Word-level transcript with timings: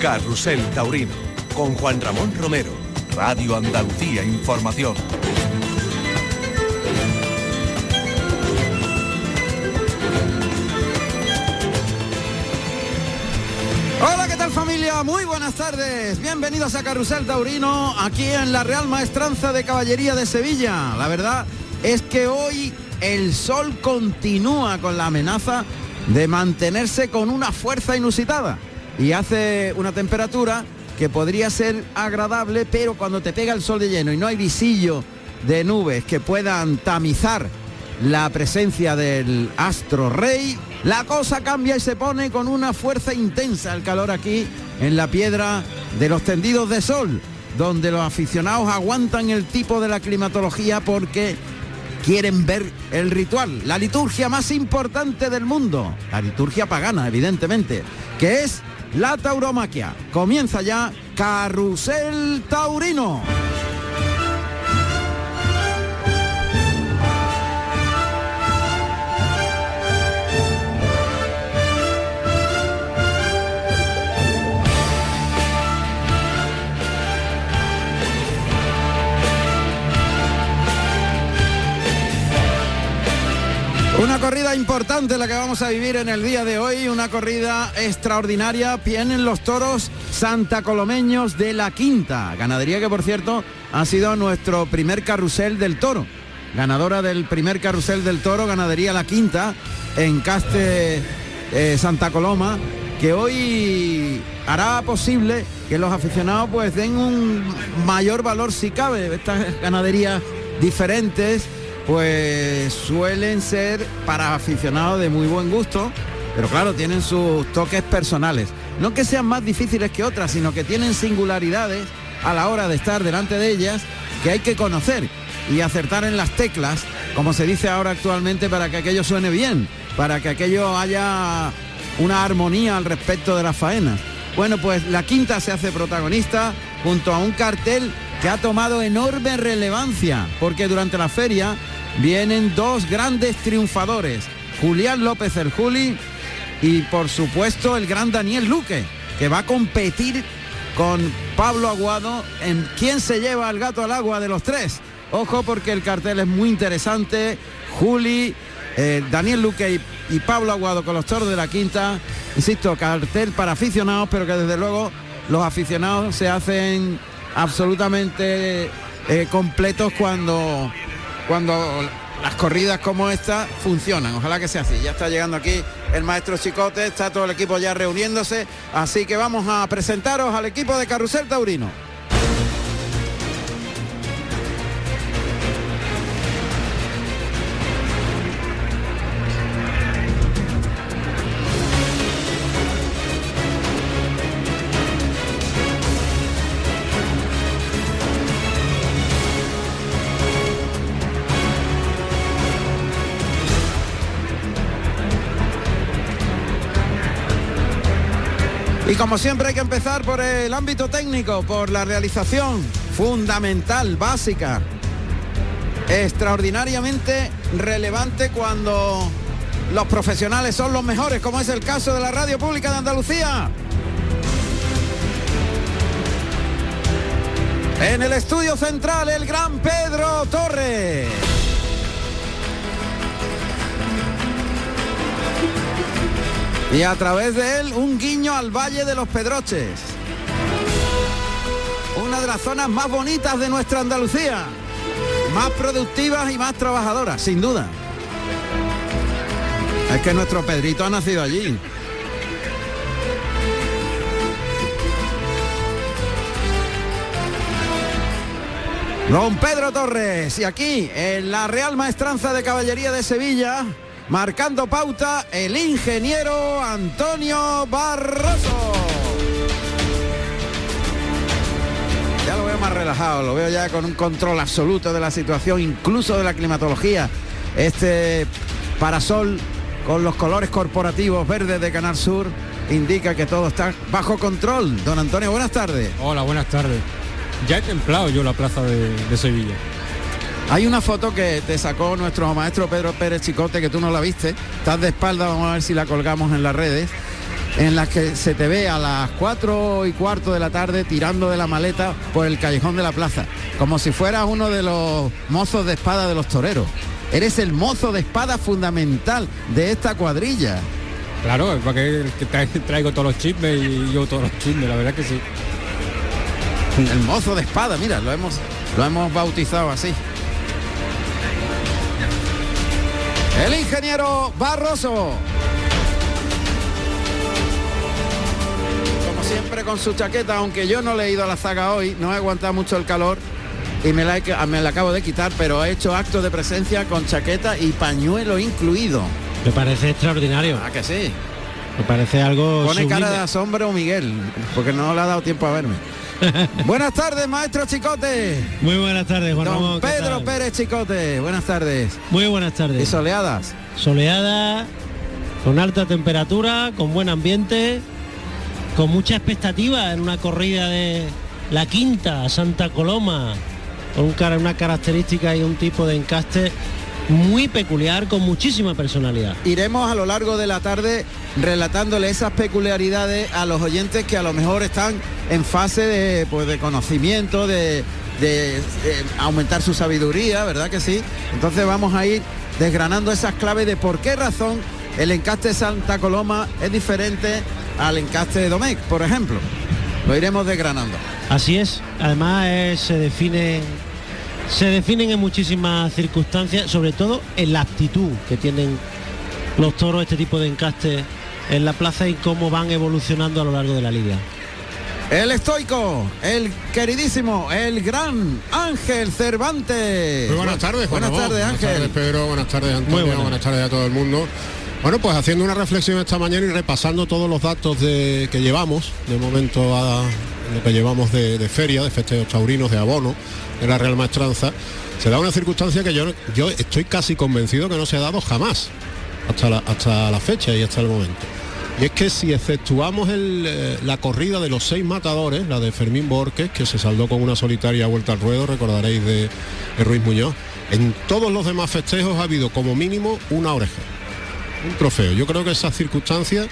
Carrusel 0.00 0.64
Taurino, 0.70 1.12
con 1.54 1.74
Juan 1.74 2.00
Ramón 2.00 2.32
Romero, 2.38 2.70
Radio 3.16 3.56
Andalucía 3.56 4.24
Información. 4.24 4.94
Hola, 14.00 14.28
¿qué 14.28 14.36
tal 14.36 14.52
familia? 14.52 15.02
Muy 15.02 15.24
buenas 15.24 15.54
tardes. 15.54 16.20
Bienvenidos 16.20 16.76
a 16.76 16.84
Carrusel 16.84 17.26
Taurino, 17.26 17.98
aquí 17.98 18.24
en 18.24 18.52
la 18.52 18.62
Real 18.62 18.86
Maestranza 18.86 19.52
de 19.52 19.64
Caballería 19.64 20.14
de 20.14 20.26
Sevilla. 20.26 20.94
La 20.96 21.08
verdad 21.08 21.44
es 21.82 22.02
que 22.02 22.28
hoy 22.28 22.72
el 23.00 23.34
sol 23.34 23.76
continúa 23.80 24.78
con 24.78 24.96
la 24.96 25.06
amenaza 25.06 25.64
de 26.06 26.28
mantenerse 26.28 27.10
con 27.10 27.30
una 27.30 27.50
fuerza 27.50 27.96
inusitada 27.96 28.58
y 28.98 29.12
hace 29.12 29.72
una 29.76 29.92
temperatura 29.92 30.64
que 30.98 31.08
podría 31.08 31.48
ser 31.50 31.84
agradable, 31.94 32.66
pero 32.66 32.94
cuando 32.94 33.20
te 33.20 33.32
pega 33.32 33.52
el 33.52 33.62
sol 33.62 33.78
de 33.78 33.88
lleno 33.88 34.12
y 34.12 34.16
no 34.16 34.26
hay 34.26 34.36
visillo 34.36 35.04
de 35.46 35.62
nubes 35.62 36.04
que 36.04 36.18
puedan 36.18 36.78
tamizar 36.78 37.48
la 38.02 38.28
presencia 38.30 38.96
del 38.96 39.50
astro 39.56 40.10
rey, 40.10 40.58
la 40.84 41.04
cosa 41.04 41.40
cambia 41.42 41.76
y 41.76 41.80
se 41.80 41.96
pone 41.96 42.30
con 42.30 42.48
una 42.48 42.72
fuerza 42.72 43.14
intensa 43.14 43.74
el 43.74 43.82
calor 43.82 44.10
aquí 44.10 44.46
en 44.80 44.96
la 44.96 45.08
piedra 45.08 45.62
de 45.98 46.08
los 46.08 46.22
tendidos 46.22 46.68
de 46.68 46.80
sol, 46.80 47.20
donde 47.56 47.90
los 47.92 48.00
aficionados 48.00 48.68
aguantan 48.68 49.30
el 49.30 49.44
tipo 49.44 49.80
de 49.80 49.88
la 49.88 50.00
climatología 50.00 50.80
porque 50.80 51.36
quieren 52.04 52.46
ver 52.46 52.64
el 52.90 53.10
ritual, 53.10 53.62
la 53.66 53.78
liturgia 53.78 54.28
más 54.28 54.50
importante 54.50 55.30
del 55.30 55.44
mundo, 55.44 55.94
la 56.10 56.20
liturgia 56.20 56.66
pagana, 56.66 57.06
evidentemente, 57.06 57.82
que 58.18 58.44
es 58.44 58.62
la 58.94 59.16
tauromaquia. 59.16 59.94
Comienza 60.12 60.62
ya 60.62 60.92
Carrusel 61.14 62.42
Taurino. 62.48 63.37
Una 84.00 84.20
corrida 84.20 84.54
importante 84.54 85.18
la 85.18 85.26
que 85.26 85.34
vamos 85.34 85.60
a 85.60 85.70
vivir 85.70 85.96
en 85.96 86.08
el 86.08 86.22
día 86.22 86.44
de 86.44 86.56
hoy, 86.56 86.86
una 86.86 87.08
corrida 87.08 87.72
extraordinaria. 87.76 88.76
Vienen 88.76 89.24
los 89.24 89.40
toros 89.40 89.90
Santa 90.12 90.62
Colomeños 90.62 91.36
de 91.36 91.52
la 91.52 91.72
Quinta, 91.72 92.36
ganadería 92.36 92.78
que 92.78 92.88
por 92.88 93.02
cierto 93.02 93.42
ha 93.72 93.84
sido 93.84 94.14
nuestro 94.14 94.66
primer 94.66 95.02
carrusel 95.02 95.58
del 95.58 95.80
toro. 95.80 96.06
Ganadora 96.54 97.02
del 97.02 97.24
primer 97.24 97.60
carrusel 97.60 98.04
del 98.04 98.20
toro, 98.20 98.46
ganadería 98.46 98.92
La 98.92 99.02
Quinta, 99.02 99.54
en 99.96 100.20
Caste 100.20 101.02
eh, 101.52 101.76
Santa 101.76 102.12
Coloma, 102.12 102.56
que 103.00 103.12
hoy 103.12 104.22
hará 104.46 104.80
posible 104.82 105.44
que 105.68 105.76
los 105.76 105.92
aficionados 105.92 106.50
pues 106.52 106.72
den 106.76 106.96
un 106.96 107.44
mayor 107.84 108.22
valor 108.22 108.52
si 108.52 108.70
cabe, 108.70 109.12
estas 109.12 109.60
ganaderías 109.60 110.22
diferentes 110.60 111.48
pues 111.88 112.74
suelen 112.74 113.40
ser 113.40 113.82
para 114.04 114.34
aficionados 114.34 115.00
de 115.00 115.08
muy 115.08 115.26
buen 115.26 115.50
gusto, 115.50 115.90
pero 116.36 116.46
claro, 116.46 116.74
tienen 116.74 117.00
sus 117.00 117.50
toques 117.54 117.82
personales. 117.82 118.50
No 118.78 118.92
que 118.92 119.06
sean 119.06 119.24
más 119.24 119.42
difíciles 119.42 119.90
que 119.90 120.04
otras, 120.04 120.32
sino 120.32 120.52
que 120.52 120.64
tienen 120.64 120.92
singularidades 120.92 121.82
a 122.22 122.34
la 122.34 122.48
hora 122.48 122.68
de 122.68 122.76
estar 122.76 123.02
delante 123.02 123.38
de 123.38 123.48
ellas 123.50 123.80
que 124.22 124.30
hay 124.32 124.40
que 124.40 124.54
conocer 124.54 125.08
y 125.50 125.62
acertar 125.62 126.04
en 126.04 126.18
las 126.18 126.28
teclas, 126.36 126.84
como 127.16 127.32
se 127.32 127.46
dice 127.46 127.70
ahora 127.70 127.92
actualmente, 127.92 128.50
para 128.50 128.68
que 128.68 128.76
aquello 128.76 129.02
suene 129.02 129.30
bien, 129.30 129.66
para 129.96 130.20
que 130.20 130.28
aquello 130.28 130.76
haya 130.76 131.50
una 132.00 132.22
armonía 132.22 132.76
al 132.76 132.84
respecto 132.84 133.34
de 133.34 133.44
las 133.44 133.56
faenas. 133.56 133.98
Bueno, 134.36 134.58
pues 134.58 134.86
la 134.88 135.04
quinta 135.04 135.40
se 135.40 135.52
hace 135.52 135.72
protagonista 135.72 136.52
junto 136.84 137.14
a 137.14 137.18
un 137.18 137.32
cartel 137.32 137.90
que 138.20 138.28
ha 138.28 138.36
tomado 138.36 138.82
enorme 138.82 139.36
relevancia, 139.36 140.26
porque 140.40 140.66
durante 140.66 140.98
la 140.98 141.08
feria 141.08 141.56
vienen 141.98 142.54
dos 142.54 142.88
grandes 142.90 143.36
triunfadores, 143.36 144.24
Julián 144.60 145.04
López 145.04 145.36
el 145.36 145.52
Juli 145.52 145.96
y 146.60 146.82
por 146.82 147.08
supuesto 147.08 147.76
el 147.76 147.86
gran 147.86 148.10
Daniel 148.10 148.46
Luque, 148.46 148.84
que 149.18 149.28
va 149.28 149.38
a 149.38 149.46
competir 149.46 150.24
con 150.76 151.00
Pablo 151.36 151.68
Aguado 151.68 152.24
en 152.42 152.66
quién 152.78 153.00
se 153.00 153.20
lleva 153.20 153.48
al 153.48 153.58
gato 153.58 153.82
al 153.82 153.92
agua 153.92 154.20
de 154.20 154.28
los 154.28 154.42
tres. 154.42 154.80
Ojo 155.10 155.42
porque 155.42 155.72
el 155.72 155.82
cartel 155.82 156.20
es 156.20 156.26
muy 156.26 156.48
interesante. 156.48 157.38
Juli, 157.78 158.34
eh, 158.76 159.02
Daniel 159.10 159.42
Luque 159.42 159.70
y, 159.70 160.14
y, 160.14 160.20
Pablo 160.20 160.52
Aguado 160.52 160.84
con 160.84 160.94
los 160.94 161.06
toros 161.06 161.28
de 161.28 161.36
la 161.36 161.48
quinta. 161.48 161.98
Insisto, 162.36 162.76
cartel 162.76 163.32
para 163.32 163.52
aficionados, 163.52 164.08
pero 164.10 164.26
que 164.26 164.32
desde 164.32 164.56
luego 164.56 164.92
los 165.28 165.42
aficionados 165.42 166.14
se 166.14 166.28
hacen 166.28 166.98
absolutamente 167.34 168.70
eh, 169.08 169.28
completos 169.30 169.92
cuando 169.96 170.72
cuando 171.26 171.88
las 172.22 172.34
corridas 172.34 172.80
como 172.80 173.10
esta 173.10 173.46
funcionan. 173.62 174.14
Ojalá 174.14 174.40
que 174.40 174.48
sea 174.48 174.62
así. 174.62 174.80
Ya 174.82 174.92
está 174.92 175.08
llegando 175.08 175.36
aquí 175.36 175.62
el 175.92 176.02
maestro 176.02 176.36
Chicote, 176.36 176.86
está 176.86 177.10
todo 177.10 177.24
el 177.24 177.30
equipo 177.30 177.58
ya 177.58 177.74
reuniéndose. 177.74 178.46
Así 178.72 179.06
que 179.06 179.16
vamos 179.16 179.46
a 179.48 179.66
presentaros 179.68 180.34
al 180.34 180.46
equipo 180.46 180.76
de 180.76 180.86
Carrusel 180.86 181.28
Taurino. 181.28 181.87
Como 208.98 209.16
siempre 209.16 209.48
hay 209.48 209.54
que 209.54 209.60
empezar 209.60 210.02
por 210.02 210.20
el 210.20 210.52
ámbito 210.52 210.88
técnico, 210.88 211.44
por 211.44 211.70
la 211.70 211.84
realización 211.84 212.64
fundamental, 212.96 213.96
básica, 213.96 214.60
extraordinariamente 215.88 217.30
relevante 217.56 218.30
cuando 218.30 219.08
los 219.72 219.86
profesionales 219.86 220.56
son 220.56 220.72
los 220.72 220.82
mejores, 220.82 221.20
como 221.20 221.40
es 221.40 221.48
el 221.48 221.60
caso 221.60 221.94
de 221.94 222.00
la 222.00 222.10
Radio 222.10 222.38
Pública 222.40 222.72
de 222.72 222.78
Andalucía. 222.78 223.48
En 227.80 228.02
el 228.02 228.12
estudio 228.12 228.56
central, 228.56 229.08
el 229.10 229.24
gran 229.24 229.60
Pedro 229.60 230.26
Torres. 230.26 231.27
Y 236.78 236.84
a 236.84 236.94
través 236.94 237.34
de 237.34 237.58
él 237.58 237.72
un 237.74 237.98
guiño 237.98 238.32
al 238.32 238.52
Valle 238.52 238.84
de 238.84 238.94
los 238.94 239.08
Pedroches. 239.08 239.80
Una 242.06 242.20
de 242.20 242.26
las 242.28 242.40
zonas 242.40 242.68
más 242.68 242.88
bonitas 242.88 243.36
de 243.36 243.48
nuestra 243.48 243.80
Andalucía. 243.80 244.44
Más 245.34 245.50
productivas 245.58 246.30
y 246.30 246.38
más 246.38 246.54
trabajadoras, 246.54 247.20
sin 247.20 247.40
duda. 247.40 247.66
Es 249.92 250.00
que 250.02 250.14
nuestro 250.14 250.46
Pedrito 250.46 250.84
ha 250.84 250.90
nacido 250.90 251.20
allí. 251.20 251.58
Don 259.10 259.36
Pedro 259.38 259.72
Torres 259.72 260.38
y 260.38 260.44
aquí 260.44 260.88
en 260.94 261.32
la 261.32 261.48
Real 261.48 261.76
Maestranza 261.76 262.32
de 262.32 262.44
Caballería 262.44 262.92
de 262.92 263.02
Sevilla 263.02 263.66
marcando 264.08 264.66
pauta 264.66 265.26
el 265.32 265.56
ingeniero 265.56 266.62
Antonio 266.62 267.66
Barroso. 267.66 268.72
Ya 272.26 272.36
lo 272.36 272.44
veo 272.44 272.58
más 272.58 272.72
relajado, 272.72 273.22
lo 273.22 273.34
veo 273.34 273.48
ya 273.48 273.68
con 273.68 273.84
un 273.84 273.94
control 273.94 274.38
absoluto 274.40 274.92
de 274.92 275.00
la 275.00 275.10
situación, 275.10 275.60
incluso 275.60 276.16
de 276.16 276.24
la 276.24 276.34
climatología. 276.34 277.08
Este 277.56 278.26
parasol 278.78 279.38
con 279.86 280.04
los 280.04 280.14
colores 280.14 280.50
corporativos 280.50 281.26
verdes 281.26 281.60
de 281.60 281.72
Canal 281.72 281.96
Sur 281.96 282.26
indica 282.70 283.14
que 283.14 283.26
todo 283.26 283.48
está 283.48 283.72
bajo 283.90 284.18
control. 284.18 284.84
Don 284.84 284.98
Antonio, 284.98 285.30
buenas 285.30 285.50
tardes. 285.50 285.90
Hola, 286.00 286.22
buenas 286.22 286.46
tardes. 286.46 286.80
Ya 287.46 287.58
he 287.58 287.62
templado 287.62 288.10
yo 288.10 288.22
la 288.22 288.32
plaza 288.32 288.62
de, 288.62 288.90
de 288.90 289.16
Sevilla. 289.16 289.54
Hay 290.50 290.66
una 290.66 290.80
foto 290.80 291.14
que 291.14 291.42
te 291.46 291.58
sacó 291.58 291.94
nuestro 291.96 292.32
maestro 292.34 292.68
Pedro 292.68 292.94
Pérez 292.94 293.20
Chicote, 293.20 293.60
que 293.60 293.68
tú 293.68 293.80
no 293.80 293.90
la 293.90 294.00
viste. 294.00 294.34
Estás 294.58 294.80
de 294.80 294.88
espalda, 294.88 295.28
vamos 295.28 295.46
a 295.46 295.52
ver 295.52 295.62
si 295.62 295.74
la 295.74 295.84
colgamos 295.84 296.32
en 296.32 296.42
las 296.42 296.56
redes. 296.56 296.88
en 297.58 297.74
las 297.74 297.88
que 297.88 298.14
se 298.14 298.34
te 298.34 298.46
ve 298.46 298.68
a 298.68 298.78
las 298.78 299.10
4 299.18 299.84
y 299.86 299.92
cuarto 299.92 300.32
de 300.32 300.38
la 300.38 300.48
tarde 300.48 300.84
tirando 300.84 301.28
de 301.28 301.36
la 301.36 301.46
maleta 301.46 301.92
por 302.14 302.24
el 302.26 302.38
callejón 302.38 302.76
de 302.76 302.82
la 302.84 302.92
plaza, 302.92 303.26
como 303.58 303.78
si 303.78 303.90
fueras 303.90 304.26
uno 304.28 304.48
de 304.48 304.62
los 304.62 305.10
mozos 305.28 305.66
de 305.66 305.72
espada 305.72 306.06
de 306.06 306.14
los 306.14 306.28
toreros. 306.28 306.66
Eres 307.12 307.38
el 307.38 307.52
mozo 307.52 307.90
de 307.90 308.00
espada 308.00 308.38
fundamental 308.38 309.26
de 309.54 309.72
esta 309.72 309.96
cuadrilla. 309.96 310.60
Claro, 311.24 311.54
es 311.54 311.62
para 311.62 311.74
que, 311.74 312.04
que 312.18 312.60
traigo 312.60 312.92
todos 312.92 313.06
los 313.06 313.18
chismes 313.18 313.60
y 313.60 313.92
yo 313.92 314.06
todos 314.06 314.22
los 314.22 314.38
chismes, 314.38 314.68
la 314.68 314.76
verdad 314.76 314.94
que 314.94 315.02
sí. 315.02 315.20
El 316.78 317.00
mozo 317.00 317.34
de 317.34 317.42
espada, 317.42 317.76
mira, 317.76 318.00
lo 318.00 318.12
hemos, 318.12 318.34
lo 318.76 318.84
hemos 318.84 319.12
bautizado 319.12 319.70
así. 319.70 319.92
El 323.44 323.54
ingeniero 323.54 324.32
Barroso. 324.38 325.12
Como 329.08 329.22
siempre 329.24 329.64
con 329.64 329.78
su 329.78 329.92
chaqueta, 329.94 330.36
aunque 330.36 330.66
yo 330.66 330.82
no 330.82 330.94
le 330.94 331.06
he 331.06 331.12
ido 331.12 331.24
a 331.24 331.26
la 331.26 331.36
zaga 331.36 331.72
hoy, 331.74 331.96
no 332.00 332.12
he 332.12 332.16
aguantado 332.16 332.52
mucho 332.52 332.76
el 332.76 332.84
calor 332.84 333.18
y 333.84 333.92
me 333.92 334.04
la, 334.04 334.18
he- 334.18 334.46
me 334.46 334.60
la 334.60 334.70
acabo 334.70 334.92
de 334.92 335.02
quitar, 335.02 335.30
pero 335.38 335.64
he 335.64 335.70
hecho 335.70 335.94
acto 335.94 336.20
de 336.20 336.30
presencia 336.30 336.84
con 336.84 337.06
chaqueta 337.06 337.56
y 337.56 337.68
pañuelo 337.72 338.38
incluido. 338.38 339.02
Me 339.44 339.52
parece 339.52 339.90
extraordinario. 339.90 340.58
Ah, 340.64 340.70
que 340.70 340.82
sí. 340.82 341.12
Me 341.78 341.84
parece 341.84 342.20
algo 342.20 342.64
Pone 342.66 342.88
cara 342.88 343.08
de 343.10 343.18
asombro 343.18 343.70
Miguel, 343.72 344.12
porque 344.54 344.72
no 344.72 344.92
le 344.94 345.00
ha 345.00 345.06
dado 345.06 345.22
tiempo 345.22 345.46
a 345.46 345.52
verme. 345.52 345.74
Buenas 346.66 346.92
tardes, 346.94 347.28
maestro 347.28 347.64
Chicote. 347.66 348.42
Muy 348.60 348.76
buenas 348.76 349.06
tardes, 349.06 349.34
Juan 349.34 349.44
Don 349.44 349.54
Ramón. 349.54 349.80
¿qué 349.80 349.86
Pedro? 349.86 350.24
Pérez 350.24 350.52
Chicote. 350.52 351.20
Buenas 351.20 351.44
tardes. 351.44 351.98
Muy 352.10 352.26
buenas 352.26 352.52
Y 352.54 352.56
tardes. 352.56 352.88
soleadas. 352.88 353.54
Soleada, 353.76 354.66
con 355.44 355.58
alta 355.58 355.86
temperatura, 355.86 356.72
con 356.76 356.92
buen 356.92 357.08
ambiente, 357.08 357.80
con 358.76 358.90
mucha 358.90 359.16
expectativa 359.16 359.92
en 359.92 360.00
una 360.00 360.16
corrida 360.18 360.68
de 360.68 361.04
la 361.50 361.66
quinta 361.66 362.28
Santa 362.28 362.68
Coloma, 362.70 363.34
con 363.94 364.06
un 364.06 364.40
una 364.40 364.54
característica 364.54 365.36
y 365.36 365.42
un 365.42 365.54
tipo 365.54 365.86
de 365.86 365.96
encaste 365.96 366.50
muy 367.08 367.48
peculiar, 367.48 368.08
con 368.08 368.20
muchísima 368.22 368.74
personalidad. 368.74 369.34
Iremos 369.44 369.90
a 369.90 369.94
lo 369.94 370.06
largo 370.06 370.36
de 370.36 370.46
la 370.46 370.60
tarde 370.60 371.04
relatándole 371.40 372.10
esas 372.10 372.32
peculiaridades 372.32 373.32
a 373.32 373.46
los 373.46 373.62
oyentes 373.62 374.04
que 374.04 374.16
a 374.16 374.22
lo 374.22 374.32
mejor 374.32 374.62
están 374.62 374.94
en 375.30 375.44
fase 375.44 375.82
de, 375.82 376.26
pues, 376.26 376.46
de 376.46 376.58
conocimiento, 376.58 377.46
de, 377.46 377.84
de, 378.20 378.60
aumentar 379.18 379.62
su 379.62 379.74
sabiduría, 379.74 380.44
¿verdad 380.44 380.70
que 380.70 380.80
sí? 380.80 381.00
Entonces 381.32 381.64
vamos 381.66 381.94
a 381.94 382.06
ir 382.06 382.22
desgranando 382.58 383.12
esas 383.12 383.34
claves 383.34 383.66
de 383.66 383.76
por 383.76 383.98
qué 384.00 384.16
razón 384.16 384.60
el 384.98 385.10
encaste 385.12 385.48
de 385.48 385.54
Santa 385.54 385.98
Coloma 385.98 386.48
es 386.60 386.72
diferente 386.72 387.42
al 387.78 387.98
encaste 387.98 388.40
de 388.40 388.48
Domecq, 388.48 388.78
por 388.80 389.02
ejemplo. 389.02 389.38
Lo 390.06 390.16
iremos 390.16 390.46
desgranando. 390.46 390.96
Así 391.28 391.58
es, 391.58 391.80
además 392.00 392.46
eh, 392.48 392.76
se 392.78 392.98
define 392.98 393.60
se 394.50 394.66
definen 394.66 395.10
en 395.10 395.18
muchísimas 395.20 395.92
circunstancias, 395.92 396.70
sobre 396.70 396.92
todo 396.92 397.20
en 397.36 397.52
la 397.52 397.62
actitud 397.62 398.10
que 398.28 398.36
tienen 398.36 398.78
los 399.58 399.76
toros 399.76 400.02
este 400.02 400.16
tipo 400.16 400.38
de 400.38 400.48
encaste 400.48 401.04
en 401.50 401.64
la 401.64 401.72
plaza 401.72 402.08
y 402.08 402.14
cómo 402.14 402.50
van 402.50 402.70
evolucionando 402.70 403.40
a 403.40 403.44
lo 403.44 403.52
largo 403.52 403.74
de 403.74 403.82
la 403.82 403.90
liga. 403.90 404.16
El 405.10 405.30
estoico, 405.30 406.04
el 406.22 406.52
queridísimo, 406.72 407.50
el 407.50 407.82
gran 407.82 408.42
Ángel 408.52 409.10
Cervantes. 409.10 410.28
Muy 410.28 410.36
buenas 410.36 410.58
tardes, 410.58 410.86
Juan 410.86 411.00
Buenas 411.00 411.18
tardes, 411.18 411.30
Buenas 411.30 411.52
Ángel. 411.54 411.72
tardes, 411.72 411.88
Pedro. 411.88 412.26
Buenas 412.26 412.48
tardes, 412.48 412.74
Antonio. 412.74 413.06
Buenas. 413.06 413.22
buenas. 413.22 413.40
tardes 413.40 413.64
a 413.64 413.68
todo 413.70 413.86
el 413.86 413.92
mundo. 413.92 414.28
Bueno, 414.82 414.98
pues 414.98 415.16
haciendo 415.16 415.44
una 415.44 415.54
reflexión 415.54 415.98
esta 415.98 416.18
mañana 416.18 416.46
y 416.46 416.50
repasando 416.50 417.06
todos 417.06 417.28
los 417.28 417.40
datos 417.40 417.80
de, 417.80 418.28
que 418.30 418.42
llevamos, 418.42 418.92
de 419.08 419.16
momento 419.16 419.74
a 419.76 420.02
lo 420.54 420.62
que 420.62 420.72
llevamos 420.72 421.10
de, 421.10 421.38
de 421.38 421.48
feria, 421.48 421.82
de 421.82 421.90
festejos 421.90 422.28
taurinos, 422.28 422.70
de 422.70 422.76
abono, 422.76 423.14
de 423.60 423.66
la 423.66 423.78
Real 423.78 423.96
Maestranza, 423.96 424.52
se 424.98 425.10
da 425.10 425.18
una 425.18 425.32
circunstancia 425.32 425.84
que 425.84 425.94
yo, 425.94 426.12
yo 426.34 426.50
estoy 426.50 426.84
casi 426.84 427.16
convencido 427.16 427.68
que 427.68 427.76
no 427.76 427.86
se 427.86 427.96
ha 427.96 428.00
dado 428.00 428.20
jamás, 428.20 428.68
hasta 429.28 429.50
la, 429.50 429.58
hasta 429.66 430.10
la 430.10 430.20
fecha 430.20 430.54
y 430.54 430.62
hasta 430.62 430.80
el 430.80 430.88
momento. 430.88 431.26
Y 431.80 431.84
es 431.84 431.92
que 431.92 432.10
si 432.10 432.32
exceptuamos 432.32 433.08
el, 433.08 433.44
eh, 433.46 433.78
la 433.84 433.98
corrida 433.98 434.40
de 434.40 434.48
los 434.48 434.64
seis 434.64 434.84
matadores, 434.84 435.46
la 435.46 435.60
de 435.60 435.70
Fermín 435.70 436.08
Borges, 436.08 436.50
que 436.50 436.66
se 436.66 436.76
saldó 436.76 437.06
con 437.06 437.22
una 437.22 437.36
solitaria 437.36 437.86
vuelta 437.86 438.12
al 438.12 438.20
ruedo, 438.20 438.46
recordaréis 438.46 439.04
de, 439.04 439.28
de 439.78 439.84
Ruiz 439.84 440.02
Muñoz, 440.02 440.34
en 440.72 440.92
todos 441.06 441.30
los 441.32 441.46
demás 441.46 441.70
festejos 441.70 442.18
ha 442.18 442.24
habido 442.24 442.50
como 442.50 442.74
mínimo 442.74 443.18
una 443.30 443.54
oreja, 443.54 443.80
un 444.68 444.76
trofeo. 444.76 445.12
Yo 445.12 445.24
creo 445.26 445.44
que 445.44 445.52
esa 445.52 445.70
circunstancia 445.70 446.48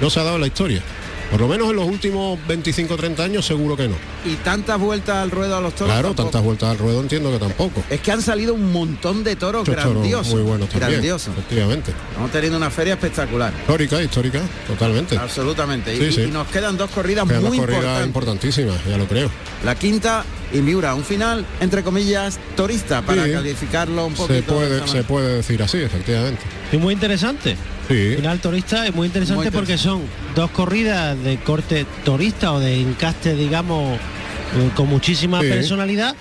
no 0.00 0.08
se 0.08 0.20
ha 0.20 0.24
dado 0.24 0.36
en 0.36 0.40
la 0.40 0.46
historia. 0.46 0.82
Por 1.30 1.40
lo 1.40 1.48
menos 1.48 1.70
en 1.70 1.76
los 1.76 1.86
últimos 1.86 2.38
25 2.48 2.94
o 2.94 2.96
30 2.96 3.22
años 3.22 3.46
seguro 3.46 3.76
que 3.76 3.88
no. 3.88 3.94
Y 4.24 4.34
tantas 4.36 4.78
vueltas 4.78 5.16
al 5.16 5.30
ruedo 5.30 5.56
a 5.56 5.60
los 5.60 5.74
toros. 5.74 5.92
Claro, 5.92 6.08
tampoco. 6.08 6.24
tantas 6.30 6.42
vueltas 6.42 6.70
al 6.70 6.78
ruedo 6.78 7.00
entiendo 7.00 7.30
que 7.30 7.38
tampoco. 7.38 7.82
Es 7.88 8.00
que 8.00 8.10
han 8.10 8.22
salido 8.22 8.54
un 8.54 8.72
montón 8.72 9.22
de 9.22 9.36
toros 9.36 9.64
toros 9.64 9.84
grandiosos. 9.84 10.34
muy 10.34 10.42
buenos 10.42 10.68
también. 10.68 10.90
grandiosos. 10.92 11.32
Efectivamente. 11.36 11.92
Estamos 12.08 12.30
teniendo 12.32 12.56
una 12.58 12.70
feria 12.70 12.94
espectacular. 12.94 13.52
Histórica, 13.60 14.02
histórica, 14.02 14.40
totalmente. 14.66 15.16
Absolutamente. 15.16 15.96
Sí, 15.96 16.04
y, 16.04 16.12
sí. 16.12 16.20
y 16.22 16.30
nos 16.30 16.48
quedan 16.48 16.76
dos 16.76 16.90
corridas 16.90 17.26
muy 17.26 17.58
importantes. 17.58 18.06
importantísima, 18.06 18.72
ya 18.88 18.98
lo 18.98 19.06
creo. 19.06 19.30
La 19.64 19.74
quinta 19.74 20.24
y 20.52 20.58
Miura. 20.58 20.94
Un 20.94 21.04
final, 21.04 21.44
entre 21.60 21.82
comillas, 21.82 22.38
torista, 22.56 23.02
para 23.02 23.24
Sí. 23.24 23.32
calificarlo 23.32 24.06
un 24.06 24.14
poquito. 24.14 24.28
Se 24.28 24.34
de 24.34 24.42
puede, 24.42 24.88
se 24.88 25.04
puede 25.04 25.36
decir 25.36 25.62
así, 25.62 25.78
efectivamente. 25.78 26.42
Y 26.72 26.76
muy 26.76 26.94
interesante. 26.94 27.56
Sí. 27.88 28.14
Final 28.16 28.38
torista 28.40 28.86
es 28.86 28.94
muy 28.94 29.06
interesante 29.06 29.50
Muy 29.50 29.50
porque 29.50 29.76
son 29.78 30.02
dos 30.36 30.50
corridas 30.50 31.20
de 31.22 31.38
corte 31.38 31.86
torista 32.04 32.52
o 32.52 32.60
de 32.60 32.80
encaste, 32.80 33.34
digamos, 33.34 33.96
eh, 33.96 34.70
con 34.76 34.88
muchísima 34.88 35.40
Sí. 35.40 35.48
personalidad, 35.48 36.14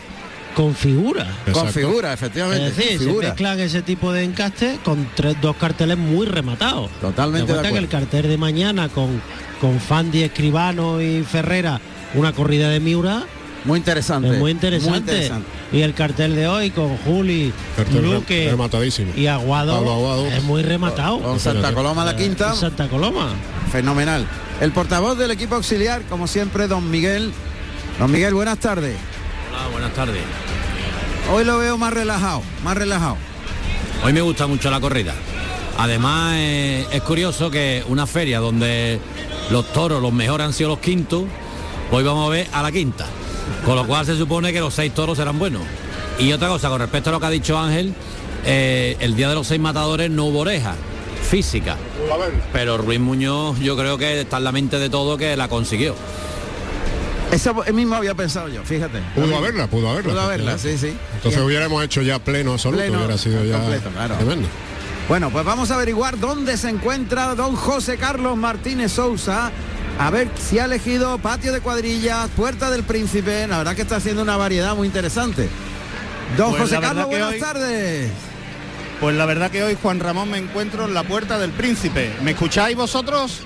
con 0.55 0.73
figura. 0.75 1.25
Con 1.45 1.53
Exacto. 1.53 1.71
figura, 1.73 2.09
Es 2.13 2.19
efectivamente. 2.19 2.71
decir, 2.71 2.99
se 2.99 3.11
mezclan 3.13 3.59
ese 3.59 3.81
tipo 3.83 4.11
de 4.11 4.23
encaste 4.23 4.79
con 4.83 5.07
tres, 5.15 5.35
dos 5.41 5.55
carteles 5.57 5.97
muy 5.97 6.25
rematados. 6.25 6.89
Totalmente 7.01 7.53
Te 7.53 7.61
de 7.61 7.71
que 7.71 7.77
el 7.77 7.87
cartel 7.87 8.27
de 8.27 8.37
mañana 8.37 8.89
con, 8.89 9.21
con 9.61 9.79
Fandi, 9.79 10.23
Escribano 10.23 11.01
y 11.01 11.23
Ferrera, 11.23 11.79
una 12.15 12.33
corrida 12.33 12.69
de 12.69 12.79
Miura, 12.79 13.23
Muy 13.65 13.77
interesante. 13.77 14.29
es 14.29 14.39
muy 14.39 14.51
interesante. 14.51 14.89
Muy 14.89 14.99
interesante. 14.99 15.47
Y 15.71 15.81
el 15.81 15.93
cartel 15.93 16.35
de 16.35 16.47
hoy 16.47 16.71
con 16.71 16.97
Juli, 16.97 17.53
Cartel 17.75 18.03
Luque 18.03 18.47
rematadísimo. 18.49 19.11
y 19.15 19.27
Aguado, 19.27 19.75
Aguado. 19.75 20.27
es 20.27 20.43
muy 20.43 20.63
rematado. 20.63 21.19
Con 21.21 21.39
Santa 21.39 21.73
Coloma 21.73 22.05
la 22.05 22.15
quinta. 22.15 22.55
Santa 22.55 22.87
Coloma. 22.87 23.29
Fenomenal. 23.71 24.25
El 24.61 24.71
portavoz 24.71 25.17
del 25.17 25.31
equipo 25.31 25.55
auxiliar, 25.55 26.01
como 26.03 26.27
siempre, 26.27 26.67
don 26.67 26.89
Miguel. 26.89 27.31
Don 27.99 28.11
Miguel, 28.11 28.33
buenas 28.33 28.59
tardes. 28.59 28.95
Hola, 29.51 29.67
buenas 29.71 29.93
tardes. 29.93 30.21
Hoy 31.31 31.43
lo 31.43 31.57
veo 31.57 31.77
más 31.77 31.93
relajado, 31.93 32.41
más 32.63 32.75
relajado. 32.75 33.17
Hoy 34.03 34.13
me 34.13 34.21
gusta 34.21 34.47
mucho 34.47 34.71
la 34.71 34.79
corrida. 34.79 35.13
Además, 35.77 36.33
eh, 36.37 36.87
es 36.91 37.01
curioso 37.03 37.51
que 37.51 37.83
una 37.87 38.07
feria 38.07 38.39
donde 38.39 38.99
los 39.51 39.71
toros, 39.71 40.01
los 40.01 40.11
mejores 40.11 40.47
han 40.47 40.53
sido 40.53 40.69
los 40.69 40.79
quintos, 40.79 41.23
hoy 41.91 42.03
vamos 42.03 42.27
a 42.27 42.31
ver 42.31 42.47
a 42.51 42.61
la 42.63 42.71
quinta. 42.71 43.05
Con 43.65 43.75
lo 43.75 43.85
cual 43.85 44.05
se 44.05 44.17
supone 44.17 44.53
que 44.53 44.59
los 44.59 44.73
seis 44.73 44.93
toros 44.93 45.17
serán 45.17 45.39
buenos. 45.39 45.61
Y 46.17 46.31
otra 46.33 46.47
cosa, 46.47 46.69
con 46.69 46.79
respecto 46.79 47.09
a 47.09 47.13
lo 47.13 47.19
que 47.19 47.25
ha 47.25 47.29
dicho 47.29 47.57
Ángel, 47.57 47.93
eh, 48.45 48.97
el 48.99 49.15
día 49.15 49.29
de 49.29 49.35
los 49.35 49.47
seis 49.47 49.59
matadores 49.59 50.09
no 50.09 50.25
hubo 50.25 50.39
oreja 50.39 50.75
física. 51.29 51.77
Pero 52.51 52.77
Ruiz 52.77 52.99
Muñoz 52.99 53.59
yo 53.59 53.77
creo 53.77 53.97
que 53.97 54.21
está 54.21 54.37
en 54.37 54.43
la 54.43 54.51
mente 54.51 54.79
de 54.79 54.89
todo 54.89 55.17
que 55.17 55.35
la 55.37 55.47
consiguió. 55.47 55.95
Eso 57.31 57.53
mismo 57.73 57.95
había 57.95 58.15
pensado 58.15 58.47
yo, 58.47 58.63
fíjate. 58.63 58.99
Pudo 59.13 59.37
haberla, 59.37 59.67
pudo 59.67 59.89
haberla. 59.89 60.11
Pudo 60.11 60.21
haberla, 60.21 60.57
sí, 60.57 60.77
sí. 60.79 60.87
Entonces 60.87 61.35
Bien. 61.35 61.43
hubiéramos 61.43 61.83
hecho 61.83 62.01
ya 62.01 62.17
pleno 62.17 62.53
absoluto, 62.53 62.81
Pleno, 62.81 62.97
hubiera 62.97 63.17
sido 63.19 63.43
ya 63.45 63.59
completo, 63.59 63.89
claro. 63.91 64.15
tremendo. 64.15 64.47
Bueno, 65.07 65.29
pues 65.29 65.45
vamos 65.45 65.69
a 65.69 65.75
averiguar 65.75 66.19
dónde 66.19 66.57
se 66.57 66.69
encuentra 66.69 67.35
don 67.35 67.55
José 67.55 67.97
Carlos 67.97 68.35
Martínez 68.35 68.91
Sousa. 68.91 69.51
A 69.99 70.09
ver 70.11 70.29
si 70.39 70.57
ha 70.59 70.65
elegido 70.65 71.17
patio 71.17 71.51
de 71.51 71.59
cuadrillas, 71.59 72.29
puerta 72.35 72.71
del 72.71 72.83
príncipe. 72.83 73.45
La 73.47 73.57
verdad 73.57 73.75
que 73.75 73.81
está 73.81 73.97
haciendo 73.97 74.21
una 74.21 74.37
variedad 74.37 74.73
muy 74.75 74.87
interesante. 74.87 75.49
Don 76.37 76.51
Pues 76.51 76.63
José 76.63 76.79
Carlos, 76.79 77.05
buenas 77.07 77.33
hoy- 77.33 77.39
tardes. 77.39 78.11
Pues 79.01 79.15
la 79.15 79.25
verdad 79.25 79.51
que 79.51 79.63
hoy 79.63 79.77
Juan 79.81 79.99
Ramón 79.99 80.29
me 80.31 80.37
encuentro 80.37 80.85
en 80.85 80.93
la 80.93 81.03
puerta 81.03 81.37
del 81.37 81.51
príncipe. 81.51 82.13
¿Me 82.21 82.31
escucháis 82.31 82.75
vosotros? 82.77 83.41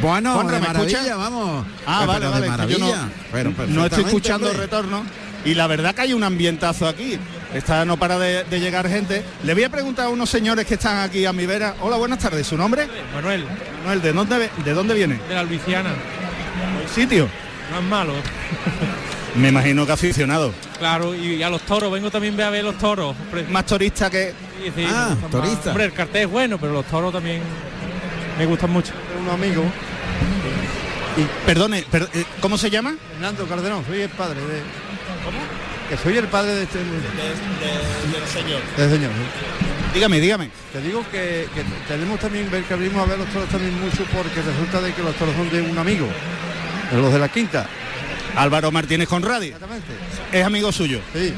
Bueno, 0.00 0.34
Juanra, 0.34 0.54
de 0.54 0.60
¿me 0.60 0.66
maravilla, 0.68 0.98
escucha? 0.98 1.16
vamos. 1.16 1.66
Ah, 1.86 2.04
Pero 2.06 2.30
vale, 2.30 2.48
maravilla. 2.48 2.78
yo 2.78 2.96
no, 2.96 3.10
Pero 3.32 3.52
no 3.68 3.84
estoy 3.86 4.04
escuchando 4.04 4.46
hombre. 4.48 4.62
retorno. 4.62 5.02
Y 5.44 5.54
la 5.54 5.66
verdad 5.66 5.94
que 5.94 6.02
hay 6.02 6.12
un 6.12 6.22
ambientazo 6.22 6.86
aquí. 6.86 7.18
Esta 7.54 7.84
no 7.84 7.96
para 7.96 8.18
de, 8.18 8.44
de 8.44 8.60
llegar 8.60 8.88
gente. 8.88 9.24
Le 9.42 9.54
voy 9.54 9.64
a 9.64 9.68
preguntar 9.70 10.06
a 10.06 10.08
unos 10.08 10.30
señores 10.30 10.66
que 10.66 10.74
están 10.74 10.98
aquí 10.98 11.26
a 11.26 11.32
mi 11.32 11.46
vera. 11.46 11.74
Hola, 11.80 11.96
buenas 11.96 12.18
tardes. 12.20 12.46
¿Su 12.46 12.56
nombre? 12.56 12.86
Manuel, 13.14 13.44
Manuel, 13.82 14.02
¿de 14.02 14.12
dónde, 14.12 14.50
de 14.64 14.72
dónde 14.74 14.94
viene? 14.94 15.18
de 15.28 15.34
la 15.34 15.42
Luisiana, 15.42 15.90
¿El 16.82 16.88
sitio? 16.88 17.28
no 17.72 17.78
es 17.78 17.84
malo. 17.84 18.12
Me 19.34 19.48
imagino 19.48 19.84
que 19.86 19.92
aficionado. 19.92 20.52
Claro, 20.78 21.14
y 21.14 21.42
a 21.42 21.50
los 21.50 21.62
toros, 21.62 21.90
vengo 21.92 22.10
también 22.10 22.40
a 22.40 22.50
ver 22.50 22.64
los 22.64 22.78
toros. 22.78 23.14
Más 23.50 23.66
turista 23.66 24.08
que 24.10 24.32
sí, 24.64 24.72
sí, 24.74 24.84
Ah, 24.88 25.14
torista. 25.30 25.70
Hombre, 25.70 25.84
el 25.86 25.92
cartel 25.92 26.22
es 26.22 26.30
bueno, 26.30 26.58
pero 26.58 26.72
los 26.72 26.84
toros 26.86 27.12
también 27.12 27.40
me 28.38 28.46
gustan 28.46 28.70
mucho. 28.70 28.92
un 29.20 29.28
amigo 29.28 29.64
Y, 31.16 31.46
perdone, 31.46 31.82
per- 31.90 32.08
eh, 32.14 32.24
¿cómo 32.40 32.56
se 32.56 32.70
llama? 32.70 32.94
Fernando 33.12 33.44
Calderón, 33.46 33.84
soy 33.86 34.02
el 34.02 34.08
padre 34.10 34.40
de. 34.40 34.62
¿Cómo? 35.24 35.38
Que 35.90 35.96
soy 35.96 36.16
el 36.16 36.28
padre 36.28 36.54
de 36.54 36.62
este. 36.62 36.78
del 36.78 36.86
señor. 38.32 38.60
del 38.76 38.90
señor. 38.90 39.10
Dígame, 39.92 40.20
dígame. 40.20 40.50
Te 40.72 40.80
digo 40.80 41.04
que, 41.10 41.48
que 41.52 41.64
tenemos 41.88 42.20
también 42.20 42.48
ver 42.48 42.62
que 42.62 42.74
abrimos 42.74 43.02
a 43.02 43.06
ver 43.10 43.18
los 43.18 43.28
toros 43.30 43.48
también 43.48 43.74
mucho 43.80 44.04
porque 44.16 44.40
resulta 44.40 44.80
de 44.80 44.92
que 44.94 45.02
los 45.02 45.14
toros 45.16 45.34
son 45.34 45.50
de 45.50 45.60
un 45.62 45.76
amigo, 45.76 46.06
de 46.92 46.96
los 46.98 47.12
de 47.12 47.18
la 47.18 47.28
quinta. 47.28 47.66
Álvaro 48.36 48.70
Martínez 48.70 49.08
Conradi. 49.08 49.46
Exactamente. 49.48 49.88
Es 50.30 50.44
amigo 50.44 50.70
suyo. 50.70 51.00
Sí, 51.12 51.34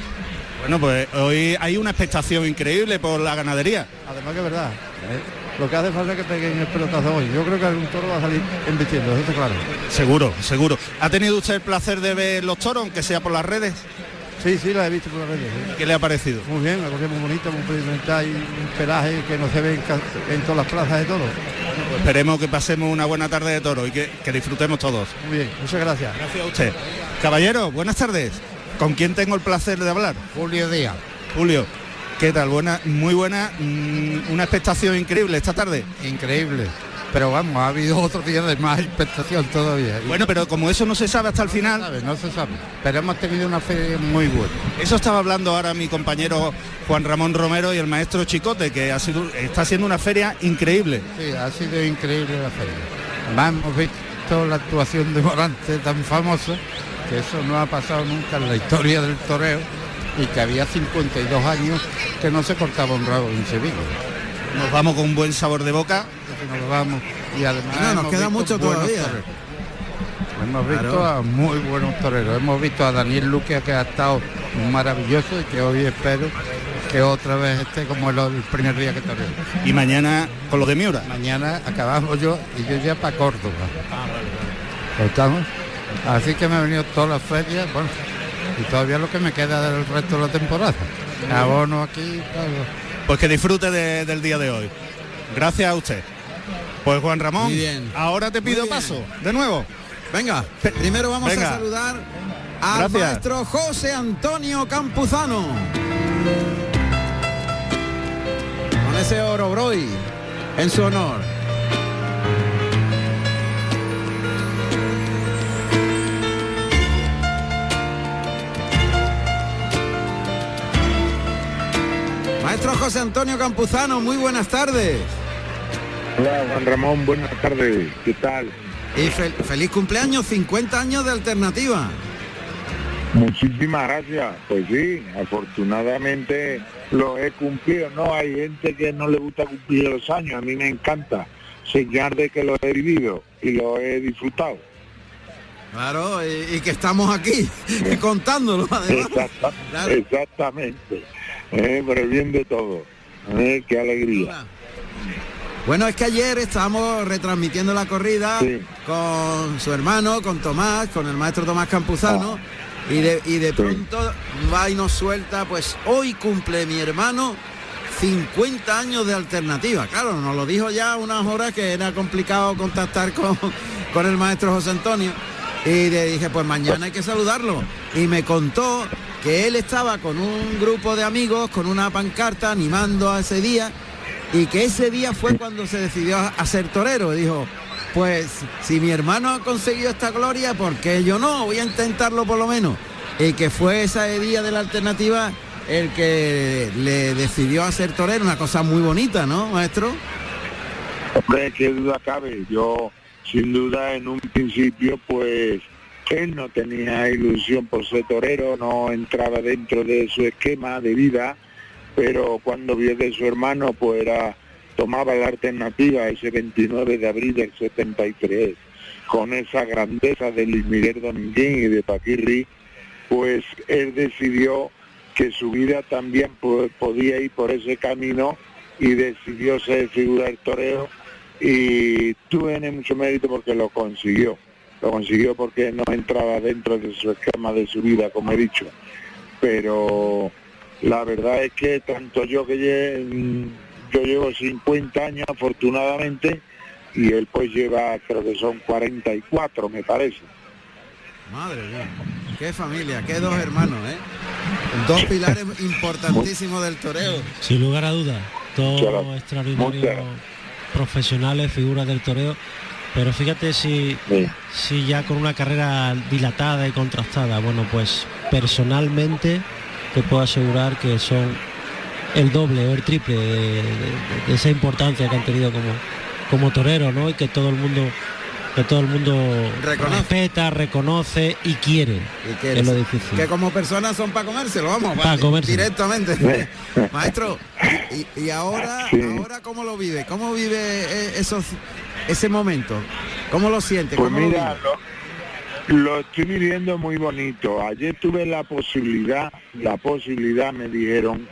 Bueno, 0.60 0.78
pues 0.78 1.08
hoy 1.14 1.56
hay 1.58 1.78
una 1.78 1.90
expectación 1.90 2.46
increíble 2.46 2.98
por 2.98 3.20
la 3.20 3.34
ganadería. 3.34 3.86
además 4.06 4.32
que 4.34 4.38
es 4.38 4.44
verdad. 4.44 4.70
¿eh? 4.70 5.20
Lo 5.58 5.70
que 5.70 5.76
hace 5.76 5.90
falta 5.92 6.12
es 6.12 6.18
que 6.18 6.24
peguen 6.24 6.58
el 6.60 6.66
pelotazo 6.66 7.14
hoy. 7.14 7.30
Yo 7.34 7.42
creo 7.44 7.58
que 7.58 7.64
algún 7.66 7.86
toro 7.86 8.06
va 8.08 8.18
a 8.18 8.20
salir 8.20 8.42
embistiendo, 8.68 9.12
eso 9.12 9.20
está 9.20 9.32
claro. 9.32 9.54
Seguro, 9.88 10.34
seguro. 10.42 10.78
¿Ha 11.00 11.08
tenido 11.08 11.38
usted 11.38 11.54
el 11.54 11.60
placer 11.62 12.00
de 12.00 12.12
ver 12.12 12.44
los 12.44 12.58
toros, 12.58 12.82
aunque 12.82 13.02
sea 13.02 13.20
por 13.20 13.32
las 13.32 13.44
redes? 13.46 13.72
Sí, 14.42 14.58
sí, 14.58 14.74
la 14.74 14.86
he 14.86 14.90
visto 14.90 15.08
por 15.08 15.20
las 15.20 15.28
redes. 15.28 15.52
¿Qué 15.78 15.86
le 15.86 15.94
ha 15.94 15.98
parecido? 15.98 16.42
Muy 16.48 16.62
bien, 16.64 16.80
una 16.80 16.90
cosa 16.90 17.06
muy 17.06 17.20
bonita, 17.20 17.50
muy 17.50 17.60
experimental 17.60 18.26
y 18.26 18.30
un 18.30 18.68
pelaje 18.76 19.22
que 19.28 19.38
no 19.38 19.48
se 19.48 19.60
ve 19.60 19.78
en, 20.30 20.40
todas 20.40 20.56
las 20.56 20.66
plazas 20.66 20.98
de 20.98 21.04
toros. 21.04 21.28
Pues 21.88 22.00
esperemos 22.00 22.40
que 22.40 22.48
pasemos 22.48 22.92
una 22.92 23.04
buena 23.04 23.28
tarde 23.28 23.52
de 23.52 23.60
toro 23.60 23.86
y 23.86 23.92
que, 23.92 24.10
que 24.24 24.32
disfrutemos 24.32 24.80
todos. 24.80 25.08
Muy 25.28 25.38
bien, 25.38 25.50
muchas 25.60 25.80
gracias. 25.80 26.16
Gracias 26.16 26.42
a 26.42 26.46
usted. 26.46 26.72
Caballero, 27.22 27.70
buenas 27.70 27.94
tardes. 27.94 28.32
¿Con 28.78 28.94
quién 28.94 29.14
tengo 29.14 29.36
el 29.36 29.40
placer 29.42 29.78
de 29.78 29.88
hablar? 29.88 30.16
Julio 30.34 30.68
Díaz, 30.68 30.96
Julio. 31.36 31.64
¿Qué 32.18 32.32
tal? 32.32 32.48
Buena, 32.48 32.80
muy 32.84 33.14
buena, 33.14 33.52
mm, 33.58 34.32
una 34.32 34.42
expectación 34.42 34.96
increíble 34.96 35.36
esta 35.36 35.52
tarde. 35.52 35.84
increíble. 36.02 36.66
Pero 37.12 37.30
vamos, 37.30 37.56
ha 37.56 37.68
habido 37.68 37.98
otro 37.98 38.22
día 38.22 38.40
de 38.42 38.56
más 38.56 38.78
expectación 38.78 39.44
todavía. 39.46 40.00
Bueno, 40.06 40.26
pero 40.26 40.48
como 40.48 40.70
eso 40.70 40.86
no 40.86 40.94
se 40.94 41.06
sabe 41.06 41.28
hasta 41.28 41.42
el 41.42 41.48
no 41.48 41.52
se 41.52 41.58
final, 41.58 41.80
sabe, 41.80 42.02
no 42.02 42.16
se 42.16 42.30
sabe. 42.30 42.52
Pero 42.82 42.98
hemos 43.00 43.16
tenido 43.18 43.46
una 43.46 43.60
feria 43.60 43.98
muy 43.98 44.28
buena. 44.28 44.52
eso 44.80 44.96
estaba 44.96 45.18
hablando 45.18 45.54
ahora 45.54 45.74
mi 45.74 45.88
compañero 45.88 46.54
Juan 46.88 47.04
Ramón 47.04 47.34
Romero 47.34 47.74
y 47.74 47.78
el 47.78 47.86
maestro 47.86 48.24
Chicote, 48.24 48.70
que 48.70 48.92
ha 48.92 48.98
sido, 48.98 49.28
está 49.34 49.64
siendo 49.64 49.86
una 49.86 49.98
feria 49.98 50.36
increíble. 50.40 51.02
Sí, 51.18 51.32
ha 51.32 51.50
sido 51.50 51.84
increíble 51.84 52.40
la 52.40 52.50
feria. 52.50 52.74
Además 53.26 53.52
hemos 53.52 53.76
visto 53.76 54.46
la 54.46 54.56
actuación 54.56 55.12
de 55.12 55.20
Morante 55.20 55.78
tan 55.78 56.02
famosa, 56.04 56.54
que 57.10 57.18
eso 57.18 57.42
no 57.46 57.58
ha 57.58 57.66
pasado 57.66 58.04
nunca 58.06 58.38
en 58.38 58.48
la 58.48 58.56
historia 58.56 59.02
del 59.02 59.16
toreo, 59.16 59.60
y 60.18 60.26
que 60.26 60.40
había 60.40 60.64
52 60.64 61.44
años 61.44 61.80
que 62.20 62.30
no 62.30 62.42
se 62.42 62.54
cortaba 62.54 62.94
un 62.94 63.04
rabo 63.04 63.28
en 63.28 63.44
Sevilla. 63.46 64.11
Nos 64.56 64.70
vamos 64.70 64.94
con 64.94 65.04
un 65.04 65.14
buen 65.14 65.32
sabor 65.32 65.64
de 65.64 65.72
boca. 65.72 66.04
Nos 66.60 66.68
vamos 66.68 67.00
y 67.38 67.44
además 67.44 67.76
No, 67.80 68.02
nos 68.02 68.10
queda 68.10 68.28
mucho 68.28 68.58
todavía. 68.58 69.02
Hemos 70.42 70.68
visto 70.68 70.82
Claro. 70.90 71.06
a 71.06 71.22
muy 71.22 71.58
buenos 71.58 71.98
toreros. 72.00 72.36
Hemos 72.36 72.60
visto 72.60 72.84
a 72.84 72.92
Daniel 72.92 73.26
Luque 73.30 73.60
que 73.62 73.72
ha 73.72 73.82
estado 73.82 74.20
maravilloso 74.70 75.40
y 75.40 75.44
que 75.44 75.60
hoy 75.62 75.84
espero 75.86 76.28
que 76.90 77.00
otra 77.00 77.36
vez 77.36 77.60
esté 77.60 77.84
como 77.86 78.10
el, 78.10 78.18
el 78.18 78.42
primer 78.50 78.76
día 78.76 78.92
que 78.92 79.00
toreo. 79.00 79.26
Y 79.64 79.72
mañana 79.72 80.28
con 80.50 80.58
los 80.60 80.68
de 80.68 80.74
Miura. 80.74 81.02
Mañana 81.08 81.60
acabamos 81.66 82.20
yo 82.20 82.38
y 82.58 82.68
yo 82.68 82.76
ya 82.82 82.94
para 82.96 83.16
Córdoba. 83.16 83.52
¿Estamos? 85.04 85.42
Así 86.08 86.34
que 86.34 86.48
me 86.48 86.58
he 86.58 86.62
venido 86.62 86.84
todas 86.94 87.10
las 87.10 87.22
ferias, 87.22 87.72
bueno, 87.72 87.88
y 88.60 88.62
todavía 88.70 88.98
lo 88.98 89.10
que 89.10 89.18
me 89.18 89.32
queda 89.32 89.70
del 89.70 89.86
resto 89.86 90.16
de 90.16 90.22
la 90.26 90.32
temporada. 90.32 90.74
Abono 91.34 91.82
aquí, 91.82 92.20
claro. 92.32 92.91
Pues 93.06 93.18
que 93.18 93.28
disfrute 93.28 93.70
de- 93.70 94.04
del 94.04 94.22
día 94.22 94.38
de 94.38 94.50
hoy. 94.50 94.70
Gracias 95.36 95.70
a 95.70 95.74
usted. 95.74 96.02
Pues 96.84 97.00
Juan 97.00 97.20
Ramón, 97.20 97.44
Muy 97.44 97.54
bien. 97.56 97.90
ahora 97.94 98.30
te 98.30 98.42
pido 98.42 98.66
paso, 98.66 99.02
de 99.22 99.32
nuevo. 99.32 99.64
Venga, 100.12 100.44
primero 100.78 101.10
vamos 101.10 101.30
Venga. 101.30 101.50
a 101.50 101.52
saludar 101.54 101.96
al 102.60 102.78
Gracias. 102.80 103.02
maestro 103.02 103.44
José 103.44 103.92
Antonio 103.92 104.66
Campuzano. 104.68 105.46
Con 108.86 108.96
ese 109.00 109.20
oro 109.22 109.50
broy 109.50 109.86
en 110.58 110.70
su 110.70 110.82
honor. 110.82 111.20
José 122.70 123.00
Antonio 123.00 123.38
Campuzano, 123.38 124.00
muy 124.00 124.16
buenas 124.16 124.48
tardes. 124.48 124.98
Hola 126.18 126.44
Juan 126.52 126.66
Ramón, 126.66 127.06
buenas 127.06 127.30
tardes. 127.40 127.88
¿Qué 128.04 128.12
tal? 128.14 128.46
Y 128.96 129.08
fel- 129.08 129.32
feliz 129.44 129.70
cumpleaños, 129.70 130.26
50 130.26 130.80
años 130.80 131.04
de 131.04 131.10
alternativa. 131.12 131.90
Muchísimas 133.14 133.88
gracias. 133.88 134.34
Pues 134.48 134.66
sí, 134.68 135.02
afortunadamente 135.20 136.60
lo 136.90 137.18
he 137.18 137.30
cumplido. 137.32 137.90
No, 137.90 138.14
hay 138.14 138.34
gente 138.34 138.74
que 138.74 138.92
no 138.92 139.06
le 139.08 139.18
gusta 139.18 139.44
cumplir 139.44 139.88
los 139.88 140.08
años. 140.10 140.34
A 140.34 140.40
mí 140.40 140.56
me 140.56 140.68
encanta 140.68 141.26
señalar 141.70 142.16
de 142.16 142.30
que 142.30 142.42
lo 142.44 142.56
he 142.62 142.72
vivido 142.72 143.22
y 143.42 143.52
lo 143.52 143.78
he 143.78 144.00
disfrutado. 144.00 144.58
Claro, 145.72 146.20
y, 146.26 146.56
y 146.56 146.60
que 146.60 146.70
estamos 146.70 147.14
aquí 147.16 147.48
contándolo 148.00 148.66
además. 148.70 149.08
Exacta- 149.10 149.52
Claro. 149.70 149.92
Exactamente. 149.94 151.04
Eh, 151.52 151.82
por 151.84 151.98
el 151.98 152.08
bien 152.08 152.32
de 152.32 152.44
todo. 152.44 152.82
Eh, 153.36 153.62
qué 153.68 153.80
alegría. 153.80 154.44
Bueno, 155.66 155.86
es 155.86 155.94
que 155.94 156.04
ayer 156.06 156.38
estábamos 156.38 157.06
retransmitiendo 157.06 157.72
la 157.72 157.86
corrida 157.86 158.40
Sí. 158.40 158.58
con 158.84 159.60
su 159.60 159.72
hermano, 159.72 160.20
con 160.22 160.38
Tomás, 160.40 160.88
con 160.88 161.06
el 161.06 161.16
maestro 161.16 161.44
Tomás 161.44 161.68
Campuzano, 161.68 162.38
y 162.90 162.94
de, 163.00 163.20
y 163.26 163.36
de 163.38 163.50
Sí. 163.50 163.54
pronto 163.56 164.12
va 164.52 164.68
y 164.70 164.74
nos 164.74 164.90
suelta, 164.92 165.44
pues 165.44 165.76
hoy 165.86 166.14
cumple 166.14 166.66
mi 166.66 166.80
hermano 166.80 167.36
50 168.00 168.80
años 168.80 169.06
de 169.06 169.14
alternativa. 169.14 169.86
Claro, 169.86 170.14
nos 170.20 170.34
lo 170.34 170.46
dijo 170.46 170.70
ya 170.70 170.96
unas 170.96 171.24
horas 171.26 171.52
que 171.52 171.72
era 171.72 171.92
complicado 171.92 172.56
contactar 172.56 173.12
con, 173.12 173.38
con 173.94 174.06
el 174.06 174.16
maestro 174.16 174.52
José 174.52 174.70
Antonio. 174.70 175.12
Y 175.64 175.90
le 175.90 176.06
dije, 176.06 176.28
pues 176.28 176.44
mañana 176.44 176.86
hay 176.86 176.90
que 176.92 177.04
saludarlo. 177.04 177.62
Y 177.94 178.08
me 178.08 178.24
contó 178.24 178.84
que 179.22 179.46
él 179.46 179.56
estaba 179.56 179.98
con 179.98 180.18
un 180.18 180.60
grupo 180.60 180.96
de 180.96 181.04
amigos, 181.04 181.48
con 181.50 181.66
una 181.66 181.90
pancarta 181.90 182.50
animando 182.50 183.10
a 183.10 183.20
ese 183.20 183.40
día, 183.40 183.70
y 184.32 184.46
que 184.46 184.64
ese 184.64 184.90
día 184.90 185.12
fue 185.12 185.36
cuando 185.36 185.66
se 185.66 185.78
decidió 185.78 186.18
a, 186.18 186.46
ser 186.46 186.68
torero. 186.68 187.12
Dijo, 187.12 187.46
pues 187.94 188.40
si 188.62 188.80
mi 188.80 188.90
hermano 188.90 189.30
ha 189.30 189.40
conseguido 189.40 189.90
esta 189.90 190.10
gloria, 190.10 190.54
¿por 190.54 190.74
qué 190.76 191.04
yo 191.04 191.18
no? 191.18 191.44
Voy 191.44 191.58
a 191.58 191.64
intentarlo 191.64 192.24
por 192.24 192.38
lo 192.38 192.46
menos. 192.46 192.76
Y 193.18 193.34
que 193.34 193.50
fue 193.50 193.84
ese 193.84 194.18
día 194.18 194.42
de 194.42 194.50
la 194.50 194.60
alternativa 194.60 195.30
el 195.68 195.90
que 195.90 196.70
le 196.76 197.14
decidió 197.14 197.62
a 197.62 197.70
ser 197.70 197.92
torero, 197.92 198.24
una 198.24 198.38
cosa 198.38 198.62
muy 198.62 198.82
bonita, 198.82 199.26
¿no, 199.26 199.48
maestro? 199.48 199.92
Hombre, 201.14 201.52
qué 201.52 201.68
duda 201.68 202.00
cabe. 202.04 202.44
Yo, 202.50 202.90
sin 203.30 203.52
duda, 203.52 203.94
en 203.94 204.08
un 204.08 204.18
principio, 204.18 204.98
pues 205.06 205.60
él 206.10 206.34
no 206.34 206.48
tenía 206.48 207.08
ilusión 207.08 207.66
por 207.66 207.86
ser 207.86 208.04
torero, 208.06 208.56
no 208.56 208.92
entraba 208.92 209.40
dentro 209.40 209.84
de 209.84 210.08
su 210.08 210.22
esquema 210.22 210.80
de 210.80 210.94
vida, 210.94 211.36
pero 211.94 212.40
cuando 212.42 212.76
vio 212.76 212.96
de 212.96 213.12
su 213.12 213.26
hermano, 213.26 213.72
pues 213.72 214.02
era, 214.02 214.36
tomaba 214.76 215.14
la 215.14 215.28
alternativa 215.28 216.08
ese 216.08 216.30
29 216.30 216.98
de 216.98 217.08
abril 217.08 217.34
del 217.34 217.52
73, 217.58 218.54
con 219.06 219.32
esa 219.32 219.64
grandeza 219.64 220.30
de 220.30 220.46
Luis 220.46 220.64
Miguel 220.66 221.00
Dominguín 221.00 221.64
y 221.64 221.68
de 221.68 221.82
Paquirri, 221.82 222.46
pues 223.08 223.44
él 223.68 223.94
decidió 223.94 224.70
que 225.14 225.30
su 225.30 225.50
vida 225.50 225.82
también 225.82 226.30
podía 226.78 227.20
ir 227.20 227.30
por 227.32 227.50
ese 227.50 227.76
camino 227.76 228.38
y 228.78 228.94
decidió 228.94 229.60
ser 229.60 229.88
figura 229.90 230.24
del 230.24 230.38
toreo 230.38 230.88
y 231.40 232.14
tiene 232.28 232.70
mucho 232.70 232.96
mérito 232.96 233.28
porque 233.28 233.54
lo 233.54 233.68
consiguió. 233.68 234.38
Lo 234.82 234.90
consiguió 234.90 235.34
porque 235.36 235.70
no 235.72 235.84
entraba 235.92 236.40
dentro 236.40 236.76
de 236.76 236.92
su 236.94 237.12
esquema 237.12 237.52
de 237.52 237.66
su 237.68 237.80
vida, 237.80 238.10
como 238.10 238.32
he 238.32 238.36
dicho. 238.36 238.66
Pero 239.40 240.30
la 240.82 241.04
verdad 241.04 241.44
es 241.44 241.52
que 241.52 241.80
tanto 241.80 242.24
yo 242.24 242.44
que 242.46 242.56
lle- 242.56 243.48
yo 243.92 244.02
llevo 244.02 244.32
50 244.32 245.04
años 245.06 245.26
afortunadamente 245.28 246.40
y 246.94 247.12
él 247.12 247.26
pues 247.30 247.50
lleva 247.50 247.98
creo 248.06 248.22
que 248.24 248.34
son 248.34 248.58
44 248.66 249.68
me 249.68 249.82
parece. 249.84 250.18
Madre 251.32 251.62
mía, 251.62 251.86
qué 252.38 252.52
familia, 252.52 253.02
qué 253.06 253.20
dos 253.20 253.34
hermanos, 253.34 253.78
¿eh? 253.88 253.96
Dos 254.88 255.04
pilares 255.04 255.44
importantísimos 255.60 256.62
del 256.64 256.76
toreo. 256.76 257.14
Sin 257.40 257.60
lugar 257.60 257.84
a 257.84 257.90
dudas, 257.90 258.18
todos 258.56 259.16
extraordinarios 259.16 259.74
Muchas. 259.84 260.04
profesionales, 260.74 261.52
figuras 261.52 261.86
del 261.86 262.00
toreo. 262.00 262.36
Pero 262.94 263.12
fíjate 263.12 263.52
si, 263.54 263.96
Sí. 264.08 264.26
si 264.52 264.86
ya 264.86 265.02
con 265.04 265.16
una 265.16 265.32
carrera 265.34 265.94
dilatada 266.10 266.68
y 266.68 266.72
contrastada, 266.72 267.38
bueno, 267.38 267.66
pues 267.72 268.06
personalmente 268.30 269.40
te 269.94 270.02
puedo 270.02 270.22
asegurar 270.22 270.78
que 270.78 270.98
son 270.98 271.34
el 272.14 272.30
doble 272.32 272.68
o 272.68 272.72
el 272.74 272.82
triple 272.82 273.16
de, 273.16 273.26
de- 273.62 273.62
de 274.28 274.34
esa 274.34 274.50
importancia 274.50 275.08
que 275.08 275.16
han 275.16 275.24
tenido 275.24 275.50
como, 275.50 275.72
como 276.30 276.50
torero, 276.50 276.92
¿no? 276.92 277.08
Y 277.08 277.14
que 277.14 277.28
todo 277.28 277.48
el 277.48 277.54
mundo 277.56 277.82
que 278.54 278.64
todo 278.64 278.80
el 278.80 278.86
mundo 278.86 279.14
Reconoce. 279.62 279.96
respeta, 279.96 280.50
reconoce 280.50 281.36
y 281.44 281.54
quiere. 281.54 281.96
Y 282.30 282.34
quiere 282.40 282.60
es 282.60 282.66
lo 282.66 282.74
difícil. 282.74 283.16
Que 283.18 283.26
como 283.26 283.50
personas 283.50 283.96
son 283.96 284.10
para 284.10 284.26
comérselo, 284.26 284.68
vamos, 284.68 284.96
Pa' 284.98 285.14
va- 285.14 285.18
comérselo. 285.18 285.56
directamente. 285.56 286.48
Maestro, 286.92 287.38
y, 288.16 288.20
y 288.20 288.30
ahora, 288.30 288.86
Sí. 288.90 289.00
ahora 289.18 289.40
cómo 289.40 289.64
lo 289.64 289.76
vive? 289.78 290.04
¿Cómo 290.06 290.32
vive 290.34 290.56
eh, 290.58 291.12
esos, 291.16 291.44
ese 292.08 292.28
momento? 292.28 292.74
¿Cómo 293.30 293.48
lo 293.48 293.60
siente? 293.60 293.96
Pues 293.96 294.08
¿Cómo 294.10 294.20
lo 294.20 294.26
mira, 294.28 294.54
vive? 294.54 295.76
lo, 295.78 295.82
lo 295.84 296.00
estoy 296.00 296.24
viviendo 296.24 296.76
muy 296.76 296.96
bonito. 296.98 297.62
Ayer 297.66 297.96
tuve 297.98 298.26
la 298.26 298.42
posibilidad, 298.44 299.32
la 299.54 299.78
posibilidad 299.78 300.52
me 300.52 300.68
dijeron, 300.68 301.26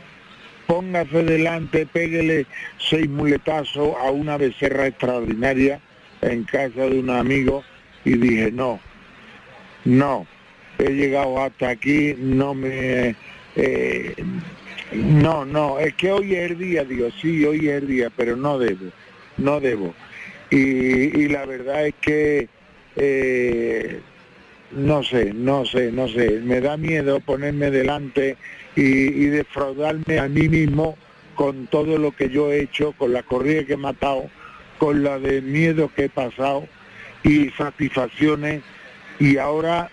póngase 0.65 1.23
delante, 1.23 1.85
péguele 1.85 2.47
seis 2.79 3.07
muletazos 3.09 3.93
a 4.03 4.09
una 4.09 4.37
becerra 4.37 4.87
extraordinaria 4.87 5.79
en 6.21 6.43
casa 6.43 6.81
de 6.81 6.99
un 6.99 7.09
amigo 7.09 7.63
y 8.05 8.17
dije, 8.17 8.51
no, 8.51 8.79
no, 9.85 10.25
he 10.77 10.89
llegado 10.91 11.41
hasta 11.41 11.69
aquí, 11.69 12.15
no 12.17 12.53
me... 12.53 13.15
eh, 13.55 14.15
no, 14.93 15.45
no, 15.45 15.79
es 15.79 15.93
que 15.95 16.11
hoy 16.11 16.35
es 16.35 16.51
el 16.51 16.57
día, 16.57 16.83
digo, 16.83 17.09
sí, 17.21 17.45
hoy 17.45 17.69
es 17.69 17.81
el 17.81 17.87
día, 17.87 18.09
pero 18.15 18.35
no 18.35 18.59
debo, 18.59 18.91
no 19.37 19.59
debo. 19.59 19.93
Y, 20.49 20.57
y 20.57 21.29
la 21.29 21.45
verdad 21.45 21.87
es 21.87 21.95
que 22.01 22.49
eh, 22.95 24.01
no 24.71 25.03
sé, 25.03 25.33
no 25.33 25.65
sé, 25.65 25.91
no 25.91 26.07
sé, 26.07 26.41
me 26.43 26.61
da 26.61 26.77
miedo 26.77 27.19
ponerme 27.19 27.71
delante 27.71 28.37
y, 28.75 28.81
y 28.81 29.25
defraudarme 29.27 30.19
a 30.19 30.27
mí 30.27 30.49
mismo 30.49 30.97
con 31.35 31.67
todo 31.67 31.97
lo 31.97 32.11
que 32.11 32.29
yo 32.29 32.51
he 32.51 32.61
hecho, 32.61 32.93
con 32.93 33.13
la 33.13 33.23
corrida 33.23 33.63
que 33.65 33.73
he 33.73 33.77
matado, 33.77 34.29
con 34.81 35.03
la 35.03 35.19
de 35.19 35.43
miedo 35.43 35.91
que 35.95 36.05
he 36.05 36.09
pasado 36.09 36.67
y 37.23 37.51
satisfacciones 37.51 38.63
y 39.19 39.37
ahora 39.37 39.91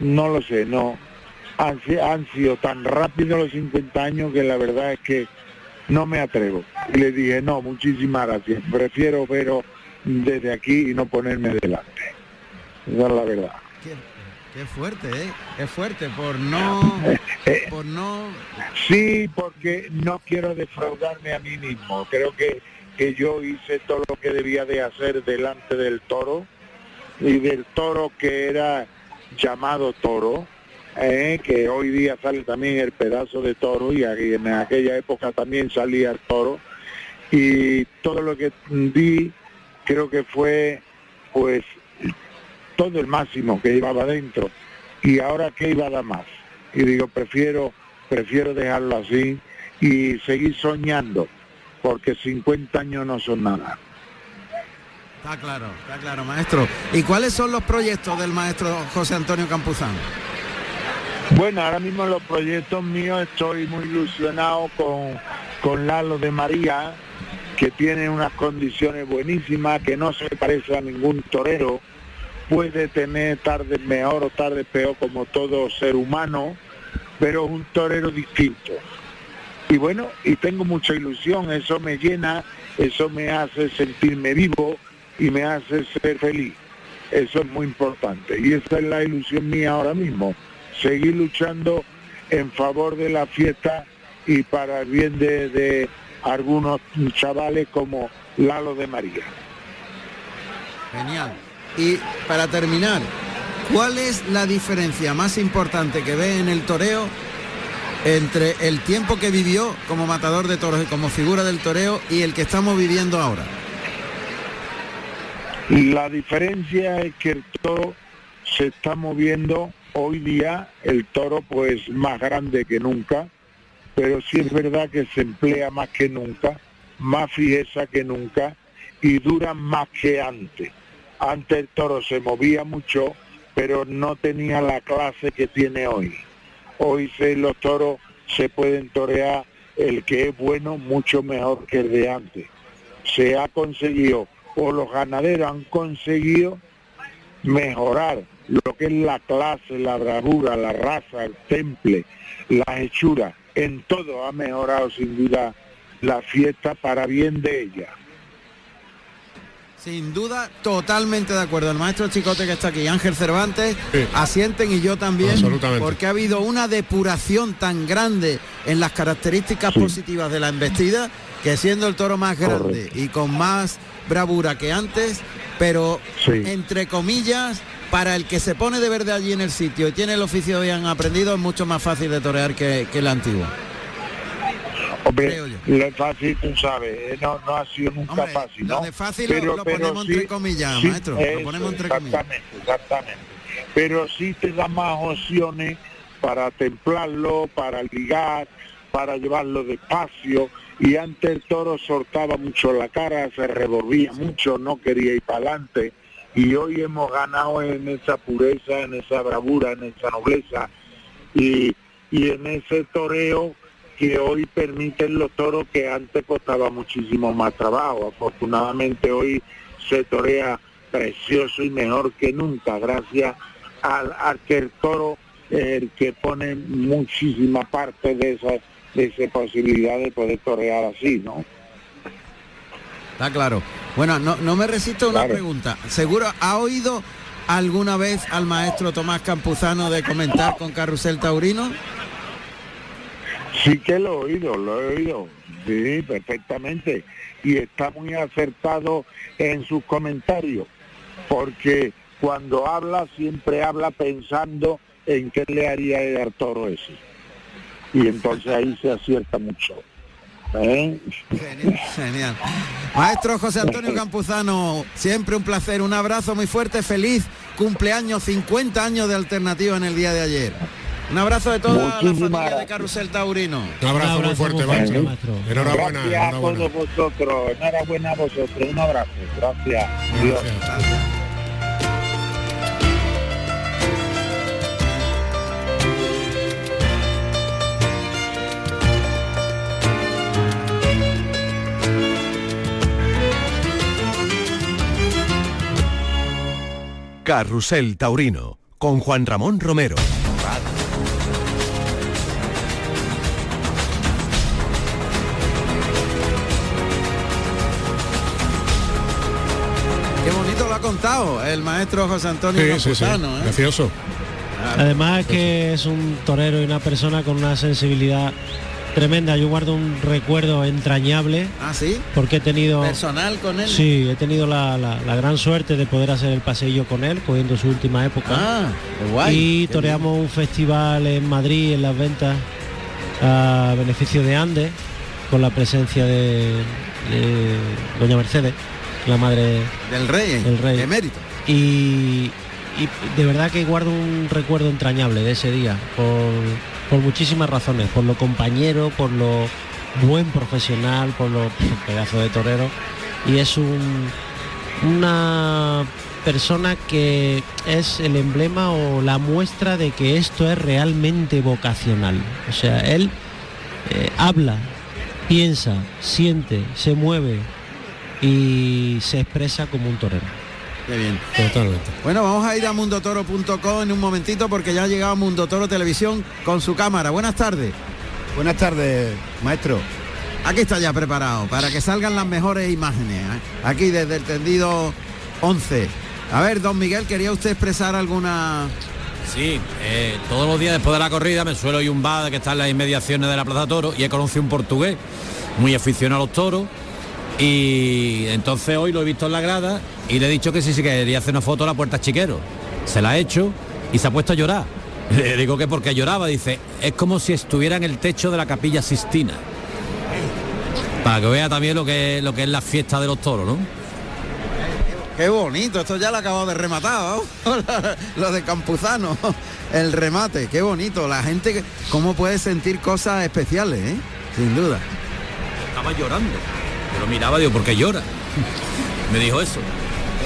no 0.00 0.28
lo 0.28 0.42
sé, 0.42 0.66
no, 0.66 0.98
han, 1.56 1.80
han 2.02 2.26
sido 2.32 2.56
tan 2.56 2.82
rápidos 2.82 3.38
los 3.38 3.52
50 3.52 4.02
años 4.02 4.32
que 4.32 4.42
la 4.42 4.56
verdad 4.56 4.94
es 4.94 4.98
que 4.98 5.28
no 5.86 6.04
me 6.04 6.18
atrevo. 6.18 6.64
Y 6.92 6.98
le 6.98 7.12
dije, 7.12 7.42
no, 7.42 7.62
muchísimas 7.62 8.26
gracias, 8.26 8.60
prefiero 8.72 9.24
veros 9.24 9.64
desde 10.02 10.52
aquí 10.52 10.90
y 10.90 10.94
no 10.94 11.06
ponerme 11.06 11.50
delante. 11.50 12.02
Esa 12.88 13.06
es 13.06 13.12
la 13.12 13.22
verdad. 13.22 13.52
Qué, 13.84 13.94
qué 14.52 14.66
fuerte, 14.66 15.10
¿eh? 15.10 15.32
Qué 15.56 15.66
fuerte, 15.68 16.08
por 16.08 16.36
no... 16.40 17.00
Eh, 17.46 17.66
Por 17.68 17.84
no... 17.84 18.30
Sí, 18.88 19.28
porque 19.34 19.88
no 19.92 20.18
quiero 20.20 20.54
defraudarme 20.54 21.34
a 21.34 21.38
mí 21.40 21.58
mismo. 21.58 22.06
Creo 22.10 22.34
que, 22.34 22.62
que 22.96 23.14
yo 23.14 23.42
hice 23.42 23.78
todo 23.80 24.02
lo 24.08 24.16
que 24.16 24.30
debía 24.30 24.64
de 24.64 24.82
hacer 24.82 25.24
delante 25.24 25.76
del 25.76 26.00
toro 26.00 26.46
y 27.20 27.38
del 27.38 27.64
toro 27.74 28.12
que 28.18 28.48
era 28.48 28.86
llamado 29.36 29.92
toro, 29.92 30.46
eh, 30.96 31.40
que 31.42 31.68
hoy 31.68 31.88
día 31.88 32.16
sale 32.22 32.42
también 32.44 32.78
el 32.78 32.92
pedazo 32.92 33.42
de 33.42 33.54
toro 33.54 33.92
y 33.92 34.04
en 34.04 34.46
aquella 34.46 34.96
época 34.96 35.32
también 35.32 35.70
salía 35.70 36.12
el 36.12 36.18
toro. 36.20 36.60
Y 37.30 37.84
todo 38.02 38.20
lo 38.20 38.36
que 38.36 38.52
di 38.68 39.32
creo 39.84 40.08
que 40.08 40.22
fue 40.22 40.80
pues 41.32 41.64
todo 42.76 43.00
el 43.00 43.06
máximo 43.06 43.60
que 43.60 43.74
llevaba 43.74 44.04
dentro. 44.04 44.50
Y 45.02 45.18
ahora 45.18 45.50
qué 45.50 45.70
iba 45.70 45.86
a 45.86 45.90
dar 45.90 46.04
más 46.04 46.26
y 46.74 46.82
digo 46.84 47.06
prefiero 47.06 47.72
prefiero 48.08 48.52
dejarlo 48.52 48.98
así 48.98 49.38
y 49.80 50.18
seguir 50.20 50.54
soñando 50.56 51.28
porque 51.84 52.14
50 52.14 52.80
años 52.80 53.04
no 53.04 53.20
son 53.20 53.44
nada 53.44 53.78
Está 55.22 55.36
claro, 55.38 55.66
está 55.80 55.96
claro, 55.98 56.24
maestro. 56.24 56.68
¿Y 56.92 57.02
cuáles 57.02 57.32
son 57.32 57.50
los 57.50 57.62
proyectos 57.62 58.18
del 58.18 58.30
maestro 58.30 58.76
José 58.92 59.14
Antonio 59.14 59.48
Campuzano? 59.48 59.94
Bueno, 61.30 61.62
ahora 61.62 61.80
mismo 61.80 62.04
los 62.04 62.22
proyectos 62.24 62.82
míos 62.82 63.22
estoy 63.22 63.66
muy 63.66 63.84
ilusionado 63.84 64.68
con, 64.76 65.18
con 65.62 65.86
Lalo 65.86 66.18
de 66.18 66.30
María, 66.30 66.92
que 67.56 67.70
tiene 67.70 68.10
unas 68.10 68.32
condiciones 68.32 69.08
buenísimas, 69.08 69.80
que 69.80 69.96
no 69.96 70.12
se 70.12 70.28
parece 70.36 70.76
a 70.76 70.82
ningún 70.82 71.22
torero, 71.22 71.80
puede 72.50 72.88
tener 72.88 73.38
tardes 73.38 73.80
mejor 73.80 74.24
o 74.24 74.30
tardes 74.30 74.66
peor 74.66 74.94
como 74.98 75.24
todo 75.24 75.70
ser 75.70 75.96
humano, 75.96 76.54
pero 77.18 77.46
es 77.46 77.50
un 77.50 77.64
torero 77.72 78.10
distinto. 78.10 78.72
Y 79.68 79.76
bueno, 79.76 80.08
y 80.24 80.36
tengo 80.36 80.64
mucha 80.64 80.94
ilusión, 80.94 81.50
eso 81.50 81.80
me 81.80 81.96
llena, 81.96 82.44
eso 82.78 83.08
me 83.08 83.30
hace 83.30 83.70
sentirme 83.70 84.34
vivo 84.34 84.76
y 85.18 85.30
me 85.30 85.44
hace 85.44 85.84
ser 85.84 86.18
feliz. 86.18 86.54
Eso 87.10 87.40
es 87.40 87.46
muy 87.46 87.66
importante. 87.66 88.38
Y 88.40 88.52
esa 88.52 88.78
es 88.78 88.84
la 88.84 89.02
ilusión 89.02 89.48
mía 89.48 89.72
ahora 89.72 89.94
mismo. 89.94 90.34
Seguir 90.80 91.14
luchando 91.14 91.84
en 92.30 92.50
favor 92.52 92.96
de 92.96 93.08
la 93.08 93.26
fiesta 93.26 93.84
y 94.26 94.42
para 94.42 94.80
el 94.80 94.90
bien 94.90 95.18
de, 95.18 95.48
de 95.48 95.88
algunos 96.22 96.80
chavales 97.14 97.68
como 97.70 98.10
Lalo 98.36 98.74
de 98.74 98.86
María. 98.86 99.24
Genial. 100.92 101.32
Y 101.76 101.98
para 102.26 102.48
terminar, 102.48 103.02
¿cuál 103.72 103.98
es 103.98 104.28
la 104.28 104.46
diferencia 104.46 105.14
más 105.14 105.38
importante 105.38 106.02
que 106.02 106.14
ve 106.14 106.38
en 106.38 106.48
el 106.48 106.62
toreo 106.62 107.08
entre 108.04 108.54
el 108.60 108.80
tiempo 108.80 109.18
que 109.18 109.30
vivió 109.30 109.74
como 109.88 110.06
matador 110.06 110.46
de 110.46 110.56
toros 110.56 110.82
y 110.82 110.86
como 110.86 111.08
figura 111.08 111.42
del 111.42 111.58
toreo 111.58 112.00
y 112.10 112.22
el 112.22 112.34
que 112.34 112.42
estamos 112.42 112.76
viviendo 112.76 113.18
ahora? 113.18 113.44
La 115.70 116.10
diferencia 116.10 117.00
es 117.00 117.14
que 117.14 117.30
el 117.30 117.44
toro 117.62 117.94
se 118.44 118.66
está 118.66 118.94
moviendo 118.94 119.72
hoy 119.94 120.18
día, 120.18 120.68
el 120.82 121.06
toro 121.06 121.40
pues 121.40 121.88
más 121.88 122.20
grande 122.20 122.66
que 122.66 122.78
nunca, 122.78 123.28
pero 123.94 124.20
sí 124.20 124.40
es 124.40 124.52
verdad 124.52 124.90
que 124.90 125.06
se 125.14 125.22
emplea 125.22 125.70
más 125.70 125.88
que 125.88 126.08
nunca, 126.08 126.60
más 126.98 127.32
fijeza 127.32 127.86
que 127.86 128.04
nunca 128.04 128.54
y 129.00 129.18
dura 129.18 129.54
más 129.54 129.88
que 129.88 130.20
antes. 130.20 130.70
Antes 131.18 131.58
el 131.58 131.68
toro 131.68 132.02
se 132.02 132.20
movía 132.20 132.64
mucho, 132.64 133.14
pero 133.54 133.86
no 133.86 134.16
tenía 134.16 134.60
la 134.60 134.80
clase 134.82 135.32
que 135.32 135.46
tiene 135.46 135.86
hoy. 135.86 136.14
Hoy 136.78 137.10
se, 137.16 137.36
los 137.36 137.56
toros 137.56 137.98
se 138.26 138.48
pueden 138.48 138.88
torear 138.88 139.44
el 139.76 140.04
que 140.04 140.28
es 140.28 140.36
bueno 140.36 140.78
mucho 140.78 141.22
mejor 141.22 141.66
que 141.66 141.80
el 141.80 141.90
de 141.90 142.10
antes. 142.10 142.46
Se 143.04 143.36
ha 143.36 143.48
conseguido, 143.48 144.28
o 144.56 144.72
los 144.72 144.90
ganaderos 144.90 145.50
han 145.50 145.64
conseguido 145.64 146.58
mejorar 147.42 148.24
lo 148.48 148.60
que 148.76 148.86
es 148.86 148.92
la 148.92 149.18
clase, 149.20 149.78
la 149.78 149.96
bravura, 149.96 150.56
la 150.56 150.72
raza, 150.72 151.24
el 151.24 151.34
temple, 151.48 152.04
la 152.48 152.80
hechura. 152.80 153.34
En 153.54 153.82
todo 153.82 154.26
ha 154.26 154.32
mejorado 154.32 154.90
sin 154.90 155.16
duda 155.16 155.54
la 156.00 156.20
fiesta 156.22 156.74
para 156.74 157.06
bien 157.06 157.40
de 157.40 157.62
ella. 157.62 157.88
Sin 159.84 160.14
duda, 160.14 160.50
totalmente 160.62 161.34
de 161.34 161.40
acuerdo. 161.40 161.70
El 161.70 161.76
maestro 161.76 162.08
Chicote 162.08 162.46
que 162.46 162.52
está 162.52 162.68
aquí, 162.68 162.86
Ángel 162.88 163.14
Cervantes, 163.14 163.76
Sí. 163.92 164.06
asienten 164.14 164.72
y 164.72 164.80
yo 164.80 164.96
también, 164.96 165.36
porque 165.78 166.06
ha 166.06 166.10
habido 166.10 166.40
una 166.40 166.68
depuración 166.68 167.52
tan 167.52 167.86
grande 167.86 168.38
en 168.64 168.80
las 168.80 168.92
características 168.92 169.74
Sí. 169.74 169.80
positivas 169.80 170.32
de 170.32 170.40
la 170.40 170.48
embestida, 170.48 171.10
que 171.42 171.58
siendo 171.58 171.86
el 171.86 171.96
toro 171.96 172.16
más 172.16 172.38
grande 172.38 172.58
Correcto. 172.88 172.98
y 172.98 173.08
con 173.08 173.36
más 173.36 173.76
bravura 174.08 174.56
que 174.56 174.72
antes, 174.72 175.18
pero 175.58 176.00
Sí. 176.24 176.32
entre 176.46 176.86
comillas, 176.86 177.58
para 177.90 178.16
el 178.16 178.24
que 178.24 178.40
se 178.40 178.54
pone 178.54 178.80
de 178.80 178.88
verde 178.88 179.12
allí 179.12 179.32
en 179.32 179.42
el 179.42 179.50
sitio 179.50 179.88
y 179.88 179.92
tiene 179.92 180.14
el 180.14 180.22
oficio 180.22 180.62
bien 180.62 180.86
aprendido, 180.86 181.34
es 181.34 181.40
mucho 181.40 181.66
más 181.66 181.82
fácil 181.82 182.10
de 182.10 182.22
torear 182.22 182.54
que, 182.54 182.88
que 182.90 183.00
el 183.00 183.06
antiguo. 183.06 183.44
Lo 185.66 185.90
fácil, 185.92 186.36
tú 186.40 186.56
sabes, 186.56 186.96
eh, 186.98 187.18
no, 187.20 187.38
no 187.46 187.56
ha 187.56 187.66
sido 187.66 187.90
nunca 187.92 188.12
Hombre, 188.12 188.32
fácil, 188.32 188.66
lo 188.66 188.76
¿no? 188.76 188.80
de 188.82 188.92
fácil 188.92 189.30
lo- 189.30 189.56
lo 189.56 189.64
ponemos 189.64 190.06
entre 190.08 190.26
comillas, 190.26 190.82
maestro, 190.82 191.14
lo 191.14 191.20
eso, 191.20 191.42
ponemos 191.44 191.72
entre 191.72 191.88
comillas. 191.88 192.20
Exactamente, 192.20 192.56
exactamente. 192.58 193.18
Pero 193.74 194.08
sí 194.08 194.34
te 194.34 194.52
da 194.52 194.66
más 194.68 194.96
opciones 195.00 195.76
para 196.20 196.50
templarlo, 196.50 197.48
para 197.54 197.82
ligar, 197.82 198.48
para 198.90 199.16
llevarlo 199.16 199.62
despacio. 199.64 200.48
Y 200.80 200.96
antes 200.96 201.30
el 201.30 201.42
toro 201.42 201.76
soltaba 201.78 202.36
mucho 202.36 202.72
la 202.72 202.88
cara, 202.88 203.30
se 203.34 203.46
revolvía 203.46 204.12
mucho, 204.12 204.58
no 204.58 204.76
quería 204.80 205.14
ir 205.14 205.22
para 205.22 205.38
adelante. 205.38 205.92
Y 206.34 206.54
hoy 206.56 206.80
hemos 206.80 207.12
ganado 207.12 207.62
en 207.62 207.86
esa 207.88 208.16
pureza, 208.16 208.80
en 208.80 208.94
esa 208.94 209.22
bravura, 209.22 209.72
en 209.72 209.84
esa 209.96 210.10
nobleza 210.10 210.68
y, 211.34 211.72
y 212.10 212.30
en 212.30 212.46
ese 212.46 212.84
toreo 212.92 213.54
que 213.98 214.18
hoy 214.18 214.46
permiten 214.46 215.18
los 215.18 215.30
toros 215.32 215.64
que 215.72 215.90
antes 215.90 216.24
costaba 216.26 216.70
muchísimo 216.70 217.32
más 217.32 217.54
trabajo. 217.54 218.12
Afortunadamente 218.14 219.12
hoy 219.12 219.42
se 219.88 220.04
torea 220.04 220.58
precioso 220.90 221.62
y 221.62 221.70
mejor 221.70 222.12
que 222.12 222.32
nunca, 222.32 222.78
gracias 222.78 223.36
al, 223.82 224.12
al 224.18 224.38
que 224.40 224.58
el 224.58 224.70
toro 224.70 225.18
el 225.50 225.90
que 225.90 226.12
pone 226.12 226.54
muchísima 226.54 227.62
parte 227.62 228.14
de 228.14 228.32
esa, 228.32 228.54
de 228.94 229.04
esa 229.04 229.30
posibilidad 229.32 229.98
de 229.98 230.10
poder 230.10 230.38
torear 230.44 230.84
así, 230.84 231.20
¿no? 231.24 231.44
Está 233.12 233.30
claro. 233.30 233.62
Bueno, 233.96 234.18
no, 234.18 234.36
no 234.36 234.56
me 234.56 234.66
resisto 234.66 235.06
a 235.06 235.08
una 235.10 235.18
Claro. 235.20 235.34
pregunta. 235.34 235.78
¿Seguro 235.88 236.26
ha 236.40 236.58
oído 236.58 237.02
alguna 237.46 237.96
vez 237.96 238.24
al 238.32 238.46
maestro 238.46 238.90
Tomás 238.92 239.20
Campuzano 239.20 239.90
de 239.90 240.02
comentar 240.02 240.56
con 240.56 240.72
Carrusel 240.72 241.20
Taurino? 241.20 241.70
Sí 243.64 243.78
que 243.78 243.98
lo 243.98 244.12
he 244.12 244.34
oído, 244.34 244.56
lo 244.56 244.80
he 244.80 244.96
oído. 244.96 245.28
Sí, 245.66 246.02
perfectamente. 246.02 247.02
Y 247.42 247.56
está 247.56 247.90
muy 247.90 248.12
acertado 248.14 249.06
en 249.38 249.64
sus 249.64 249.82
comentarios, 249.84 250.66
porque 251.28 251.92
cuando 252.20 252.66
habla 252.66 253.06
siempre 253.16 253.62
habla 253.62 253.90
pensando 253.90 254.78
en 255.06 255.30
qué 255.30 255.44
le 255.48 255.68
haría 255.68 256.02
el 256.02 256.32
toro 256.34 256.68
ese. 256.68 256.92
Y 257.94 258.08
entonces 258.08 258.52
ahí 258.52 258.78
se 258.82 258.90
acierta 258.90 259.38
mucho. 259.38 259.74
¿Eh? 260.54 261.00
Genial, 261.30 261.78
genial. 261.96 262.36
Maestro 262.94 263.38
José 263.38 263.60
Antonio 263.60 263.92
Campuzano, 263.96 264.84
siempre 264.94 265.36
un 265.36 265.42
placer, 265.42 265.82
un 265.82 265.92
abrazo 265.92 266.34
muy 266.34 266.46
fuerte, 266.46 266.82
feliz 266.82 267.24
cumpleaños, 267.56 268.22
50 268.24 268.84
años 268.84 269.08
de 269.08 269.14
alternativa 269.14 269.76
en 269.76 269.84
el 269.84 269.96
día 269.96 270.12
de 270.12 270.20
ayer. 270.20 270.52
Un 271.10 271.18
abrazo 271.18 271.50
de 271.52 271.60
toda 271.60 272.00
la 272.02 272.14
familia 272.14 272.56
de. 272.56 272.66
Carrusel 272.66 273.08
Taurino. 273.10 273.62
Un 273.82 273.88
abrazo, 273.88 274.20
muy 274.20 274.34
fuerte, 274.34 274.66
maestro. 274.66 275.00
Enhorabuena, 275.48 276.00
Gracias 276.00 276.22
a 276.22 276.28
enhorabuena. 276.28 276.58
todos 276.58 276.72
vosotros, 276.72 277.50
enhorabuena 277.60 278.10
a 278.10 278.14
vosotros, 278.14 278.50
un 278.70 278.78
abrazo, 278.78 279.10
gracias. 279.36 279.90
Dios. 280.22 280.40
Carrusel 297.22 297.96
Taurino 297.96 298.58
con 298.78 299.00
Juan 299.00 299.24
Ramón 299.26 299.60
Romero. 299.60 299.96
El 311.46 311.62
maestro 311.62 312.08
José 312.08 312.28
Antonio 312.28 312.62
Sí, 312.62 312.80
sí, 312.80 312.94
sí. 312.94 313.04
Campuzano. 313.04 313.38
¿eh? 313.38 313.42
Precioso. 313.42 313.90
Además 314.78 315.26
que 315.26 315.74
es 315.74 315.84
un 315.84 316.16
torero 316.24 316.60
y 316.60 316.64
una 316.64 316.78
persona 316.78 317.22
con 317.22 317.36
una 317.36 317.56
sensibilidad 317.56 318.32
tremenda. 318.94 319.36
Yo 319.36 319.48
guardo 319.48 319.74
un 319.74 319.98
recuerdo 320.02 320.64
entrañable 320.64 321.46
Ah, 321.60 321.74
sí. 321.74 321.98
porque 322.14 322.36
he 322.36 322.40
tenido 322.40 322.80
Personal 322.80 323.38
con 323.40 323.60
él. 323.60 323.68
sí, 323.68 324.08
he 324.10 324.14
tenido 324.14 324.46
la, 324.46 324.78
la- 324.78 324.98
la 325.06 325.16
gran 325.16 325.36
suerte 325.36 325.76
de 325.76 325.84
poder 325.84 326.10
hacer 326.12 326.32
el 326.32 326.40
paseillo 326.40 326.84
con 326.86 327.04
él, 327.04 327.20
cogiendo 327.26 327.56
su 327.58 327.68
última 327.68 328.06
época. 328.06 328.28
Ah, 328.30 328.68
qué 328.98 329.12
guay. 329.12 329.36
y 329.36 329.66
Qué 329.66 329.72
toreamos 329.74 330.18
un 330.18 330.28
festival 330.30 331.06
en 331.06 331.28
Madrid 331.28 331.74
en 331.74 331.82
las 331.82 331.98
ventas 331.98 332.34
a 333.22 333.74
beneficio 333.76 334.22
de 334.22 334.36
Andes 334.36 334.70
con 335.30 335.42
la 335.42 335.50
presencia 335.50 336.04
de, 336.06 336.52
de 337.10 337.56
Doña 338.00 338.16
Mercedes, 338.16 338.54
la 339.06 339.16
madre. 339.16 339.60
Del 339.90 340.08
rey. 340.08 340.42
del 340.42 340.58
rey. 340.58 340.80
Emérito. 340.80 341.18
y, 341.46 342.30
y 342.78 342.88
de 343.16 343.24
verdad 343.24 343.50
que 343.50 343.64
guardo 343.64 343.90
un 343.90 344.28
recuerdo 344.30 344.68
entrañable 344.68 345.22
de 345.22 345.32
ese 345.32 345.50
día 345.50 345.76
por, 345.96 346.32
por 346.90 347.00
muchísimas 347.00 347.48
razones, 347.48 347.88
por 347.88 348.04
lo 348.04 348.14
compañero, 348.14 348.90
por 348.96 349.10
lo 349.10 349.46
buen 350.02 350.26
profesional, 350.26 351.14
por 351.16 351.30
lo 351.30 351.50
pedazo 351.86 352.18
de 352.18 352.28
torero 352.30 352.68
y 353.26 353.38
es 353.38 353.56
un, 353.56 354.10
una 354.82 355.84
persona 356.24 356.76
que 356.88 357.42
es 357.66 358.00
el 358.00 358.16
emblema 358.16 358.70
o 358.70 359.02
la 359.02 359.18
muestra 359.18 359.76
de 359.76 359.90
que 359.90 360.16
esto 360.16 360.50
es 360.50 360.58
realmente 360.58 361.40
vocacional. 361.40 362.16
O 362.48 362.52
sea, 362.52 362.80
él 362.80 363.10
eh, 363.90 364.10
habla, 364.18 364.56
piensa, 365.28 365.76
siente, 366.00 366.64
se 366.74 366.94
mueve 366.94 367.40
y 368.24 368.98
se 369.00 369.20
expresa 369.20 369.66
como 369.66 369.88
un 369.88 369.96
torero. 369.98 370.24
Qué 370.86 370.96
bien. 370.96 371.18
Totalmente. 371.36 371.90
Bueno, 372.02 372.22
vamos 372.22 372.46
a 372.46 372.56
ir 372.56 372.66
a 372.66 372.72
mundotoro.com 372.72 373.82
en 373.82 373.92
un 373.92 374.00
momentito 374.00 374.48
porque 374.48 374.72
ya 374.72 374.84
ha 374.84 374.86
llegado 374.86 375.16
Mundo 375.16 375.46
Toro 375.46 375.68
Televisión 375.68 376.24
con 376.44 376.60
su 376.60 376.74
cámara. 376.74 377.10
Buenas 377.10 377.34
tardes. 377.34 377.72
Buenas 378.34 378.56
tardes, 378.56 379.14
maestro. 379.42 379.78
Aquí 380.44 380.60
está 380.60 380.78
ya 380.78 380.92
preparado 380.92 381.46
para 381.46 381.70
que 381.70 381.80
salgan 381.80 382.16
las 382.16 382.26
mejores 382.26 382.70
imágenes. 382.70 383.20
¿eh? 383.20 383.40
Aquí 383.62 383.90
desde 383.90 384.16
el 384.16 384.22
tendido 384.24 384.92
11. 385.40 385.88
A 386.32 386.40
ver, 386.40 386.60
don 386.60 386.78
Miguel, 386.78 387.06
¿quería 387.06 387.32
usted 387.32 387.50
expresar 387.50 387.94
alguna... 387.94 388.68
Sí, 389.34 389.58
eh, 389.82 390.18
todos 390.28 390.46
los 390.46 390.60
días 390.60 390.74
después 390.74 390.92
de 390.92 390.98
la 390.98 391.08
corrida 391.08 391.44
me 391.44 391.54
suelo 391.54 391.80
ir 391.80 391.88
a 391.88 391.92
un 391.92 392.02
bar 392.02 392.30
que 392.30 392.36
está 392.36 392.52
en 392.52 392.58
las 392.58 392.68
inmediaciones 392.68 393.30
de 393.30 393.36
la 393.36 393.44
Plaza 393.44 393.66
Toro 393.66 393.94
y 393.96 394.04
he 394.04 394.08
conocido 394.10 394.42
un 394.42 394.48
portugués 394.50 394.96
muy 395.58 395.74
aficionado 395.74 396.22
a 396.22 396.26
los 396.26 396.32
toros 396.34 396.64
y 397.38 398.26
entonces 398.28 398.76
hoy 398.76 398.92
lo 398.92 399.02
he 399.02 399.04
visto 399.04 399.26
en 399.26 399.32
la 399.32 399.40
grada 399.40 399.80
y 400.08 400.18
le 400.18 400.26
he 400.26 400.30
dicho 400.30 400.52
que 400.52 400.62
sí, 400.62 400.72
sí 400.72 400.82
quería 400.82 401.18
hacer 401.18 401.32
una 401.32 401.40
foto 401.40 401.64
a 401.64 401.66
la 401.66 401.74
puerta 401.74 402.00
chiquero. 402.00 402.38
Se 402.84 403.02
la 403.02 403.10
ha 403.10 403.18
hecho 403.18 403.52
y 403.92 403.98
se 403.98 404.06
ha 404.06 404.10
puesto 404.10 404.32
a 404.32 404.36
llorar. 404.36 404.64
Le 405.10 405.36
digo 405.36 405.56
que 405.56 405.68
porque 405.68 405.94
lloraba, 405.94 406.26
dice, 406.26 406.58
es 406.80 406.92
como 406.92 407.18
si 407.18 407.32
estuviera 407.32 407.76
en 407.76 407.84
el 407.84 407.98
techo 407.98 408.30
de 408.30 408.36
la 408.36 408.46
capilla 408.46 408.82
Sistina. 408.82 409.34
Para 411.02 411.20
que 411.20 411.26
vea 411.26 411.48
también 411.48 411.76
lo 411.76 411.84
que, 411.84 412.20
lo 412.22 412.34
que 412.34 412.44
es 412.44 412.48
la 412.48 412.60
fiesta 412.60 412.98
de 413.00 413.06
los 413.06 413.20
toros, 413.20 413.46
¿no? 413.46 413.58
Qué 415.16 415.28
bonito, 415.28 415.80
esto 415.80 415.96
ya 415.96 416.10
lo 416.10 416.16
acabo 416.16 416.44
de 416.46 416.54
rematar, 416.54 417.18
¿no? 417.44 417.56
lo 418.16 418.32
de 418.32 418.42
Campuzano, 418.42 419.16
el 419.72 419.92
remate, 419.92 420.48
qué 420.48 420.62
bonito. 420.62 421.06
La 421.06 421.22
gente, 421.22 421.62
cómo 421.90 422.14
puede 422.14 422.38
sentir 422.38 422.80
cosas 422.80 423.22
especiales, 423.22 423.80
¿eh? 423.80 423.96
Sin 424.34 424.56
duda. 424.56 424.78
Estaba 425.68 425.92
llorando. 425.92 426.63
Yo 426.94 427.00
lo 427.00 427.06
miraba, 427.06 427.38
digo, 427.38 427.50
¿por 427.52 427.64
qué 427.64 427.76
llora? 427.76 428.02
Me 429.12 429.18
dijo 429.18 429.40
eso. 429.40 429.60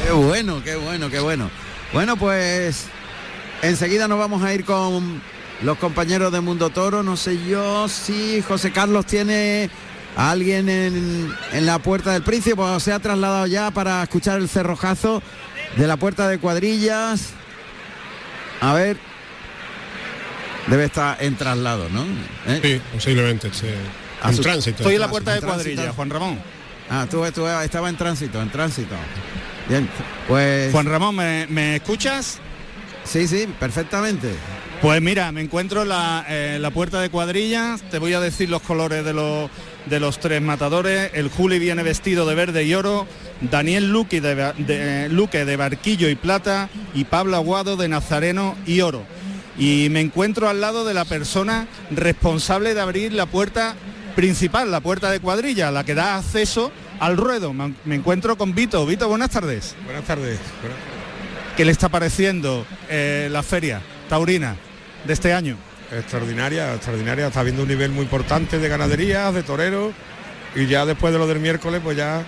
Qué 0.04 0.12
bueno, 0.12 0.62
qué 0.64 0.76
bueno, 0.76 1.10
qué 1.10 1.18
bueno. 1.20 1.50
Bueno, 1.92 2.16
pues 2.16 2.86
enseguida 3.62 4.08
nos 4.08 4.18
vamos 4.18 4.42
a 4.42 4.52
ir 4.54 4.64
con 4.64 5.20
los 5.62 5.78
compañeros 5.78 6.32
de 6.32 6.40
Mundo 6.40 6.70
Toro. 6.70 7.02
No 7.02 7.16
sé 7.16 7.38
yo 7.46 7.88
si 7.88 8.42
José 8.42 8.70
Carlos 8.72 9.06
tiene 9.06 9.70
a 10.16 10.30
alguien 10.30 10.68
en, 10.68 11.32
en 11.52 11.66
la 11.66 11.78
puerta 11.78 12.12
del 12.12 12.22
príncipe 12.22 12.60
o 12.60 12.80
se 12.80 12.92
ha 12.92 12.98
trasladado 12.98 13.46
ya 13.46 13.70
para 13.70 14.02
escuchar 14.02 14.38
el 14.38 14.48
cerrojazo 14.48 15.22
de 15.76 15.86
la 15.86 15.96
puerta 15.96 16.28
de 16.28 16.38
cuadrillas. 16.38 17.30
A 18.60 18.72
ver. 18.74 18.96
Debe 20.66 20.84
estar 20.84 21.16
en 21.22 21.34
traslado, 21.36 21.88
¿no? 21.88 22.04
¿Eh? 22.46 22.60
Sí, 22.62 22.80
posiblemente. 22.94 23.48
sí. 23.52 23.66
En 24.22 24.34
su- 24.36 24.42
tránsito. 24.42 24.78
Estoy 24.78 24.94
en 24.94 25.00
la 25.00 25.06
en 25.06 25.10
puerta 25.10 25.32
de 25.34 25.40
tránsito. 25.40 25.64
cuadrilla, 25.74 25.92
Juan 25.94 26.10
Ramón. 26.10 26.38
Ah, 26.90 27.06
tú, 27.10 27.24
tú 27.34 27.46
estaba 27.46 27.88
en 27.88 27.96
tránsito, 27.96 28.40
en 28.40 28.50
tránsito. 28.50 28.94
Bien, 29.68 29.88
pues 30.26 30.72
Juan 30.72 30.86
Ramón, 30.86 31.16
¿me, 31.16 31.46
me 31.48 31.76
escuchas? 31.76 32.38
sí, 33.04 33.26
sí, 33.28 33.46
perfectamente. 33.58 34.28
Pues 34.82 35.02
mira, 35.02 35.32
me 35.32 35.40
encuentro 35.40 35.82
en 35.82 35.88
la, 35.88 36.24
eh, 36.28 36.58
la 36.60 36.70
puerta 36.70 37.00
de 37.00 37.10
cuadrillas, 37.10 37.82
te 37.90 37.98
voy 37.98 38.12
a 38.12 38.20
decir 38.20 38.48
los 38.48 38.62
colores 38.62 39.04
de, 39.04 39.12
los 39.12 39.50
de 39.86 39.98
los 39.98 40.20
tres 40.20 40.40
matadores. 40.40 41.10
El 41.14 41.28
Juli 41.30 41.58
viene 41.58 41.82
vestido 41.82 42.26
de 42.26 42.34
verde 42.36 42.62
y 42.64 42.74
oro, 42.74 43.06
Daniel 43.40 43.90
Luque 43.90 44.20
de- 44.20 45.08
Luque 45.10 45.44
de 45.44 45.56
barquillo 45.56 46.08
y 46.08 46.14
plata 46.14 46.68
y 46.94 47.04
Pablo 47.04 47.36
Aguado 47.36 47.76
de 47.76 47.88
nazareno 47.88 48.56
y 48.66 48.80
oro. 48.82 49.02
Y 49.58 49.88
me 49.90 50.00
encuentro 50.00 50.48
al 50.48 50.60
lado 50.60 50.84
de 50.84 50.94
la 50.94 51.04
persona 51.04 51.66
responsable 51.90 52.72
de 52.74 52.80
abrir 52.80 53.12
la 53.12 53.26
puerta 53.26 53.74
principal, 54.18 54.68
la 54.68 54.80
puerta 54.80 55.12
de 55.12 55.20
cuadrilla, 55.20 55.70
la 55.70 55.84
que 55.84 55.94
da 55.94 56.16
acceso 56.16 56.72
al 56.98 57.16
ruedo. 57.16 57.52
Me 57.52 57.94
encuentro 57.94 58.36
con 58.36 58.52
Vito. 58.52 58.84
Vito, 58.84 59.06
buenas 59.08 59.30
tardes. 59.30 59.76
Buenas 59.84 60.02
tardes. 60.02 60.40
¿Qué 61.56 61.64
le 61.64 61.70
está 61.70 61.88
pareciendo 61.88 62.66
eh, 62.88 63.28
la 63.30 63.44
feria 63.44 63.80
taurina 64.08 64.56
de 65.06 65.12
este 65.12 65.32
año? 65.32 65.56
Extraordinaria, 65.92 66.74
extraordinaria. 66.74 67.28
Está 67.28 67.38
habiendo 67.38 67.62
un 67.62 67.68
nivel 67.68 67.92
muy 67.92 68.02
importante 68.02 68.58
de 68.58 68.68
ganaderías, 68.68 69.32
de 69.32 69.44
toreros. 69.44 69.92
Y 70.56 70.66
ya 70.66 70.84
después 70.84 71.12
de 71.12 71.20
lo 71.20 71.28
del 71.28 71.38
miércoles, 71.38 71.80
pues 71.84 71.96
ya 71.96 72.24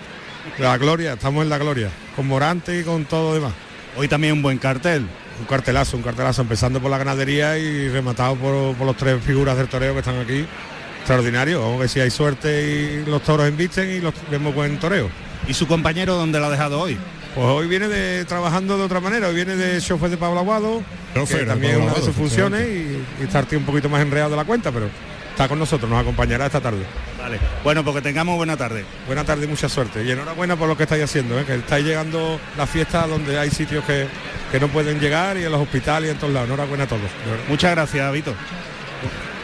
la 0.58 0.78
gloria, 0.78 1.14
estamos 1.14 1.42
en 1.42 1.48
la 1.48 1.58
gloria. 1.58 1.90
Con 2.14 2.28
Morante 2.28 2.78
y 2.78 2.84
con 2.84 3.04
todo 3.04 3.30
lo 3.30 3.34
demás. 3.34 3.52
Hoy 3.96 4.06
también 4.06 4.34
un 4.34 4.42
buen 4.42 4.58
cartel. 4.58 5.08
Un 5.40 5.46
cartelazo, 5.46 5.96
un 5.96 6.04
cartelazo, 6.04 6.42
empezando 6.42 6.80
por 6.80 6.88
la 6.88 6.98
ganadería 6.98 7.58
y 7.58 7.88
rematado 7.88 8.36
por, 8.36 8.76
por 8.76 8.86
los 8.86 8.96
tres 8.96 9.20
figuras 9.24 9.56
del 9.56 9.66
toreo 9.66 9.92
que 9.92 9.98
están 9.98 10.20
aquí. 10.20 10.46
Extraordinario, 11.00 11.60
vamos 11.60 11.76
a 11.76 11.80
ver 11.80 11.88
si 11.88 12.00
hay 12.00 12.10
suerte 12.10 13.02
y 13.04 13.10
los 13.10 13.22
toros 13.22 13.48
embisten 13.48 13.90
y 13.90 14.00
los 14.00 14.14
vemos 14.30 14.54
buen 14.54 14.78
toreo. 14.78 15.08
¿Y 15.48 15.54
su 15.54 15.66
compañero 15.66 16.14
dónde 16.14 16.38
lo 16.38 16.46
ha 16.46 16.50
dejado 16.50 16.80
hoy? 16.80 16.96
Pues 17.34 17.46
hoy 17.46 17.68
viene 17.68 17.88
de 17.88 18.24
trabajando 18.24 18.76
de 18.76 18.84
otra 18.84 19.00
manera, 19.00 19.28
hoy 19.28 19.34
viene 19.34 19.56
de 19.56 19.80
chofer 19.80 20.10
de 20.10 20.16
Pablo 20.16 20.40
Aguado, 20.40 20.82
Chofer 21.14 21.40
que 21.40 21.46
también 21.46 21.74
Pablo 21.74 21.86
una 21.86 21.94
de 21.94 22.02
sus 22.02 22.14
funciones 22.14 22.66
y, 22.66 23.02
y 23.20 23.24
está 23.24 23.44
un 23.52 23.64
poquito 23.64 23.88
más 23.88 24.02
enredado 24.02 24.30
de 24.30 24.36
la 24.36 24.44
cuenta, 24.44 24.72
pero 24.72 24.88
está 25.30 25.48
con 25.48 25.58
nosotros, 25.58 25.88
nos 25.88 26.00
acompañará 26.00 26.46
esta 26.46 26.60
tarde. 26.60 26.84
Vale. 27.18 27.38
Bueno, 27.62 27.84
porque 27.84 28.02
tengamos 28.02 28.36
buena 28.36 28.56
tarde. 28.56 28.84
Buena 29.06 29.24
tarde 29.24 29.44
y 29.44 29.48
mucha 29.48 29.68
suerte. 29.68 30.04
Y 30.04 30.10
enhorabuena 30.10 30.56
por 30.56 30.68
lo 30.68 30.76
que 30.76 30.84
estáis 30.84 31.04
haciendo, 31.04 31.38
¿eh? 31.38 31.44
que 31.44 31.54
estáis 31.54 31.84
llegando 31.84 32.40
la 32.56 32.66
fiesta 32.66 33.06
donde 33.06 33.38
hay 33.38 33.50
sitios 33.50 33.84
que, 33.84 34.06
que 34.50 34.60
no 34.60 34.68
pueden 34.68 35.00
llegar 35.00 35.36
y 35.36 35.44
en 35.44 35.52
los 35.52 35.60
hospitales 35.60 36.08
y 36.08 36.12
en 36.12 36.18
todos 36.18 36.32
lados. 36.32 36.48
Enhorabuena 36.48 36.84
a 36.84 36.88
todos. 36.88 37.10
Muchas 37.48 37.70
gracias, 37.72 38.12
Vito. 38.12 38.34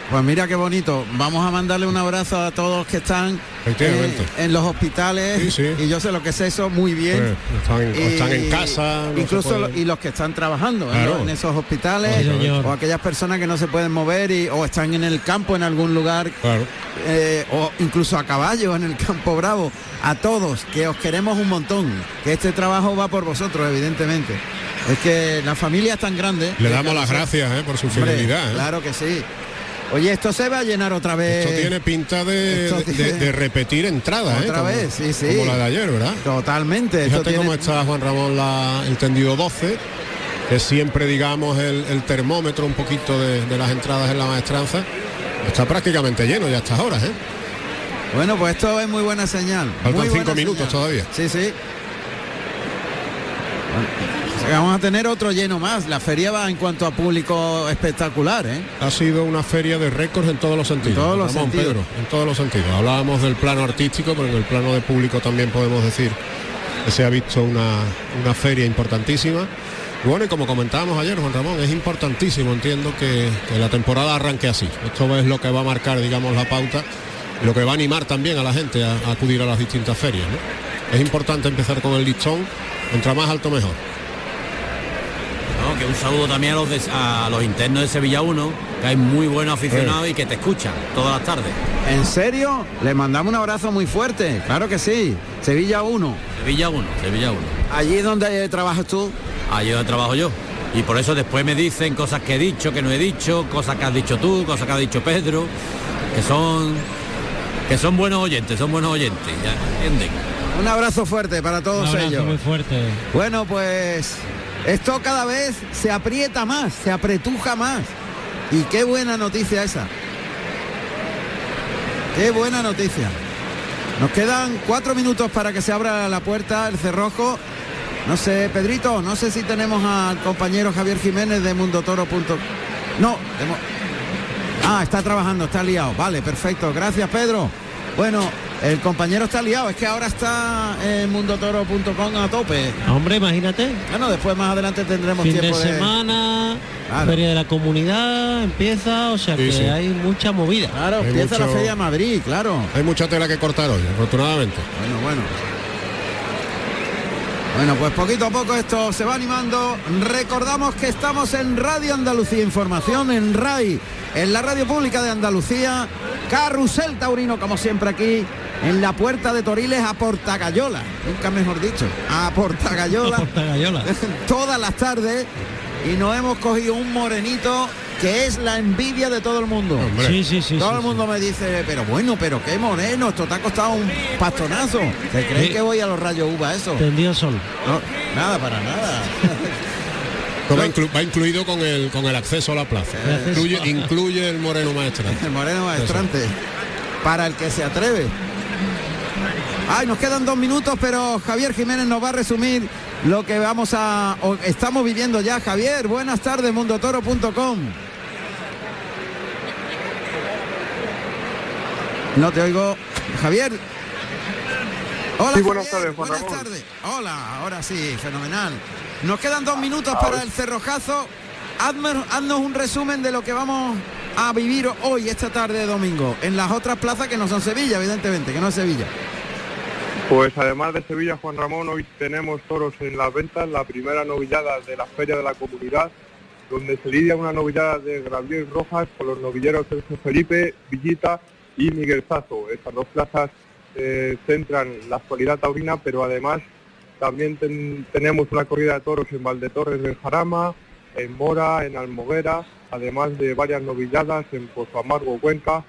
Pues 0.09 0.23
mira 0.23 0.47
qué 0.47 0.55
bonito. 0.55 1.05
Vamos 1.17 1.45
a 1.45 1.51
mandarle 1.51 1.85
un 1.85 1.97
abrazo 1.97 2.39
a 2.41 2.51
todos 2.51 2.77
los 2.77 2.87
que 2.87 2.97
están 2.97 3.37
eh, 3.65 4.17
en 4.37 4.53
los 4.53 4.63
hospitales. 4.63 5.41
Sí, 5.41 5.51
sí. 5.77 5.83
Y 5.83 5.89
yo 5.89 5.99
sé 5.99 6.13
lo 6.13 6.23
que 6.23 6.29
es 6.29 6.39
eso 6.39 6.69
muy 6.69 6.93
bien. 6.93 7.35
Pues, 7.49 7.61
están, 7.61 7.81
en- 7.81 7.95
Y- 7.95 8.13
están 8.13 8.31
en 8.31 8.49
casa. 8.49 9.01
no 9.13 9.19
incluso 9.19 9.57
lo- 9.59 9.69
y 9.69 9.83
los 9.83 9.99
que 9.99 10.07
están 10.07 10.33
trabajando 10.33 10.93
¿eh? 10.95 11.09
En 11.21 11.29
esos 11.29 11.53
hospitales 11.53 12.15
Sí, 12.19 12.23
señor. 12.23 12.65
o 12.65 12.71
aquellas 12.71 13.01
personas 13.01 13.37
que 13.37 13.47
no 13.47 13.57
se 13.57 13.67
pueden 13.67 13.91
mover 13.91 14.31
y, 14.31 14.47
o 14.47 14.63
están 14.63 14.93
en 14.93 15.03
el 15.03 15.21
campo 15.21 15.57
en 15.57 15.63
algún 15.63 15.93
lugar 15.93 16.31
Claro. 16.41 16.65
eh, 17.05 17.45
o 17.51 17.69
incluso 17.79 18.17
a 18.17 18.23
caballo 18.23 18.77
en 18.77 18.83
el 18.83 18.95
campo 18.95 19.35
bravo 19.35 19.71
a 20.03 20.15
todos 20.15 20.63
que 20.73 20.87
os 20.87 20.95
queremos 20.97 21.37
un 21.37 21.49
montón 21.49 21.91
que 22.23 22.31
este 22.33 22.53
trabajo 22.53 22.95
va 22.95 23.09
por 23.09 23.25
vosotros 23.25 23.67
evidentemente 23.69 24.33
es 24.89 24.97
que 24.99 25.41
la 25.43 25.55
familia 25.55 25.95
es 25.95 25.99
tan 25.99 26.15
grande 26.15 26.53
Le 26.59 26.69
damos 26.69 26.93
las 26.95 27.09
gracias 27.11 27.51
¿eh? 27.51 27.63
por 27.65 27.77
su 27.77 27.87
Hombre, 27.87 28.03
fidelidad. 28.13 28.51
¿eh? 28.51 28.53
claro 28.53 28.81
que 28.81 28.93
sí 28.93 29.21
oye 29.93 30.11
esto 30.11 30.33
se 30.33 30.49
va 30.49 30.59
a 30.59 30.63
llenar 30.63 30.93
otra 30.93 31.15
vez 31.15 31.45
Esto 31.45 31.59
tiene 31.59 31.79
pinta 31.79 32.23
de, 32.23 32.65
esto 32.65 32.77
de- 32.77 32.83
tiene- 32.93 33.13
de 33.13 33.31
repetir 33.31 33.85
entrada, 33.85 34.33
¿eh? 34.39 34.43
Otra 34.43 34.57
Como- 34.59 34.65
vez, 34.69 34.93
sí, 34.93 35.13
sí. 35.13 35.27
Como 35.37 35.45
la 35.45 35.57
de 35.57 35.63
ayer, 35.63 35.89
¿verdad? 35.91 36.13
totalmente 36.23 36.97
esto 36.97 37.09
Fíjate 37.11 37.29
tiene- 37.29 37.37
cómo 37.37 37.53
está 37.53 37.83
Juan 37.83 38.01
Ramón 38.01 38.35
la- 38.35 38.83
el 38.87 38.97
tendido 38.97 39.35
12, 39.35 39.77
que 40.49 40.59
siempre 40.59 41.05
digamos 41.05 41.57
el, 41.59 41.85
el 41.89 42.03
termómetro 42.03 42.65
un 42.65 42.73
poquito 42.73 43.19
de, 43.19 43.45
de 43.45 43.57
las 43.57 43.69
entradas 43.71 44.09
en 44.11 44.17
la 44.19 44.25
maestranza. 44.25 44.83
Está 45.47 45.65
prácticamente 45.65 46.25
lleno 46.27 46.47
ya 46.49 46.55
a 46.55 46.59
estas 46.59 46.79
horas, 46.79 47.03
¿eh? 47.03 47.11
Bueno, 48.15 48.37
pues 48.37 48.55
esto 48.55 48.79
es 48.79 48.87
muy 48.87 49.03
buena 49.03 49.27
señal. 49.27 49.69
Faltan 49.83 50.07
muy 50.07 50.09
cinco 50.17 50.33
minutos 50.35 50.57
señal. 50.67 50.71
todavía. 50.71 51.03
Sí, 51.13 51.27
sí. 51.29 51.51
Vamos 54.51 54.75
a 54.75 54.79
tener 54.79 55.07
otro 55.07 55.31
lleno 55.31 55.59
más. 55.59 55.87
La 55.87 55.99
feria 55.99 56.31
va 56.31 56.49
en 56.49 56.55
cuanto 56.55 56.85
a 56.85 56.91
público 56.91 57.67
espectacular, 57.69 58.45
¿eh? 58.47 58.61
Ha 58.81 58.91
sido 58.91 59.23
una 59.23 59.43
feria 59.43 59.77
de 59.77 59.89
récords 59.89 60.29
en 60.29 60.37
todos 60.37 60.57
los 60.57 60.67
sentidos. 60.67 60.97
En 60.97 61.03
todos 61.03 61.17
los 61.17 61.33
Ramón, 61.33 61.51
sentidos. 61.51 61.73
Pedro, 61.73 61.85
en 61.99 62.05
todos 62.05 62.25
los 62.25 62.37
sentidos. 62.37 62.67
Hablábamos 62.73 63.21
del 63.21 63.35
plano 63.35 63.63
artístico, 63.63 64.13
pero 64.15 64.27
en 64.27 64.35
el 64.35 64.43
plano 64.43 64.73
de 64.73 64.81
público 64.81 65.19
también 65.19 65.49
podemos 65.49 65.83
decir 65.83 66.11
que 66.85 66.91
se 66.91 67.03
ha 67.03 67.09
visto 67.09 67.43
una, 67.43 67.79
una 68.23 68.33
feria 68.33 68.65
importantísima. 68.65 69.47
Bueno, 70.03 70.25
y 70.25 70.27
como 70.27 70.45
comentábamos 70.45 70.97
ayer, 70.99 71.17
Juan 71.17 71.33
Ramón, 71.33 71.59
es 71.59 71.71
importantísimo, 71.71 72.53
entiendo, 72.53 72.93
que, 72.99 73.29
que 73.49 73.57
la 73.57 73.69
temporada 73.69 74.15
arranque 74.15 74.47
así. 74.47 74.69
Esto 74.85 75.17
es 75.17 75.25
lo 75.25 75.41
que 75.41 75.49
va 75.49 75.61
a 75.61 75.63
marcar, 75.63 75.99
digamos, 75.99 76.35
la 76.35 76.47
pauta 76.47 76.83
y 77.41 77.45
lo 77.45 77.53
que 77.53 77.63
va 77.63 77.71
a 77.71 77.73
animar 77.73 78.05
también 78.05 78.37
a 78.37 78.43
la 78.43 78.53
gente 78.53 78.83
a, 78.83 78.91
a 79.07 79.11
acudir 79.11 79.41
a 79.41 79.45
las 79.45 79.59
distintas 79.59 79.97
ferias. 79.97 80.25
¿no? 80.29 80.95
Es 80.95 81.01
importante 81.01 81.47
empezar 81.47 81.81
con 81.81 81.93
el 81.93 82.05
listón, 82.05 82.45
contra 82.91 83.13
más 83.13 83.29
alto 83.29 83.49
mejor. 83.49 83.73
Que 85.79 85.85
un 85.85 85.93
saludo 85.95 86.27
también 86.27 86.53
a 86.53 86.55
los, 86.55 86.69
de- 86.69 86.81
a 86.91 87.27
los 87.29 87.43
internos 87.43 87.83
de 87.83 87.87
Sevilla 87.87 88.21
1, 88.21 88.51
que 88.81 88.87
hay 88.87 88.95
muy 88.95 89.27
buenos 89.27 89.53
aficionados 89.53 90.07
y 90.09 90.13
que 90.13 90.25
te 90.25 90.33
escuchan 90.35 90.73
todas 90.95 91.13
las 91.17 91.23
tardes. 91.25 91.45
¿En 91.89 92.03
serio? 92.05 92.65
Le 92.83 92.93
mandamos 92.93 93.31
un 93.31 93.35
abrazo 93.39 93.71
muy 93.71 93.85
fuerte. 93.85 94.41
Claro 94.47 94.67
que 94.67 94.79
sí. 94.79 95.15
Sevilla 95.41 95.83
1. 95.83 96.15
Sevilla 96.43 96.69
1, 96.69 96.83
Sevilla 97.03 97.31
1. 97.31 97.39
Allí 97.75 98.01
donde 98.01 98.49
trabajas 98.49 98.85
tú. 98.85 99.11
Allí 99.53 99.69
donde 99.69 99.85
trabajo 99.87 100.15
yo. 100.15 100.31
Y 100.73 100.81
por 100.83 100.97
eso 100.97 101.13
después 101.15 101.45
me 101.45 101.53
dicen 101.55 101.93
cosas 101.95 102.21
que 102.21 102.35
he 102.35 102.39
dicho, 102.39 102.73
que 102.73 102.81
no 102.81 102.91
he 102.91 102.97
dicho, 102.97 103.45
cosas 103.51 103.75
que 103.77 103.85
has 103.85 103.93
dicho 103.93 104.17
tú, 104.17 104.43
cosas 104.45 104.65
que 104.67 104.73
ha 104.73 104.77
dicho 104.77 105.01
Pedro, 105.01 105.45
que 106.15 106.21
son 106.23 106.73
que 107.69 107.77
son 107.77 107.97
buenos 107.97 108.23
oyentes, 108.23 108.57
son 108.57 108.71
buenos 108.71 108.91
oyentes, 108.91 109.33
ya 109.43 109.51
entienden. 109.85 110.09
Un 110.59 110.67
abrazo 110.67 111.05
fuerte 111.05 111.41
para 111.43 111.59
Un 111.59 111.63
todos 111.63 111.89
abrazo 111.89 112.07
ellos. 112.07 112.25
muy 112.25 112.37
fuerte. 112.37 112.75
Bueno, 113.13 113.45
pues 113.45 114.15
esto 114.65 115.01
cada 115.01 115.25
vez 115.25 115.55
se 115.71 115.91
aprieta 115.91 116.45
más, 116.45 116.73
se 116.73 116.91
apretuja 116.91 117.55
más. 117.55 117.81
Y 118.51 118.61
qué 118.63 118.83
buena 118.83 119.17
noticia 119.17 119.63
esa. 119.63 119.87
Qué 122.15 122.31
buena 122.31 122.63
noticia. 122.63 123.07
Nos 124.01 124.11
quedan 124.11 124.59
cuatro 124.67 124.95
minutos 124.95 125.29
para 125.31 125.51
que 125.53 125.61
se 125.61 125.71
abra 125.71 126.07
la 126.09 126.19
puerta, 126.19 126.67
el 126.67 126.77
cerrojo. 126.77 127.37
No 128.07 128.15
sé, 128.17 128.49
Pedrito, 128.53 129.01
no 129.01 129.15
sé 129.15 129.31
si 129.31 129.43
tenemos 129.43 129.83
al 129.83 130.17
compañero 130.19 130.71
Javier 130.73 130.97
Jiménez 130.99 131.43
de 131.43 131.53
mundotoro.com. 131.53 132.37
No, 132.99 133.17
hemos- 133.41 133.57
ah, 134.65 134.81
está 134.81 135.01
trabajando, 135.03 135.45
está 135.45 135.61
liado. 135.63 135.93
Vale, 135.95 136.21
perfecto. 136.21 136.71
Gracias, 136.73 137.09
Pedro. 137.09 137.49
Bueno, 137.97 138.21
el 138.63 138.79
compañero 138.79 139.25
está 139.25 139.41
liado, 139.41 139.69
es 139.69 139.75
que 139.75 139.87
ahora 139.87 140.05
está 140.05 140.75
en 140.85 141.11
mundotoro.com 141.11 142.15
a 142.15 142.27
tope. 142.29 142.71
Hombre, 142.89 143.15
imagínate. 143.15 143.71
Bueno, 143.89 144.09
después 144.09 144.37
más 144.37 144.51
adelante 144.51 144.83
tendremos 144.83 145.23
Fin 145.23 145.33
de 145.33 145.39
tiempo 145.39 145.57
de, 145.59 145.73
semana, 145.73 146.57
Claro. 146.87 147.07
feria 147.09 147.29
de 147.29 147.35
la 147.35 147.45
comunidad 147.45 148.43
empieza, 148.43 149.09
o 149.11 149.17
sea 149.17 149.35
Sí, 149.35 149.47
que 149.47 149.51
sí. 149.51 149.63
hay 149.63 149.89
mucha 149.89 150.31
movida. 150.31 150.69
Claro, 150.69 150.99
Hay 151.01 151.07
empieza 151.07 151.39
la 151.39 151.47
Feria 151.47 151.71
de 151.71 151.75
Madrid, 151.75 152.21
claro. 152.23 152.61
Hay 152.75 152.83
mucha 152.83 153.07
tela 153.09 153.27
que 153.27 153.37
cortar 153.37 153.69
hoy, 153.69 153.81
afortunadamente. 153.95 154.57
Bueno, 154.79 155.01
bueno. 155.03 155.21
Bueno, 157.57 157.73
pues 157.73 157.91
poquito 157.93 158.27
a 158.27 158.29
poco 158.29 158.53
esto 158.53 158.93
se 158.93 159.03
va 159.03 159.15
animando. 159.15 159.75
Recordamos 160.01 160.75
que 160.75 160.89
estamos 160.89 161.33
en 161.33 161.57
Radio 161.57 161.95
Andalucía 161.95 162.43
Información, 162.43 163.09
en 163.09 163.33
RAI, 163.33 163.79
en 164.13 164.31
la 164.31 164.43
radio 164.43 164.67
pública 164.67 165.01
de 165.01 165.09
Andalucía. 165.09 165.87
Carrusel 166.29 166.99
Taurino, 166.99 167.39
como 167.39 167.57
siempre 167.57 167.89
aquí, 167.89 168.23
en 168.63 168.79
la 168.79 168.93
puerta 168.93 169.33
de 169.33 169.41
Toriles 169.41 169.83
a 169.83 169.95
Portagayola. 169.95 170.83
Nunca 171.07 171.31
mejor 171.31 171.59
dicho, 171.59 171.87
a 172.11 172.29
Portagayola. 172.29 173.17
Portagayola. 173.17 173.83
Todas 174.27 174.59
las 174.59 174.75
tardes. 174.75 175.25
Y 175.91 175.97
nos 175.97 176.15
hemos 176.15 176.37
cogido 176.37 176.75
un 176.75 176.93
morenito 176.93 177.67
que 178.01 178.25
es 178.27 178.37
la 178.37 178.57
envidia 178.59 179.09
de 179.09 179.21
todo 179.21 179.39
el 179.39 179.45
mundo. 179.47 179.79
Sí, 180.07 180.23
sí, 180.23 180.41
sí. 180.41 180.57
Todo 180.57 180.69
sí, 180.69 180.75
el 180.75 180.81
sí. 180.81 180.87
mundo 180.87 181.07
me 181.07 181.19
dice, 181.19 181.63
pero 181.65 181.83
bueno, 181.85 182.15
pero 182.19 182.43
qué 182.43 182.57
moreno, 182.59 183.09
esto 183.09 183.25
te 183.25 183.33
ha 183.33 183.39
costado 183.39 183.71
un 183.71 183.89
pastonazo. 184.19 184.79
¿Se 185.11 185.25
creen 185.25 185.47
Sí. 185.47 185.49
que 185.53 185.61
voy 185.61 185.79
a 185.79 185.87
los 185.87 185.99
rayos 185.99 186.29
uva 186.37 186.53
eso? 186.53 186.73
Tendido 186.73 187.13
sol. 187.13 187.33
No, 187.65 187.81
nada, 188.15 188.37
para 188.39 188.59
nada. 188.61 189.01
Va, 190.49 190.65
inclu- 190.65 190.89
va 190.95 191.03
incluido 191.03 191.45
con 191.45 191.59
el 191.59 191.89
con 191.89 192.05
el 192.05 192.15
acceso 192.15 192.53
a 192.53 192.55
la 192.55 192.63
plaza. 192.63 192.97
Acceso. 192.97 193.31
Incluye, 193.31 193.59
incluye 193.69 194.29
el 194.29 194.39
moreno 194.39 194.71
maestra. 194.71 195.11
El 195.21 195.31
moreno 195.31 195.65
maestrante. 195.65 196.23
Para 197.03 197.27
el 197.27 197.33
que 197.33 197.51
se 197.51 197.65
atreve. 197.65 198.05
Ay, 199.69 199.85
nos 199.87 199.97
quedan 199.97 200.25
dos 200.25 200.37
minutos, 200.37 200.75
pero 200.79 201.19
Javier 201.27 201.53
Jiménez 201.53 201.85
nos 201.85 202.01
va 202.01 202.09
a 202.09 202.11
resumir 202.13 202.65
lo 203.03 203.25
que 203.25 203.37
vamos 203.39 203.71
a. 203.73 204.15
o 204.21 204.35
estamos 204.45 204.85
viviendo 204.85 205.19
ya. 205.19 205.41
Javier, 205.41 205.89
buenas 205.89 206.21
tardes, 206.21 206.53
mundotoro.com. 206.53 207.57
No 212.17 212.31
te 212.31 212.41
oigo. 212.41 212.75
Javier. 213.21 213.51
Hola. 215.19 215.33
Sí, 215.33 215.41
buenas 215.41 215.69
Javier, 215.69 215.81
tardes, 215.93 215.95
Juan 215.95 216.09
Buenas 216.09 216.27
tardes. 216.27 216.65
Hola, 216.97 217.37
ahora 217.39 217.63
sí, 217.63 217.95
fenomenal. 218.01 218.53
Nos 219.03 219.19
quedan 219.19 219.45
dos 219.45 219.57
minutos 219.57 219.95
para 219.95 220.21
el 220.21 220.31
cerrojazo. 220.31 221.07
Hazme- 221.59 222.03
haznos 222.11 222.39
un 222.39 222.53
resumen 222.53 223.01
de 223.01 223.11
lo 223.11 223.23
que 223.23 223.33
vamos 223.33 223.77
a 224.15 224.31
vivir 224.33 224.69
hoy, 224.83 225.09
esta 225.09 225.29
tarde 225.29 225.59
de 225.59 225.65
domingo, 225.65 226.15
en 226.21 226.37
las 226.37 226.51
otras 226.51 226.77
plazas 226.77 227.07
que 227.07 227.17
no 227.17 227.27
son 227.27 227.41
Sevilla, 227.41 227.77
evidentemente, 227.77 228.31
que 228.33 228.39
no 228.39 228.47
es 228.49 228.55
Sevilla. 228.55 228.85
Pues 230.09 230.33
además 230.37 230.73
de 230.73 230.83
Sevilla, 230.83 231.17
Juan 231.21 231.35
Ramón, 231.35 231.67
hoy 231.69 231.85
tenemos 231.99 232.41
toros 232.47 232.73
en 232.79 232.95
las 232.97 233.13
ventas, 233.13 233.47
la 233.49 233.63
primera 233.63 234.05
novillada 234.05 234.59
de 234.61 234.77
la 234.77 234.85
Feria 234.85 235.17
de 235.17 235.23
la 235.23 235.33
Comunidad, 235.33 235.91
donde 236.49 236.77
se 236.81 236.89
lidia 236.89 237.15
una 237.15 237.33
novillada 237.33 237.79
de 237.79 238.01
Gabriel 238.03 238.47
Rojas 238.51 238.87
con 238.97 239.07
los 239.07 239.19
novilleros 239.19 239.65
Sergio 239.67 239.97
Felipe, 240.03 240.53
Villita 240.71 241.19
y 241.57 241.71
Miguel 241.71 242.03
Zazo. 242.07 242.49
Estas 242.51 242.73
dos 242.73 242.85
plazas 242.93 243.29
eh, 243.75 244.17
centran 244.25 244.71
la 244.89 244.97
actualidad 244.97 245.39
taurina, 245.39 245.77
pero 245.77 246.03
además 246.03 246.41
también 246.99 247.37
ten- 247.37 247.85
tenemos 247.91 248.27
una 248.31 248.45
corrida 248.45 248.75
de 248.75 248.79
toros 248.81 249.07
en 249.11 249.23
Valdetorres 249.23 249.81
del 249.81 249.95
Jarama, 249.97 250.55
en 250.95 251.13
Mora, 251.13 251.65
en 251.65 251.77
Almoguera, 251.77 252.45
además 252.71 253.17
de 253.17 253.33
varias 253.33 253.61
novilladas 253.61 254.25
en 254.31 254.47
Pozo 254.47 254.79
Amargo, 254.79 255.19
Cuenca, 255.19 255.63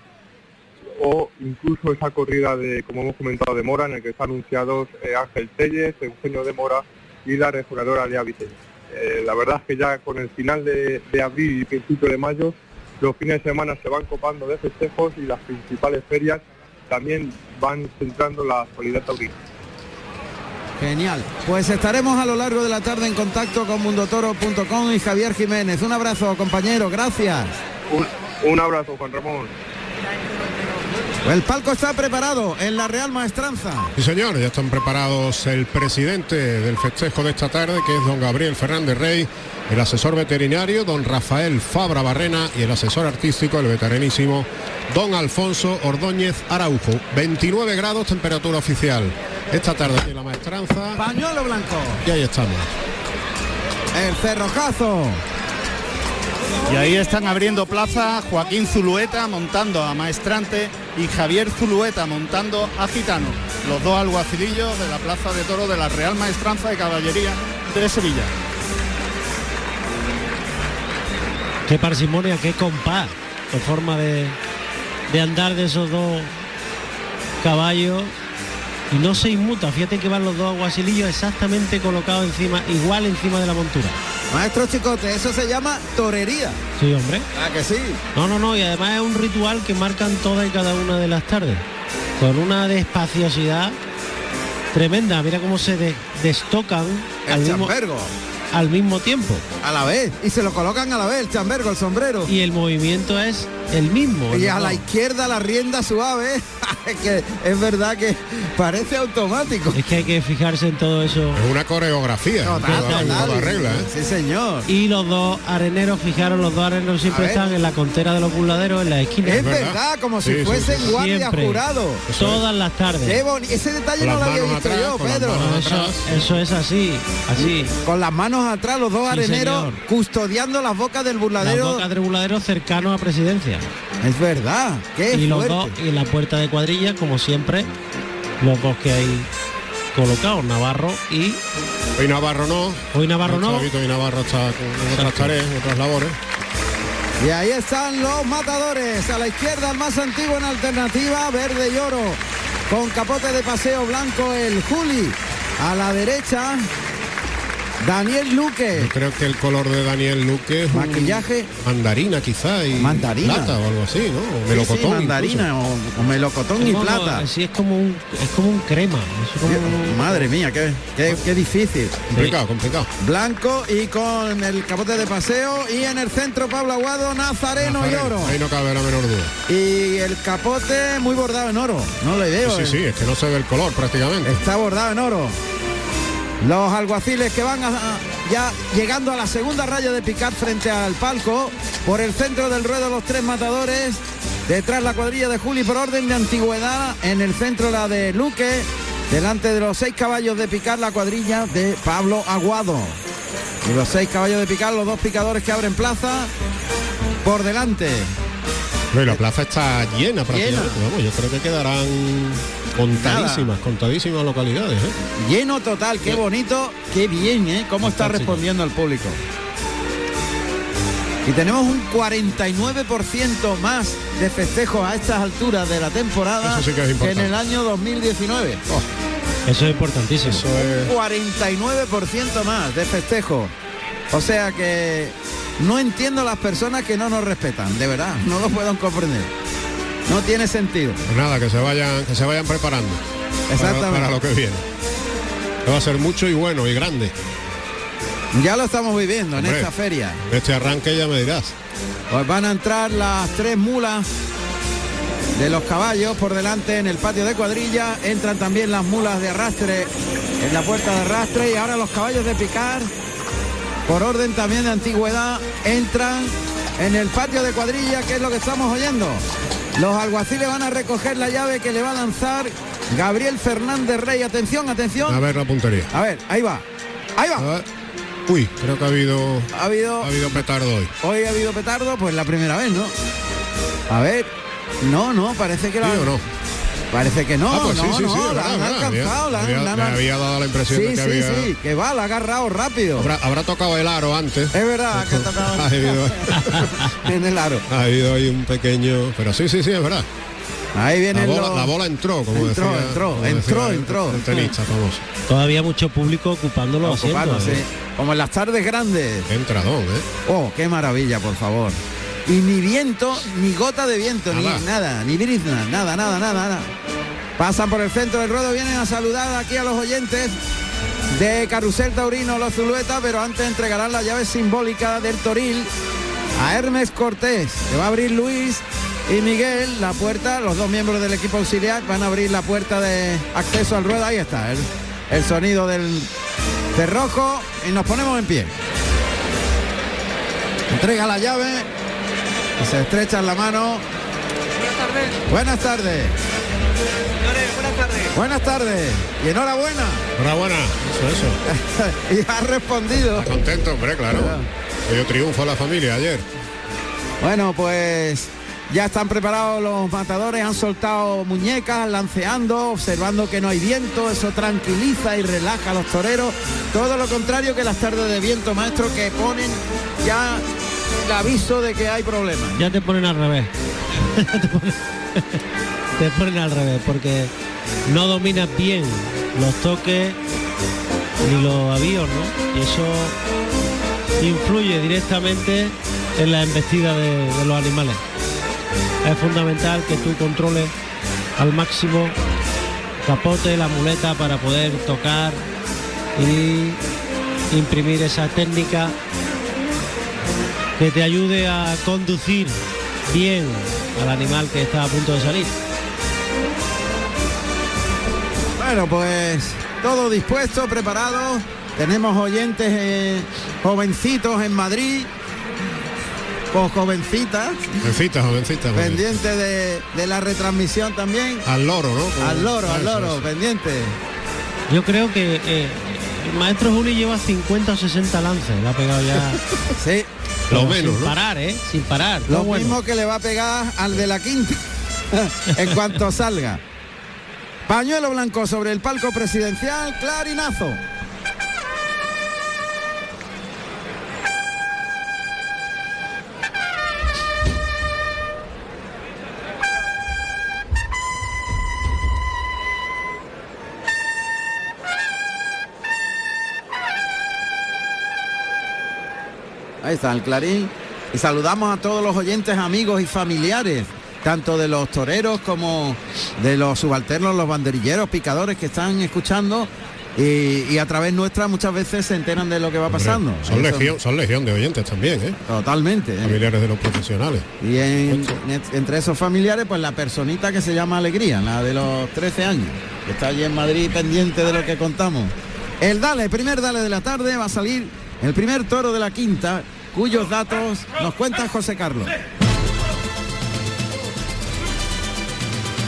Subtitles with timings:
[1.00, 4.88] o incluso esa corrida de, como hemos comentado, de Mora, en el que están anunciados
[5.02, 6.82] eh, Ángel Telles, Eugenio de Mora
[7.26, 8.54] y la rejuradora Lea Vicente.
[8.94, 12.54] Eh, la verdad es que ya con el final de abril y principio de mayo,
[13.00, 16.40] los fines de semana se van copando de festejos y las principales ferias
[16.88, 19.34] también van centrando la actualidad taurina.
[20.80, 21.22] Genial.
[21.46, 25.82] Pues estaremos a lo largo de la tarde en contacto con mundotoro.com y Javier Jiménez.
[25.82, 26.88] Un abrazo, compañero.
[26.88, 27.46] Gracias.
[27.90, 28.06] Un,
[28.50, 29.46] un abrazo, Juan Ramón.
[31.28, 33.70] El palco está preparado en la Real Maestranza.
[33.96, 38.20] Sí, señor, ya están preparados el presidente del festejo de esta tarde, que es don
[38.20, 39.28] Gabriel Fernández Rey,
[39.70, 44.44] el asesor veterinario, don Rafael Fabra Barrena, y el asesor artístico, el veteranísimo,
[44.94, 46.92] don Alfonso Ordóñez Araujo.
[47.14, 49.04] 29 grados temperatura oficial.
[49.52, 50.94] Esta tarde aquí en la maestranza.
[50.96, 51.76] Pañuelo blanco.
[52.06, 52.56] Y ahí estamos.
[54.06, 55.04] El cerrojazo.
[56.72, 62.88] Y ahí están abriendo plaza Joaquín Zulueta montando a Maestrante y Javier Zulueta montando a
[62.88, 63.28] Gitano,
[63.68, 67.32] los dos alguacilillos de la Plaza de Toro de la Real Maestranza de Caballería
[67.74, 68.24] de Sevilla.
[71.68, 73.08] Qué parsimonia, qué compás,
[73.50, 74.26] qué forma de,
[75.12, 76.20] de andar de esos dos
[77.42, 78.02] caballos
[78.92, 79.70] y no se inmuta.
[79.70, 83.86] Fíjate que van los dos aguasilillos exactamente colocados encima, igual encima de la montura.
[84.32, 86.50] Maestro Chicote, eso se llama torería.
[86.80, 87.20] Sí, hombre.
[87.38, 87.76] Ah, que sí.
[88.16, 91.08] No, no, no, y además es un ritual que marcan todas y cada una de
[91.08, 91.56] las tardes.
[92.20, 93.70] Con una despaciosidad
[94.74, 95.22] tremenda.
[95.22, 96.84] Mira cómo se de- destocan
[97.28, 97.98] al El mismo, chambergo.
[98.52, 99.34] Al mismo tiempo.
[99.64, 100.10] A la vez.
[100.22, 102.26] Y se lo colocan a la vez, el chambergo, el sombrero.
[102.28, 104.34] Y el movimiento es el mismo.
[104.36, 106.40] Y a la izquierda la rienda suave,
[107.02, 108.16] que es verdad que
[108.56, 109.72] parece automático.
[109.76, 111.34] Es que hay que fijarse en todo eso.
[111.36, 112.44] Es una coreografía.
[112.44, 113.26] Total, toda- total.
[113.26, 113.84] toda regla, ¿eh?
[113.92, 114.62] Sí, señor.
[114.68, 118.32] Y los dos areneros, fijaros, los dos areneros siempre están en la contera de los
[118.32, 119.34] burladeros, en la esquina.
[119.34, 120.90] Es verdad, como si Sí, fuesen sí.
[120.90, 121.46] guardia Siempre.
[121.46, 121.90] jurado.
[122.18, 123.06] Todas las tardes.
[123.08, 125.34] Qué Ese detalle no lo había visto atrás, yo, Pedro.
[126.16, 126.92] eso es así,
[127.30, 127.64] así.
[127.84, 129.86] Con las manos atrás, los dos Sí, areneros señor.
[129.86, 131.72] custodiando las bocas del Las burladero.
[131.72, 133.58] bocas del burladero cercano a presidencia.
[134.04, 137.64] Es verdad, qué y los dos, y la puerta de cuadrilla, como siempre,
[138.42, 139.20] los dos que hay
[139.96, 141.34] colocados, Navarro y
[141.98, 142.72] Hoy Navarro no.
[142.94, 143.56] hoy Navarro no.
[143.56, 146.08] Chavito y Navarro está con otras tareas, otras labores.
[147.26, 149.10] Y ahí están los matadores.
[149.10, 152.00] A la izquierda el más antiguo en alternativa, verde y oro.
[152.70, 155.10] Con capote de paseo blanco el Juli.
[155.60, 156.56] A la derecha,
[157.86, 158.80] Daniel Luque.
[158.82, 161.44] Yo creo que el color de Daniel Luque es un Maquillaje.
[161.64, 163.34] mandarina quizá y Mandarina.
[163.36, 164.18] plata o algo así, ¿no?
[164.18, 164.90] O Sí, sí, melocotón.
[164.90, 165.66] mandarina o,
[165.98, 167.26] o melocotón y Como- plata.
[167.26, 168.98] Sí, es como un, es como un crema.
[169.34, 171.88] es como un- Madre mía, qué, qué, qué difícil.
[172.08, 172.86] Complicado, complicado.
[173.06, 177.94] Blanco y con el capote de paseo y en el centro Pablo Aguado, Nazareno y
[177.94, 178.20] oro.
[178.26, 179.24] Ahí no cabe la menor duda.
[179.48, 181.80] Y el capote muy bordado en oro.
[182.04, 182.50] No le veo.
[182.56, 182.66] Sí, eh.
[182.66, 184.30] sí, es que no se ve el color prácticamente.
[184.32, 185.28] Está bordado en oro.
[186.46, 187.98] Los alguaciles que van a-
[188.30, 191.50] ya llegando a la segunda raya de picar frente al palco.
[191.86, 193.96] Por el centro del ruedo los tres matadores.
[194.46, 196.94] Detrás la cuadrilla de Juli por orden de antigüedad.
[197.02, 198.62] En el centro la de Luque.
[199.10, 202.78] Delante de los seis caballos de picar la cuadrilla de Pablo Aguado.
[203.68, 206.26] Y los seis caballos de picar, los dos picadores que abren plaza.
[207.24, 207.88] Por delante.
[208.94, 210.70] Y la plaza está llena prácticamente.
[210.82, 211.86] Vamos, yo creo que quedarán
[212.78, 214.78] contadísimas, contadísimas localidades.
[214.78, 214.92] ¿eh?
[215.28, 217.66] Lleno total, qué bonito, qué bien, ¿eh?
[217.68, 219.08] Cómo está respondiendo el público.
[221.26, 227.10] Y tenemos un 49% más de festejos a estas alturas de la temporada sí que
[227.10, 228.56] en el año 2019.
[229.46, 230.30] Eso es importantísimo.
[230.30, 233.46] Eso es 49% más de festejos.
[234.12, 235.10] O sea que
[235.60, 239.47] no entiendo las personas que no nos respetan, de verdad, no lo puedo comprender.
[240.10, 240.92] No tiene sentido.
[240.94, 242.88] pues nada, que se vayan, que se vayan preparando.
[242.88, 244.00] para- Exactamente.
[244.00, 244.56] Para, lo que viene.
[245.64, 247.10] Que va a ser mucho y bueno y grande.
[248.42, 250.12] Ya lo estamos viviendo en esta feria.
[250.32, 251.44] Este arranque ya me dirás.
[252.10, 254.06] Pues van a entrar las tres mulas
[255.38, 257.96] de los caballos por delante en el patio de cuadrilla.
[258.04, 259.86] Entran también las mulas de arrastre
[260.46, 262.80] en la puerta de arrastre y ahora los caballos de picar,
[263.86, 266.24] por orden también de antigüedad, entran
[266.80, 269.06] en el patio de cuadrilla, que es lo que estamos oyendo.
[269.80, 272.46] Los alguaciles van a recoger la llave que le va a lanzar
[272.96, 274.22] Gabriel Fernández Rey.
[274.22, 275.14] Atención, atención.
[275.14, 275.84] A ver la puntería.
[275.94, 276.60] A ver, ahí va.
[277.16, 277.62] Ahí va.
[278.28, 280.88] Uy, creo que ha habido, Ha habido ha habido petardo hoy.
[281.02, 282.84] Hoy ha habido petardo, pues la primera vez, ¿no?
[283.90, 284.26] A ver,
[284.90, 285.90] no, no, parece que la...
[285.92, 286.37] ¿Sí o no?
[286.92, 289.44] Parece que no, Ah, pues no, sí, sí, no, sí, la han alcanzado, la han-
[289.44, 291.74] Había- la han- me había dado la impresión Sí, de que sí, había- sí, que
[291.74, 292.98] va, la ha agarrado rápido.
[293.00, 294.54] Habrá, habrá tocado el aro antes.
[294.54, 296.06] Es verdad que ha tocado Ha habido,
[297.10, 297.60] en el aro.
[297.70, 299.12] ha habido ahí un pequeño.
[299.18, 300.02] Pero sí, sí, sí, es verdad.
[300.76, 302.86] Ahí La viene bola, la bola entró, como Entró, decía.
[302.88, 304.10] entró, como entró, decía el- entró.
[304.14, 304.96] El tenista famoso.
[305.28, 307.46] Todavía mucho público ocupando los asientos.
[307.48, 307.64] ¿eh?
[307.96, 309.24] como en las tardes grandes.
[309.28, 310.00] Entradón, ¿eh?
[310.28, 311.72] Oh, qué maravilla, por favor.
[312.28, 314.58] Y ni viento, ni gota de viento, Nada.
[314.58, 316.58] ni nada, ni brizna, nada, nada, nada, nada.
[317.38, 320.30] Pasan por el centro del ruedo, vienen a saludar aquí a los oyentes
[321.18, 325.64] de Carusel Taurino, los Zulueta, pero antes entregarán la llave simbólica del Toril
[326.42, 328.58] a Hermes Cortés, que va a abrir Luis
[329.08, 332.78] y Miguel, la puerta, los dos miembros del equipo auxiliar van a abrir la puerta
[332.80, 334.04] de acceso al ruedo.
[334.04, 334.58] Ahí está, el,
[335.12, 335.88] el sonido del
[336.76, 338.46] cerrojo y nos ponemos en pie.
[340.72, 341.46] Entrega la llave
[342.62, 343.78] y se estrechan la mano.
[344.60, 345.30] Buenas tardes.
[345.30, 346.04] buenas tardes.
[348.16, 348.92] Buenas tardes.
[349.24, 349.84] Y enhorabuena.
[350.18, 350.56] Enhorabuena.
[350.56, 352.14] Eso, eso.
[352.14, 353.20] y ha respondido.
[353.20, 354.20] Está contento, hombre, claro.
[354.92, 356.18] Dio triunfo a la familia ayer.
[357.22, 358.28] Bueno, pues
[358.72, 364.30] ya están preparados los matadores, han soltado muñecas, lanceando, observando que no hay viento, eso
[364.30, 366.34] tranquiliza y relaja a los toreros.
[366.72, 369.50] Todo lo contrario que las tardes de viento, maestro, que ponen
[370.06, 370.38] ya
[371.08, 372.46] el aviso de que hay problemas.
[372.58, 373.46] Ya te ponen al revés.
[375.98, 377.24] te, ponen, al revés, porque
[377.94, 378.84] no dominas bien
[379.40, 380.12] los toques
[381.30, 382.60] ni los avíos, ¿no?
[382.60, 382.84] Y eso
[384.22, 385.66] influye directamente
[386.18, 387.96] en la embestida de, de los animales.
[389.10, 390.68] Es fundamental que tú controles
[391.38, 392.06] al máximo
[393.06, 395.32] capote, la muleta para poder tocar
[396.20, 398.90] y imprimir esa técnica
[400.78, 402.46] que te ayude a conducir
[403.12, 403.46] bien
[404.02, 405.46] al animal que está a punto de salir.
[408.64, 409.42] Bueno, pues
[409.82, 411.40] todo dispuesto, preparado.
[411.78, 413.20] Tenemos oyentes eh,
[413.62, 415.04] jovencitos en Madrid,
[416.54, 417.50] o jovencitas,
[417.82, 418.70] Jovencita, jovencita.
[418.70, 418.84] joven.
[418.88, 421.38] pendiente de, de la retransmisión también.
[421.46, 422.04] Al loro, ¿no?
[422.04, 423.20] Como- Al loro, al loro, eso.
[423.22, 423.70] pendiente.
[424.72, 425.68] Yo creo que eh,
[426.32, 429.32] el maestro Juli lleva 50 o 60 lances, le ha pegado ya.
[429.84, 430.04] sí.
[430.50, 431.06] Lo menos, sin ¿no?
[431.06, 431.56] parar, ¿eh?
[431.70, 432.22] Sin parar.
[432.28, 432.64] Lo bueno.
[432.64, 434.54] mismo que le va a pegar al de la quinta
[435.56, 436.58] en cuanto salga.
[437.66, 440.72] Pañuelo blanco sobre el palco presidencial, clarinazo.
[459.88, 460.68] Ahí está el clarín.
[461.14, 463.84] Y saludamos a todos los oyentes, amigos y familiares,
[464.22, 465.96] tanto de los toreros como
[466.42, 469.66] de los subalternos, los banderilleros, picadores que están escuchando
[470.18, 473.32] y, y a través nuestra muchas veces se enteran de lo que va pasando.
[473.42, 475.32] Son Eso- legión, son legión de oyentes también, ¿eh?
[475.46, 476.12] Totalmente.
[476.14, 476.18] ¿eh?
[476.18, 477.40] Familiares de los profesionales.
[477.62, 481.72] Y en- en- entre esos familiares, pues la personita que se llama Alegría, la de
[481.72, 482.66] los 13 años,
[483.06, 485.24] que está allí en Madrid pendiente de lo que contamos.
[485.80, 487.86] El Dale, primer Dale de la tarde, va a salir
[488.20, 489.62] el primer toro de la quinta,
[489.94, 492.08] cuyos datos nos cuenta José Carlos.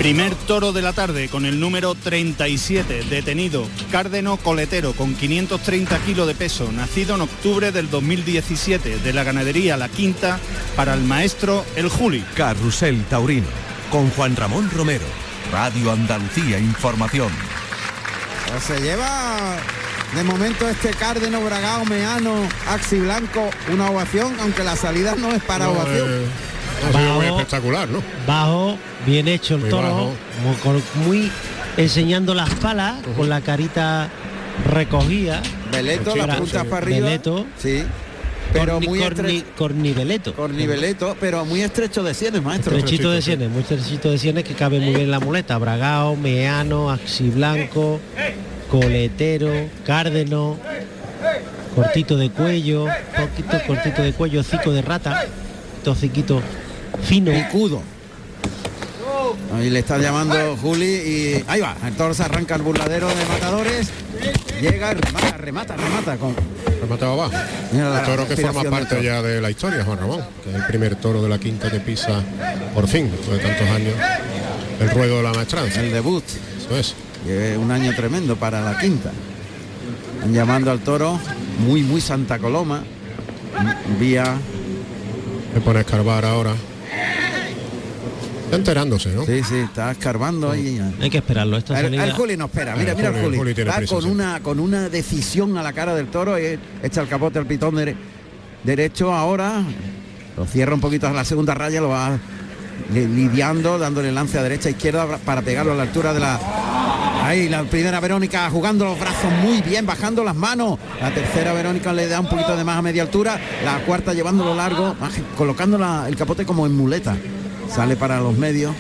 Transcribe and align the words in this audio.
Primer 0.01 0.35
toro 0.35 0.73
de 0.73 0.81
la 0.81 0.95
tarde 0.95 1.29
con 1.29 1.45
el 1.45 1.61
número 1.61 1.95
37, 1.95 3.05
detenido, 3.11 3.69
Cárdeno 3.93 4.39
Coletero, 4.39 4.95
con 4.95 5.15
530 5.15 5.99
kilos 5.99 6.27
de 6.27 6.35
peso, 6.35 6.73
nacido 6.73 7.17
en 7.17 7.21
octubre 7.21 7.71
del 7.71 7.91
2017, 7.91 8.97
de 8.97 9.13
la 9.13 9.25
ganadería 9.25 9.77
La 9.77 9.91
Quinta, 9.91 10.41
para 10.75 10.95
el 10.95 11.03
maestro 11.03 11.67
El 11.77 11.91
Juli. 11.91 12.25
Carrusel 12.35 13.05
Taurino, 13.11 13.49
con 13.91 14.09
Juan 14.13 14.37
Ramón 14.37 14.71
Romero, 14.71 15.05
Radio 15.53 15.93
Andalucía 15.93 16.59
Información. 16.59 17.31
Pues 18.49 18.65
se 18.65 18.81
lleva 18.81 19.59
de 20.15 20.25
momento 20.25 20.69
este 20.69 20.91
Cárdeno, 20.91 21.41
Bragao, 21.41 21.85
Meano, 21.85 22.35
Axi 22.69 22.97
Blanco, 22.99 23.49
una 23.73 23.91
ovación, 23.91 24.35
aunque 24.41 24.65
la 24.65 24.77
salida 24.77 25.15
no 25.17 25.33
es 25.33 25.43
para 25.43 25.67
No, 25.67 25.73
ovación. 25.73 26.09
eh, 26.11 26.25
ha 26.89 26.99
sido 26.99 27.15
muy 27.15 27.25
Bajo. 27.27 27.39
espectacular, 27.39 27.89
¿no? 27.89 28.03
Bajo, 28.27 28.77
bien 29.07 29.29
hecho 29.29 29.55
el 29.55 29.61
Muy 29.63 29.71
toro, 29.71 30.13
muy, 30.43 30.57
con- 30.63 30.83
muy 31.07 31.31
enseñando 31.77 32.35
las 32.35 32.51
palas, 32.55 32.97
con 33.17 33.29
la 33.29 33.41
carita 33.41 34.09
recogida. 34.67 35.43
Veleto, 35.71 36.15
Era- 36.17 36.27
las 36.27 36.37
puntas 36.39 36.65
para 36.65 36.79
arriba. 36.79 37.07
Veleto, 37.07 37.47
Sí. 37.59 37.85
Pero 38.53 38.81
corni- 38.81 38.87
muy 38.89 38.99
corni- 38.99 39.45
corniveleto. 39.57 40.35
corniveleto, 40.35 41.17
pero 41.21 41.45
muy 41.45 41.61
estrecho 41.63 42.03
de 42.03 42.15
sienes, 42.15 42.43
maestro. 42.43 42.77
Estrechito 42.77 43.13
de 43.13 43.23
sienes, 43.23 43.49
muy 43.49 43.63
estrechito 43.63 44.11
de 44.11 44.19
sienes 44.19 44.43
que 44.43 44.55
cabe 44.55 44.81
muy 44.81 44.89
bien 44.89 45.03
en 45.03 45.11
la 45.13 45.21
muleta. 45.21 45.57
Bragao, 45.57 46.17
Meano, 46.17 46.91
Axiblanco, 46.91 48.01
Coletero, 48.71 49.51
Cárdeno, 49.85 50.57
cortito 51.75 52.16
de 52.16 52.31
cuello, 52.31 52.87
poquito 53.16 53.59
cortito 53.66 54.03
de 54.03 54.12
cuello, 54.12 54.41
hocico 54.41 54.73
de 54.73 54.83
rata, 54.83 55.25
tociquito 55.83 56.41
fino. 57.03 57.33
Picudo. 57.33 57.83
Ahí 59.57 59.71
le 59.71 59.81
está 59.81 59.99
llamando 59.99 60.57
Juli 60.57 60.85
y 60.85 61.45
ahí 61.49 61.61
va, 61.61 61.77
el 61.87 61.95
toro 61.95 62.14
se 62.14 62.23
arranca 62.23 62.55
el 62.55 62.62
burladero 62.62 63.09
de 63.09 63.25
matadores. 63.27 63.91
Llega, 64.61 64.95
remata, 64.95 65.37
remata, 65.37 65.77
remata 65.77 66.16
con. 66.16 66.35
Rematado. 66.81 67.31
Mira 67.73 68.01
El 68.01 68.07
toro 68.07 68.29
que 68.29 68.37
forma 68.37 68.62
parte 68.64 69.03
ya 69.03 69.21
de 69.23 69.41
la 69.41 69.51
historia, 69.51 69.85
Juan 69.85 69.99
Ramón, 69.99 70.25
que 70.45 70.51
es 70.51 70.57
el 70.57 70.66
primer 70.66 70.97
toro 70.97 71.23
de 71.23 71.29
la 71.29 71.39
quinta 71.39 71.71
que 71.71 71.81
pisa 71.81 72.23
por 72.75 72.87
fin, 72.87 73.11
después 73.11 73.39
de 73.39 73.49
tantos 73.49 73.68
años, 73.68 73.95
el 74.81 74.91
ruedo 74.91 75.18
de 75.18 75.23
la 75.25 75.33
maestranza. 75.33 75.81
El 75.81 75.93
debut. 75.93 76.25
Eso 76.59 76.77
es. 76.77 76.95
Que 77.25 77.53
es 77.53 77.59
un 77.59 77.71
año 77.71 77.95
tremendo 77.95 78.37
para 78.37 78.61
la 78.61 78.79
quinta. 78.79 79.11
Están 80.16 80.33
llamando 80.33 80.71
al 80.71 80.81
toro 80.81 81.18
muy, 81.66 81.83
muy 81.83 82.01
Santa 82.01 82.39
Coloma. 82.39 82.83
Vía. 83.99 84.37
Se 85.55 85.61
pone 85.61 85.79
a 85.79 85.83
escarbar 85.83 86.25
ahora. 86.25 86.53
Está 88.45 88.57
enterándose, 88.57 89.11
¿no? 89.14 89.25
Sí, 89.27 89.43
sí, 89.49 89.57
está 89.59 89.93
escarbando 89.93 90.51
ahí. 90.51 90.81
Hay 91.01 91.09
que 91.11 91.18
esperarlo, 91.18 91.57
esta 91.57 91.79
El, 91.79 91.87
salida. 91.87 92.05
el 92.05 92.12
Juli 92.12 92.37
no 92.37 92.47
espera, 92.47 92.75
mira, 92.75 92.91
El 92.93 92.97
mira 92.97 93.09
el 93.11 93.14
Juli- 93.14 93.25
Juli. 93.25 93.39
Juli 93.39 93.55
prisa, 93.55 93.87
con 93.95 94.03
sí. 94.03 94.09
una 94.09 94.41
con 94.41 94.59
una 94.59 94.89
decisión 94.89 95.57
a 95.57 95.62
la 95.62 95.73
cara 95.73 95.95
del 95.95 96.09
toro, 96.09 96.37
y 96.39 96.59
echa 96.83 97.01
el 97.03 97.09
capote 97.09 97.39
al 97.39 97.47
pitón 97.47 97.77
dere- 97.77 97.95
derecho 98.64 99.12
ahora, 99.12 99.62
lo 100.37 100.45
cierra 100.47 100.75
un 100.75 100.81
poquito 100.81 101.07
a 101.07 101.12
la 101.12 101.25
segunda 101.25 101.55
raya, 101.55 101.81
lo 101.81 101.91
va 101.91 102.18
li- 102.93 103.07
lidiando, 103.07 103.79
dándole 103.79 104.11
lance 104.11 104.37
a 104.37 104.43
derecha, 104.43 104.68
izquierda 104.68 105.07
para 105.25 105.43
pegarlo 105.43 105.73
a 105.73 105.77
la 105.77 105.83
altura 105.85 106.12
de 106.12 106.18
la. 106.21 106.41
Ahí 107.31 107.49
la 107.49 107.62
primera 107.62 108.01
Verónica 108.01 108.51
jugando 108.51 108.85
los 108.85 108.99
brazos 108.99 109.31
muy 109.45 109.62
bien, 109.62 109.87
bajando 109.87 110.24
las 110.24 110.35
manos. 110.35 110.81
La 111.01 111.14
tercera 111.14 111.53
Verónica 111.53 111.93
le 111.93 112.09
da 112.09 112.18
un 112.18 112.28
poquito 112.28 112.57
de 112.57 112.64
más 112.64 112.76
a 112.76 112.83
media 112.83 113.03
altura. 113.03 113.39
La 113.64 113.78
cuarta 113.85 114.12
llevándolo 114.12 114.53
largo, 114.57 114.97
colocando 115.39 115.78
la- 115.78 116.09
el 116.09 116.16
capote 116.16 116.45
como 116.45 116.66
en 116.66 116.76
muleta. 116.76 117.16
Sale 117.72 117.95
para 117.95 118.18
los 118.18 118.37
medios 118.37 118.74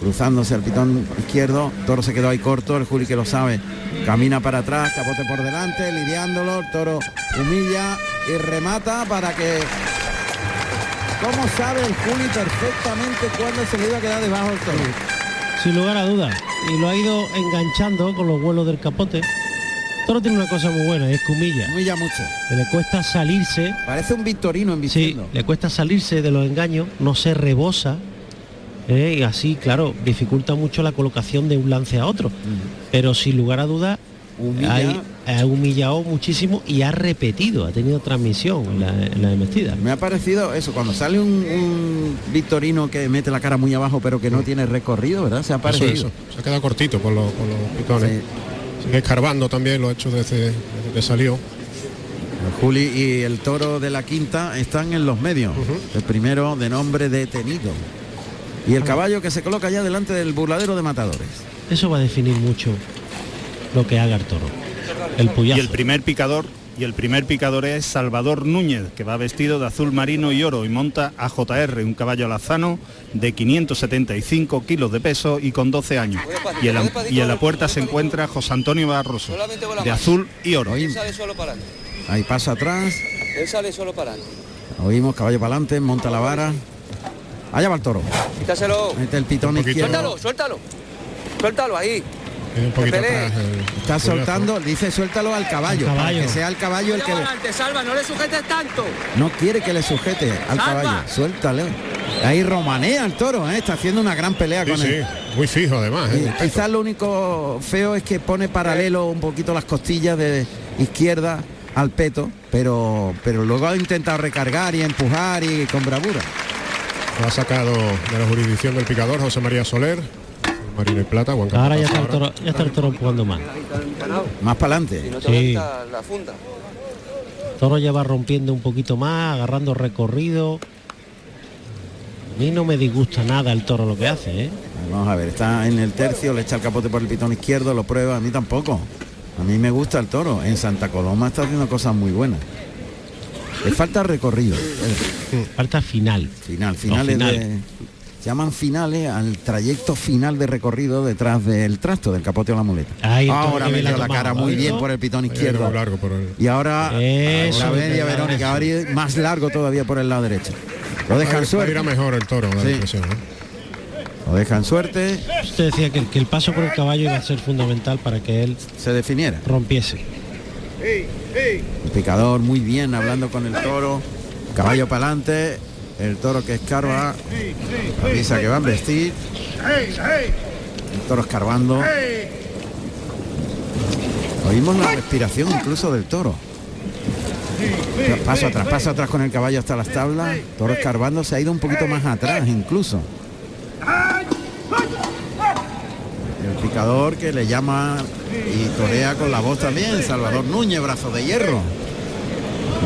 cruzándose 0.00 0.54
el 0.54 0.62
pitón 0.62 1.06
izquierdo, 1.18 1.70
Toro 1.84 2.02
se 2.02 2.14
quedó 2.14 2.30
ahí 2.30 2.38
corto, 2.38 2.78
el 2.78 2.84
Juli 2.84 3.04
que 3.04 3.16
lo 3.16 3.26
sabe, 3.26 3.60
camina 4.06 4.40
para 4.40 4.58
atrás, 4.58 4.90
capote 4.94 5.24
por 5.28 5.42
delante, 5.42 5.92
lidiándolo, 5.92 6.60
el 6.60 6.70
Toro 6.70 7.00
humilla 7.38 7.98
y 8.32 8.38
remata 8.38 9.04
para 9.06 9.34
que 9.34 9.58
¿Cómo 11.20 11.46
sabe 11.58 11.80
el 11.80 11.94
Juli 11.96 12.28
perfectamente 12.32 13.26
cuándo 13.36 13.66
se 13.70 13.76
le 13.76 13.88
iba 13.88 13.98
a 13.98 14.00
quedar 14.00 14.22
debajo 14.22 14.48
del 14.50 14.58
toro? 14.60 15.17
Sin 15.62 15.74
lugar 15.76 15.96
a 15.96 16.06
dudas. 16.06 16.34
Y 16.72 16.80
lo 16.80 16.88
ha 16.88 16.94
ido 16.96 17.24
enganchando 17.34 18.14
con 18.14 18.26
los 18.26 18.40
vuelos 18.40 18.66
del 18.66 18.78
capote. 18.78 19.20
Toro 20.06 20.20
tiene 20.22 20.38
una 20.38 20.48
cosa 20.48 20.70
muy 20.70 20.86
buena, 20.86 21.10
es 21.10 21.20
que 21.26 21.32
humilla. 21.32 21.68
Mucho. 21.68 22.22
Que 22.48 22.56
le 22.56 22.64
cuesta 22.70 23.02
salirse. 23.02 23.74
Parece 23.86 24.14
un 24.14 24.24
victorino 24.24 24.72
en 24.72 24.88
Sí, 24.88 25.16
le 25.32 25.44
cuesta 25.44 25.68
salirse 25.68 26.22
de 26.22 26.30
los 26.30 26.46
engaños, 26.46 26.86
no 26.98 27.14
se 27.14 27.34
rebosa. 27.34 27.96
¿eh? 28.88 29.16
y 29.18 29.22
así, 29.22 29.54
claro, 29.56 29.94
dificulta 30.06 30.54
mucho 30.54 30.82
la 30.82 30.92
colocación 30.92 31.46
de 31.50 31.58
un 31.58 31.68
lance 31.68 31.98
a 31.98 32.06
otro. 32.06 32.30
Pero 32.90 33.12
sin 33.12 33.36
lugar 33.36 33.60
a 33.60 33.66
dudas, 33.66 33.98
Humilla. 34.38 34.74
hay- 34.74 35.00
ha 35.28 35.44
humillado 35.44 36.02
muchísimo 36.02 36.62
y 36.66 36.82
ha 36.82 36.90
repetido, 36.90 37.66
ha 37.66 37.70
tenido 37.72 38.00
transmisión 38.00 38.64
en 38.64 38.80
la, 38.80 38.92
la 39.20 39.32
embestida. 39.34 39.76
Me 39.76 39.90
ha 39.90 39.96
parecido 39.96 40.54
eso, 40.54 40.72
cuando 40.72 40.94
sale 40.94 41.20
un, 41.20 41.28
un 41.28 42.16
victorino 42.32 42.90
que 42.90 43.08
mete 43.10 43.30
la 43.30 43.40
cara 43.40 43.58
muy 43.58 43.74
abajo 43.74 44.00
pero 44.00 44.20
que 44.20 44.30
no 44.30 44.42
tiene 44.42 44.64
recorrido, 44.64 45.24
¿verdad? 45.24 45.42
Se 45.42 45.52
ha 45.52 45.58
parecido. 45.58 45.92
eso. 45.92 46.10
Se 46.34 46.40
ha 46.40 46.42
quedado 46.42 46.62
cortito 46.62 47.00
con 47.00 47.14
los, 47.14 47.30
con 47.32 47.46
los 47.46 47.58
pitones. 47.76 48.22
Sigue 48.84 48.98
escarbando 48.98 49.48
también, 49.50 49.82
lo 49.82 49.88
ha 49.88 49.92
hecho 49.92 50.10
desde, 50.10 50.46
desde 50.46 50.92
que 50.94 51.02
salió. 51.02 51.38
Juli 52.60 52.90
y 52.94 53.22
el 53.22 53.38
toro 53.40 53.80
de 53.80 53.90
la 53.90 54.02
quinta 54.04 54.58
están 54.58 54.94
en 54.94 55.04
los 55.04 55.20
medios. 55.20 55.52
El 55.94 56.02
primero 56.02 56.56
de 56.56 56.70
nombre 56.70 57.08
detenido. 57.10 57.72
Y 58.66 58.74
el 58.74 58.84
caballo 58.84 59.20
que 59.20 59.30
se 59.30 59.42
coloca 59.42 59.68
ya 59.68 59.82
delante 59.82 60.12
del 60.14 60.32
burladero 60.32 60.74
de 60.74 60.82
matadores. 60.82 61.28
Eso 61.70 61.90
va 61.90 61.98
a 61.98 62.00
definir 62.00 62.36
mucho 62.36 62.70
lo 63.74 63.86
que 63.86 63.98
haga 63.98 64.16
el 64.16 64.24
toro. 64.24 64.46
El 65.16 65.30
puyazo. 65.30 65.58
Y 65.58 65.60
el 65.60 65.68
primer 65.68 66.02
picador 66.02 66.44
y 66.78 66.84
el 66.84 66.94
primer 66.94 67.24
picador 67.24 67.64
es 67.64 67.84
Salvador 67.84 68.46
Núñez, 68.46 68.92
que 68.96 69.02
va 69.02 69.16
vestido 69.16 69.58
de 69.58 69.66
azul 69.66 69.90
marino 69.90 70.30
y 70.30 70.44
oro 70.44 70.64
y 70.64 70.68
monta 70.68 71.12
a 71.16 71.28
JR, 71.28 71.82
un 71.82 71.94
caballo 71.94 72.26
alazano 72.26 72.78
de 73.14 73.32
575 73.32 74.64
kilos 74.64 74.92
de 74.92 75.00
peso 75.00 75.40
y 75.40 75.50
con 75.50 75.72
12 75.72 75.98
años. 75.98 76.22
Y 76.62 76.68
en 76.68 76.76
la, 76.76 76.92
y 77.10 77.20
en 77.20 77.26
la 77.26 77.40
puerta 77.40 77.66
se 77.66 77.80
encuentra 77.80 78.28
José 78.28 78.52
Antonio 78.52 78.86
Barroso, 78.86 79.36
de 79.82 79.90
azul 79.90 80.28
y 80.44 80.54
oro. 80.54 80.74
Ahí 82.08 82.22
pasa 82.22 82.52
atrás, 82.52 82.94
Él 83.36 83.48
sale 83.48 83.72
solo 83.72 83.92
para 83.92 84.12
adelante. 84.12 84.32
oímos 84.84 85.16
caballo 85.16 85.40
para 85.40 85.56
adelante, 85.56 85.80
monta 85.80 86.10
la 86.10 86.20
vara. 86.20 86.52
Allá 87.52 87.68
va 87.70 87.74
el 87.74 87.82
toro. 87.82 88.02
Quítaselo. 88.38 88.94
Mete 88.96 89.16
el 89.16 89.24
pitón 89.24 89.56
izquierdo. 89.58 89.80
Suéltalo, 89.80 90.18
suéltalo. 90.18 90.58
Suéltalo 91.40 91.76
ahí. 91.76 92.04
Un 92.66 92.72
poquito 92.72 92.96
Que 92.96 93.02
pelee. 93.02 93.26
atrás, 93.26 93.40
el 93.44 93.78
Está 93.80 93.98
soltando, 93.98 94.60
dice 94.60 94.90
suéltalo 94.90 95.34
al 95.34 95.48
caballo, 95.48 95.90
Al 95.90 95.96
para 95.96 96.10
que 96.10 96.28
sea 96.28 96.48
el 96.48 96.56
caballo 96.56 96.94
el 96.94 97.02
que 97.02 97.08
le- 97.08 97.16
adelante, 97.16 97.52
salva, 97.52 97.82
no 97.82 97.94
le 97.94 98.04
sujetes 98.04 98.42
tanto. 98.48 98.84
no 99.16 99.30
quiere 99.30 99.60
que 99.60 99.72
le 99.72 99.82
sujete 99.82 100.30
al 100.48 100.56
Salva. 100.58 100.82
caballo. 100.82 101.08
Suéltale. 101.08 101.64
Ahí 102.24 102.42
romanea 102.42 103.04
el 103.04 103.12
toro, 103.12 103.48
¿eh? 103.50 103.58
está 103.58 103.74
haciendo 103.74 104.00
una 104.00 104.14
gran 104.14 104.34
pelea 104.34 104.64
Sí, 104.64 104.70
con 104.70 104.80
sí, 104.80 104.86
él. 104.86 105.06
muy 105.36 105.46
fijo 105.46 105.76
además. 105.78 106.10
¿eh? 106.12 106.32
Quizás 106.40 106.68
lo 106.70 106.80
único 106.80 107.60
feo 107.62 107.94
es 107.94 108.02
que 108.02 108.18
pone 108.18 108.48
paralelo 108.48 109.06
un 109.06 109.20
poquito 109.20 109.54
las 109.54 109.64
costillas 109.64 110.16
de 110.18 110.46
izquierda 110.78 111.40
al 111.74 111.90
peto, 111.90 112.30
pero 112.50 113.14
pero 113.22 113.44
luego 113.44 113.68
ha 113.68 113.76
intentado 113.76 114.18
recargar 114.18 114.74
y 114.74 114.82
empujar 114.82 115.44
y 115.44 115.66
con 115.66 115.84
bravura. 115.84 116.20
Lo 117.20 117.26
ha 117.26 117.30
sacado 117.30 117.72
de 117.72 118.18
la 118.18 118.26
jurisdicción 118.28 118.74
del 118.74 118.84
picador 118.84 119.20
José 119.20 119.40
María 119.40 119.64
Soler. 119.64 119.98
Marina 120.78 121.00
y 121.00 121.04
Plata, 121.04 121.32
Juan 121.34 121.54
Ahora 121.54 121.76
ya 121.76 121.86
está 121.86 122.00
el 122.00 122.06
toro, 122.06 122.32
ya 122.44 122.50
está 122.50 122.62
el 122.62 122.70
toro 122.70 122.88
empujando 122.88 123.24
más. 123.24 123.40
Más 124.40 124.56
para 124.56 124.76
adelante. 124.76 125.10
No 125.10 125.20
Sí. 125.20 125.52
la 125.52 126.02
funda. 126.06 126.32
Toro 127.58 127.78
ya 127.78 127.90
va 127.90 128.04
rompiendo 128.04 128.52
un 128.52 128.60
poquito 128.60 128.96
más, 128.96 129.34
agarrando 129.34 129.74
recorrido. 129.74 130.60
A 132.36 132.40
mí 132.40 132.52
no 132.52 132.64
me 132.64 132.76
disgusta 132.76 133.24
nada 133.24 133.52
el 133.52 133.64
toro 133.64 133.84
lo 133.84 133.96
que 133.96 134.06
hace, 134.06 134.44
¿eh? 134.44 134.50
Vamos 134.92 135.08
a 135.08 135.16
ver, 135.16 135.28
está 135.28 135.66
en 135.66 135.80
el 135.80 135.92
tercio, 135.92 136.32
le 136.32 136.42
echa 136.42 136.56
el 136.56 136.62
capote 136.62 136.88
por 136.88 137.02
el 137.02 137.08
pitón 137.08 137.32
izquierdo, 137.32 137.74
lo 137.74 137.82
prueba, 137.82 138.16
a 138.16 138.20
mí 138.20 138.30
tampoco. 138.30 138.80
A 139.40 139.42
mí 139.42 139.58
me 139.58 139.70
gusta 139.72 139.98
el 139.98 140.06
toro. 140.06 140.42
En 140.44 140.56
Santa 140.56 140.88
Coloma 140.88 141.28
está 141.28 141.42
haciendo 141.42 141.68
cosas 141.68 141.94
muy 141.94 142.12
buenas. 142.12 142.38
Le 143.64 143.72
falta 143.72 144.04
recorrido. 144.04 144.56
Falta 145.56 145.82
final. 145.82 146.28
final, 146.28 146.76
finales 146.76 147.16
final. 147.16 147.36
de. 147.36 147.58
Llaman 148.24 148.52
finales 148.52 149.08
al 149.08 149.38
trayecto 149.38 149.94
final 149.94 150.38
de 150.38 150.46
recorrido 150.48 151.04
detrás 151.04 151.44
del 151.46 151.78
trasto, 151.78 152.12
del 152.12 152.22
capote 152.22 152.52
o 152.52 152.56
la 152.56 152.62
muleta. 152.64 152.90
Ahí 153.02 153.28
ahora 153.28 153.68
metió 153.68 153.96
la 153.96 154.08
cara 154.08 154.34
muy 154.34 154.54
bien 154.56 154.76
por 154.76 154.90
el 154.90 154.98
pitón 154.98 155.24
izquierdo. 155.24 155.70
largo 155.70 155.96
por 155.98 156.12
el- 156.12 156.28
Y 156.38 156.48
ahora 156.48 156.90
Eso, 157.00 157.66
la 157.66 157.70
media. 157.72 158.04
Verónica, 158.04 158.52
ahora 158.52 158.66
más 158.92 159.16
largo 159.16 159.50
todavía 159.50 159.84
por 159.84 159.98
el 159.98 160.08
lado 160.08 160.22
derecho. 160.22 160.52
Lo 161.08 161.18
dejan 161.18 161.46
suerte. 161.46 161.82
mejor 161.82 162.14
el 162.14 162.26
toro, 162.26 162.50
Sí. 162.62 162.70
impresión. 162.70 163.04
¿eh? 163.04 163.06
Lo 164.26 164.34
dejan 164.34 164.64
suerte. 164.64 165.18
Usted 165.44 165.66
decía 165.66 165.88
que, 165.90 166.00
el- 166.00 166.06
que 166.10 166.18
el 166.18 166.26
paso 166.26 166.52
por 166.52 166.64
el 166.64 166.72
caballo 166.74 167.02
iba 167.04 167.16
a 167.16 167.22
ser 167.22 167.38
fundamental 167.38 167.98
para 167.98 168.20
que 168.20 168.42
él 168.42 168.56
Se 168.76 168.92
definiera. 168.92 169.40
rompiese. 169.46 169.98
El 170.82 171.90
picador 171.94 172.40
muy 172.40 172.60
bien 172.60 172.94
hablando 172.94 173.28
con 173.30 173.46
el 173.46 173.54
toro. 173.62 174.02
Caballo 174.54 174.86
para 174.88 175.06
adelante. 175.06 175.58
El 175.98 176.16
toro 176.16 176.44
que 176.44 176.54
escarba. 176.54 177.14
Avisa 178.04 178.40
que 178.40 178.48
va 178.48 178.56
a 178.56 178.60
vestir. 178.60 179.12
El 180.92 181.00
toro 181.08 181.22
escarbando. 181.22 181.82
Oímos 184.48 184.76
la 184.76 184.92
respiración 184.92 185.50
incluso 185.50 185.92
del 185.92 186.04
toro. 186.04 186.34
Paso 188.24 188.46
atrás, 188.46 188.68
paso 188.68 188.90
atrás 188.90 189.10
con 189.10 189.22
el 189.22 189.30
caballo 189.30 189.58
hasta 189.58 189.74
las 189.74 189.88
tablas. 189.88 190.38
Toro 190.56 190.72
escarbando 190.72 191.24
se 191.24 191.36
ha 191.36 191.40
ido 191.40 191.50
un 191.50 191.58
poquito 191.58 191.86
más 191.86 192.04
atrás 192.06 192.46
incluso. 192.46 193.00
El 196.44 196.62
picador 196.62 197.16
que 197.16 197.32
le 197.32 197.46
llama 197.46 197.96
y 198.32 198.68
torea 198.78 199.14
con 199.14 199.30
la 199.30 199.40
voz 199.40 199.58
también, 199.58 200.02
Salvador 200.02 200.44
Núñez, 200.44 200.80
brazo 200.80 201.10
de 201.10 201.24
hierro. 201.24 201.60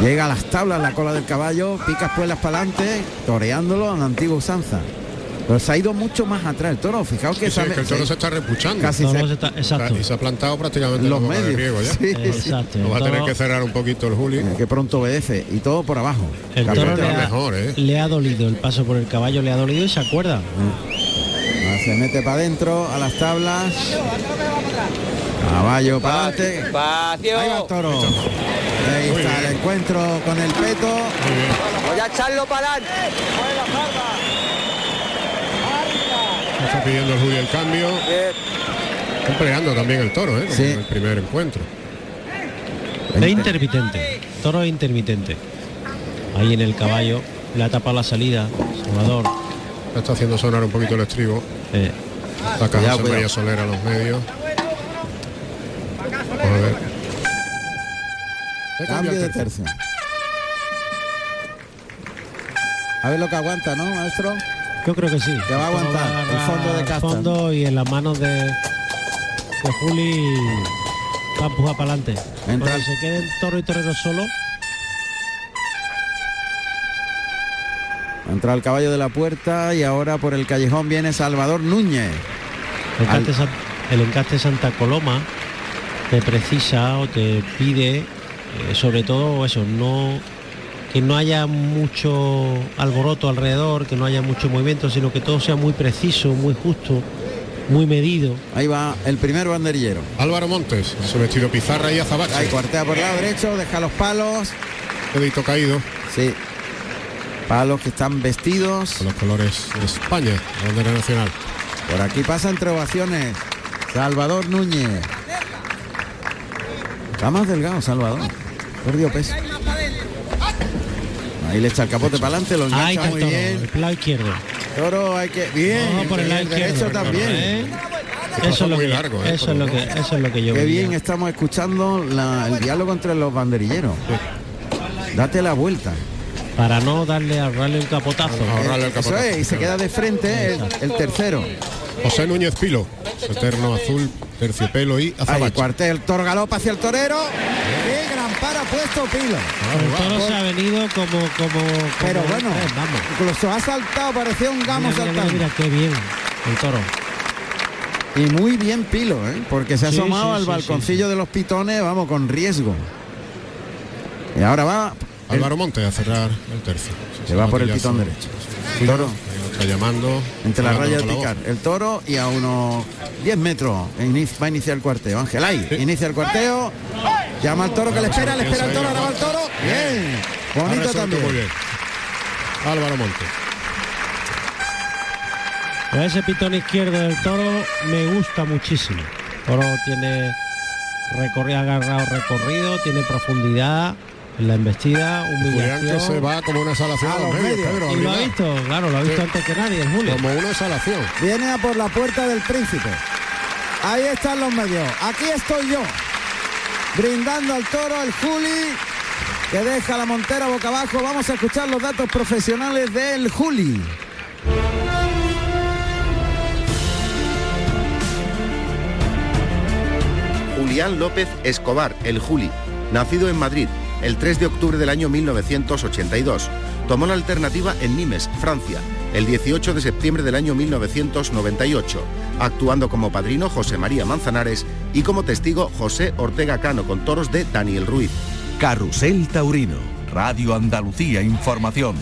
Llega 0.03 0.25
a 0.25 0.29
las 0.29 0.45
tablas 0.45 0.81
la 0.81 0.93
cola 0.93 1.13
del 1.13 1.25
caballo, 1.25 1.79
pica 1.87 2.07
espuelas 2.07 2.39
para 2.39 2.59
adelante, 2.59 3.03
toreándolo 3.27 3.91
a 3.93 3.97
la 3.97 4.05
antigua 4.07 4.37
usanza. 4.37 4.81
Pero 5.47 5.59
se 5.59 5.73
ha 5.73 5.77
ido 5.77 5.93
mucho 5.93 6.25
más 6.25 6.45
atrás 6.47 6.71
el 6.71 6.79
toro, 6.79 7.05
fijaos 7.05 7.37
que, 7.37 7.47
Sí, 7.47 7.51
sí, 7.51 7.55
sabe- 7.57 7.69
es 7.71 7.75
que 7.75 7.81
el 7.81 7.87
toro 7.87 8.07
se 8.07 8.13
está 8.13 8.31
repuchando. 8.31 8.81
Casi 8.81 9.05
se- 9.05 9.27
se 9.27 9.33
está- 9.33 9.49
exacto. 9.57 9.97
Y 9.99 10.05
se 10.05 10.13
ha 10.15 10.17
plantado 10.17 10.57
prácticamente 10.57 11.03
en 11.05 11.11
los 11.11 11.21
medios. 11.21 11.55
riego 11.55 11.83
ya. 11.83 11.93
Sí, 11.93 11.99
sí. 12.15 12.23
Exacto. 12.23 12.79
Lo 12.79 12.91
va 12.91 12.99
a 12.99 13.03
tener 13.03 13.23
que 13.25 13.35
cerrar 13.35 13.63
un 13.63 13.73
poquito 13.73 14.07
el 14.07 14.15
Juli. 14.15 14.41
Que 14.57 14.67
pronto 14.69 15.01
obedece 15.01 15.45
y 15.53 15.59
todo 15.59 15.83
por 15.83 15.99
abajo. 15.99 16.25
El 16.55 16.67
toro 16.67 16.97
le 16.97 17.09
ha, 17.09 17.19
mejor, 17.19 17.55
¿eh? 17.57 17.75
le 17.77 17.99
ha 18.01 18.07
dolido 18.09 18.47
el 18.49 18.55
paso 18.55 18.85
por 18.85 18.97
el 18.97 19.09
caballo, 19.09 19.43
le 19.43 19.51
ha 19.51 19.57
dolido 19.57 19.85
y 19.85 19.89
se 19.89 19.99
acuerda. 20.01 20.37
Ah, 20.39 21.77
Se 21.85 21.97
mete 21.97 22.23
para 22.23 22.37
adentro 22.37 22.89
a 22.89 22.99
las 22.99 23.13
tablas. 23.19 23.75
Caballo 25.51 26.01
para 26.01 26.27
adelante. 26.27 26.65
Ahí 26.65 26.73
va 26.73 27.59
el 27.59 27.67
toro. 27.67 27.91
Ahí 28.01 29.11
Muy 29.11 29.21
está 29.23 29.39
bien. 29.39 29.47
el 29.51 29.57
encuentro 29.57 30.21
con 30.25 30.39
el 30.39 30.51
peto. 30.53 30.89
Voy 31.89 32.01
a 32.01 32.07
echarlo 32.07 32.47
para 32.47 32.73
adelante. 32.73 32.91
Está 36.65 36.85
pidiendo 36.85 37.13
el 37.15 37.21
Juli 37.21 37.37
el 37.37 37.49
cambio. 37.49 37.89
Está 37.89 39.39
peleando 39.39 39.75
también 39.75 40.01
el 40.01 40.13
toro, 40.13 40.39
¿eh? 40.39 40.47
Sí. 40.51 40.63
en 40.65 40.79
el 40.81 40.85
primer 40.87 41.19
encuentro. 41.19 41.63
Es 43.15 43.29
intermitente. 43.29 44.21
Toro 44.43 44.63
es 44.63 44.69
intermitente. 44.69 45.37
Ahí 46.39 46.55
en 46.55 46.61
el 46.61 46.75
caballo. 46.75 47.21
Le 47.57 47.65
ha 47.65 47.69
tapado 47.69 47.97
la 47.97 48.03
salida. 48.03 48.49
Salvador. 48.85 49.25
Está 49.97 50.13
haciendo 50.13 50.39
sonar 50.39 50.65
un 50.65 50.71
poquito 50.71 50.95
el 50.95 51.03
estribo. 51.03 51.43
Eh, 51.75 51.91
José 52.59 52.75
María 52.79 52.97
cuidado. 52.97 53.29
Soler 53.29 53.59
a 53.59 53.67
los 53.67 53.83
medios. 53.85 54.21
Cambio 58.87 59.13
de 59.21 59.29
tercio. 59.29 59.65
A 63.03 63.11
ver 63.11 63.19
lo 63.21 63.29
que 63.29 63.37
aguanta, 63.37 63.75
¿no, 63.77 63.85
maestro? 63.85 64.35
yo 64.87 64.95
creo 64.95 65.11
que 65.11 65.21
sí. 65.21 65.33
Que 65.49 65.55
va 65.55 65.65
a 65.65 65.69
aguantar 65.69 66.03
agarrar 66.03 66.35
el 66.35 66.39
fondo 66.41 66.73
de 66.75 66.81
el 66.81 66.87
casta. 66.87 67.01
fondo 67.09 67.53
y 67.53 67.67
en 67.67 67.75
las 67.77 67.89
manos 67.91 68.19
de, 68.19 68.29
de 68.29 69.73
Juli 69.81 70.35
va 71.41 71.47
a 71.47 71.49
empujar 71.49 71.77
para 71.77 71.93
adelante. 71.93 72.15
Entra 72.49 72.71
Cuando 72.71 72.85
se 72.85 73.01
queden 73.01 73.29
toro 73.41 73.59
y 73.59 73.63
torero 73.63 73.95
solo, 73.95 74.25
Entra 78.31 78.55
el 78.55 78.63
caballo 78.63 78.91
de 78.91 78.99
la 78.99 79.09
puerta 79.09 79.75
y 79.75 79.83
ahora 79.83 80.17
por 80.17 80.33
el 80.33 80.47
callejón 80.47 80.89
viene 80.89 81.13
Salvador 81.13 81.61
Núñez. 81.61 82.11
el 82.99 83.05
encaste, 83.05 83.35
San- 83.35 83.49
el 83.91 84.01
encaste 84.01 84.39
Santa 84.39 84.71
Coloma 84.71 85.21
te 86.11 86.23
precisa 86.23 86.99
o 86.99 87.07
te 87.09 87.43
pide, 87.59 88.07
eh, 88.71 88.75
sobre 88.75 89.03
todo 89.03 89.45
eso, 89.45 89.65
no 89.65 90.19
que 90.93 91.01
no 91.01 91.17
haya 91.17 91.47
mucho 91.47 92.53
alboroto 92.77 93.29
alrededor, 93.31 93.87
que 93.87 93.97
no 93.97 94.05
haya 94.05 94.21
mucho 94.21 94.51
movimiento, 94.51 94.91
sino 94.91 95.11
que 95.11 95.21
todo 95.23 95.41
sea 95.41 95.57
muy 95.57 95.73
preciso, 95.73 96.29
muy 96.35 96.55
justo, 96.55 97.03
muy 97.71 97.87
medido. 97.87 98.35
Ahí 98.55 98.67
va 98.67 98.95
el 99.07 99.17
primer 99.17 99.49
banderillero. 99.49 100.03
Álvaro 100.19 100.49
Montes, 100.49 100.95
su 101.11 101.19
vestido 101.19 101.49
pizarra 101.49 101.91
y 101.91 101.95
Ahí 101.95 102.01
azabache. 102.01 102.47
cuartea 102.51 102.85
por 102.85 102.97
el 102.97 103.03
lado 103.05 103.17
derecho, 103.17 103.57
deja 103.57 103.81
los 103.81 103.91
palos. 103.93 104.51
Dedito 105.15 105.43
caído. 105.43 105.81
Sí. 106.15 106.35
Palos 107.49 107.81
que 107.81 107.89
están 107.89 108.21
vestidos. 108.21 108.95
Con 108.99 109.07
los 109.07 109.15
colores 109.15 109.69
de 109.79 109.87
España, 109.87 110.35
la 110.61 110.67
bandera 110.67 110.93
nacional. 110.93 111.31
Por 111.91 112.03
aquí 112.03 112.23
pasa 112.23 112.51
entre 112.51 112.69
ovaciones. 112.69 113.35
Salvador 113.95 114.47
Núñez. 114.51 115.01
Está 117.13 117.31
más 117.31 117.49
delgado, 117.49 117.81
Salvador. 117.81 118.21
Perdió 118.85 119.13
peso. 119.13 119.35
Ahí 121.51 121.61
le 121.61 121.69
echa 121.69 121.83
el 121.85 121.89
capote 121.89 122.17
para 122.19 122.37
adelante, 122.39 122.57
lo 122.57 122.65
Ahí 122.65 122.95
engancha 122.95 123.05
el 123.05 123.11
muy 123.11 123.21
toro, 123.21 123.31
bien. 123.31 123.71
el 123.75 123.81
lado 123.81 123.93
izquierdo. 123.93 124.31
Toro 124.77 125.17
hay 125.19 125.29
que. 125.29 125.49
Bien, 125.55 125.87
Vamos 125.91 126.07
por 126.07 126.21
el 126.21 126.29
lado 126.29 126.45
derecho 126.47 126.69
izquierdo, 126.71 126.93
también. 126.93 127.29
¿eh? 127.31 127.67
Eso 128.45 128.49
es 128.65 128.71
lo 128.71 128.77
muy 128.77 128.87
que, 128.87 128.89
largo, 128.89 129.23
¿eh? 129.25 129.35
eso 129.35 129.53
es 129.53 129.59
lo 129.59 129.67
que, 129.67 129.83
eso 129.83 130.17
es 130.17 130.23
lo 130.23 130.33
que 130.33 130.43
yo 130.43 130.55
Qué 130.55 130.65
bien 130.65 130.95
estamos 130.95 131.29
escuchando 131.29 132.03
la- 132.03 132.49
el 132.49 132.59
diálogo 132.61 132.93
entre 132.93 133.15
los 133.15 133.33
banderilleros. 133.33 133.93
Date 135.15 135.43
la 135.43 135.53
vuelta. 135.53 135.93
Para 136.57 136.81
no 136.81 137.05
darle 137.07 137.41
a 137.41 137.47
ahorrarle 137.47 137.81
un 137.81 137.87
capotazo. 137.87 138.37
Ahorrarle 138.51 138.87
el 138.87 138.93
Eso 138.93 139.01
capotazo. 139.11 139.25
es, 139.25 139.39
y 139.39 139.45
se 139.45 139.59
queda 139.59 139.77
de 139.77 139.89
frente 139.89 140.55
el, 140.55 140.61
el 140.83 140.95
tercero. 140.97 141.45
José 142.03 142.27
Núñez 142.27 142.55
Pilo, 142.57 142.87
eterno 143.29 143.75
azul, 143.75 144.11
terciopelo 144.39 144.99
y 144.99 145.09
Ahí, 145.09 145.15
azabache. 145.19 145.53
cuartel, 145.55 145.91
el 145.91 146.01
toro 146.01 146.25
galopa 146.25 146.57
hacia 146.57 146.73
el 146.73 146.79
torero. 146.79 147.17
Qué 147.87 148.15
gran 148.15 148.22
para 148.43 148.63
puesto 148.65 149.05
Pilo. 149.07 149.37
El 149.39 150.09
toro 150.09 150.27
se 150.27 150.35
ha 150.35 150.43
venido 150.43 150.87
como, 150.95 151.07
como, 151.07 151.27
como 151.39 151.65
Pero 152.01 152.23
bueno, 152.25 152.51
eh, 152.51 152.67
vamos. 152.77 153.01
incluso 153.13 153.51
ha 153.51 153.61
saltado, 153.61 154.13
parecía 154.13 154.51
un 154.51 154.61
gamo 154.61 154.89
Mira, 154.91 154.91
mira, 154.91 155.05
saltando. 155.15 155.33
mira, 155.33 155.47
mira, 155.47 155.55
qué 155.57 155.69
bien 155.71 155.93
el 156.51 156.57
toro. 156.57 156.79
Y 158.17 158.21
muy 158.43 158.57
bien 158.59 158.85
Pilo, 158.85 159.17
¿eh? 159.31 159.43
porque 159.49 159.79
se 159.79 159.87
ha 159.87 159.91
Sí, 159.91 159.99
asomado 159.99 160.33
sí, 160.33 160.37
al 160.37 160.43
sí, 160.43 160.49
balconcillo 160.49 161.09
de 161.09 161.17
los 161.17 161.29
pitones, 161.29 161.81
vamos, 161.83 162.07
con 162.09 162.29
riesgo. 162.29 162.75
Y 164.39 164.43
ahora 164.43 164.65
va, 164.65 164.95
Álvaro 165.29 165.57
Monte 165.57 165.85
a 165.85 165.91
cerrar 165.93 166.31
el 166.53 166.61
tercio. 166.63 166.93
se 167.27 167.35
va 167.35 167.47
por 167.47 167.63
el 167.63 167.71
pitón 167.71 167.99
derecho. 167.99 168.29
Toro 168.85 169.07
Ahí 169.07 169.39
lo 169.39 169.53
está 169.53 169.65
llamando. 169.65 170.21
entre 170.45 170.65
la 170.65 170.73
raya 170.73 170.99
de 170.99 171.07
la 171.07 171.15
picar. 171.15 171.37
El 171.47 171.57
toro 171.59 172.03
y 172.07 172.17
a 172.17 172.27
unos 172.27 172.85
10 173.25 173.37
metros 173.39 173.87
va 174.43 174.47
a 174.47 174.49
iniciar 174.49 174.77
el 174.77 174.83
cuarteo. 174.83 175.19
Ángel 175.21 175.45
ahí, 175.45 175.67
inicia 175.79 176.07
el 176.09 176.15
cuarteo. 176.15 176.73
Llama 177.43 177.65
al 177.65 177.75
toro 177.75 177.93
que 177.93 178.01
le 178.01 178.09
espera, 178.09 178.37
le 178.37 178.45
espera 178.45 178.67
el 178.67 178.73
toro, 178.73 178.89
ahora 178.89 179.01
va 179.01 179.09
el 179.09 179.15
toro. 179.15 179.41
Bien, 179.65 180.23
bonito 180.55 180.93
también. 180.93 181.23
Muy 181.23 181.33
bien. 181.33 181.49
Álvaro 182.67 182.97
Monte. 182.97 183.25
Pues 185.91 186.05
ese 186.05 186.23
pitón 186.23 186.55
izquierdo 186.55 186.99
del 186.99 187.21
toro 187.23 187.65
me 187.87 188.07
gusta 188.15 188.45
muchísimo. 188.45 189.03
El 189.03 189.43
toro 189.47 189.67
tiene 189.85 190.33
recorrido, 191.17 191.59
agarrado 191.59 192.07
recorrido, 192.07 192.79
tiene 192.79 193.03
profundidad 193.03 193.95
en 194.39 194.49
la 194.49 194.55
embestida, 194.55 195.27
Julián 195.43 195.81
que 195.81 196.01
se 196.01 196.21
va 196.21 196.41
como 196.43 196.63
una 196.63 196.73
A 196.73 196.75
los 196.79 197.03
medios, 197.03 197.35
medios. 197.35 197.69
Pedro, 197.69 197.93
Y 197.93 198.01
lo 198.01 198.11
ha 198.13 198.17
visto, 198.17 198.55
claro, 198.67 198.91
lo 198.91 198.97
ha 198.99 199.03
visto 199.03 199.17
Sí. 199.17 199.23
antes 199.23 199.45
que 199.45 199.55
nadie, 199.55 199.87
Julio. 199.87 200.13
Como 200.15 200.33
una 200.33 200.51
exhalación. 200.51 201.01
Viene 201.21 201.51
a 201.51 201.59
por 201.59 201.77
la 201.77 201.89
puerta 201.89 202.27
del 202.27 202.41
príncipe. 202.41 202.89
Ahí 203.85 204.05
están 204.05 204.41
los 204.41 204.55
medios. 204.55 204.89
Aquí 205.03 205.25
estoy 205.35 205.69
yo. 205.69 205.83
Brindando 206.97 207.55
al 207.55 207.65
toro 207.69 208.03
el 208.03 208.13
Juli. 208.13 208.77
Que 209.51 209.59
deja 209.59 209.97
la 209.97 210.07
montera 210.07 210.49
boca 210.49 210.69
abajo. 210.69 211.03
Vamos 211.03 211.29
a 211.29 211.35
escuchar 211.35 211.69
los 211.69 211.83
datos 211.83 212.09
profesionales 212.11 212.93
del 212.93 213.31
Juli. 213.31 213.81
Julián 220.57 220.99
López 220.99 221.29
Escobar, 221.45 221.95
el 222.05 222.19
Juli, 222.19 222.51
nacido 222.93 223.29
en 223.29 223.37
Madrid 223.37 223.69
el 224.03 224.17
3 224.17 224.41
de 224.41 224.47
octubre 224.47 224.79
del 224.79 224.89
año 224.89 225.09
1982. 225.09 226.51
Tomó 226.89 227.07
la 227.07 227.15
alternativa 227.15 227.75
en 227.81 227.97
Nimes, 227.97 228.29
Francia, 228.41 228.81
el 229.15 229.27
18 229.27 229.75
de 229.75 229.81
septiembre 229.81 230.23
del 230.23 230.35
año 230.35 230.55
1998, 230.55 232.01
actuando 232.39 232.89
como 232.89 233.13
padrino 233.13 233.49
José 233.49 233.79
María 233.79 234.05
Manzanares 234.05 234.65
y 234.95 235.03
como 235.03 235.23
testigo 235.23 235.71
José 235.79 236.15
Ortega 236.17 236.59
Cano 236.59 236.85
con 236.85 237.05
toros 237.05 237.31
de 237.31 237.45
Daniel 237.53 237.87
Ruiz. 237.87 238.11
Carrusel 238.59 239.29
Taurino. 239.29 239.77
Radio 240.13 240.55
Andalucía 240.55 241.23
Información. 241.23 241.97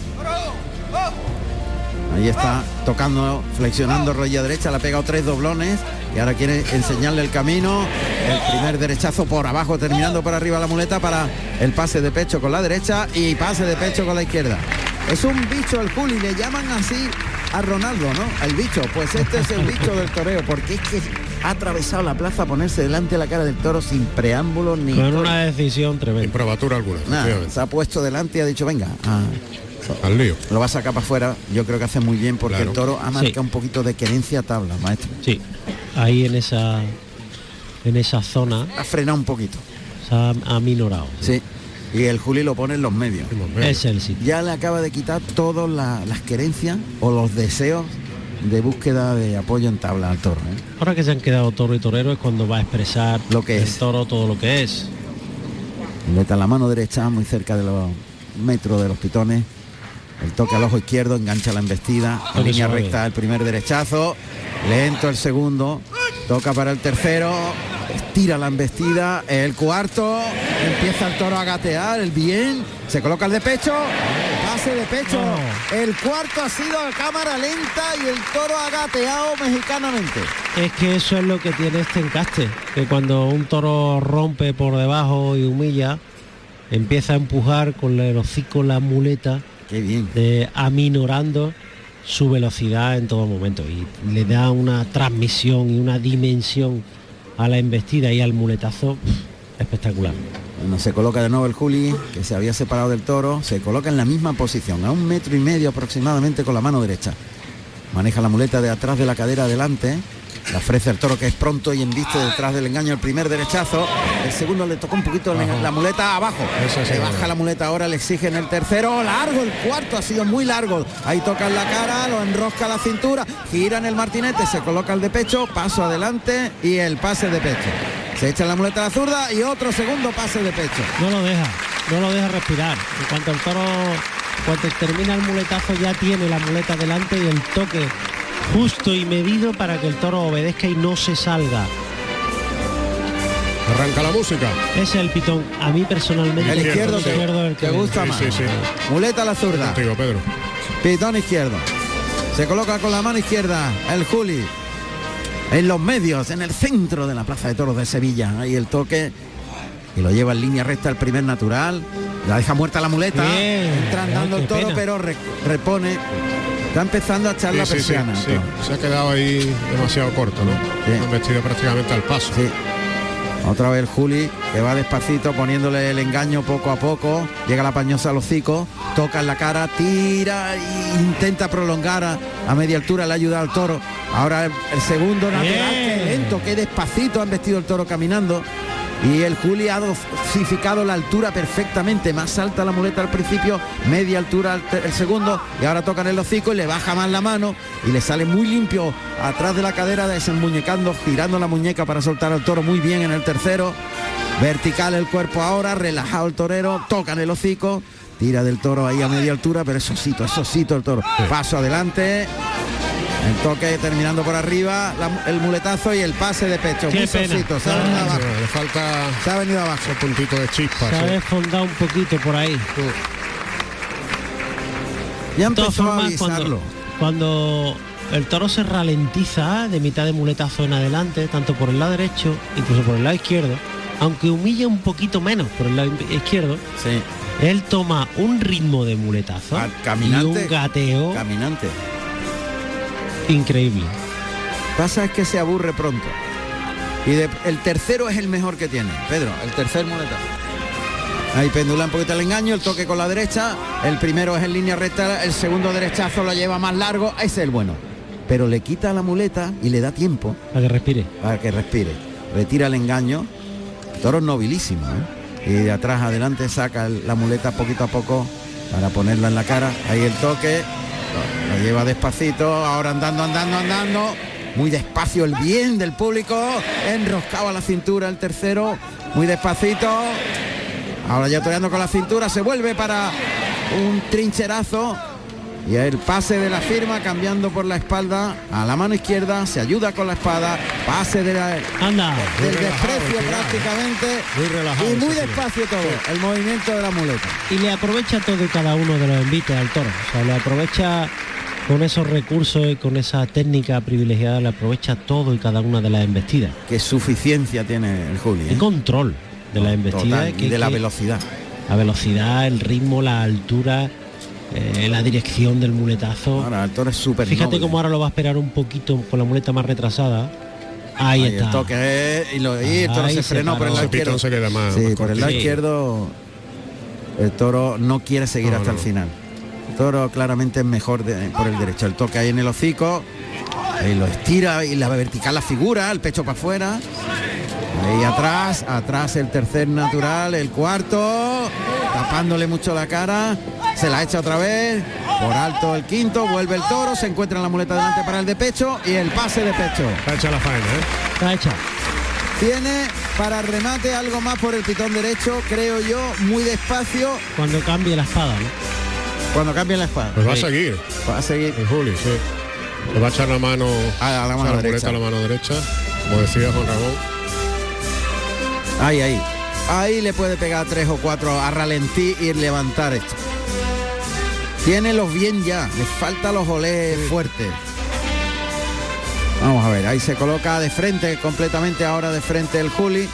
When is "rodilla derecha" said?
4.13-4.71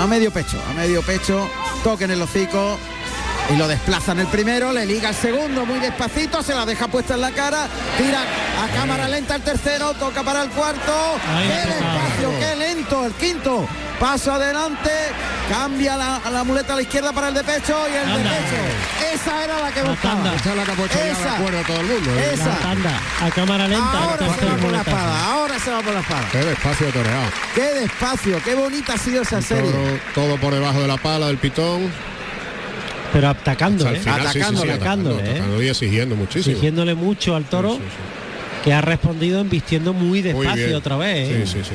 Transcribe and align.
A 0.00 0.06
medio 0.06 0.30
pecho, 0.30 0.58
a 0.70 0.74
medio 0.74 1.02
pecho, 1.02 1.48
toque 1.82 2.04
en 2.04 2.12
el 2.12 2.22
hocico 2.22 2.78
y 3.50 3.56
lo 3.56 3.66
desplaza 3.68 4.12
en 4.12 4.20
el 4.20 4.26
primero, 4.26 4.72
le 4.72 4.84
liga 4.86 5.08
el 5.10 5.14
segundo 5.14 5.64
muy 5.64 5.78
despacito, 5.78 6.42
se 6.42 6.54
la 6.54 6.66
deja 6.66 6.86
puesta 6.88 7.14
en 7.14 7.20
la 7.22 7.30
cara, 7.30 7.66
tira 7.96 8.20
a 8.22 8.74
cámara 8.76 9.08
lenta 9.08 9.36
el 9.36 9.42
tercero, 9.42 9.94
toca 9.94 10.22
para 10.22 10.42
el 10.42 10.50
cuarto, 10.50 10.92
Ahí 11.34 11.48
qué 11.48 11.68
despacio, 11.70 12.38
qué 12.38 12.56
lento 12.56 13.06
el 13.06 13.12
quinto, 13.14 13.66
paso 13.98 14.32
adelante, 14.32 14.90
cambia 15.50 15.96
la, 15.96 16.20
la 16.30 16.44
muleta 16.44 16.74
a 16.74 16.76
la 16.76 16.82
izquierda 16.82 17.12
para 17.12 17.28
el 17.28 17.34
de 17.34 17.44
pecho 17.44 17.74
y 17.90 17.96
el 17.96 18.06
de 18.22 18.28
pecho. 18.28 19.14
Esa 19.14 19.44
era 19.44 19.60
la 19.60 19.70
que 19.72 19.82
La 19.82 19.88
buscaba. 19.90 20.14
tanda. 20.14 20.34
Esa 20.34 20.50
es 20.50 20.56
la 20.56 20.64
que 20.64 20.70
ha 20.72 21.10
Esa. 21.10 21.34
acuerdo 21.36 21.58
a 21.58 21.62
todo 21.62 21.80
el 21.80 21.86
mundo. 21.86 22.10
¿eh? 22.10 22.30
Esa. 22.34 22.50
Tanda 22.58 23.00
a 23.22 23.30
cámara 23.30 23.66
lenta. 23.66 23.98
Ahora 24.02 24.34
se 24.38 24.44
va 24.46 24.56
por 24.56 24.72
la 24.72 24.78
espada, 24.80 25.24
ahora 25.32 25.58
se 25.58 25.70
va 25.70 25.80
por 25.80 25.94
la 25.94 26.00
espada. 26.00 26.28
Qué 26.30 26.38
despacio 26.38 26.86
toreado. 26.92 27.30
Qué 27.54 27.62
despacio, 27.80 28.42
qué 28.44 28.54
bonita 28.54 28.92
ha 28.92 28.98
sido 28.98 29.22
esa 29.22 29.40
serie. 29.40 29.70
Todo, 29.72 29.98
todo 30.26 30.36
por 30.38 30.52
debajo 30.52 30.80
de 30.82 30.86
la 30.88 30.98
pala 30.98 31.26
del 31.28 31.38
pitón. 31.38 31.90
Pero 33.12 33.28
atacando, 33.28 33.88
¿eh? 33.88 33.96
final, 33.98 34.20
sí, 34.26 34.32
sí, 34.32 34.38
Atacándole, 34.38 34.72
atacándole, 34.72 35.22
¿eh? 35.24 35.30
atacando 35.30 35.62
y 35.62 35.68
exigiendo 35.68 36.16
muchísimo. 36.16 36.52
exigiéndole 36.52 36.94
mucho 36.94 37.34
al 37.34 37.44
toro, 37.44 37.72
Sí, 37.72 37.78
sí, 37.78 38.64
que 38.64 38.72
ha 38.72 38.80
respondido 38.80 39.40
embistiendo 39.40 39.92
muy 39.92 40.20
despacio 40.20 40.76
otra 40.76 40.96
vez. 40.96 41.28
¿eh? 41.30 41.42
Sí, 41.46 41.52
sí, 41.58 41.64
sí. 41.70 41.74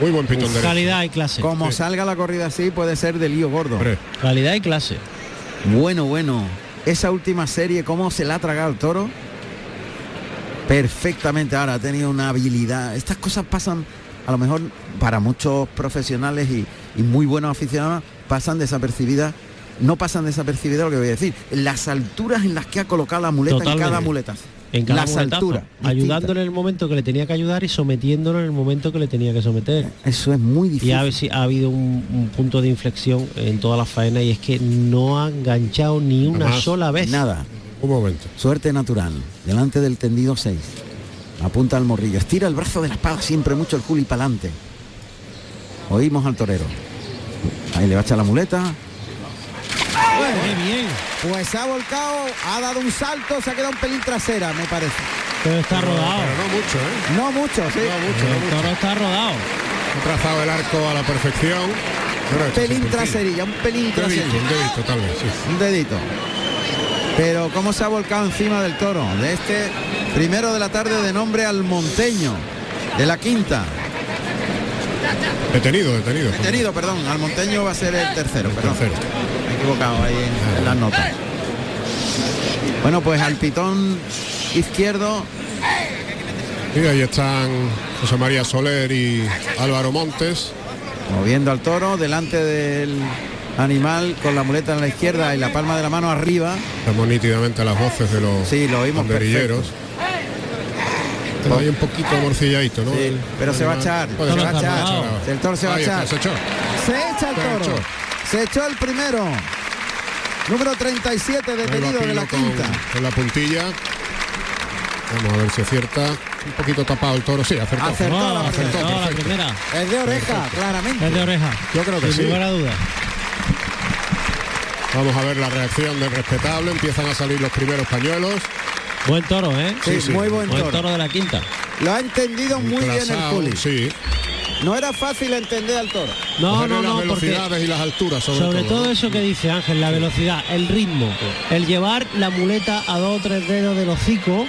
Muy 0.00 0.10
buen 0.10 0.26
pitón 0.26 0.48
derecho. 0.48 0.62
Calidad 0.66 1.02
y 1.02 1.10
clase. 1.10 1.42
Como 1.42 1.70
salga 1.72 2.06
la 2.06 2.16
corrida 2.16 2.46
así, 2.46 2.70
puede 2.70 2.96
ser 2.96 3.18
de 3.18 3.28
lío 3.28 3.50
gordo. 3.50 3.78
Calidad 4.22 4.54
y 4.54 4.60
clase. 4.60 4.96
Bueno, 5.66 6.04
bueno. 6.06 6.44
Esa 6.86 7.10
última 7.10 7.46
serie, 7.46 7.84
cómo 7.84 8.10
se 8.10 8.24
la 8.24 8.36
ha 8.36 8.38
tragado 8.38 8.70
el 8.70 8.78
toro. 8.78 9.10
Perfectamente. 10.68 11.56
Ahora 11.56 11.74
ha 11.74 11.78
tenido 11.78 12.08
una 12.08 12.30
habilidad. 12.30 12.96
Estas 12.96 13.18
cosas 13.18 13.44
pasan, 13.44 13.84
a 14.26 14.30
lo 14.32 14.38
mejor 14.38 14.62
para 14.98 15.20
muchos 15.20 15.68
profesionales 15.70 16.48
y, 16.48 16.64
y 16.96 17.02
muy 17.02 17.26
buenos 17.26 17.50
aficionados, 17.50 18.02
pasan 18.28 18.58
desapercibidas. 18.58 19.34
No 19.80 19.96
pasan 19.96 20.24
desapercibidas 20.26 20.84
lo 20.84 20.90
que 20.90 20.96
voy 20.98 21.06
a 21.08 21.10
decir. 21.10 21.34
Las 21.50 21.88
alturas 21.88 22.44
en 22.44 22.54
las 22.54 22.66
que 22.66 22.80
ha 22.80 22.84
colocado 22.84 23.22
la 23.22 23.30
muleta 23.30 23.64
en 23.72 23.78
cada 23.78 24.00
muletazo. 24.00 24.42
En 24.72 24.84
cada 24.84 25.00
Las 25.00 25.10
muletazo, 25.10 25.34
alturas, 25.36 25.64
ayudándole 25.82 26.40
en 26.42 26.46
el 26.46 26.52
momento 26.52 26.88
que 26.88 26.94
le 26.94 27.02
tenía 27.02 27.26
que 27.26 27.32
ayudar 27.32 27.64
y 27.64 27.68
sometiéndolo 27.68 28.38
en 28.38 28.44
el 28.44 28.52
momento 28.52 28.92
que 28.92 29.00
le 29.00 29.08
tenía 29.08 29.32
que 29.32 29.42
someter. 29.42 29.88
Eso 30.04 30.32
es 30.32 30.38
muy 30.38 30.68
Y 30.68 30.72
difícil. 30.78 31.32
ha, 31.32 31.38
ha 31.38 31.42
habido 31.42 31.70
un, 31.70 32.04
un 32.12 32.28
punto 32.36 32.62
de 32.62 32.68
inflexión 32.68 33.26
en 33.34 33.58
toda 33.58 33.76
la 33.76 33.84
faena 33.84 34.22
y 34.22 34.30
es 34.30 34.38
que 34.38 34.60
no 34.60 35.20
ha 35.20 35.28
enganchado 35.28 36.00
ni 36.00 36.26
una 36.28 36.52
sola 36.60 36.92
vez. 36.92 37.10
Nada. 37.10 37.44
Un 37.82 37.90
momento. 37.90 38.26
Suerte 38.36 38.72
natural. 38.72 39.12
Delante 39.44 39.80
del 39.80 39.96
tendido 39.96 40.36
6. 40.36 40.56
Apunta 41.42 41.76
al 41.76 41.84
morrillo. 41.84 42.18
Estira 42.18 42.46
el 42.46 42.54
brazo 42.54 42.80
de 42.82 42.88
la 42.88 42.94
espada 42.94 43.20
siempre 43.22 43.54
mucho 43.56 43.74
el 43.76 43.82
Juli 43.82 44.02
para 44.02 44.22
adelante. 44.24 44.50
Oímos 45.90 46.24
al 46.26 46.36
torero. 46.36 46.64
Ahí 47.74 47.88
le 47.88 47.94
va 47.94 48.02
a 48.02 48.04
echar 48.04 48.18
la 48.18 48.24
muleta. 48.24 48.62
Qué 50.44 50.54
bien. 50.62 50.86
Pues 51.22 51.48
se 51.48 51.58
ha 51.58 51.64
volcado, 51.66 52.26
ha 52.46 52.60
dado 52.60 52.80
un 52.80 52.90
salto, 52.92 53.40
se 53.42 53.50
ha 53.50 53.54
quedado 53.54 53.70
un 53.72 53.78
pelín 53.78 54.00
trasera, 54.00 54.52
me 54.52 54.64
parece. 54.64 54.92
Pero 55.44 55.56
está 55.60 55.80
rodado. 55.80 56.20
Pero 56.20 56.36
no 56.36 56.48
mucho, 56.54 56.78
¿eh? 56.78 57.16
No 57.16 57.32
mucho, 57.32 57.62
sí. 57.72 57.80
No 57.88 57.98
mucho, 58.06 58.24
no 58.24 58.34
El 58.34 58.40
mucho. 58.44 58.56
toro 58.56 58.68
está 58.72 58.94
rodado. 58.94 59.32
Ha 59.32 60.04
trazado 60.04 60.42
el 60.42 60.50
arco 60.50 60.88
a 60.88 60.94
la 60.94 61.02
perfección. 61.02 61.70
Pero 62.30 62.44
Un 62.44 62.50
pelín 62.52 62.90
traserilla, 62.90 63.44
un 63.44 63.52
pelín 63.52 63.92
traserilla. 63.92 64.24
un 64.24 64.48
dedito, 64.48 64.82
tal 64.86 65.00
vez, 65.00 65.10
sí. 65.18 65.26
Un 65.50 65.58
dedito. 65.58 65.96
Pero 67.16 67.50
cómo 67.52 67.72
se 67.72 67.84
ha 67.84 67.88
volcado 67.88 68.26
encima 68.26 68.62
del 68.62 68.78
toro, 68.78 69.04
de 69.20 69.32
este 69.32 69.68
primero 70.14 70.52
de 70.52 70.58
la 70.60 70.68
tarde 70.68 71.02
de 71.02 71.12
nombre 71.12 71.44
al 71.44 71.64
monteño, 71.64 72.34
de 72.96 73.04
la 73.06 73.18
quinta. 73.18 73.64
Detenido, 75.52 75.92
detenido. 75.96 76.30
Detenido, 76.30 76.72
perdón, 76.72 77.04
al 77.08 77.18
monteño 77.18 77.64
va 77.64 77.72
a 77.72 77.74
ser 77.74 77.94
el 77.94 78.14
tercero, 78.14 78.50
perdón. 78.50 78.76
tercero. 78.76 79.00
Equivocado 79.60 80.02
ahí 80.02 80.14
en, 80.14 80.58
en 80.58 80.64
las 80.64 80.76
notas. 80.76 81.10
Bueno, 82.82 83.00
pues 83.02 83.20
al 83.20 83.34
pitón 83.36 83.98
izquierdo, 84.54 85.24
Y 86.74 86.86
ahí 86.86 87.00
están 87.02 87.48
José 88.00 88.16
María 88.16 88.44
Soler 88.44 88.90
y 88.90 89.26
Álvaro 89.58 89.92
Montes. 89.92 90.52
moviendo 91.14 91.50
al 91.50 91.60
toro, 91.60 91.96
delante 91.96 92.42
del 92.42 92.96
animal 93.58 94.14
con 94.22 94.34
la 94.34 94.42
muleta 94.44 94.72
en 94.74 94.80
la 94.80 94.88
izquierda 94.88 95.34
y 95.34 95.38
la 95.38 95.52
palma 95.52 95.76
de 95.76 95.82
la 95.82 95.90
mano 95.90 96.10
arriba. 96.10 96.54
Estamos 96.80 97.06
nítidamente 97.08 97.64
las 97.64 97.78
voces 97.78 98.10
de 98.12 98.20
los 98.20 98.48
Sí, 98.48 98.66
lo 98.68 98.80
oímos 98.80 99.06
banderilleros. 99.06 99.66
Está 101.44 101.58
ahí 101.58 101.68
un 101.68 101.74
poquito 101.74 102.08
morcilladito, 102.22 102.82
¿no? 102.84 102.92
Sí, 102.92 103.16
pero 103.38 103.52
se 103.54 103.64
va 103.64 103.72
a 103.72 103.76
echar, 103.80 104.08
Puede 104.10 104.32
se 104.32 104.38
ser. 104.38 104.46
va 104.46 104.50
a 104.50 104.58
echar. 104.60 104.78
ahora. 104.80 105.08
El 105.26 105.38
toro 105.38 105.56
se 105.56 105.66
va 105.66 105.74
a 105.74 105.80
está, 105.80 106.04
echar. 106.04 106.18
se 106.86 106.92
echa 106.92 107.30
el 107.30 107.36
toro. 107.36 107.76
Se 108.30 108.42
echó 108.44 108.66
el 108.66 108.76
primero. 108.76 109.26
Número 110.48 110.74
37 110.74 111.50
Ahí 111.50 111.56
va 111.56 111.62
detenido 111.64 112.00
de 112.00 112.14
la 112.14 112.24
Pino 112.26 112.42
con- 112.42 112.52
quinta. 112.52 112.70
Con 112.92 113.02
la 113.02 113.10
puntilla. 113.10 113.64
Vamos 115.14 115.32
a 115.32 115.36
ver 115.38 115.50
si 115.50 115.62
acierta. 115.62 116.00
Un 116.46 116.52
poquito 116.56 116.84
tapado 116.84 117.16
el 117.16 117.22
toro. 117.22 117.44
Sí, 117.44 117.58
acertó. 117.58 117.84
Acertó 117.86 118.34
la 118.34 118.48
acertó, 118.48 118.68
acertó 118.78 118.88
la 118.90 118.96
perfecto. 119.06 119.22
primera. 119.24 119.54
Es 119.74 119.90
de 119.90 119.98
oreja, 119.98 120.48
claramente. 120.54 121.06
Es 121.06 121.14
de 121.14 121.20
oreja. 121.22 121.50
Yo 121.74 121.82
creo 121.84 122.00
que 122.00 122.06
Sin 122.06 122.16
sí. 122.16 122.22
lugar 122.24 122.42
a 122.42 122.48
dudas. 122.50 122.74
Vamos 124.94 125.16
a 125.16 125.20
ver 125.22 125.36
la 125.36 125.48
reacción 125.50 126.00
del 126.00 126.10
respetable. 126.10 126.70
Empiezan 126.72 127.06
a 127.06 127.14
salir 127.14 127.40
los 127.40 127.50
primeros 127.52 127.86
pañuelos. 127.88 128.34
Buen 129.06 129.22
toro, 129.24 129.58
¿eh? 129.58 129.74
Sí, 129.84 129.92
Sí, 129.94 130.00
sí. 130.02 130.10
muy 130.12 130.28
buen 130.28 130.48
Buen 130.48 130.62
toro. 130.62 130.76
toro 130.76 130.90
de 130.90 130.98
la 130.98 131.08
quinta. 131.08 131.40
Lo 131.80 131.94
ha 131.94 132.00
entendido 132.00 132.58
muy 132.60 132.84
bien 132.84 133.10
el 133.10 133.20
Juli. 133.30 133.56
Sí. 133.56 133.90
No 134.62 134.76
era 134.76 134.92
fácil 134.92 135.32
entender 135.32 135.76
al 135.78 135.88
toro. 135.88 136.12
No, 136.38 136.66
no, 136.66 136.82
las 136.82 136.82
no, 136.82 136.96
porque 136.96 137.26
velocidades 137.28 137.64
y 137.64 137.66
las 137.66 137.80
alturas 137.80 138.22
sobre, 138.22 138.40
sobre 138.40 138.62
todo 138.64 138.84
¿no? 138.84 138.90
eso 138.90 139.10
que 139.10 139.20
dice 139.20 139.50
Ángel, 139.50 139.80
la 139.80 139.90
velocidad, 139.90 140.44
el 140.50 140.68
ritmo, 140.68 141.08
el 141.50 141.66
llevar 141.66 142.06
la 142.18 142.30
muleta 142.30 142.82
a 142.86 142.98
dos 142.98 143.20
o 143.20 143.22
tres 143.22 143.48
dedos 143.48 143.76
del 143.76 143.88
hocico 143.88 144.46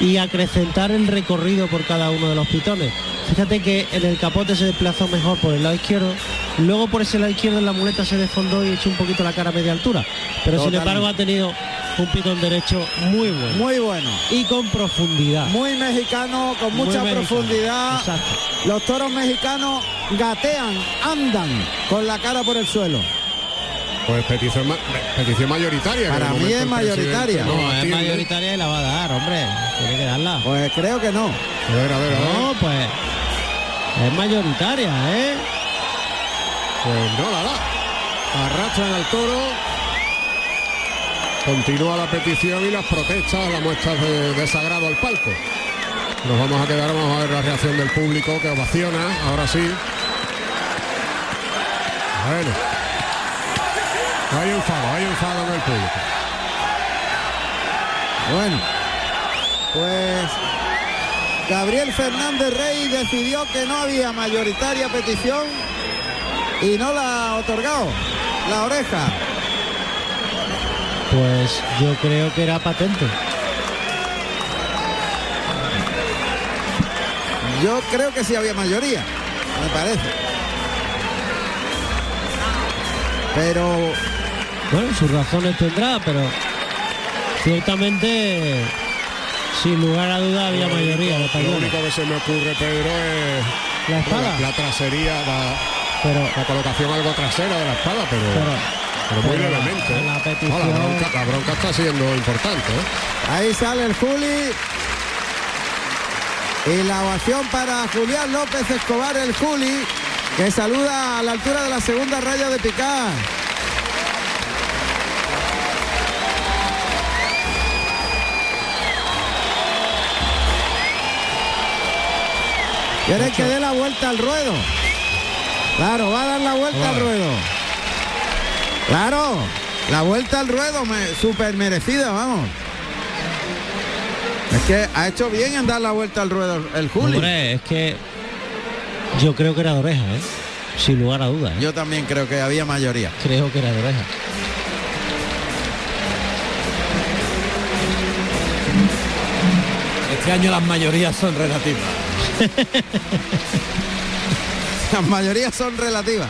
y 0.00 0.18
acrecentar 0.18 0.90
el 0.90 1.06
recorrido 1.06 1.66
por 1.68 1.84
cada 1.84 2.10
uno 2.10 2.28
de 2.28 2.34
los 2.34 2.46
pitones. 2.48 2.92
Fíjate 3.28 3.60
que 3.60 3.86
en 3.92 4.04
el 4.04 4.18
capote 4.18 4.54
se 4.54 4.66
desplazó 4.66 5.08
mejor 5.08 5.38
por 5.38 5.54
el 5.54 5.62
lado 5.62 5.74
izquierdo, 5.74 6.12
luego 6.58 6.88
por 6.88 7.02
ese 7.02 7.18
lado 7.18 7.30
izquierdo 7.30 7.58
en 7.58 7.66
la 7.66 7.72
muleta 7.72 8.04
se 8.04 8.18
desfondó 8.18 8.64
y 8.64 8.70
echó 8.70 8.90
un 8.90 8.96
poquito 8.96 9.24
la 9.24 9.32
cara 9.32 9.50
a 9.50 9.52
media 9.52 9.72
altura. 9.72 10.04
Pero 10.44 10.62
sin 10.62 10.74
embargo 10.74 11.06
ha 11.06 11.14
tenido 11.14 11.54
un 11.98 12.06
pitón 12.08 12.40
derecho 12.40 12.84
muy 13.10 13.30
bueno 13.30 13.56
Muy 13.56 13.78
bueno. 13.78 14.10
y 14.30 14.44
con 14.44 14.68
profundidad. 14.68 15.46
Muy 15.48 15.76
mexicano, 15.76 16.54
con 16.60 16.74
mucha 16.76 17.02
mexicano. 17.02 17.26
profundidad. 17.26 17.98
Exacto. 18.00 18.30
Los 18.66 18.84
toros 18.84 19.10
mexicanos 19.12 19.84
gatean, 20.12 20.76
andan 21.04 21.48
con 21.88 22.06
la 22.06 22.18
cara 22.18 22.42
por 22.42 22.56
el 22.56 22.66
suelo. 22.66 23.00
Pues 24.06 24.24
petición, 24.26 24.66
ma- 24.68 24.76
petición 25.16 25.48
mayoritaria. 25.48 26.10
Para 26.10 26.30
mí 26.34 26.52
es 26.52 26.66
mayoritaria. 26.66 27.44
No, 27.44 27.72
es 27.72 27.86
mayoritaria 27.88 28.54
y 28.54 28.56
la 28.56 28.66
va 28.66 28.78
a 28.78 28.82
dar, 28.82 29.12
hombre. 29.12 29.46
Tiene 29.78 29.96
que 29.96 30.04
darla. 30.04 30.40
Pues 30.44 30.72
creo 30.74 31.00
que 31.00 31.10
no. 31.12 31.26
A 31.26 31.74
ver, 31.74 31.92
a 31.92 31.98
ver, 31.98 32.14
a 32.14 32.18
ver. 32.20 32.28
No, 32.38 32.54
pues 32.60 32.86
es 34.06 34.12
mayoritaria, 34.12 34.90
¿eh? 35.16 35.34
Pues 36.82 37.12
no 37.18 37.30
la 37.30 37.42
da. 37.44 38.44
Arrastran 38.46 38.92
al 38.92 39.04
toro. 39.10 39.40
Continúa 41.44 41.98
la 41.98 42.10
petición 42.10 42.64
y 42.64 42.70
las 42.70 42.86
protestas, 42.86 43.50
las 43.50 43.60
muestras 43.60 44.00
de 44.00 44.32
desagrado 44.32 44.86
al 44.86 44.96
palco. 44.96 45.30
Nos 46.26 46.38
vamos 46.38 46.62
a 46.62 46.66
quedar, 46.66 46.88
vamos 46.88 47.16
a 47.16 47.20
ver 47.20 47.30
la 47.30 47.42
reacción 47.42 47.76
del 47.76 47.90
público 47.90 48.40
que 48.40 48.48
ovaciona, 48.48 49.28
ahora 49.28 49.46
sí. 49.46 49.70
Bueno. 52.26 52.50
Hay 54.40 54.50
enfado, 54.50 54.94
hay 54.94 55.04
enfado 55.04 55.46
en 55.46 55.52
el 55.52 55.60
público. 55.60 55.94
Bueno, 58.32 58.60
pues 59.74 60.30
Gabriel 61.50 61.92
Fernández 61.92 62.56
Rey 62.56 62.88
decidió 62.88 63.44
que 63.52 63.66
no 63.66 63.76
había 63.76 64.12
mayoritaria 64.12 64.88
petición 64.88 65.46
y 66.62 66.78
no 66.78 66.94
la 66.94 67.28
ha 67.28 67.36
otorgado. 67.36 67.88
La 68.48 68.62
oreja. 68.64 69.33
Pues 71.14 71.62
yo 71.80 71.94
creo 72.02 72.34
que 72.34 72.42
era 72.42 72.58
patente. 72.58 73.06
Yo 77.62 77.80
creo 77.90 78.12
que 78.12 78.24
sí 78.24 78.34
había 78.34 78.52
mayoría, 78.52 79.02
me 79.62 79.68
parece. 79.70 80.00
Pero 83.34 83.92
Bueno, 84.72 84.94
sus 84.98 85.10
razones 85.10 85.56
tendrá, 85.56 85.98
pero 86.04 86.20
ciertamente, 87.42 88.64
sin 89.62 89.80
lugar 89.80 90.10
a 90.10 90.18
duda, 90.18 90.48
había 90.48 90.68
mayoría 90.68 91.18
Lo 91.18 91.56
único 91.56 91.80
que 91.82 91.90
se 91.90 92.04
me 92.04 92.16
ocurre, 92.16 92.54
Pedro, 92.58 92.90
es 92.90 93.44
La 93.88 93.98
espada. 94.00 94.32
la, 94.40 94.48
la 94.48 94.52
trasería, 94.54 95.14
la, 95.22 95.56
Pero, 96.02 96.20
la 96.36 96.44
colocación 96.44 96.92
algo 96.92 97.10
trasera 97.12 97.56
de 97.56 97.64
la 97.64 97.72
espada, 97.74 98.04
pero, 98.10 98.22
pero, 98.34 98.83
pero 99.08 99.22
muy 99.22 99.36
la- 99.36 99.48
levemente. 99.50 100.02
No, 100.02 100.18
petición- 100.22 100.58
la, 100.58 100.78
bronca, 100.78 101.10
la 101.14 101.24
bronca 101.24 101.52
está 101.52 101.72
siendo 101.72 102.14
importante. 102.14 102.72
¿eh? 102.72 103.30
ahí 103.32 103.54
sale 103.54 103.84
el 103.86 103.94
Juli. 103.94 104.50
Y 106.66 106.82
la 106.84 107.02
ovación 107.04 107.46
para 107.48 107.86
Julián 107.92 108.32
López 108.32 108.70
Escobar, 108.70 109.14
el 109.18 109.34
Juli, 109.36 109.84
que 110.38 110.50
saluda 110.50 111.18
a 111.18 111.22
la 111.22 111.32
altura 111.32 111.62
de 111.64 111.68
la 111.70 111.80
segunda 111.80 112.20
raya 112.22 112.48
de 112.48 112.58
picar. 112.58 113.10
Quiere 123.06 123.30
que 123.32 123.44
dé 123.44 123.60
la 123.60 123.72
vuelta 123.72 124.08
al 124.10 124.18
ruedo. 124.18 124.54
Claro, 125.76 126.10
va 126.10 126.22
a 126.22 126.26
dar 126.26 126.40
la 126.40 126.54
vuelta 126.54 126.88
al 126.88 127.00
ruedo. 127.00 127.30
Claro, 128.88 129.38
la 129.90 130.02
vuelta 130.02 130.40
al 130.40 130.48
ruedo, 130.48 130.84
me, 130.84 131.06
súper 131.20 131.56
merecida, 131.56 132.10
vamos. 132.12 132.48
Es 134.52 134.62
que 134.62 134.88
ha 134.94 135.08
hecho 135.08 135.30
bien 135.30 135.54
en 135.54 135.66
dar 135.66 135.80
la 135.80 135.90
vuelta 135.92 136.22
al 136.22 136.30
ruedo 136.30 136.62
el 136.74 136.88
Juli. 136.88 137.14
hombre, 137.14 137.54
es 137.54 137.60
que 137.62 137.96
yo 139.22 139.34
creo 139.34 139.54
que 139.54 139.62
era 139.62 139.72
de 139.74 139.80
oreja, 139.80 140.02
¿eh? 140.02 140.20
Sin 140.76 141.00
lugar 141.00 141.22
a 141.22 141.26
dudas. 141.26 141.52
¿eh? 141.52 141.60
Yo 141.60 141.72
también 141.72 142.04
creo 142.04 142.28
que 142.28 142.40
había 142.40 142.64
mayoría. 142.64 143.10
creo 143.22 143.50
que 143.52 143.58
era 143.58 143.72
de 143.72 143.78
oreja. 143.82 144.00
Este 150.18 150.32
año 150.32 150.50
las 150.50 150.62
mayorías 150.62 151.14
son 151.14 151.34
relativas. 151.36 151.82
Las 154.92 155.02
mayorías 155.08 155.52
son 155.52 155.76
relativas. 155.76 156.28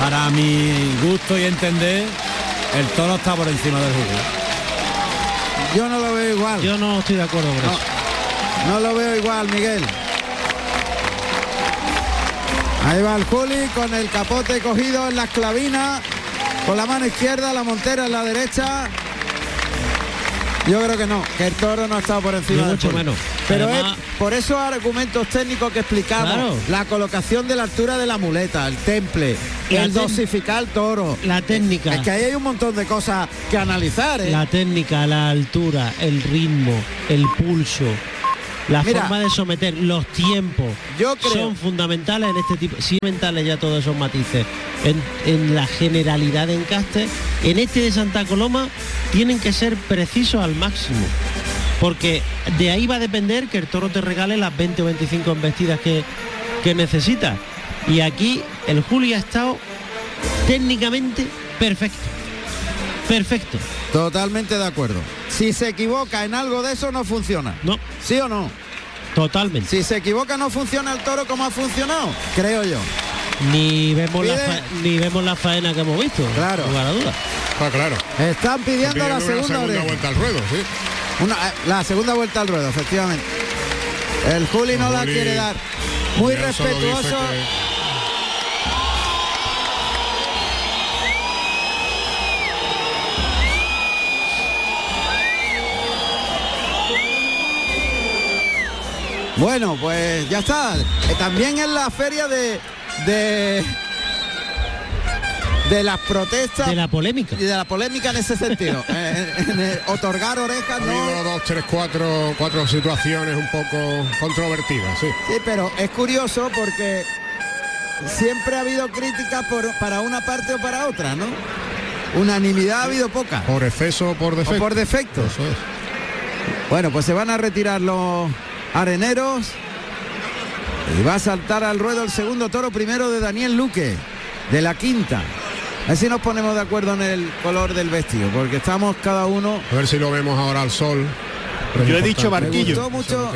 Para 0.00 0.30
mi 0.30 0.94
gusto 1.02 1.38
y 1.38 1.44
entender, 1.44 2.06
el 2.74 2.86
toro 2.96 3.16
está 3.16 3.34
por 3.34 3.46
encima 3.48 3.78
del 3.80 3.92
jugo. 3.92 4.18
Yo 5.76 5.88
no 5.88 5.98
lo 5.98 6.14
veo 6.14 6.36
igual. 6.36 6.60
Yo 6.62 6.78
no 6.78 6.98
estoy 7.00 7.16
de 7.16 7.22
acuerdo 7.22 7.48
con 7.52 7.62
No. 7.62 7.72
eso. 7.72 7.80
No 8.66 8.80
lo 8.80 8.94
veo 8.94 9.16
igual, 9.16 9.48
Miguel. 9.50 9.82
Ahí 12.86 13.02
va 13.02 13.16
el 13.16 13.24
Juli 13.24 13.66
con 13.74 13.92
el 13.94 14.08
capote 14.08 14.60
cogido 14.60 15.08
en 15.08 15.16
las 15.16 15.28
clavinas, 15.30 16.00
con 16.66 16.76
la 16.76 16.86
mano 16.86 17.06
izquierda, 17.06 17.52
la 17.52 17.62
montera 17.62 18.06
en 18.06 18.12
la 18.12 18.24
derecha. 18.24 18.88
Yo 20.66 20.82
creo 20.82 20.96
que 20.96 21.06
no, 21.06 21.22
que 21.36 21.46
el 21.48 21.54
toro 21.54 21.86
no 21.86 21.96
ha 21.96 21.98
estado 22.00 22.20
por 22.20 22.34
encima 22.34 22.62
del 22.62 22.70
mucho 22.72 22.90
menos. 22.90 23.14
Pero 23.48 23.64
Además- 23.68 23.96
es 23.98 24.04
por 24.20 24.34
esos 24.34 24.58
argumentos 24.58 25.26
técnicos 25.28 25.72
que 25.72 25.80
explicamos, 25.80 26.34
Claro. 26.34 26.56
la 26.68 26.84
colocación 26.84 27.48
de 27.48 27.56
la 27.56 27.62
altura 27.64 27.96
de 27.96 28.06
la 28.06 28.18
muleta, 28.18 28.68
el 28.68 28.76
temple, 28.76 29.34
La 29.70 29.84
el 29.84 29.92
dosificar 29.94 30.58
al 30.58 30.66
toro. 30.68 31.16
La 31.24 31.40
técnica. 31.40 31.94
Es 31.94 32.02
que 32.02 32.10
ahí 32.10 32.24
hay 32.24 32.34
un 32.34 32.42
montón 32.42 32.76
de 32.76 32.84
cosas 32.84 33.28
que 33.50 33.56
analizar, 33.56 34.20
¿eh? 34.20 34.30
La 34.30 34.44
técnica, 34.44 35.06
la 35.06 35.30
altura, 35.30 35.90
el 36.00 36.22
ritmo, 36.22 36.74
el 37.08 37.24
pulso, 37.38 37.84
la 38.68 38.82
Mira, 38.82 39.00
forma 39.00 39.20
de 39.20 39.30
someter, 39.30 39.72
los 39.78 40.04
tiempos, 40.08 40.68
yo 40.98 41.16
creo- 41.16 41.32
son 41.32 41.56
fundamentales 41.56 42.28
en 42.28 42.36
este 42.36 42.56
tipo, 42.58 42.76
sí 42.78 42.98
fundamentales 43.00 43.46
ya 43.46 43.56
todos 43.56 43.80
esos 43.80 43.96
matices. 43.96 44.44
En, 44.84 45.02
en 45.24 45.54
la 45.54 45.66
generalidad 45.66 46.46
de 46.46 46.54
encaste, 46.56 47.08
en 47.42 47.58
este 47.58 47.80
de 47.80 47.90
Santa 47.90 48.26
Coloma 48.26 48.68
tienen 49.12 49.40
que 49.40 49.52
ser 49.54 49.76
precisos 49.76 50.44
al 50.44 50.54
máximo. 50.54 51.06
Porque 51.80 52.22
de 52.58 52.70
ahí 52.70 52.86
va 52.86 52.96
a 52.96 52.98
depender 52.98 53.48
que 53.48 53.58
el 53.58 53.66
toro 53.66 53.88
te 53.88 54.00
regale 54.00 54.36
las 54.36 54.54
20 54.56 54.82
o 54.82 54.84
25 54.84 55.32
embestidas 55.32 55.80
que, 55.80 56.04
que 56.62 56.74
necesita. 56.74 57.36
Y 57.88 58.00
aquí 58.00 58.42
el 58.66 58.82
Juli 58.82 59.14
ha 59.14 59.18
estado 59.18 59.56
técnicamente 60.46 61.26
perfecto. 61.58 61.98
Perfecto. 63.08 63.58
Totalmente 63.92 64.56
de 64.56 64.64
acuerdo. 64.66 65.00
Si 65.28 65.52
se 65.52 65.68
equivoca 65.68 66.24
en 66.24 66.34
algo 66.34 66.62
de 66.62 66.74
eso 66.74 66.92
no 66.92 67.02
funciona. 67.04 67.54
No. 67.62 67.78
¿Sí 68.04 68.20
o 68.20 68.28
no? 68.28 68.50
Totalmente. 69.14 69.68
Si 69.68 69.82
se 69.82 69.96
equivoca 69.96 70.36
no 70.36 70.50
funciona 70.50 70.92
el 70.92 70.98
toro 71.00 71.26
como 71.26 71.44
ha 71.44 71.50
funcionado, 71.50 72.10
creo 72.36 72.62
yo. 72.62 72.78
Ni 73.52 73.94
vemos, 73.94 74.24
la 74.26 74.36
fa- 74.36 74.60
ni 74.82 74.98
vemos 74.98 75.24
la 75.24 75.34
faena 75.34 75.72
que 75.72 75.80
hemos 75.80 75.98
visto. 75.98 76.22
Claro. 76.36 76.62
Sin 76.62 76.72
lugar 76.72 76.86
a 76.86 76.92
dudas. 76.92 77.14
Ah, 77.58 77.68
claro. 77.72 77.96
Están 78.18 78.60
pidiendo 78.60 78.92
Pidiendo 78.94 79.14
la 79.18 79.20
segunda, 79.20 79.46
segunda 79.60 79.82
vuelta 79.82 80.08
al 80.08 80.14
ruedo, 80.14 80.38
sí. 80.50 80.56
Una- 81.22 81.48
eh, 81.48 81.52
la 81.66 81.84
segunda 81.84 82.14
vuelta 82.14 82.40
al 82.40 82.48
ruedo, 82.48 82.68
efectivamente. 82.68 83.24
El 84.34 84.46
Juli 84.48 84.76
no 84.76 84.90
la 84.90 85.00
Juli 85.00 85.12
quiere 85.12 85.34
dar. 85.34 85.56
Muy 86.18 86.34
respetuoso. 86.34 87.16
Bueno, 99.36 99.76
pues 99.80 100.28
ya 100.28 100.40
está. 100.40 100.76
Eh, 100.76 101.14
También 101.18 101.58
en 101.58 101.74
la 101.74 101.90
feria 101.90 102.28
de 102.28 102.60
de 103.06 103.64
de 105.70 105.82
las 105.84 105.98
protestas 106.00 106.66
De 106.68 106.74
la 106.74 106.88
polémica. 106.88 107.36
y 107.38 107.44
de 107.44 107.56
la 107.56 107.64
polémica 107.64 108.10
en 108.10 108.16
ese 108.16 108.36
sentido. 108.36 108.84
Eh, 108.90 109.34
en- 109.38 109.50
en 109.52 109.60
el 109.60 109.80
otorgar 109.86 110.38
orejas 110.38 110.80
Ha 110.80 110.84
no. 110.84 111.24
dos, 111.24 111.42
tres, 111.44 111.64
cuatro, 111.70 112.34
cuatro 112.36 112.66
situaciones 112.66 113.36
un 113.36 113.48
poco 113.50 113.78
controvertidas, 114.20 114.98
sí. 114.98 115.06
Sí, 115.28 115.34
pero 115.44 115.70
es 115.78 115.88
curioso 115.90 116.50
porque 116.54 117.04
siempre 118.06 118.56
ha 118.56 118.60
habido 118.60 118.88
críticas 118.88 119.46
por, 119.46 119.64
para 119.78 120.00
una 120.00 120.20
parte 120.24 120.54
o 120.54 120.58
para 120.58 120.86
otra, 120.88 121.14
¿no? 121.14 121.26
Unanimidad 122.16 122.80
ha 122.80 122.84
habido 122.84 123.08
poca. 123.08 123.42
Por 123.42 123.62
exceso 123.62 124.10
o 124.10 124.14
por 124.14 124.34
defecto. 124.36 124.56
O 124.56 124.58
por 124.58 124.74
defecto. 124.74 125.20
Eso 125.24 125.42
es. 125.42 125.56
Bueno, 126.68 126.90
pues 126.90 127.06
se 127.06 127.12
van 127.12 127.30
a 127.30 127.36
retirar 127.36 127.80
los 127.80 128.28
areneros. 128.74 129.46
Y 130.98 131.04
va 131.04 131.14
a 131.14 131.18
saltar 131.20 131.62
al 131.62 131.78
ruedo 131.78 132.02
el 132.02 132.10
segundo 132.10 132.48
toro 132.48 132.70
primero 132.72 133.10
de 133.10 133.20
Daniel 133.20 133.56
Luque, 133.56 133.94
de 134.50 134.60
la 134.62 134.74
quinta. 134.74 135.22
A 135.90 135.92
ver 135.94 135.96
si 135.98 136.08
nos 136.08 136.20
ponemos 136.20 136.54
de 136.54 136.60
acuerdo 136.60 136.94
en 136.94 137.02
el 137.02 137.28
color 137.42 137.74
del 137.74 137.88
vestido, 137.90 138.28
porque 138.30 138.58
estamos 138.58 138.94
cada 139.02 139.26
uno. 139.26 139.60
A 139.72 139.74
ver 139.74 139.88
si 139.88 139.98
lo 139.98 140.12
vemos 140.12 140.38
ahora 140.38 140.62
al 140.62 140.70
sol. 140.70 141.04
Pero 141.72 141.84
Yo 141.84 141.96
he 141.98 142.02
dicho. 142.02 142.30
Me 142.30 142.40
barquillo. 142.40 142.76
gustó 142.76 142.90
mucho. 142.90 143.32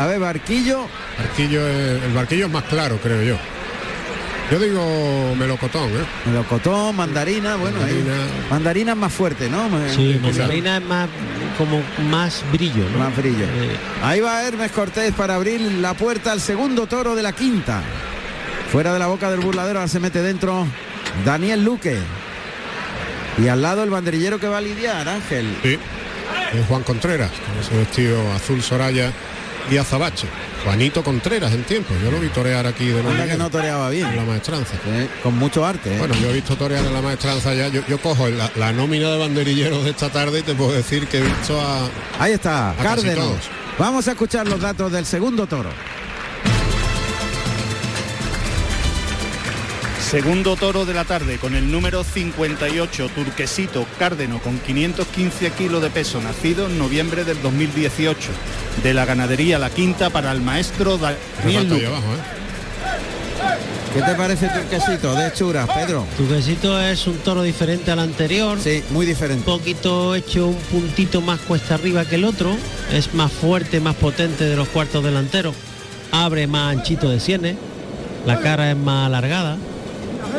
A 0.00 0.06
ver, 0.06 0.18
barquillo. 0.18 0.86
Barquillo 1.16 1.64
es- 1.68 2.02
el 2.02 2.12
barquillo 2.12 2.46
es 2.46 2.50
más 2.52 2.64
claro, 2.64 2.98
creo 3.00 3.22
yo. 3.22 3.36
Yo 4.50 4.58
digo 4.58 5.32
melocotón, 5.38 5.90
¿eh? 5.92 6.04
Melocotón, 6.26 6.96
mandarina, 6.96 7.54
bueno, 7.54 7.76
ahí- 7.78 7.92
Mandarina. 7.94 8.26
mandarina 8.50 8.92
es 8.92 8.98
más 8.98 9.12
fuerte, 9.12 9.48
¿no? 9.48 9.68
Sí, 9.94 10.18
mandarina 10.20 10.78
es 10.78 10.82
más 10.84 11.08
como 11.56 11.80
más 12.10 12.42
brillo, 12.50 12.82
¿no? 12.92 12.98
Más 12.98 13.16
brillo. 13.16 13.44
Eh, 13.44 13.76
Ahí 14.02 14.18
va 14.18 14.42
Hermes 14.42 14.72
Cortés 14.72 15.12
para 15.14 15.36
abrir 15.36 15.60
la 15.60 15.94
puerta 15.94 16.32
al 16.32 16.40
segundo 16.40 16.88
toro 16.88 17.14
de 17.14 17.22
la 17.22 17.30
quinta. 17.32 17.80
Fuera 18.72 18.92
de 18.92 18.98
la 18.98 19.06
boca 19.06 19.30
del 19.30 19.38
burladero, 19.38 19.78
ahora 19.78 19.88
se 19.88 20.00
mete 20.00 20.20
dentro 20.20 20.66
Daniel 21.24 21.64
Luque. 21.64 21.98
Y 23.38 23.48
al 23.48 23.62
lado 23.62 23.82
el 23.82 23.90
banderillero 23.90 24.38
que 24.38 24.46
va 24.48 24.58
a 24.58 24.60
lidiar, 24.60 25.08
Ángel. 25.08 25.46
Sí. 25.62 25.78
Es 26.58 26.66
Juan 26.66 26.82
Contreras, 26.82 27.30
con 27.30 27.58
ese 27.58 27.76
vestido 27.76 28.20
azul 28.32 28.62
Soraya 28.62 29.10
y 29.70 29.76
azabache. 29.78 30.26
Juanito 30.64 31.02
Contreras 31.02 31.52
en 31.52 31.64
tiempo. 31.64 31.94
Yo 32.04 32.10
lo 32.12 32.20
vi 32.20 32.28
torear 32.28 32.66
aquí 32.66 32.86
de 32.86 33.00
Anda 33.00 33.12
nuevo. 33.14 33.30
que 33.30 33.36
no 33.38 33.50
toreaba 33.50 33.88
bien. 33.90 34.06
En 34.06 34.16
la 34.16 34.24
maestranza. 34.24 34.74
Con 35.22 35.36
mucho 35.38 35.64
arte. 35.64 35.94
eh. 35.94 35.98
Bueno, 35.98 36.14
yo 36.20 36.30
he 36.30 36.34
visto 36.34 36.56
torear 36.56 36.84
en 36.84 36.92
la 36.92 37.00
maestranza 37.00 37.54
ya. 37.54 37.68
Yo, 37.68 37.82
yo 37.88 37.98
cojo 37.98 38.28
la, 38.28 38.50
la 38.56 38.72
nómina 38.72 39.10
de 39.10 39.18
banderilleros 39.18 39.82
de 39.84 39.90
esta 39.90 40.10
tarde 40.10 40.40
y 40.40 40.42
te 40.42 40.54
puedo 40.54 40.72
decir 40.72 41.06
que 41.08 41.18
he 41.18 41.22
visto 41.22 41.60
a. 41.60 41.88
Ahí 42.20 42.32
está, 42.32 42.74
casi 42.76 42.86
Cárdenas. 43.02 43.14
todos. 43.16 43.38
Vamos 43.78 44.06
a 44.06 44.12
escuchar 44.12 44.46
los 44.46 44.60
datos 44.60 44.92
del 44.92 45.06
segundo 45.06 45.46
toro. 45.46 45.70
Segundo 50.12 50.56
toro 50.56 50.84
de 50.84 50.92
la 50.92 51.06
tarde 51.06 51.38
con 51.38 51.54
el 51.54 51.72
número 51.72 52.04
58, 52.04 53.08
Turquesito 53.14 53.86
Cárdeno, 53.98 54.40
con 54.42 54.58
515 54.58 55.52
kilos 55.52 55.80
de 55.80 55.88
peso, 55.88 56.20
nacido 56.20 56.66
en 56.66 56.78
noviembre 56.78 57.24
del 57.24 57.40
2018. 57.40 58.28
De 58.82 58.92
la 58.92 59.06
ganadería 59.06 59.58
La 59.58 59.70
Quinta 59.70 60.10
para 60.10 60.30
el 60.32 60.42
maestro 60.42 60.98
Daniel 60.98 61.66
Luque. 61.66 61.86
abajo, 61.86 62.02
¿eh? 62.12 63.94
¿Qué 63.94 64.02
te 64.02 64.14
parece 64.14 64.50
tu 64.50 64.68
quesito 64.68 65.14
de 65.14 65.32
churas, 65.32 65.66
Pedro? 65.74 66.04
Tu 66.18 66.28
quesito 66.28 66.78
es 66.78 67.06
un 67.06 67.16
toro 67.20 67.42
diferente 67.42 67.90
al 67.90 68.00
anterior. 68.00 68.58
Sí, 68.62 68.84
muy 68.90 69.06
Un 69.06 69.12
diferente. 69.12 69.44
poquito 69.46 70.14
hecho 70.14 70.48
un 70.48 70.56
puntito 70.56 71.22
más 71.22 71.40
cuesta 71.40 71.76
arriba 71.76 72.04
que 72.04 72.16
el 72.16 72.24
otro. 72.24 72.54
Es 72.92 73.14
más 73.14 73.32
fuerte, 73.32 73.80
más 73.80 73.94
potente 73.96 74.44
de 74.44 74.56
los 74.56 74.68
cuartos 74.68 75.02
delanteros. 75.02 75.54
Abre 76.10 76.46
más 76.46 76.76
anchito 76.76 77.08
de 77.08 77.18
sienes. 77.18 77.56
La 78.26 78.40
cara 78.40 78.70
es 78.70 78.76
más 78.76 79.06
alargada. 79.06 79.56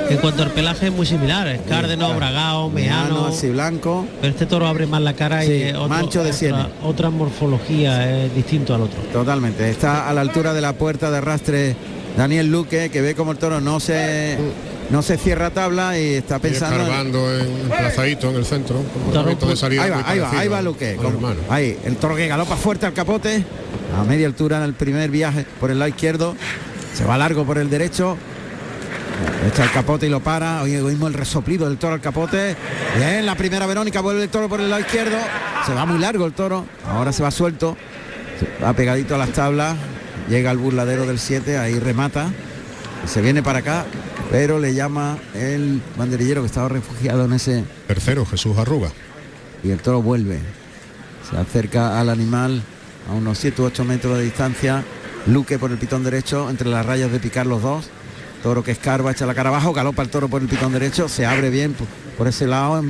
En 0.09 0.17
cuanto 0.17 0.43
al 0.43 0.51
pelaje 0.51 0.87
es 0.87 0.91
muy 0.93 1.05
similar. 1.05 1.47
Es 1.47 1.61
cárdeno, 1.67 2.13
bragao, 2.15 2.69
Meano, 2.69 3.03
meano. 3.15 3.27
así 3.27 3.49
blanco. 3.49 4.05
Pero 4.21 4.31
este 4.33 4.45
toro 4.45 4.67
abre 4.67 4.85
más 4.87 5.01
la 5.01 5.13
cara 5.13 5.41
Sí, 5.43 5.51
y 5.51 5.69
otro- 5.69 5.87
mancho 5.87 6.23
de 6.23 6.31
otra-. 6.31 6.69
Otra 6.83 7.09
morfología 7.09 8.25
es 8.25 8.35
distinto 8.35 8.73
al 8.75 8.81
otro. 8.81 8.99
Totalmente. 9.11 9.69
Está 9.69 10.09
a 10.09 10.13
la 10.13 10.21
altura 10.21 10.53
de 10.53 10.61
la 10.61 10.73
puerta 10.73 11.09
de 11.11 11.17
arrastre 11.17 11.75
Daniel 12.17 12.51
Luque, 12.51 12.89
que 12.89 13.01
ve 13.01 13.15
como 13.15 13.31
el 13.31 13.37
toro 13.37 13.59
no 13.61 13.79
se 13.79 14.37
no 14.89 15.01
se 15.01 15.17
cierra 15.17 15.49
tabla 15.49 15.97
y 15.97 16.15
está 16.15 16.37
Y 16.37 16.39
pensando. 16.39 16.75
en- 16.75 16.81
escarbando 16.81 17.33
en 18.29 18.35
el 18.35 18.45
centro. 18.45 18.83
De 19.49 19.55
salida 19.55 19.83
Ahí 19.83 19.89
va, 19.89 20.03
ahí 20.05 20.19
va, 20.19 20.39
ahí 20.39 20.47
va 20.47 20.61
como- 20.97 21.09
hermano. 21.09 21.39
ahí, 21.49 21.77
el 21.85 21.95
toro 21.95 22.15
que 22.15 22.27
galopa 22.27 22.55
fuerte 22.57 22.85
al 22.85 22.93
capote, 22.93 23.43
a 23.99 24.03
media 24.03 24.27
altura 24.27 24.57
en 24.57 24.63
el 24.63 24.73
primer 24.73 25.09
viaje 25.09 25.45
por 25.59 25.71
el 25.71 25.79
lado 25.79 25.89
izquierdo, 25.89 26.35
se 26.93 27.05
va 27.05 27.17
largo 27.17 27.43
por 27.45 27.57
el 27.57 27.69
derecho, 27.69 28.17
echa 29.47 29.63
el 29.63 29.71
capote 29.71 30.07
y 30.07 30.09
lo 30.09 30.21
para, 30.21 30.61
hoy 30.61 30.75
oímos 30.75 31.09
el 31.09 31.13
resoplido 31.13 31.67
del 31.67 31.77
toro 31.77 31.93
al 31.93 32.01
capote, 32.01 32.55
bien, 32.97 33.25
la 33.25 33.35
primera 33.35 33.65
Verónica 33.65 34.01
vuelve 34.01 34.23
el 34.23 34.29
toro 34.29 34.49
por 34.49 34.59
el 34.59 34.69
lado 34.69 34.81
izquierdo, 34.81 35.17
se 35.65 35.73
va 35.73 35.85
muy 35.85 35.99
largo 35.99 36.25
el 36.25 36.33
toro, 36.33 36.65
ahora 36.87 37.11
se 37.11 37.23
va 37.23 37.31
suelto, 37.31 37.77
se 38.39 38.63
va 38.63 38.73
pegadito 38.73 39.15
a 39.15 39.17
las 39.17 39.29
tablas, 39.29 39.75
llega 40.29 40.51
al 40.51 40.57
burladero 40.57 41.05
del 41.05 41.19
7, 41.19 41.57
ahí 41.57 41.79
remata, 41.79 42.29
se 43.05 43.21
viene 43.21 43.43
para 43.43 43.59
acá, 43.59 43.85
pero 44.31 44.59
le 44.59 44.73
llama 44.73 45.17
el 45.35 45.81
banderillero 45.97 46.41
que 46.41 46.47
estaba 46.47 46.69
refugiado 46.69 47.25
en 47.25 47.33
ese 47.33 47.63
Tercero, 47.87 48.25
Jesús 48.25 48.57
Arruga. 48.57 48.89
y 49.63 49.69
el 49.71 49.79
toro 49.79 50.01
vuelve. 50.01 50.39
Se 51.29 51.37
acerca 51.37 51.99
al 51.99 52.09
animal 52.09 52.63
a 53.09 53.13
unos 53.13 53.37
7 53.37 53.61
u 53.61 53.65
8 53.65 53.85
metros 53.85 54.17
de 54.17 54.23
distancia. 54.23 54.83
Luque 55.27 55.57
por 55.59 55.71
el 55.71 55.77
pitón 55.77 56.03
derecho, 56.03 56.49
entre 56.49 56.69
las 56.69 56.85
rayas 56.85 57.11
de 57.11 57.19
picar 57.19 57.45
los 57.45 57.61
dos. 57.61 57.89
Toro 58.43 58.61
que 58.63 58.71
escarba, 58.71 59.11
echa 59.11 59.25
la 59.25 59.33
cara 59.33 59.49
abajo, 59.49 59.71
galopa 59.73 60.01
el 60.03 60.09
toro 60.09 60.27
por 60.27 60.41
el 60.41 60.47
pitón 60.49 60.73
derecho, 60.73 61.07
se 61.07 61.25
abre 61.25 61.49
bien 61.49 61.73
por, 61.73 61.87
por 62.17 62.27
ese 62.27 62.45
lado, 62.45 62.83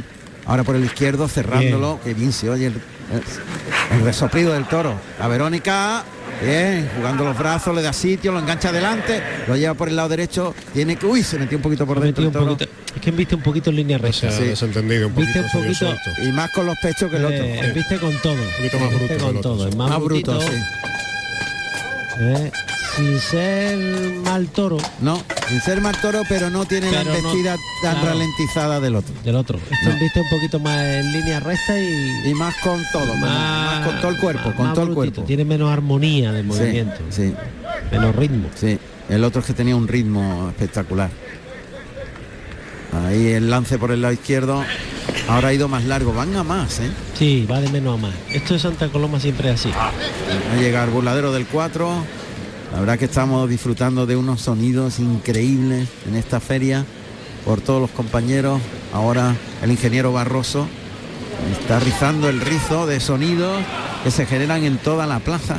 ahora 0.45 0.63
por 0.63 0.75
el 0.75 0.83
izquierdo, 0.83 1.27
cerrándolo, 1.27 1.99
que 2.03 2.13
bien 2.15 2.33
se 2.33 2.49
oye 2.49 2.65
el, 2.67 2.73
el- 2.73 3.97
el 3.97 4.03
resoplido 4.03 4.53
del 4.53 4.65
toro. 4.65 4.95
La 5.19 5.27
Verónica, 5.27 6.03
bien, 6.43 6.89
jugando 6.97 7.23
los 7.23 7.37
brazos, 7.37 7.75
le 7.75 7.83
da 7.83 7.93
sitio, 7.93 8.31
lo 8.31 8.39
engancha 8.39 8.69
adelante, 8.69 9.21
lo 9.47 9.55
lleva 9.55 9.75
por 9.75 9.89
el 9.89 9.95
lado 9.95 10.09
derecho, 10.09 10.55
tiene 10.73 10.95
que, 10.95 11.05
uy, 11.05 11.21
se 11.21 11.37
metió 11.37 11.57
un 11.59 11.61
poquito 11.61 11.85
por 11.85 11.99
dentro 11.99 12.25
un 12.25 12.31
toro. 12.31 12.45
poquito- 12.57 12.71
es 12.95 13.01
que 13.01 13.11
viste 13.11 13.35
un 13.35 13.41
poquito 13.43 13.69
en 13.69 13.75
línea 13.75 13.97
recta. 13.99 14.31
Sí. 14.31 14.45
desentendido 14.45 15.07
un 15.07 15.15
Viste 15.15 15.39
un 15.39 15.49
poquito-. 15.51 15.93
Y 16.23 16.31
más 16.31 16.49
con 16.51 16.65
los 16.65 16.75
pechos 16.81 17.09
que 17.11 17.17
el 17.17 17.25
otro. 17.25 17.37
Eh, 17.43 17.71
viste 17.75 17.97
con 17.99 18.11
todo. 18.23 18.33
Un 18.33 18.39
poquito 18.57 18.79
más 18.79 18.89
bruto 18.93 19.17
con 19.25 19.41
todo. 19.41 19.65
más, 19.77 19.89
Más 19.89 19.99
bruto, 20.01 20.41
sí. 20.41 20.47
eh, 22.19 22.51
sin 22.95 23.19
ser 23.19 23.77
mal 24.23 24.47
toro. 24.49 24.77
No, 25.01 25.21
sin 25.47 25.61
ser 25.61 25.81
mal 25.81 25.95
toro, 26.01 26.21
pero 26.29 26.49
no 26.49 26.65
tiene 26.65 26.91
la 26.91 27.03
no- 27.03 27.13
embestida 27.13 27.55
tan 27.81 27.95
claro. 27.95 28.07
ralentizada 28.09 28.79
del 28.79 28.95
otro. 28.95 29.13
Del 29.23 29.35
otro. 29.35 29.57
Esto 29.57 29.89
No. 29.89 29.99
viste 29.99 30.19
un 30.21 30.29
poquito 30.29 30.59
más 30.59 30.77
en 30.79 31.11
línea 31.11 31.39
recta 31.39 31.79
y, 31.79 32.29
Y 32.29 32.33
más 32.35 32.55
con 32.63 32.81
todo, 32.91 33.15
más, 33.15 33.85
con 33.85 33.99
todo 34.01 34.11
el 34.11 34.17
cuerpo, 34.17 34.47
más- 34.49 34.55
con 34.57 34.65
más 34.67 34.75
todo 34.75 34.85
el 34.87 34.93
cuerpo. 34.93 35.23
Tiene 35.23 35.43
menos 35.45 35.71
armonía 35.71 36.31
de 36.31 36.43
movimiento, 36.43 36.97
Sí, 37.09 37.29
sí, 37.29 37.33
menos 37.91 38.15
ritmo. 38.15 38.49
sí. 38.55 38.77
El 39.09 39.23
otro 39.23 39.41
es 39.41 39.47
que 39.47 39.53
tenía 39.53 39.75
un 39.75 39.87
ritmo 39.87 40.47
espectacular. 40.49 41.09
Ahí 43.07 43.27
el 43.29 43.49
lance 43.49 43.77
por 43.79 43.91
el 43.91 44.01
lado 44.01 44.13
izquierdo. 44.13 44.63
Ahora 45.27 45.47
ha 45.49 45.53
ido 45.53 45.67
más 45.67 45.83
largo. 45.85 46.13
Van 46.13 46.35
a 46.35 46.43
más, 46.43 46.79
¿eh? 46.79 46.89
Sí, 47.17 47.47
va 47.49 47.59
de 47.59 47.69
menos 47.69 47.95
a 47.97 48.01
más. 48.01 48.13
Esto 48.29 48.53
de 48.53 48.59
Santa 48.59 48.87
Coloma 48.89 49.19
siempre 49.19 49.49
es 49.51 49.59
así. 49.59 49.69
Va 49.71 49.91
a 50.53 50.61
llegar 50.61 50.89
burladero 50.89 51.31
del 51.33 51.45
4. 51.47 52.05
La 52.74 52.80
verdad 52.80 52.97
que 52.97 53.05
estamos 53.05 53.47
disfrutando 53.47 54.07
de 54.07 54.15
unos 54.15 54.41
sonidos 54.41 54.97
increíbles 54.97 55.88
en 56.07 56.15
esta 56.15 56.39
feria 56.39 56.84
por 57.45 57.61
todos 57.61 57.80
los 57.80 57.91
compañeros. 57.91 58.59
Ahora 58.91 59.36
el 59.61 59.69
ingeniero 59.69 60.11
Barroso 60.11 60.67
está 61.51 61.80
rizando 61.80 62.30
el 62.30 62.41
rizo 62.41 62.88
de 62.88 62.99
sonidos 62.99 63.61
que 64.03 64.09
se 64.09 64.26
generan 64.26 64.63
en 64.63 64.80
toda 64.80 65.05
la 65.05 65.19
plaza. 65.19 65.57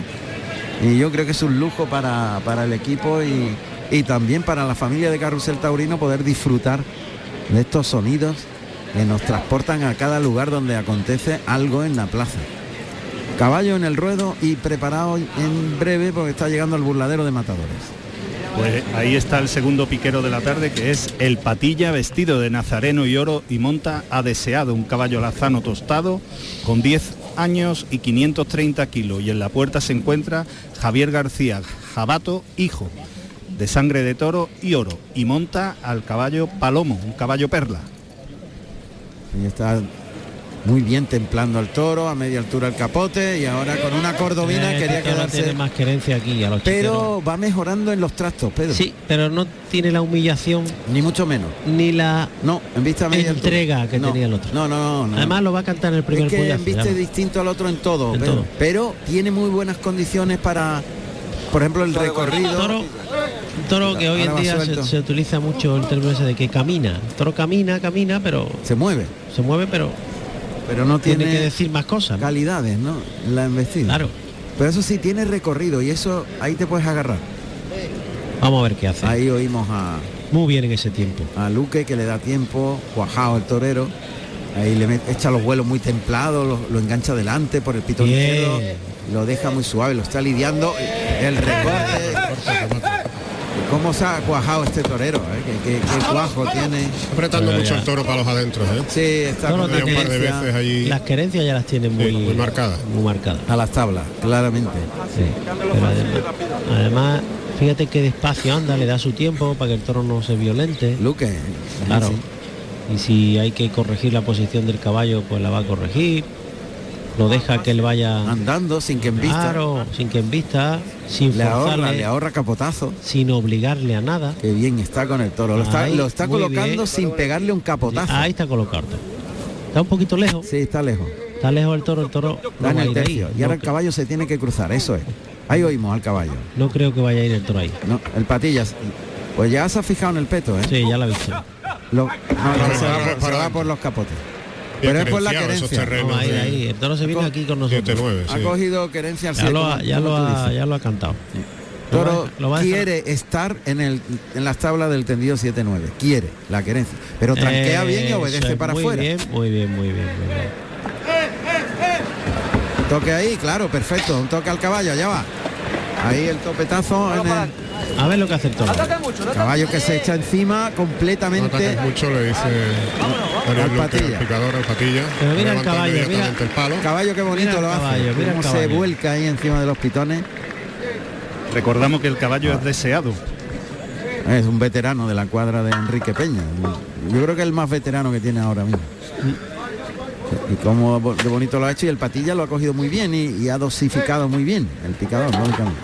Y 0.82 0.98
yo 0.98 1.12
creo 1.12 1.24
que 1.24 1.30
es 1.30 1.42
un 1.44 1.60
lujo 1.60 1.86
para, 1.86 2.40
para 2.44 2.64
el 2.64 2.72
equipo 2.72 3.22
y, 3.22 3.56
y 3.92 4.02
también 4.02 4.42
para 4.42 4.66
la 4.66 4.74
familia 4.74 5.12
de 5.12 5.20
Carrusel 5.20 5.58
Taurino 5.58 5.98
poder 5.98 6.24
disfrutar 6.24 6.80
de 7.48 7.60
estos 7.60 7.86
sonidos 7.86 8.38
que 8.92 9.04
nos 9.04 9.22
transportan 9.22 9.84
a 9.84 9.94
cada 9.94 10.18
lugar 10.18 10.50
donde 10.50 10.74
acontece 10.74 11.38
algo 11.46 11.84
en 11.84 11.94
la 11.94 12.06
plaza. 12.06 12.40
Caballo 13.38 13.74
en 13.74 13.84
el 13.84 13.96
ruedo 13.96 14.36
y 14.40 14.54
preparado 14.54 15.16
en 15.16 15.78
breve 15.80 16.12
porque 16.12 16.30
está 16.30 16.48
llegando 16.48 16.76
el 16.76 16.82
burladero 16.82 17.24
de 17.24 17.32
matadores. 17.32 18.04
Pues 18.56 18.84
ahí 18.94 19.16
está 19.16 19.40
el 19.40 19.48
segundo 19.48 19.88
piquero 19.88 20.22
de 20.22 20.30
la 20.30 20.40
tarde, 20.40 20.70
que 20.70 20.92
es 20.92 21.12
el 21.18 21.38
Patilla, 21.38 21.90
vestido 21.90 22.38
de 22.38 22.50
nazareno 22.50 23.04
y 23.06 23.16
oro 23.16 23.42
y 23.48 23.58
monta 23.58 24.04
a 24.10 24.22
deseado 24.22 24.72
un 24.74 24.84
caballo 24.84 25.20
lazano 25.20 25.60
tostado 25.60 26.20
con 26.64 26.80
10 26.80 27.14
años 27.36 27.86
y 27.90 27.98
530 27.98 28.86
kilos. 28.86 29.22
Y 29.22 29.30
en 29.30 29.40
la 29.40 29.48
puerta 29.48 29.80
se 29.80 29.92
encuentra 29.92 30.46
Javier 30.80 31.10
García 31.10 31.62
Jabato, 31.94 32.44
hijo, 32.56 32.88
de 33.58 33.66
sangre 33.66 34.02
de 34.02 34.14
toro 34.14 34.48
y 34.62 34.74
oro, 34.74 34.96
y 35.16 35.24
monta 35.24 35.74
al 35.82 36.04
caballo 36.04 36.48
Palomo, 36.60 37.00
un 37.04 37.12
caballo 37.12 37.48
perla. 37.48 37.80
Y 39.42 39.46
está 39.46 39.80
muy 40.66 40.80
bien 40.80 41.04
templando 41.06 41.58
al 41.58 41.68
toro, 41.68 42.08
a 42.08 42.14
media 42.14 42.38
altura 42.38 42.68
el 42.68 42.74
capote 42.74 43.38
y 43.38 43.44
ahora 43.44 43.76
con 43.76 43.92
una 43.92 44.16
cordobina 44.16 44.72
Este 44.72 44.86
quería 44.86 45.02
toro 45.02 45.14
quedarse. 45.16 45.36
tiene 45.42 45.52
más 45.58 45.70
querencia 45.72 46.16
aquí 46.16 46.42
a 46.42 46.50
los 46.50 46.62
Pero 46.62 47.22
va 47.26 47.36
mejorando 47.36 47.92
en 47.92 48.00
los 48.00 48.12
trastos, 48.14 48.50
Pedro. 48.52 48.72
Sí, 48.74 48.94
pero 49.06 49.28
no 49.28 49.46
tiene 49.70 49.92
la 49.92 50.00
humillación 50.00 50.64
Ni 50.92 51.02
mucho 51.02 51.26
menos. 51.26 51.48
ni 51.66 51.92
la 51.92 52.28
No, 52.42 52.62
en 52.76 52.82
vista 52.84 53.08
media 53.10 53.30
altura. 53.30 53.46
entrega 53.48 53.86
que 53.88 53.98
No, 53.98 54.12
tenía 54.12 54.26
el 54.26 54.32
otro. 54.34 54.50
No, 54.54 54.66
no, 54.66 54.76
no. 55.02 55.06
no. 55.08 55.16
Además 55.18 55.42
lo 55.42 55.52
va 55.52 55.60
a 55.60 55.64
cantar 55.64 55.92
en 55.92 55.98
el 55.98 56.04
primer 56.04 56.26
es 56.26 56.32
que 56.32 56.38
pollazo, 56.38 56.64
viste 56.64 56.84
ya. 56.84 56.92
distinto 56.94 57.40
al 57.40 57.48
otro 57.48 57.68
en 57.68 57.76
todo, 57.76 58.14
En 58.14 58.22
pero 58.58 58.94
tiene 59.06 59.30
muy 59.30 59.50
buenas 59.50 59.76
condiciones 59.76 60.38
para, 60.38 60.82
por 61.52 61.60
ejemplo, 61.60 61.84
el 61.84 61.92
recorrido. 61.94 62.52
Toro, 62.56 62.78
un 62.80 63.68
toro 63.68 63.98
que 63.98 64.08
hoy 64.08 64.22
Ahora 64.22 64.32
en 64.36 64.42
día 64.42 64.64
se, 64.64 64.82
se 64.82 64.98
utiliza 64.98 65.40
mucho 65.40 65.76
el 65.76 65.86
término 65.86 66.10
ese 66.12 66.24
de 66.24 66.34
que 66.34 66.48
camina. 66.48 66.92
El 67.06 67.14
toro 67.18 67.34
camina, 67.34 67.80
camina, 67.80 68.18
pero 68.20 68.48
Se 68.62 68.74
mueve, 68.74 69.04
se 69.34 69.42
mueve, 69.42 69.66
pero 69.70 69.90
pero 70.66 70.84
no 70.84 70.98
tiene, 70.98 71.24
tiene, 71.24 71.38
que 71.38 71.44
decir 71.44 71.70
más 71.70 71.84
cosas. 71.84 72.18
¿no? 72.18 72.24
calidades, 72.26 72.78
¿no? 72.78 72.96
En 73.26 73.34
La 73.34 73.44
embestida. 73.44 73.86
Claro. 73.86 74.08
Pero 74.58 74.70
eso 74.70 74.82
sí 74.82 74.98
tiene 74.98 75.24
recorrido 75.24 75.82
y 75.82 75.90
eso 75.90 76.24
ahí 76.40 76.54
te 76.54 76.66
puedes 76.66 76.86
agarrar. 76.86 77.18
Vamos 78.40 78.60
a 78.60 78.62
ver 78.68 78.74
qué 78.76 78.88
hace. 78.88 79.06
Ahí 79.06 79.28
oímos 79.30 79.66
a, 79.70 79.96
Muy 80.30 80.46
bien 80.48 80.64
en 80.64 80.72
ese 80.72 80.90
tiempo. 80.90 81.24
a 81.36 81.48
Luque 81.50 81.84
que 81.84 81.96
le 81.96 82.04
da 82.04 82.18
tiempo, 82.18 82.78
cuajado 82.94 83.36
el 83.38 83.42
torero. 83.44 83.88
Ahí 84.56 84.76
le 84.76 84.86
met- 84.88 85.00
echa 85.08 85.30
los 85.32 85.42
vuelos 85.42 85.66
muy 85.66 85.80
templados, 85.80 86.46
lo, 86.46 86.60
lo 86.70 86.78
engancha 86.78 87.12
adelante 87.12 87.60
por 87.60 87.74
el 87.74 87.82
pitón 87.82 88.08
izquierdo, 88.08 88.60
lo 89.12 89.26
deja 89.26 89.50
muy 89.50 89.64
suave, 89.64 89.94
lo 89.94 90.02
está 90.02 90.20
lidiando. 90.20 90.72
El 91.20 91.36
recorte. 91.36 92.93
¿Cómo 93.70 93.92
se 93.92 94.04
ha 94.04 94.18
cuajado 94.20 94.64
este 94.64 94.82
torero? 94.82 95.18
eh? 95.18 95.42
¿Qué, 95.64 95.72
qué- 95.72 95.80
qué 95.80 96.04
cuajo 96.12 96.44
tiene? 96.52 96.86
Apretando 97.12 97.46
Pero 97.50 97.58
mucho 97.58 97.74
ya. 97.74 97.78
el 97.80 97.84
toro 97.84 98.04
para 98.04 98.18
los 98.18 98.26
adentros, 98.26 98.68
¿eh? 98.68 98.82
Sí, 98.88 99.00
está 99.30 99.48
Tenía 99.48 99.64
un 99.84 99.94
par 99.94 100.08
de 100.08 100.18
veces 100.18 100.54
allí 100.54 100.86
Las 100.86 101.00
querencias 101.00 101.44
ya 101.44 101.54
las 101.54 101.66
tiene 101.66 101.88
muy, 101.88 102.06
sí, 102.06 102.12
muy 102.12 102.34
marcadas. 102.34 102.78
muy 102.94 103.02
marcadas. 103.02 103.40
a 103.48 103.56
las 103.56 103.70
tablas, 103.70 104.04
claramente. 104.22 104.70
Sí, 105.16 105.22
pero 105.58 105.86
además, 105.86 105.92
además, 106.70 107.20
fíjate 107.58 107.86
que 107.88 108.02
despacio 108.02 108.54
anda, 108.54 108.76
le 108.76 108.86
da 108.86 108.98
su 108.98 109.12
tiempo 109.12 109.54
para 109.54 109.70
que 109.70 109.74
el 109.74 109.80
toro 109.80 110.02
no 110.02 110.22
se 110.22 110.36
violente. 110.36 110.96
Luque. 111.00 111.32
Claro. 111.86 112.08
sí. 112.08 112.14
Y 112.94 112.98
si 112.98 113.38
hay 113.38 113.50
que 113.50 113.70
corregir 113.70 114.12
la 114.12 114.20
posición 114.20 114.66
del 114.66 114.78
caballo, 114.78 115.22
pues 115.28 115.40
la 115.42 115.50
va 115.50 115.58
a 115.60 115.64
corregir. 115.64 116.22
No 117.18 117.28
deja 117.28 117.62
que 117.62 117.70
él 117.70 117.80
vaya 117.80 118.28
Andando 118.28 118.80
sin 118.80 118.98
que 119.00 119.08
en 119.08 119.20
vista. 119.20 119.40
claro, 119.40 119.84
sin 119.96 120.08
que 120.08 120.18
en 120.18 120.30
vista, 120.30 120.80
sin 121.08 121.36
le 121.38 121.44
ahorra, 121.44 121.72
forzarle, 121.76 121.96
le 121.98 122.04
ahorra 122.04 122.30
capotazo. 122.32 122.92
sin 123.02 123.30
obligarle 123.30 123.94
a 123.94 124.00
nada. 124.00 124.34
Qué 124.40 124.52
bien 124.52 124.80
está 124.80 125.06
con 125.06 125.20
el 125.20 125.30
toro. 125.30 125.56
Lo 125.56 125.62
está, 125.62 125.84
Ahí, 125.84 125.94
lo 125.96 126.06
está 126.06 126.26
colocando 126.26 126.64
bien. 126.74 126.86
sin 126.88 127.10
pegarle 127.12 127.52
un 127.52 127.60
capotazo. 127.60 128.12
Ahí 128.12 128.30
está 128.30 128.46
colocado. 128.48 128.78
el 128.80 128.84
toro. 128.86 129.02
Está 129.68 129.82
un 129.82 129.86
poquito 129.88 130.16
lejos. 130.16 130.44
Sí, 130.46 130.56
está 130.56 130.82
lejos. 130.82 131.06
Está 131.36 131.52
lejos 131.52 131.76
el 131.76 131.82
toro, 131.84 132.02
el 132.02 132.10
toro 132.10 132.38
Está 132.42 132.72
no 132.72 132.80
en 132.80 132.88
el 132.88 132.94
tercio. 132.94 133.28
Y 133.34 133.38
No 133.38 133.44
ahora 133.44 133.54
el 133.56 133.60
caballo 133.62 133.92
se 133.92 134.06
tiene 134.06 134.26
que 134.26 134.38
cruzar, 134.38 134.72
eso 134.72 134.96
es. 134.96 135.02
Ahí 135.46 135.62
oímos 135.62 135.92
al 135.94 136.00
caballo. 136.00 136.32
No 136.56 136.68
creo 136.68 136.92
que 136.92 137.00
vaya 137.00 137.20
a 137.20 137.24
ir 137.24 137.32
el 137.32 137.44
toro 137.44 137.60
ahí. 137.60 137.70
No, 137.86 138.00
el 138.16 138.24
patillas. 138.24 138.74
Pues 139.36 139.52
ya 139.52 139.68
se 139.68 139.78
ha 139.78 139.82
fijado 139.82 140.12
en 140.12 140.18
el 140.18 140.26
peto, 140.26 140.58
¿eh? 140.58 140.62
Sí, 140.68 140.84
ya 140.88 140.96
la 140.96 141.06
he 141.06 141.08
visto. 141.10 141.32
Lo- 141.92 142.06
no, 142.06 142.10
que 142.70 142.76
se, 142.76 142.84
va, 142.86 142.92
para- 142.92 143.04
por- 143.04 143.14
se 143.14 143.20
para- 143.20 143.38
va 143.38 143.48
por 143.50 143.66
los 143.66 143.78
capotes. 143.78 144.14
Pero 144.86 145.00
es 145.00 145.08
por 145.10 145.22
la 145.22 145.30
querencia. 145.30 145.68
terrenos 145.68 146.10
No, 146.12 146.16
ahí, 146.18 146.30
de 146.30 146.40
ahí. 146.40 146.66
El 146.68 146.74
toro 146.76 146.96
se 146.96 147.06
viene 147.06 147.24
aquí 147.24 147.44
con 147.44 147.58
nosotros. 147.60 147.98
7-9, 148.00 148.24
Ha 148.28 148.36
sí. 148.38 148.42
cogido 148.42 148.90
querencia 148.90 149.30
al 149.30 149.36
Ya 149.36 149.50
lo, 149.50 149.64
ha, 149.66 149.82
ya, 149.82 150.00
lo 150.00 150.16
ha, 150.16 150.52
ya 150.52 150.66
lo 150.66 150.74
ha 150.74 150.80
cantado. 150.80 151.14
Toro 151.90 152.12
Lo 152.12 152.22
va- 152.24 152.30
lo 152.38 152.50
va 152.50 152.58
a 152.58 152.62
dejar- 152.62 152.84
quiere 152.84 153.12
estar 153.12 153.56
en, 153.66 153.80
el, 153.80 154.00
en 154.34 154.44
las 154.44 154.56
tablas 154.56 154.90
del 154.90 155.04
tendido 155.04 155.36
7-9. 155.36 155.80
Quiere 155.98 156.28
la 156.50 156.62
querencia. 156.62 156.96
Pero 157.20 157.34
tranquea 157.34 157.84
bien 157.84 158.08
y 158.08 158.12
obedece 158.12 158.48
es, 158.52 158.56
para 158.56 158.72
muy 158.72 158.82
afuera. 158.82 159.02
Bien, 159.02 159.18
muy 159.30 159.50
bien, 159.50 159.70
muy 159.70 159.88
bien, 159.88 160.06
muy 160.18 160.26
bien. 160.34 160.64
Toque 162.88 163.12
ahí, 163.12 163.36
claro, 163.36 163.68
perfecto. 163.68 164.18
Un 164.18 164.28
toque 164.28 164.50
al 164.50 164.58
caballo, 164.58 164.92
allá 164.92 165.08
va. 165.08 165.24
Ahí 166.04 166.28
el 166.28 166.36
topetazo 166.38 167.14
en 167.14 167.26
el 167.26 168.00
A 168.00 168.08
ver 168.08 168.18
lo 168.18 168.26
que 168.28 168.34
hace 168.34 168.48
el 168.48 168.54
toro. 168.54 168.72
caballo 169.34 169.68
que 169.68 169.80
se 169.80 169.96
echa 169.96 170.14
encima 170.14 170.70
No 170.70 170.76
completamente. 170.76 171.76
mucho, 171.82 172.10
le 172.10 172.28
dice 172.28 172.40
Al 173.48 173.58
el 173.58 174.12
picador 174.18 174.54
al 174.54 174.62
patilla. 174.64 175.02
Pero 175.20 175.34
mira 175.34 175.52
el 175.54 175.62
caballo, 175.62 175.94
el 175.96 176.48
palo. 176.54 176.76
Caballo 176.82 177.14
que 177.14 177.22
bonito 177.22 177.48
Mira 177.48 177.58
el 177.58 177.64
lo 177.64 177.70
hace. 177.72 177.80
caballo, 177.80 178.14
mira 178.16 178.32
el 178.32 178.36
Cómo 178.42 178.42
se 178.54 178.66
vuelca 178.66 179.12
ahí 179.12 179.26
encima 179.26 179.60
de 179.60 179.66
los 179.66 179.78
pitones. 179.78 180.22
Recordamos 181.52 182.00
que 182.00 182.08
el 182.08 182.16
caballo 182.18 182.52
es 182.52 182.64
deseado. 182.64 183.12
Es 184.28 184.46
un 184.46 184.58
veterano 184.58 185.06
de 185.06 185.14
la 185.14 185.26
cuadra 185.26 185.62
de 185.62 185.70
Enrique 185.70 186.14
Peña. 186.14 186.40
Yo 187.12 187.22
creo 187.22 187.36
que 187.36 187.42
es 187.42 187.46
el 187.46 187.52
más 187.52 187.68
veterano 187.68 188.10
que 188.10 188.20
tiene 188.20 188.40
ahora 188.40 188.64
mismo. 188.64 188.80
Y 190.52 190.54
como 190.56 190.98
bo- 191.00 191.14
de 191.14 191.28
bonito 191.28 191.58
lo 191.60 191.66
ha 191.66 191.72
hecho 191.72 191.86
y 191.86 191.88
el 191.88 191.96
patilla 191.98 192.34
lo 192.34 192.42
ha 192.42 192.46
cogido 192.46 192.74
muy 192.74 192.88
bien 192.88 193.14
y, 193.14 193.24
y 193.44 193.48
ha 193.48 193.58
dosificado 193.58 194.28
muy 194.28 194.44
bien 194.44 194.68
el 194.84 194.92
picador, 194.92 195.30
lógicamente. 195.34 195.80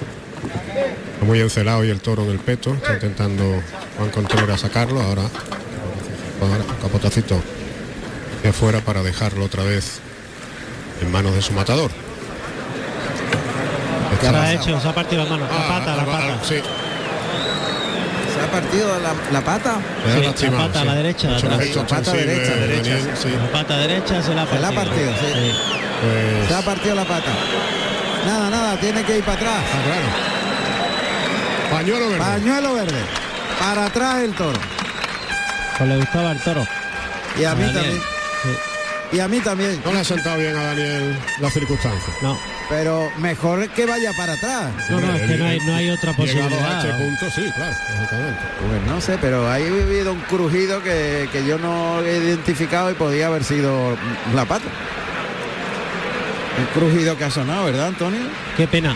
Está 1.15 1.25
Muy 1.27 1.41
encelado 1.41 1.85
y 1.85 1.91
el 1.91 2.01
toro 2.01 2.23
en 2.25 2.31
el 2.31 2.39
peto. 2.39 2.73
Está 2.75 2.95
intentando 2.95 3.45
Juan 3.99 4.11
Contreras 4.11 4.61
sacarlo. 4.61 5.01
Ahora 5.01 5.23
capotacito 6.81 7.37
de 8.43 8.49
afuera 8.49 8.81
para 8.81 9.03
dejarlo 9.03 9.45
otra 9.45 9.63
vez 9.63 9.99
en 11.03 11.11
manos 11.13 11.35
de 11.35 11.43
su 11.43 11.53
matador. 11.53 11.91
Ha 14.35 14.53
hecho, 14.53 14.79
se 14.81 14.89
ha 14.89 14.95
partido 14.95 15.25
la 15.25 15.31
mano, 15.31 15.45
la 15.47 15.51
Ah, 15.51 15.69
pata, 15.79 15.97
la 15.97 16.05
pata. 16.05 16.39
Sí, 16.43 16.55
Se 16.57 16.61
ha 16.61 16.90
partido 18.51 18.89
la, 19.01 19.13
la 19.33 19.41
pata. 19.45 19.77
Sí, 20.37 20.47
la 20.47 20.57
pata 20.59 20.85
la 20.85 20.95
derecha, 20.95 21.29
gesto 21.31 21.49
La 21.81 21.87
pata 21.87 22.13
derecha, 22.13 22.55
derecha, 22.55 23.17
sí. 23.17 23.29
La 23.31 23.53
pata 23.53 23.77
derecha 23.79 24.23
se 24.23 24.35
la 24.35 24.43
ha 24.43 24.47
Se 24.47 24.59
la 24.59 24.69
ha 24.69 24.73
partido, 24.73 25.13
sí. 25.13 25.53
Pues, 26.01 26.49
Se 26.49 26.55
ha 26.55 26.63
partido 26.63 26.95
la 26.95 27.05
pata. 27.05 27.31
Nada, 28.27 28.51
nada, 28.51 28.77
tiene 28.81 29.03
que 29.05 29.19
ir 29.19 29.25
para 29.25 29.37
atrás. 29.39 29.57
ah, 29.73 29.83
claro. 29.85 30.31
Pañuelo 31.71 32.09
verde. 32.11 32.19
Pañuelo 32.25 32.75
verde. 32.75 33.01
Para 33.59 33.87
atrás 33.87 34.23
el 34.23 34.35
toro. 34.35 34.59
Pues 35.79 35.89
le 35.89 35.97
gustaba 35.97 36.33
el 36.33 36.39
toro. 36.41 36.67
Y 37.39 37.45
a 37.45 37.55
mí 37.55 37.63
Daniel. 37.65 37.75
también. 37.75 38.01
Sí. 38.43 39.17
Y 39.17 39.21
a 39.21 39.29
mí 39.29 39.41
también. 39.41 39.83
No 39.85 39.93
le 39.93 40.01
ha 40.01 40.05
sentado 40.05 40.39
bien 40.39 40.57
a 40.57 40.63
Daniel 40.65 41.17
las 41.41 41.53
circunstancias. 41.53 42.17
No, 42.23 42.39
Pero 42.71 43.11
mejor 43.19 43.69
que 43.71 43.85
vaya 43.85 44.13
para 44.17 44.35
atrás. 44.35 44.71
no, 44.89 45.01
no, 45.01 45.13
es 45.17 45.23
que 45.23 45.37
no 45.37 45.45
hay, 45.45 45.59
no 45.61 45.75
hay 45.75 45.91
otra 45.91 46.13
Llegado 46.13 46.47
a 46.47 46.49
posibilidad. 46.49 46.87
este 46.87 47.05
punto, 47.05 47.31
sí, 47.35 47.53
claro. 47.57 47.75
Pues 48.69 48.83
no 48.87 49.01
sé, 49.01 49.19
pero 49.21 49.51
ahí 49.51 49.65
he 49.65 49.71
vivido 49.71 50.13
un 50.13 50.21
crujido 50.21 50.81
que, 50.83 51.29
que 51.33 51.45
yo 51.45 51.59
no 51.59 52.01
he 52.01 52.19
identificado 52.19 52.91
y 52.91 52.95
podía 52.95 53.27
haber 53.27 53.43
sido 53.43 53.97
la 54.35 54.45
pata. 54.45 54.67
Un 56.59 56.67
crujido 56.81 57.17
que 57.19 57.25
ha 57.25 57.31
sonado, 57.31 57.65
¿verdad, 57.65 57.89
Antonio? 57.89 58.21
Qué 58.57 58.69
pena. 58.69 58.95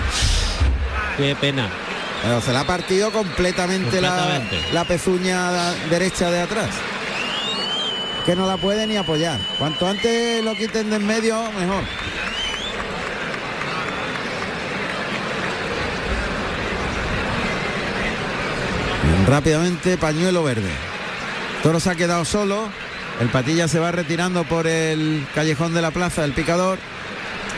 Qué 1.16 1.34
pena. 1.34 1.68
Pero 2.22 2.40
se 2.40 2.52
la 2.52 2.60
ha 2.60 2.64
partido 2.66 3.10
completamente, 3.10 4.00
la- 4.00 4.10
Completamente. 4.10 4.72
La, 4.72 4.84
pezuña 4.84 5.72
derecha 5.90 6.30
de 6.30 6.40
atrás. 6.42 6.68
Que 8.24 8.36
no 8.36 8.46
la 8.46 8.56
puede 8.56 8.86
ni 8.86 8.96
apoyar. 8.96 9.38
Cuanto 9.58 9.86
antes 9.88 10.42
lo 10.44 10.54
quiten 10.54 10.90
de 10.90 10.96
en 10.96 11.06
medio, 11.06 11.36
mejor. 11.58 11.82
Rápidamente, 19.26 19.96
pañuelo 19.96 20.42
verde. 20.44 20.70
Toro 21.62 21.80
se 21.80 21.90
ha 21.90 21.94
quedado 21.94 22.24
solo. 22.24 22.68
El 23.20 23.28
patilla 23.28 23.68
se 23.68 23.78
va 23.78 23.92
retirando 23.92 24.44
por 24.44 24.66
el 24.66 25.24
callejón 25.34 25.72
de 25.74 25.80
la 25.82 25.90
plaza 25.90 26.22
del 26.22 26.32
picador. 26.32 26.78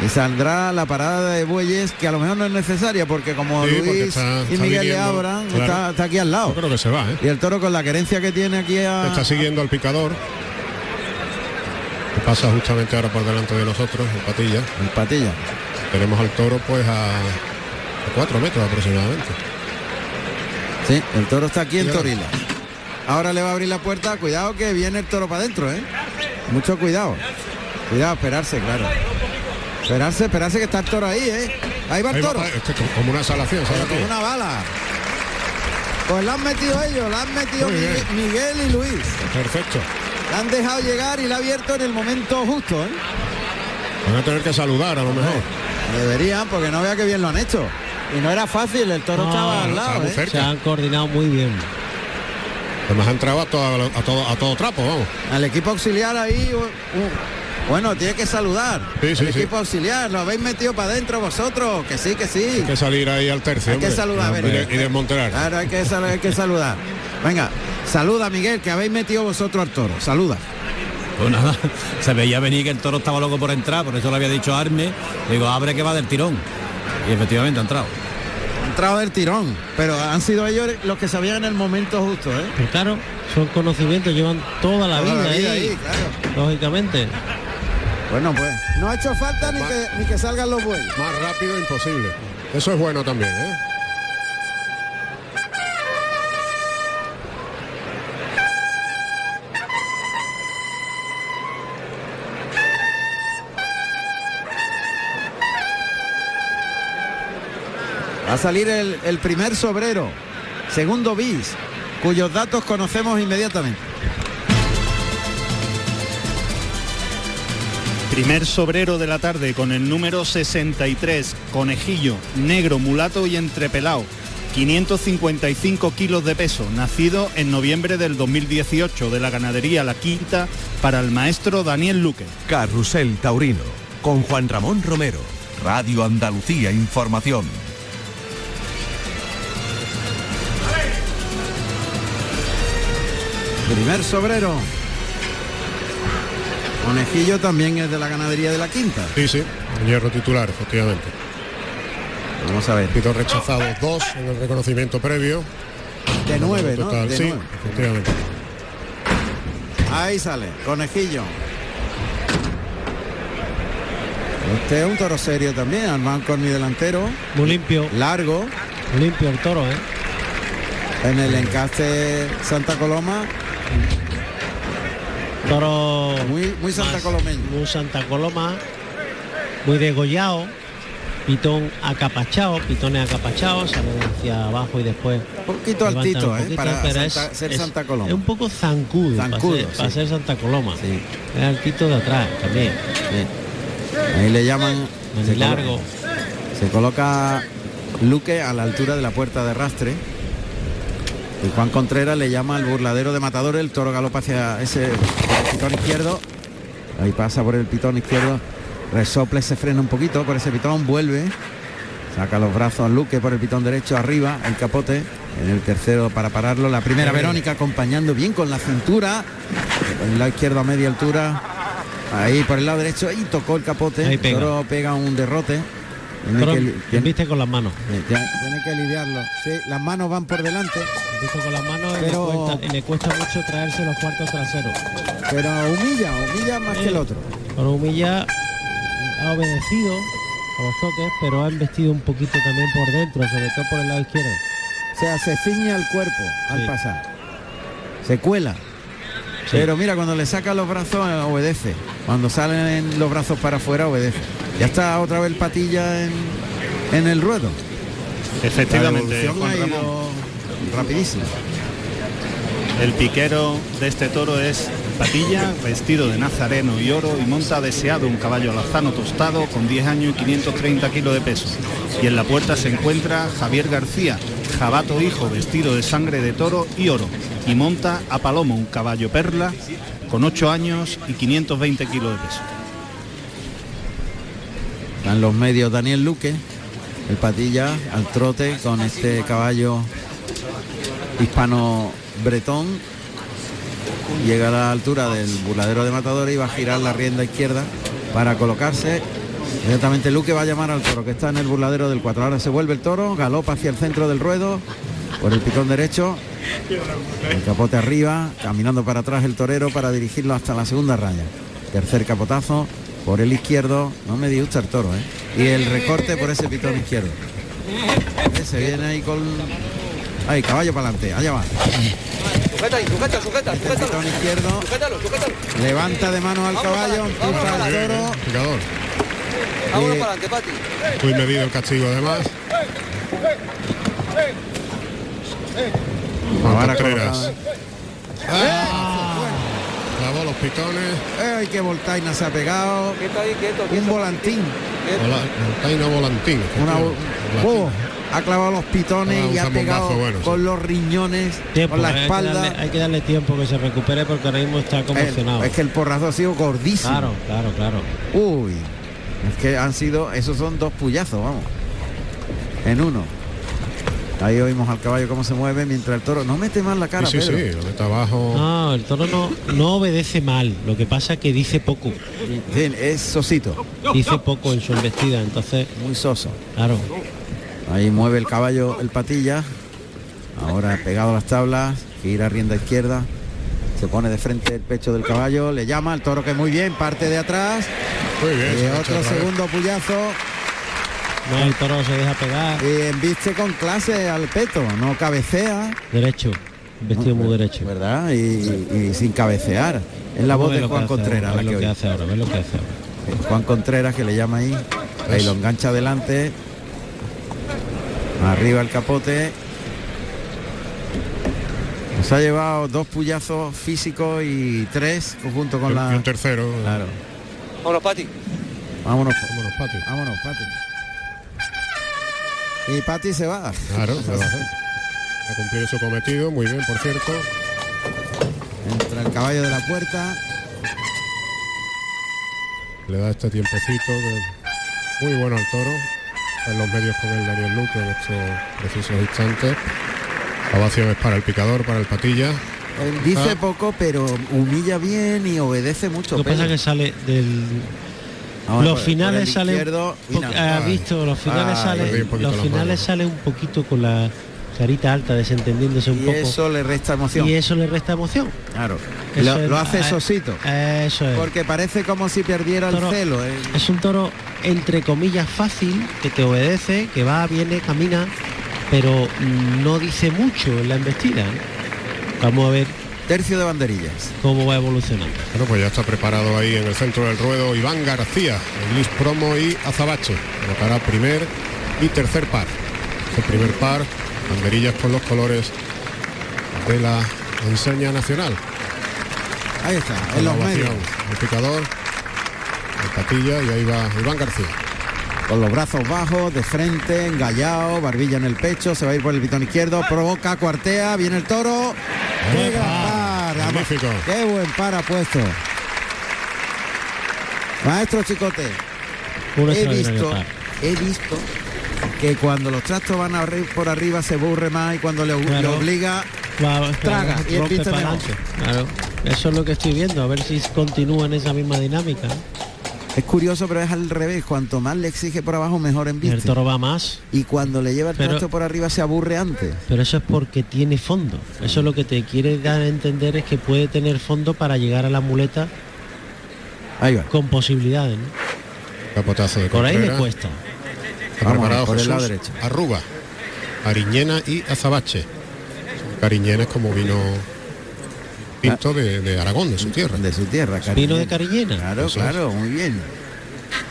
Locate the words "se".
6.76-6.90, 50.30-50.38, 72.00-72.14, 195.24-195.36, 196.58-196.68, 209.42-209.56, 245.18-245.36, 248.06-248.18, 272.56-272.70, 302.40-302.50, 318.44-318.58, 342.14-342.24, 353.46-353.58, 365.24-365.34, 383.80-383.88, 388.60-388.66, 391.84-391.92, 423.12-423.26, 424.02-424.10, 498.76-498.86, 514.02-514.16, 528.70-528.80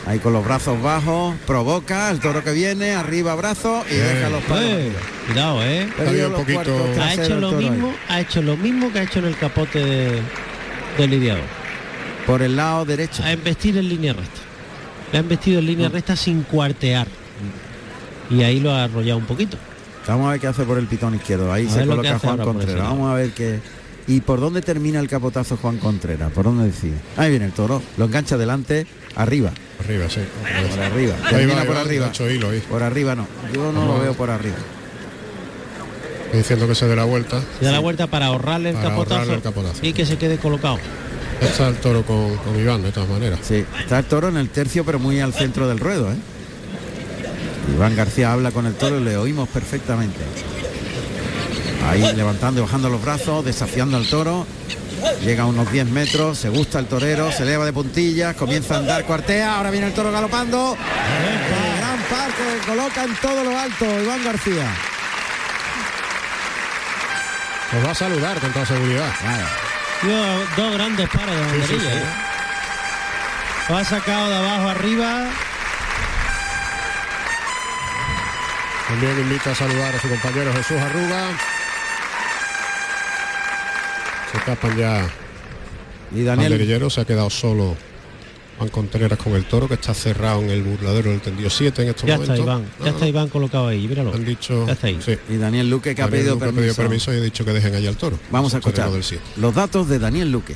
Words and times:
Ahí 0.06 0.18
con 0.20 0.32
los 0.32 0.44
brazos 0.44 0.80
bajos, 0.82 1.34
provoca 1.46 2.10
el 2.10 2.20
toro 2.20 2.42
que 2.44 2.52
viene, 2.52 2.94
arriba 2.94 3.34
brazo 3.34 3.84
y 3.90 3.94
Bien. 3.94 4.06
deja 4.14 4.30
los 4.30 4.42
palos. 4.44 4.62
Eh, 4.64 4.92
cuidado, 5.26 5.62
eh. 5.64 5.88
Un 6.26 6.32
poquito- 6.32 6.88
Ha 7.02 7.14
hecho 7.14 7.36
lo 7.40 7.48
ahí. 7.58 7.70
mismo, 7.70 7.94
ha 8.08 8.20
hecho 8.20 8.42
lo 8.42 8.56
mismo 8.56 8.92
que 8.92 9.00
ha 9.00 9.02
hecho 9.02 9.18
en 9.18 9.24
el 9.26 9.36
capote 9.36 9.84
de, 9.84 10.20
de 10.98 11.08
lidiador. 11.08 11.42
Por 12.24 12.42
el 12.42 12.56
lado 12.56 12.84
derecho. 12.84 13.22
A 13.24 13.32
embestir 13.32 13.76
en 13.78 13.88
línea 13.88 14.12
recta. 14.12 14.40
Le 15.12 15.18
ha 15.18 15.20
embestido 15.20 15.58
en 15.60 15.66
línea 15.66 15.88
recta 15.88 16.14
sin 16.16 16.42
cuartear. 16.42 17.06
Y 18.30 18.42
ahí 18.42 18.58
lo 18.60 18.72
ha 18.72 18.84
arrollado 18.84 19.18
un 19.18 19.26
poquito. 19.26 19.56
Vamos 20.06 20.28
a 20.28 20.32
ver 20.32 20.40
qué 20.40 20.46
hace 20.48 20.64
por 20.64 20.78
el 20.78 20.86
pitón 20.86 21.14
izquierdo. 21.16 21.52
Ahí 21.52 21.66
A 21.66 21.70
se 21.70 21.86
coloca 21.86 22.18
Juan 22.18 22.38
Contreras. 22.38 22.82
Vamos 22.82 23.10
a 23.10 23.14
ver 23.14 23.30
qué. 23.30 23.60
¿Y 24.08 24.20
por 24.20 24.40
dónde 24.40 24.62
termina 24.62 25.00
el 25.00 25.08
capotazo 25.08 25.56
Juan 25.56 25.78
Contreras? 25.78 26.30
¿Por 26.32 26.44
dónde 26.44 26.66
decide? 26.66 26.94
Ahí 27.16 27.30
viene 27.30 27.46
el 27.46 27.52
toro. 27.52 27.82
Lo 27.96 28.04
engancha 28.04 28.36
adelante, 28.36 28.86
arriba. 29.16 29.50
Arriba, 29.84 30.08
sí. 30.08 30.20
Por 30.70 30.80
arriba. 30.80 31.14
Ahí 31.24 31.46
va, 31.46 31.60
ahí 31.60 31.66
por 31.66 31.76
va, 31.76 31.80
arriba. 31.80 32.06
ocho 32.10 32.30
hilo 32.30 32.50
ahí. 32.50 32.60
Por 32.60 32.82
arriba 32.84 33.14
no. 33.16 33.26
Yo 33.52 33.72
no 33.72 33.84
lo 33.86 33.98
veo 34.00 34.14
por 34.14 34.30
arriba. 34.30 34.56
Diciendo 36.32 36.68
que 36.68 36.74
se 36.74 36.86
dé 36.86 36.94
la 36.94 37.04
vuelta. 37.04 37.40
Se 37.58 37.64
da 37.64 37.72
la 37.72 37.78
vuelta 37.80 38.06
para 38.06 38.26
ahorrarle 38.26 38.70
el, 38.70 38.76
Para 38.76 38.90
capotazo, 38.90 39.14
ahorrarle 39.14 39.34
el 39.36 39.42
capotazo. 39.42 39.78
y 39.86 39.92
que 39.92 40.06
se 40.06 40.16
quede 40.18 40.38
colocado. 40.38 40.78
Está 41.40 41.68
el 41.68 41.76
toro 41.76 42.02
con, 42.04 42.36
con 42.38 42.58
Iván, 42.58 42.82
de 42.82 42.92
todas 42.92 43.08
maneras. 43.08 43.40
Sí, 43.42 43.64
está 43.80 43.98
el 43.98 44.04
toro 44.04 44.28
en 44.28 44.36
el 44.36 44.48
tercio, 44.50 44.84
pero 44.84 44.98
muy 44.98 45.20
al 45.20 45.34
centro 45.34 45.66
del 45.68 45.78
ruedo, 45.78 46.10
¿eh? 46.12 46.16
Iván 47.74 47.96
García 47.96 48.32
habla 48.32 48.52
con 48.52 48.66
el 48.66 48.74
toro 48.74 49.00
y 49.00 49.04
le 49.04 49.16
oímos 49.16 49.48
perfectamente. 49.48 50.20
Ahí 51.88 52.12
levantando 52.14 52.60
y 52.60 52.64
bajando 52.64 52.88
los 52.88 53.02
brazos, 53.02 53.44
desafiando 53.44 53.96
al 53.96 54.06
toro. 54.08 54.46
Llega 55.22 55.44
a 55.44 55.46
unos 55.46 55.70
10 55.70 55.86
metros, 55.86 56.38
se 56.38 56.48
gusta 56.48 56.78
el 56.78 56.86
torero, 56.86 57.30
se 57.30 57.42
eleva 57.44 57.64
de 57.64 57.72
puntillas, 57.72 58.34
comienza 58.34 58.74
a 58.74 58.78
andar 58.78 59.04
cuartea, 59.04 59.56
ahora 59.56 59.70
viene 59.70 59.86
el 59.88 59.92
toro 59.94 60.10
galopando. 60.10 60.76
El 60.76 61.78
gran 61.78 61.98
par 62.10 62.30
que 62.32 62.66
coloca 62.66 63.04
en 63.04 63.14
todo 63.16 63.44
lo 63.44 63.58
alto 63.58 63.84
Iván 64.02 64.24
García. 64.24 64.66
Nos 67.72 67.84
va 67.86 67.90
a 67.90 67.94
saludar 67.94 68.38
con 68.40 68.52
toda 68.52 68.66
seguridad. 68.66 69.08
Dos 70.56 70.72
grandes 70.74 71.08
pares 71.08 71.34
de 71.36 71.42
Sí, 71.42 71.50
sí, 71.50 71.74
banderilla. 71.74 71.90
sí. 71.90 71.98
¿eh? 71.98 72.04
Lo 73.68 73.76
ha 73.76 73.84
sacado 73.84 74.28
de 74.30 74.36
abajo 74.36 74.68
arriba. 74.70 75.24
También 78.88 79.18
invita 79.18 79.50
a 79.50 79.54
saludar 79.54 79.94
a 79.94 80.00
su 80.00 80.08
compañero 80.08 80.52
Jesús 80.52 80.76
Arruga. 80.80 81.28
Se 84.36 84.50
escapan 84.52 84.76
ya 84.76 85.08
Y 86.14 86.22
Daniel, 86.22 86.90
se 86.90 87.00
ha 87.00 87.04
quedado 87.06 87.30
solo 87.30 87.74
Juan 88.58 88.68
Contreras 88.70 89.18
con 89.18 89.32
el 89.34 89.44
toro 89.44 89.66
que 89.68 89.74
está 89.74 89.94
cerrado 89.94 90.40
en 90.42 90.50
el 90.50 90.62
burladero 90.62 91.10
del 91.10 91.20
tendido 91.20 91.48
7 91.50 91.82
en 91.82 91.88
estos 91.88 92.04
Ya 92.06 92.14
momentos. 92.14 92.38
está 92.38 92.42
Iván, 92.52 92.64
ya 92.82 92.90
está 92.90 93.06
Iván 93.08 93.28
colocado 93.28 93.68
ahí, 93.68 93.86
míralo. 93.88 94.12
Han 94.14 94.24
dicho 94.24 94.66
Ya 94.66 94.72
está 94.74 94.86
ahí. 94.88 94.98
sí. 95.04 95.16
y 95.30 95.36
Daniel 95.36 95.68
Luque 95.70 95.94
que 95.94 96.02
ha 96.02 96.04
Daniel 96.06 96.20
pedido 96.20 96.34
Luque 96.36 96.46
permiso. 96.52 96.76
permiso 96.82 97.14
y 97.14 97.16
ha 97.18 97.20
dicho 97.20 97.44
que 97.44 97.52
dejen 97.52 97.74
allá 97.74 97.88
al 97.88 97.96
toro. 97.96 98.18
Vamos 98.30 98.52
a 98.54 98.56
El 98.56 98.60
escuchar 98.60 98.90
del 98.90 99.04
7. 99.04 99.22
los 99.36 99.54
datos 99.54 99.88
de 99.88 99.98
Daniel 99.98 100.30
Luque. 100.32 100.54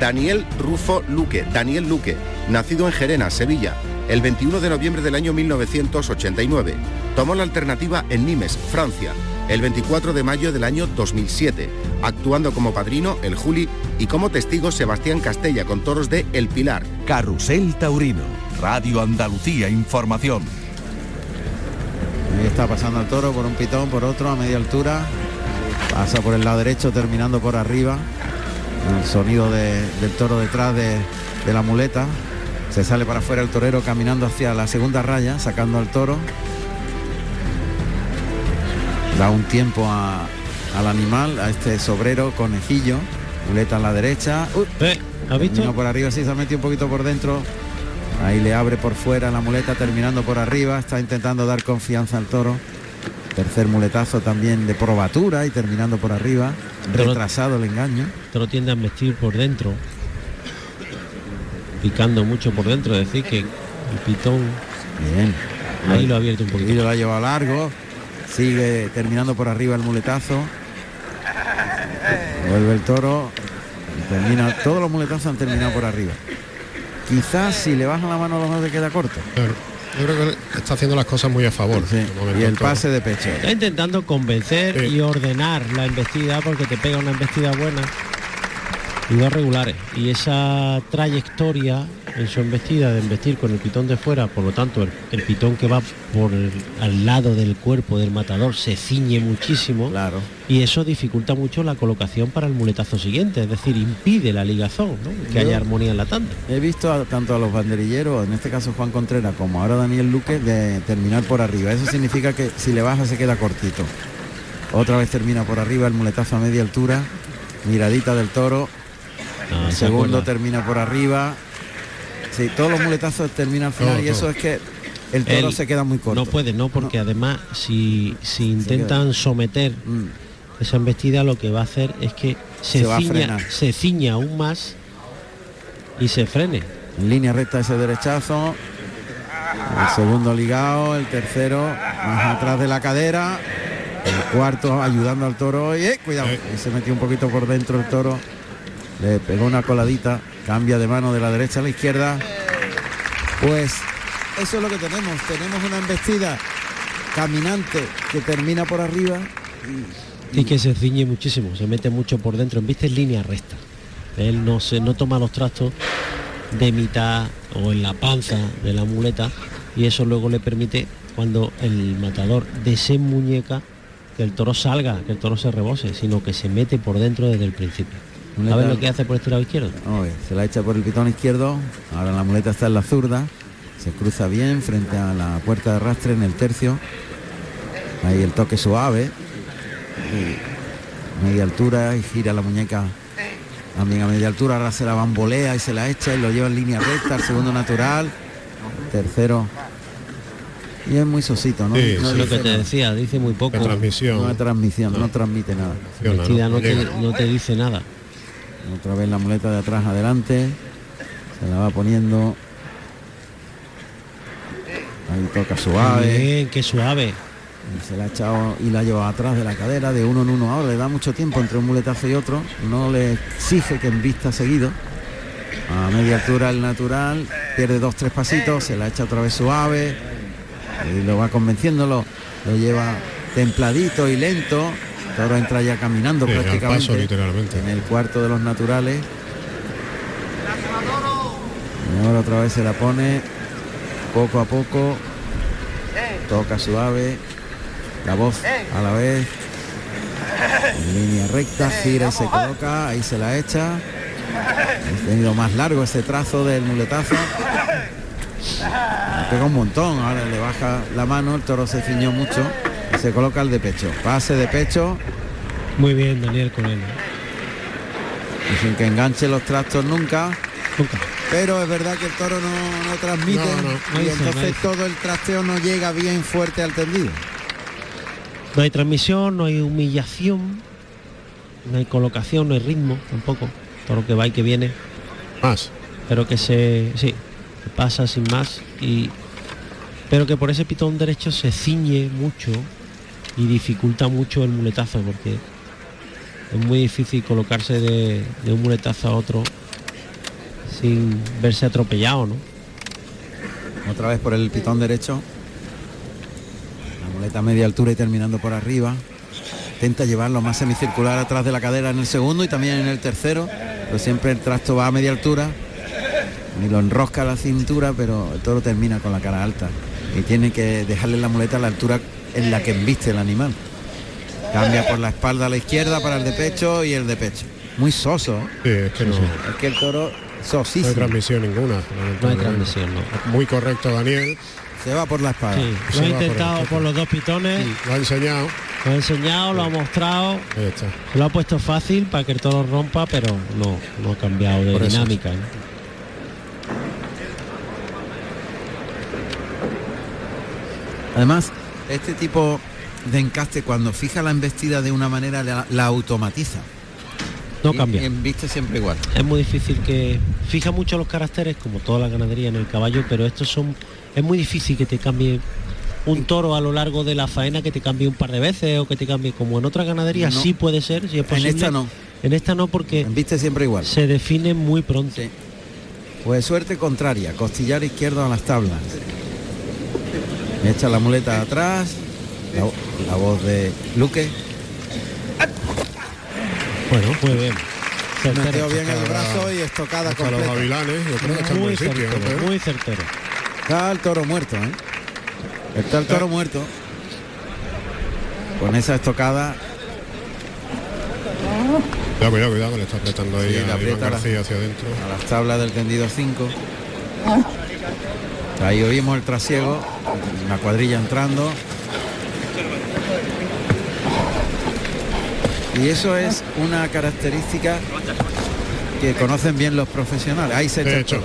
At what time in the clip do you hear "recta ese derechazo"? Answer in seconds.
137.32-138.54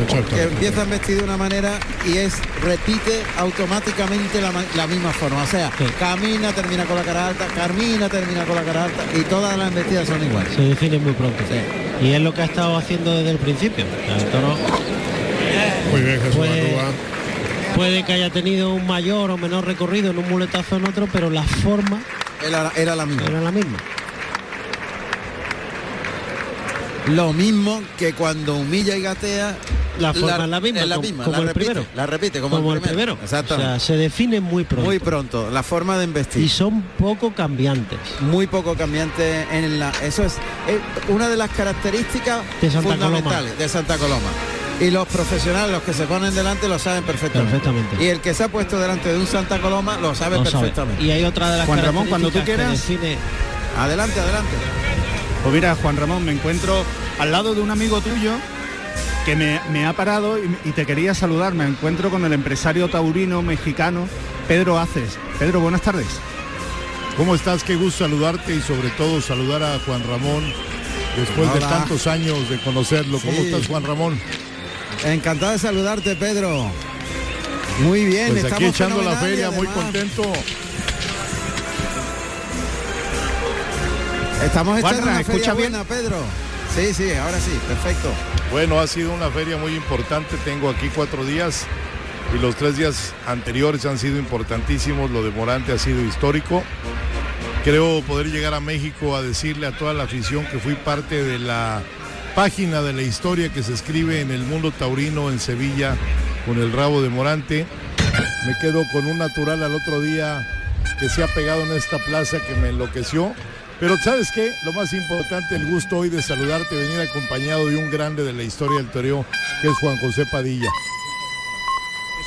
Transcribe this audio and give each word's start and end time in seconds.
el 0.00 0.06
toro. 0.24 0.26
que 0.28 0.42
empieza 0.44 0.80
a 0.82 0.84
vestir 0.86 1.18
de 1.18 1.24
una 1.24 1.36
manera 1.36 1.72
y 2.10 2.16
es 2.16 2.32
repite 2.64 3.20
automáticamente 3.36 4.40
la, 4.40 4.50
la 4.76 4.86
misma 4.86 5.12
forma. 5.12 5.42
O 5.42 5.46
sea, 5.46 5.70
Sí. 5.76 5.84
camina, 6.00 6.52
termina 6.52 6.84
con 6.86 6.96
la 6.96 7.02
cara 7.02 7.28
alta, 7.28 7.46
camina, 7.54 8.08
termina 8.08 8.44
con 8.44 8.56
la 8.56 8.62
cara 8.62 8.84
alta 8.84 9.02
y 9.14 9.20
todas 9.24 9.58
las 9.58 9.68
embestidas 9.68 10.08
son 10.08 10.24
iguales. 10.24 10.54
Se 10.54 10.62
define 10.62 10.98
muy 10.98 11.12
pronto. 11.12 11.42
Sí. 11.46 12.06
Y 12.06 12.12
es 12.14 12.20
lo 12.22 12.32
que 12.32 12.40
ha 12.40 12.46
estado 12.46 12.78
haciendo 12.78 13.14
desde 13.14 13.30
el 13.32 13.38
principio. 13.38 13.84
El 14.08 14.24
toro 14.30 14.56
Muy 15.90 16.00
bien, 16.02 16.20
Jesús 16.20 16.36
Arrúa. 16.40 16.92
puede 17.76 18.04
que 18.04 18.12
haya 18.12 18.30
tenido 18.30 18.72
un 18.72 18.86
mayor 18.86 19.30
o 19.30 19.36
menor 19.38 19.66
recorrido 19.66 20.10
en 20.10 20.18
un 20.18 20.28
muletazo 20.28 20.76
en 20.76 20.86
otro, 20.86 21.08
pero 21.12 21.30
la 21.30 21.42
forma 21.42 22.00
Era, 22.46 22.72
era 22.76 22.96
la 22.96 23.06
misma. 23.06 23.26
era 23.26 23.40
la 23.40 23.50
misma. 23.50 23.78
Lo 27.08 27.32
mismo 27.32 27.82
que 27.98 28.12
cuando 28.12 28.56
humilla 28.56 28.96
y 28.96 29.02
gatea. 29.02 29.56
La 29.98 30.14
forma 30.14 30.44
es 30.44 30.48
la 30.48 30.60
misma, 30.60 31.24
como- 31.24 31.24
como 31.24 31.32
la 31.32 31.38
el 31.42 31.46
repite, 31.48 31.64
primero. 31.72 31.86
La 31.94 32.06
repite 32.06 32.40
como, 32.40 32.56
Como 32.56 32.70
el 32.72 32.76
el 32.78 32.82
primero. 32.82 33.14
primero. 33.16 33.24
O 33.24 33.28
sea, 33.28 33.40
Exactamente. 33.40 33.80
se 33.84 33.96
define 33.96 34.40
muy 34.40 34.64
pronto. 34.64 34.84
muy 34.86 34.98
pronto. 34.98 35.50
La 35.50 35.62
forma 35.62 35.98
de 35.98 36.04
embestir. 36.04 36.42
y 36.42 36.48
son 36.48 36.80
poco 36.98 37.34
cambiantes. 37.34 37.98
muy 38.20 38.46
poco 38.46 38.74
cambiante 38.74 39.42
en 39.52 39.78
la 39.78 39.92
eso 40.02 40.24
es, 40.24 40.36
una 41.08 41.28
de 41.28 41.36
las 41.36 41.50
características 41.50 42.40
De 42.62 42.70
Santa 42.70 42.88
fundamentales 42.90 43.58
de 43.58 43.68
Santa 43.68 43.98
Coloma 43.98 44.30
y 44.82 44.90
los 44.90 45.06
profesionales 45.08 45.70
los 45.70 45.82
que 45.82 45.92
se 45.92 46.04
ponen 46.06 46.34
delante 46.34 46.68
lo 46.68 46.78
saben 46.78 47.04
perfectamente, 47.04 47.58
Perfectamente. 47.58 48.04
y 48.04 48.08
el 48.08 48.20
que 48.20 48.34
se 48.34 48.44
ha 48.44 48.48
puesto 48.48 48.78
delante 48.78 49.10
de 49.12 49.18
un 49.18 49.26
Santa 49.26 49.60
Coloma 49.60 49.96
lo 49.98 50.14
sabe 50.14 50.36
Lo 50.38 50.44
sabe. 50.44 50.68
perfectamente 50.68 51.02
Y 51.04 51.10
hay 51.10 51.24
otra 51.24 51.50
de 51.50 51.58
las 51.58 51.66
Juan 51.66 51.82
Ramón, 51.82 52.06
cuando 52.08 52.30
tú 52.30 52.40
quieras. 52.44 52.72
define- 52.72 53.16
adelante 53.78 54.18
adelante 54.20 54.50
Pues 55.42 55.54
mira, 55.54 55.74
Juan 55.76 55.96
Ramón, 55.96 56.24
me 56.24 56.32
encuentro 56.32 56.84
al 57.18 57.30
lado 57.32 57.54
de 57.54 57.60
un 57.60 57.70
amigo 57.70 58.00
tuyo 58.00 58.32
que 59.24 59.36
me, 59.36 59.60
me 59.70 59.86
ha 59.86 59.92
parado 59.92 60.36
y, 60.38 60.56
y 60.64 60.72
te 60.72 60.84
quería 60.84 61.14
saludar. 61.14 61.54
Me 61.54 61.64
encuentro 61.64 62.10
con 62.10 62.24
el 62.24 62.32
empresario 62.32 62.88
taurino 62.88 63.40
mexicano 63.42 64.08
Pedro 64.48 64.78
Aces. 64.78 65.16
Pedro, 65.38 65.60
buenas 65.60 65.80
tardes. 65.82 66.06
¿Cómo 67.16 67.34
estás? 67.36 67.62
Qué 67.62 67.76
gusto 67.76 68.04
saludarte 68.04 68.54
y 68.56 68.60
sobre 68.60 68.88
todo 68.90 69.20
saludar 69.20 69.62
a 69.62 69.78
Juan 69.86 70.02
Ramón 70.08 70.44
después 71.16 71.52
de 71.54 71.60
tantos 71.60 72.06
años 72.08 72.48
de 72.48 72.58
conocerlo. 72.62 73.18
¿Cómo 73.20 73.32
Sí. 73.42 73.46
estás, 73.48 73.66
Juan 73.68 73.84
Ramón? 73.84 74.20
Encantado 75.04 75.52
de 75.52 75.58
saludarte 75.58 76.16
Pedro 76.16 76.70
muy 77.80 78.04
bien 78.04 78.28
Pues 78.32 78.44
aquí 78.44 78.64
estamos 78.66 78.74
echando 78.74 79.02
la 79.02 79.16
feria, 79.16 79.50
muy 79.50 79.66
contento. 79.68 80.22
estamos 84.44 84.78
echando 84.78 85.02
una 85.02 85.20
¿escucha 85.20 85.38
feria 85.38 85.54
bien? 85.54 85.70
buena 85.72 85.84
Pedro 85.84 86.16
sí 86.74 86.92
sí 86.94 87.12
ahora 87.14 87.38
sí 87.40 87.52
perfecto 87.66 88.10
Bueno, 88.50 88.78
ha 88.80 88.86
sido 88.86 89.14
una 89.14 89.30
feria 89.30 89.56
muy 89.56 89.74
importante. 89.74 90.36
Tengo 90.44 90.68
aquí 90.68 90.90
cuatro 90.94 91.24
días 91.24 91.64
y 92.34 92.38
los 92.38 92.54
tres 92.56 92.76
días 92.76 93.14
anteriores 93.26 93.86
han 93.86 93.98
sido 93.98 94.18
importantísimos, 94.18 95.10
lo 95.10 95.22
de 95.24 95.30
Morante 95.30 95.72
ha 95.72 95.78
sido 95.78 96.02
histórico. 96.04 96.62
Creo 97.64 98.02
poder 98.02 98.26
llegar 98.30 98.52
a 98.52 98.60
México 98.60 99.16
a 99.16 99.22
decirle 99.22 99.66
a 99.66 99.72
toda 99.78 99.94
la 99.94 100.02
afición 100.04 100.44
que 100.46 100.58
fui 100.58 100.74
parte 100.74 101.22
de 101.24 101.38
la 101.38 101.82
página 102.34 102.80
de 102.82 102.92
la 102.92 103.02
historia 103.02 103.50
que 103.52 103.62
se 103.62 103.72
escribe 103.74 104.20
en 104.20 104.30
el 104.30 104.42
mundo 104.42 104.70
taurino 104.70 105.30
en 105.30 105.38
Sevilla 105.38 105.96
con 106.46 106.58
el 106.58 106.72
rabo 106.72 107.02
de 107.02 107.08
Morante. 107.08 107.66
Me 108.46 108.54
quedo 108.60 108.82
con 108.92 109.06
un 109.06 109.18
natural 109.18 109.62
al 109.62 109.74
otro 109.74 110.00
día 110.00 110.46
que 110.98 111.08
se 111.08 111.22
ha 111.22 111.28
pegado 111.28 111.62
en 111.62 111.72
esta 111.72 111.98
plaza 111.98 112.38
que 112.46 112.54
me 112.54 112.70
enloqueció. 112.70 113.34
Pero 113.80 113.96
sabes 113.96 114.30
qué, 114.32 114.52
lo 114.64 114.72
más 114.72 114.92
importante, 114.92 115.56
el 115.56 115.68
gusto 115.68 115.98
hoy 115.98 116.08
de 116.08 116.22
saludarte, 116.22 116.74
venir 116.76 117.00
acompañado 117.00 117.66
de 117.68 117.76
un 117.76 117.90
grande 117.90 118.22
de 118.22 118.32
la 118.32 118.44
historia 118.44 118.76
del 118.78 118.88
toreo, 118.90 119.24
que 119.60 119.68
es 119.68 119.74
Juan 119.78 119.96
José 119.98 120.24
Padilla. 120.30 120.70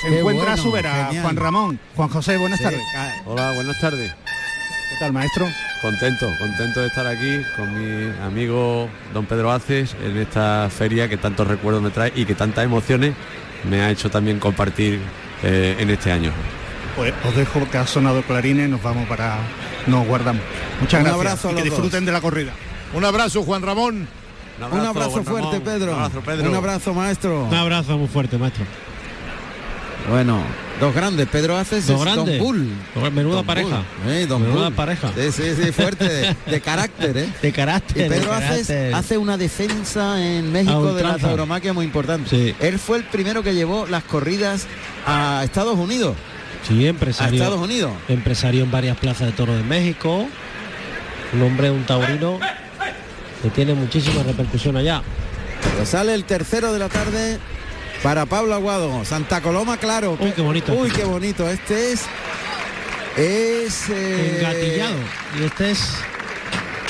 Se 0.01 0.09
Qué 0.09 0.19
encuentra 0.19 0.45
bueno, 0.47 0.59
a 0.59 0.63
su 0.63 0.71
vera, 0.71 1.05
genial. 1.05 1.23
Juan 1.23 1.35
Ramón. 1.37 1.79
Juan 1.95 2.09
José, 2.09 2.35
buenas 2.37 2.57
Sí, 2.57 2.65
tardes. 2.65 2.81
Hola, 3.25 3.51
buenas 3.53 3.79
tardes. 3.79 4.11
¿Qué 4.11 4.95
tal, 4.99 5.13
maestro? 5.13 5.47
Contento, 5.85 6.33
contento 6.39 6.81
de 6.81 6.87
estar 6.87 7.05
aquí 7.05 7.41
con 7.55 7.71
mi 7.71 8.11
amigo 8.25 8.89
don 9.13 9.27
Pedro 9.27 9.51
Aces 9.51 9.95
en 10.03 10.17
esta 10.17 10.67
feria 10.75 11.07
que 11.07 11.15
tantos 11.15 11.47
recuerdos 11.47 11.83
me 11.83 11.91
trae 11.91 12.11
y 12.15 12.25
que 12.25 12.33
tantas 12.33 12.65
emociones 12.65 13.13
me 13.69 13.81
ha 13.83 13.91
hecho 13.91 14.09
también 14.09 14.39
compartir 14.39 14.99
eh, 15.43 15.75
en 15.77 15.91
este 15.91 16.11
año. 16.11 16.31
Pues 16.95 17.13
os 17.23 17.35
dejo 17.35 17.69
que 17.69 17.77
ha 17.77 17.85
sonado 17.85 18.23
clarines, 18.23 18.67
nos 18.67 18.81
vamos 18.81 19.07
para. 19.07 19.37
Nos 19.85 20.07
guardamos. 20.07 20.41
Muchas 20.81 21.01
Un 21.01 21.03
gracias. 21.05 21.19
abrazo 21.19 21.49
a 21.49 21.51
y 21.51 21.53
que 21.53 21.61
dos. 21.61 21.69
disfruten 21.69 22.03
de 22.03 22.11
la 22.11 22.21
corrida. 22.21 22.51
Un 22.95 23.05
abrazo, 23.05 23.43
Juan 23.43 23.61
Ramón. 23.61 24.07
Un 24.71 24.79
abrazo, 24.79 25.23
fuerte, 25.23 25.59
Pedro. 25.59 25.95
Un 26.49 26.55
abrazo, 26.55 26.95
maestro. 26.95 27.43
Un 27.45 27.53
abrazo 27.53 27.95
muy 27.99 28.07
fuerte, 28.07 28.39
maestro. 28.39 28.65
Bueno, 30.09 30.41
dos 30.79 30.93
grandes. 30.93 31.27
Pedro 31.27 31.57
Aces 31.57 31.87
Dos 31.87 32.05
es. 32.05 32.15
Don 32.15 32.37
Bull. 32.37 32.69
Menuda 33.13 33.35
Don 33.37 33.45
pareja. 33.45 33.83
Bull. 34.03 34.11
Eh, 34.13 34.25
Don 34.27 34.41
Menuda 34.41 34.65
Bull. 34.65 34.73
pareja. 34.73 35.11
Sí, 35.15 35.31
sí, 35.31 35.43
sí, 35.61 35.71
fuerte, 35.71 36.07
de, 36.07 36.35
de 36.45 36.61
carácter, 36.61 37.17
¿eh? 37.17 37.29
De 37.41 37.51
carácter. 37.51 38.05
Y 38.05 38.09
Pedro 38.09 38.33
Aces 38.33 38.67
carácter. 38.67 38.93
hace 38.95 39.17
una 39.17 39.37
defensa 39.37 40.21
en 40.25 40.51
México 40.51 40.93
de 40.93 41.03
la 41.03 41.17
tauromaquia 41.17 41.73
muy 41.73 41.85
importante. 41.85 42.55
Él 42.59 42.79
fue 42.79 42.97
el 42.97 43.03
primero 43.05 43.43
que 43.43 43.53
llevó 43.53 43.85
las 43.87 44.03
corridas 44.03 44.67
a 45.05 45.41
Estados 45.43 45.77
Unidos. 45.77 46.15
Sí, 46.67 46.87
empresario. 46.87 47.41
A 47.41 47.43
Estados 47.45 47.61
Unidos. 47.63 47.91
Empresario 48.09 48.63
en 48.63 48.71
varias 48.71 48.97
plazas 48.97 49.27
de 49.27 49.33
toros 49.33 49.55
de 49.55 49.63
México. 49.63 50.27
Un 51.33 51.41
hombre, 51.41 51.69
un 51.69 51.83
taurino 51.83 52.39
que 53.43 53.49
tiene 53.49 53.73
muchísima 53.73 54.23
repercusión 54.23 54.75
allá. 54.77 55.01
Pues 55.77 55.89
sale 55.89 56.13
el 56.13 56.23
tercero 56.23 56.71
de 56.73 56.79
la 56.79 56.89
tarde 56.89 57.37
para 58.05 58.27
Pablo 58.27 58.53
Aguado. 58.53 59.03
Santa 59.03 59.41
Coloma, 59.41 59.77
claro. 59.77 60.15
Uy, 60.21 60.31
qué 60.31 60.41
bonito. 60.43 60.73
Uy, 60.73 60.91
qué 60.91 61.03
bonito. 61.05 61.49
Este 61.49 61.91
es. 61.93 62.01
Es. 63.17 63.89
eh, 63.89 64.37
Engatillado. 64.37 64.95
Y 65.39 65.43
este 65.45 65.71
es. 65.71 65.89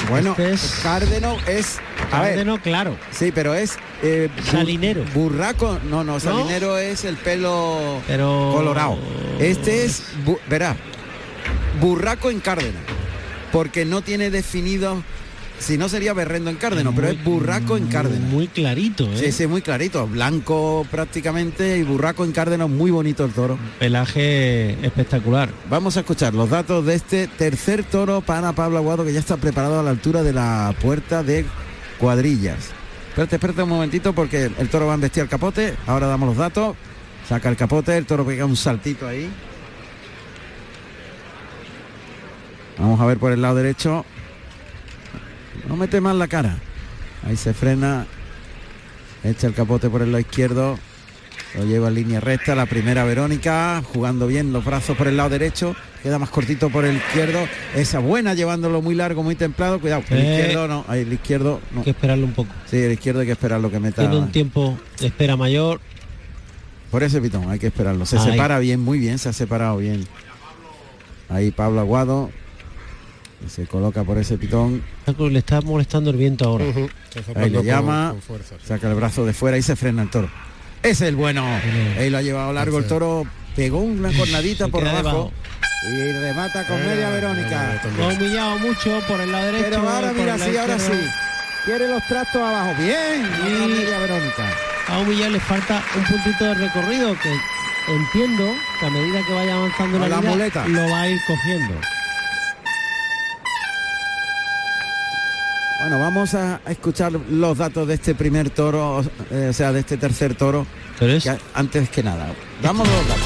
Bueno, 0.09 0.31
este 0.31 0.51
es 0.51 0.79
Cárdeno 0.83 1.37
es. 1.47 1.77
A 2.11 2.19
ver, 2.21 2.31
Cárdeno, 2.31 2.61
claro. 2.61 2.97
Sí, 3.11 3.31
pero 3.33 3.53
es. 3.55 3.77
eh, 4.03 4.27
Salinero. 4.51 5.05
Burraco. 5.13 5.79
No, 5.89 6.03
no, 6.03 6.19
salinero 6.19 6.77
es 6.77 7.05
el 7.05 7.15
pelo 7.15 8.01
Pero. 8.07 8.51
colorado. 8.53 8.97
Este 9.39 9.85
es. 9.85 10.03
bu- 10.25 10.39
verá. 10.49 10.75
Burraco 11.79 12.29
en 12.29 12.41
Cárdeno. 12.41 12.77
Porque 13.53 13.85
no 13.85 14.01
tiene 14.01 14.31
definido. 14.31 15.01
Si 15.59 15.77
no 15.77 15.89
sería 15.89 16.13
berrendo 16.13 16.49
en 16.49 16.57
Cárdeno, 16.57 16.93
pero 16.93 17.07
es 17.07 17.23
burraco 17.23 17.77
en 17.77 17.87
Cárdeno. 17.87 18.25
Muy 18.27 18.47
clarito, 18.47 19.05
¿eh? 19.05 19.17
Sí, 19.17 19.31
sí, 19.31 19.47
muy 19.47 19.61
clarito. 19.61 20.05
Blanco 20.05 20.85
prácticamente 20.91 21.77
y 21.77 21.83
burraco 21.83 22.25
en 22.25 22.33
Cárdeno, 22.33 22.67
muy 22.67 22.91
bonito 22.91 23.25
el 23.25 23.31
toro. 23.31 23.57
Pelaje 23.79 24.73
espectacular. 24.85 25.49
Vamos 25.69 25.97
a 25.97 26.01
escuchar 26.01 26.33
los 26.33 26.49
datos 26.49 26.85
de 26.85 26.95
este 26.95 27.27
tercer 27.27 27.83
toro 27.83 28.21
para 28.21 28.51
Pablo 28.53 28.77
Aguado 28.77 29.05
que 29.05 29.13
ya 29.13 29.19
está 29.19 29.37
preparado 29.37 29.79
a 29.79 29.83
la 29.83 29.89
altura 29.89 30.23
de 30.23 30.33
la 30.33 30.75
puerta 30.81 31.23
de 31.23 31.45
cuadrillas. 31.99 32.71
Espérate, 33.09 33.37
espérate 33.37 33.63
un 33.63 33.69
momentito 33.69 34.13
porque 34.13 34.51
el 34.57 34.69
toro 34.69 34.87
va 34.87 34.91
a 34.91 34.95
embestir 34.95 35.23
el 35.23 35.29
capote. 35.29 35.75
Ahora 35.87 36.07
damos 36.07 36.27
los 36.27 36.37
datos. 36.37 36.75
Saca 37.27 37.49
el 37.49 37.55
capote, 37.55 37.97
el 37.97 38.05
toro 38.05 38.25
pega 38.25 38.45
un 38.45 38.57
saltito 38.57 39.07
ahí. 39.07 39.31
Vamos 42.77 42.99
a 42.99 43.05
ver 43.05 43.17
por 43.17 43.31
el 43.31 43.41
lado 43.41 43.55
derecho. 43.55 44.05
No 45.67 45.75
mete 45.75 45.99
más 46.01 46.15
la 46.15 46.27
cara. 46.27 46.57
Ahí 47.27 47.35
se 47.35 47.53
frena. 47.53 48.05
Echa 49.23 49.47
el 49.47 49.53
capote 49.53 49.89
por 49.89 50.01
el 50.01 50.11
lado 50.11 50.19
izquierdo. 50.19 50.77
Lo 51.57 51.63
lleva 51.65 51.87
en 51.87 51.95
línea 51.95 52.19
recta. 52.19 52.53
La 52.53 52.65
primera 52.65 53.03
Verónica. 53.05 53.81
Jugando 53.93 54.27
bien 54.27 54.53
los 54.53 54.63
brazos 54.63 54.95
por 54.97 55.07
el 55.07 55.17
lado 55.17 55.29
derecho. 55.29 55.75
Queda 56.03 56.19
más 56.19 56.29
cortito 56.29 56.69
por 56.69 56.85
el 56.85 56.97
izquierdo. 56.97 57.39
Esa 57.75 57.99
buena 57.99 58.33
llevándolo 58.35 58.81
muy 58.81 58.93
largo, 58.93 59.23
muy 59.23 59.35
templado. 59.35 59.79
Cuidado. 59.79 60.03
El 60.09 60.17
Eh. 60.19 60.39
izquierdo 60.39 60.67
no. 60.67 60.85
Ahí 60.87 61.01
el 61.01 61.13
izquierdo 61.13 61.61
no. 61.71 61.79
Hay 61.79 61.83
que 61.85 61.89
esperarlo 61.91 62.25
un 62.25 62.33
poco. 62.33 62.53
Sí, 62.69 62.77
el 62.77 62.91
izquierdo 62.91 63.21
hay 63.21 63.25
que 63.25 63.31
esperarlo 63.31 63.71
que 63.71 63.79
meta. 63.79 64.01
Tiene 64.01 64.17
un 64.17 64.31
tiempo 64.31 64.77
de 64.99 65.07
espera 65.07 65.35
mayor. 65.35 65.79
Por 66.91 67.01
ese 67.03 67.19
pitón 67.19 67.49
hay 67.49 67.57
que 67.57 67.67
esperarlo. 67.67 68.05
Se 68.05 68.17
Ahí. 68.19 68.31
separa 68.31 68.59
bien, 68.59 68.79
muy 68.81 68.99
bien. 68.99 69.17
Se 69.17 69.29
ha 69.29 69.33
separado 69.33 69.77
bien. 69.77 70.05
Ahí 71.29 71.49
Pablo 71.51 71.79
Aguado. 71.79 72.29
Se 73.47 73.65
coloca 73.65 74.03
por 74.03 74.17
ese 74.17 74.37
pitón. 74.37 74.81
Le 75.17 75.39
está 75.39 75.61
molestando 75.61 76.09
el 76.09 76.17
viento 76.17 76.45
ahora. 76.45 76.65
Ahí 77.35 77.49
le 77.49 77.63
llama, 77.63 78.15
saca 78.65 78.89
el 78.89 78.95
brazo 78.95 79.25
de 79.25 79.33
fuera 79.33 79.57
y 79.57 79.61
se 79.61 79.75
frena 79.75 80.03
el 80.03 80.09
toro. 80.09 80.29
Ese 80.81 80.91
es 80.91 81.01
el 81.09 81.15
bueno. 81.15 81.45
Ahí 81.97 82.09
lo 82.09 82.17
ha 82.17 82.21
llevado 82.21 82.53
largo 82.53 82.79
el 82.79 82.87
toro. 82.87 83.23
Pegó 83.55 83.79
una 83.79 84.11
cornadita 84.11 84.67
por 84.67 84.85
abajo. 84.87 85.31
Y 85.87 86.11
remata 86.11 86.65
con 86.67 86.83
media 86.85 87.09
Verónica. 87.11 87.81
Lo 87.97 88.05
ha 88.05 88.07
humillado 88.13 88.57
mucho 88.59 88.99
por 89.07 89.21
el 89.21 89.31
lado 89.31 89.45
derecho. 89.45 89.65
Pero 89.69 89.89
ahora 89.89 90.13
mira, 90.13 90.37
sí, 90.37 90.57
ahora 90.57 90.79
sí. 90.79 90.91
Quiere 91.65 91.87
los 91.87 92.05
trastos 92.07 92.41
abajo. 92.41 92.73
Bien. 92.81 93.25
Y 93.45 93.67
media 93.67 93.99
Verónica. 93.99 94.49
A 94.87 94.99
humillar 94.99 95.31
le 95.31 95.39
falta 95.39 95.83
un 95.95 96.03
puntito 96.03 96.43
de 96.45 96.53
recorrido 96.55 97.15
que 97.19 97.29
entiendo 97.91 98.53
que 98.79 98.85
a 98.85 98.89
medida 98.89 99.19
que 99.25 99.33
vaya 99.33 99.55
avanzando 99.55 99.99
la, 99.99 100.09
la 100.09 100.21
muleta. 100.21 100.67
lo 100.67 100.89
va 100.89 101.01
a 101.01 101.09
ir 101.09 101.19
cogiendo. 101.27 101.73
Bueno, 105.81 105.99
vamos 105.99 106.33
a, 106.33 106.61
a 106.65 106.71
escuchar 106.71 107.11
los 107.11 107.57
datos 107.57 107.87
de 107.87 107.95
este 107.95 108.15
primer 108.15 108.49
toro, 108.49 109.03
eh, 109.29 109.47
o 109.49 109.53
sea, 109.53 109.71
de 109.71 109.81
este 109.81 109.97
tercer 109.97 110.35
toro. 110.35 110.65
que 110.97 111.37
antes 111.53 111.89
que 111.89 112.01
nada. 112.01 112.33
Damos 112.61 112.87
los 112.87 113.07
datos. 113.07 113.23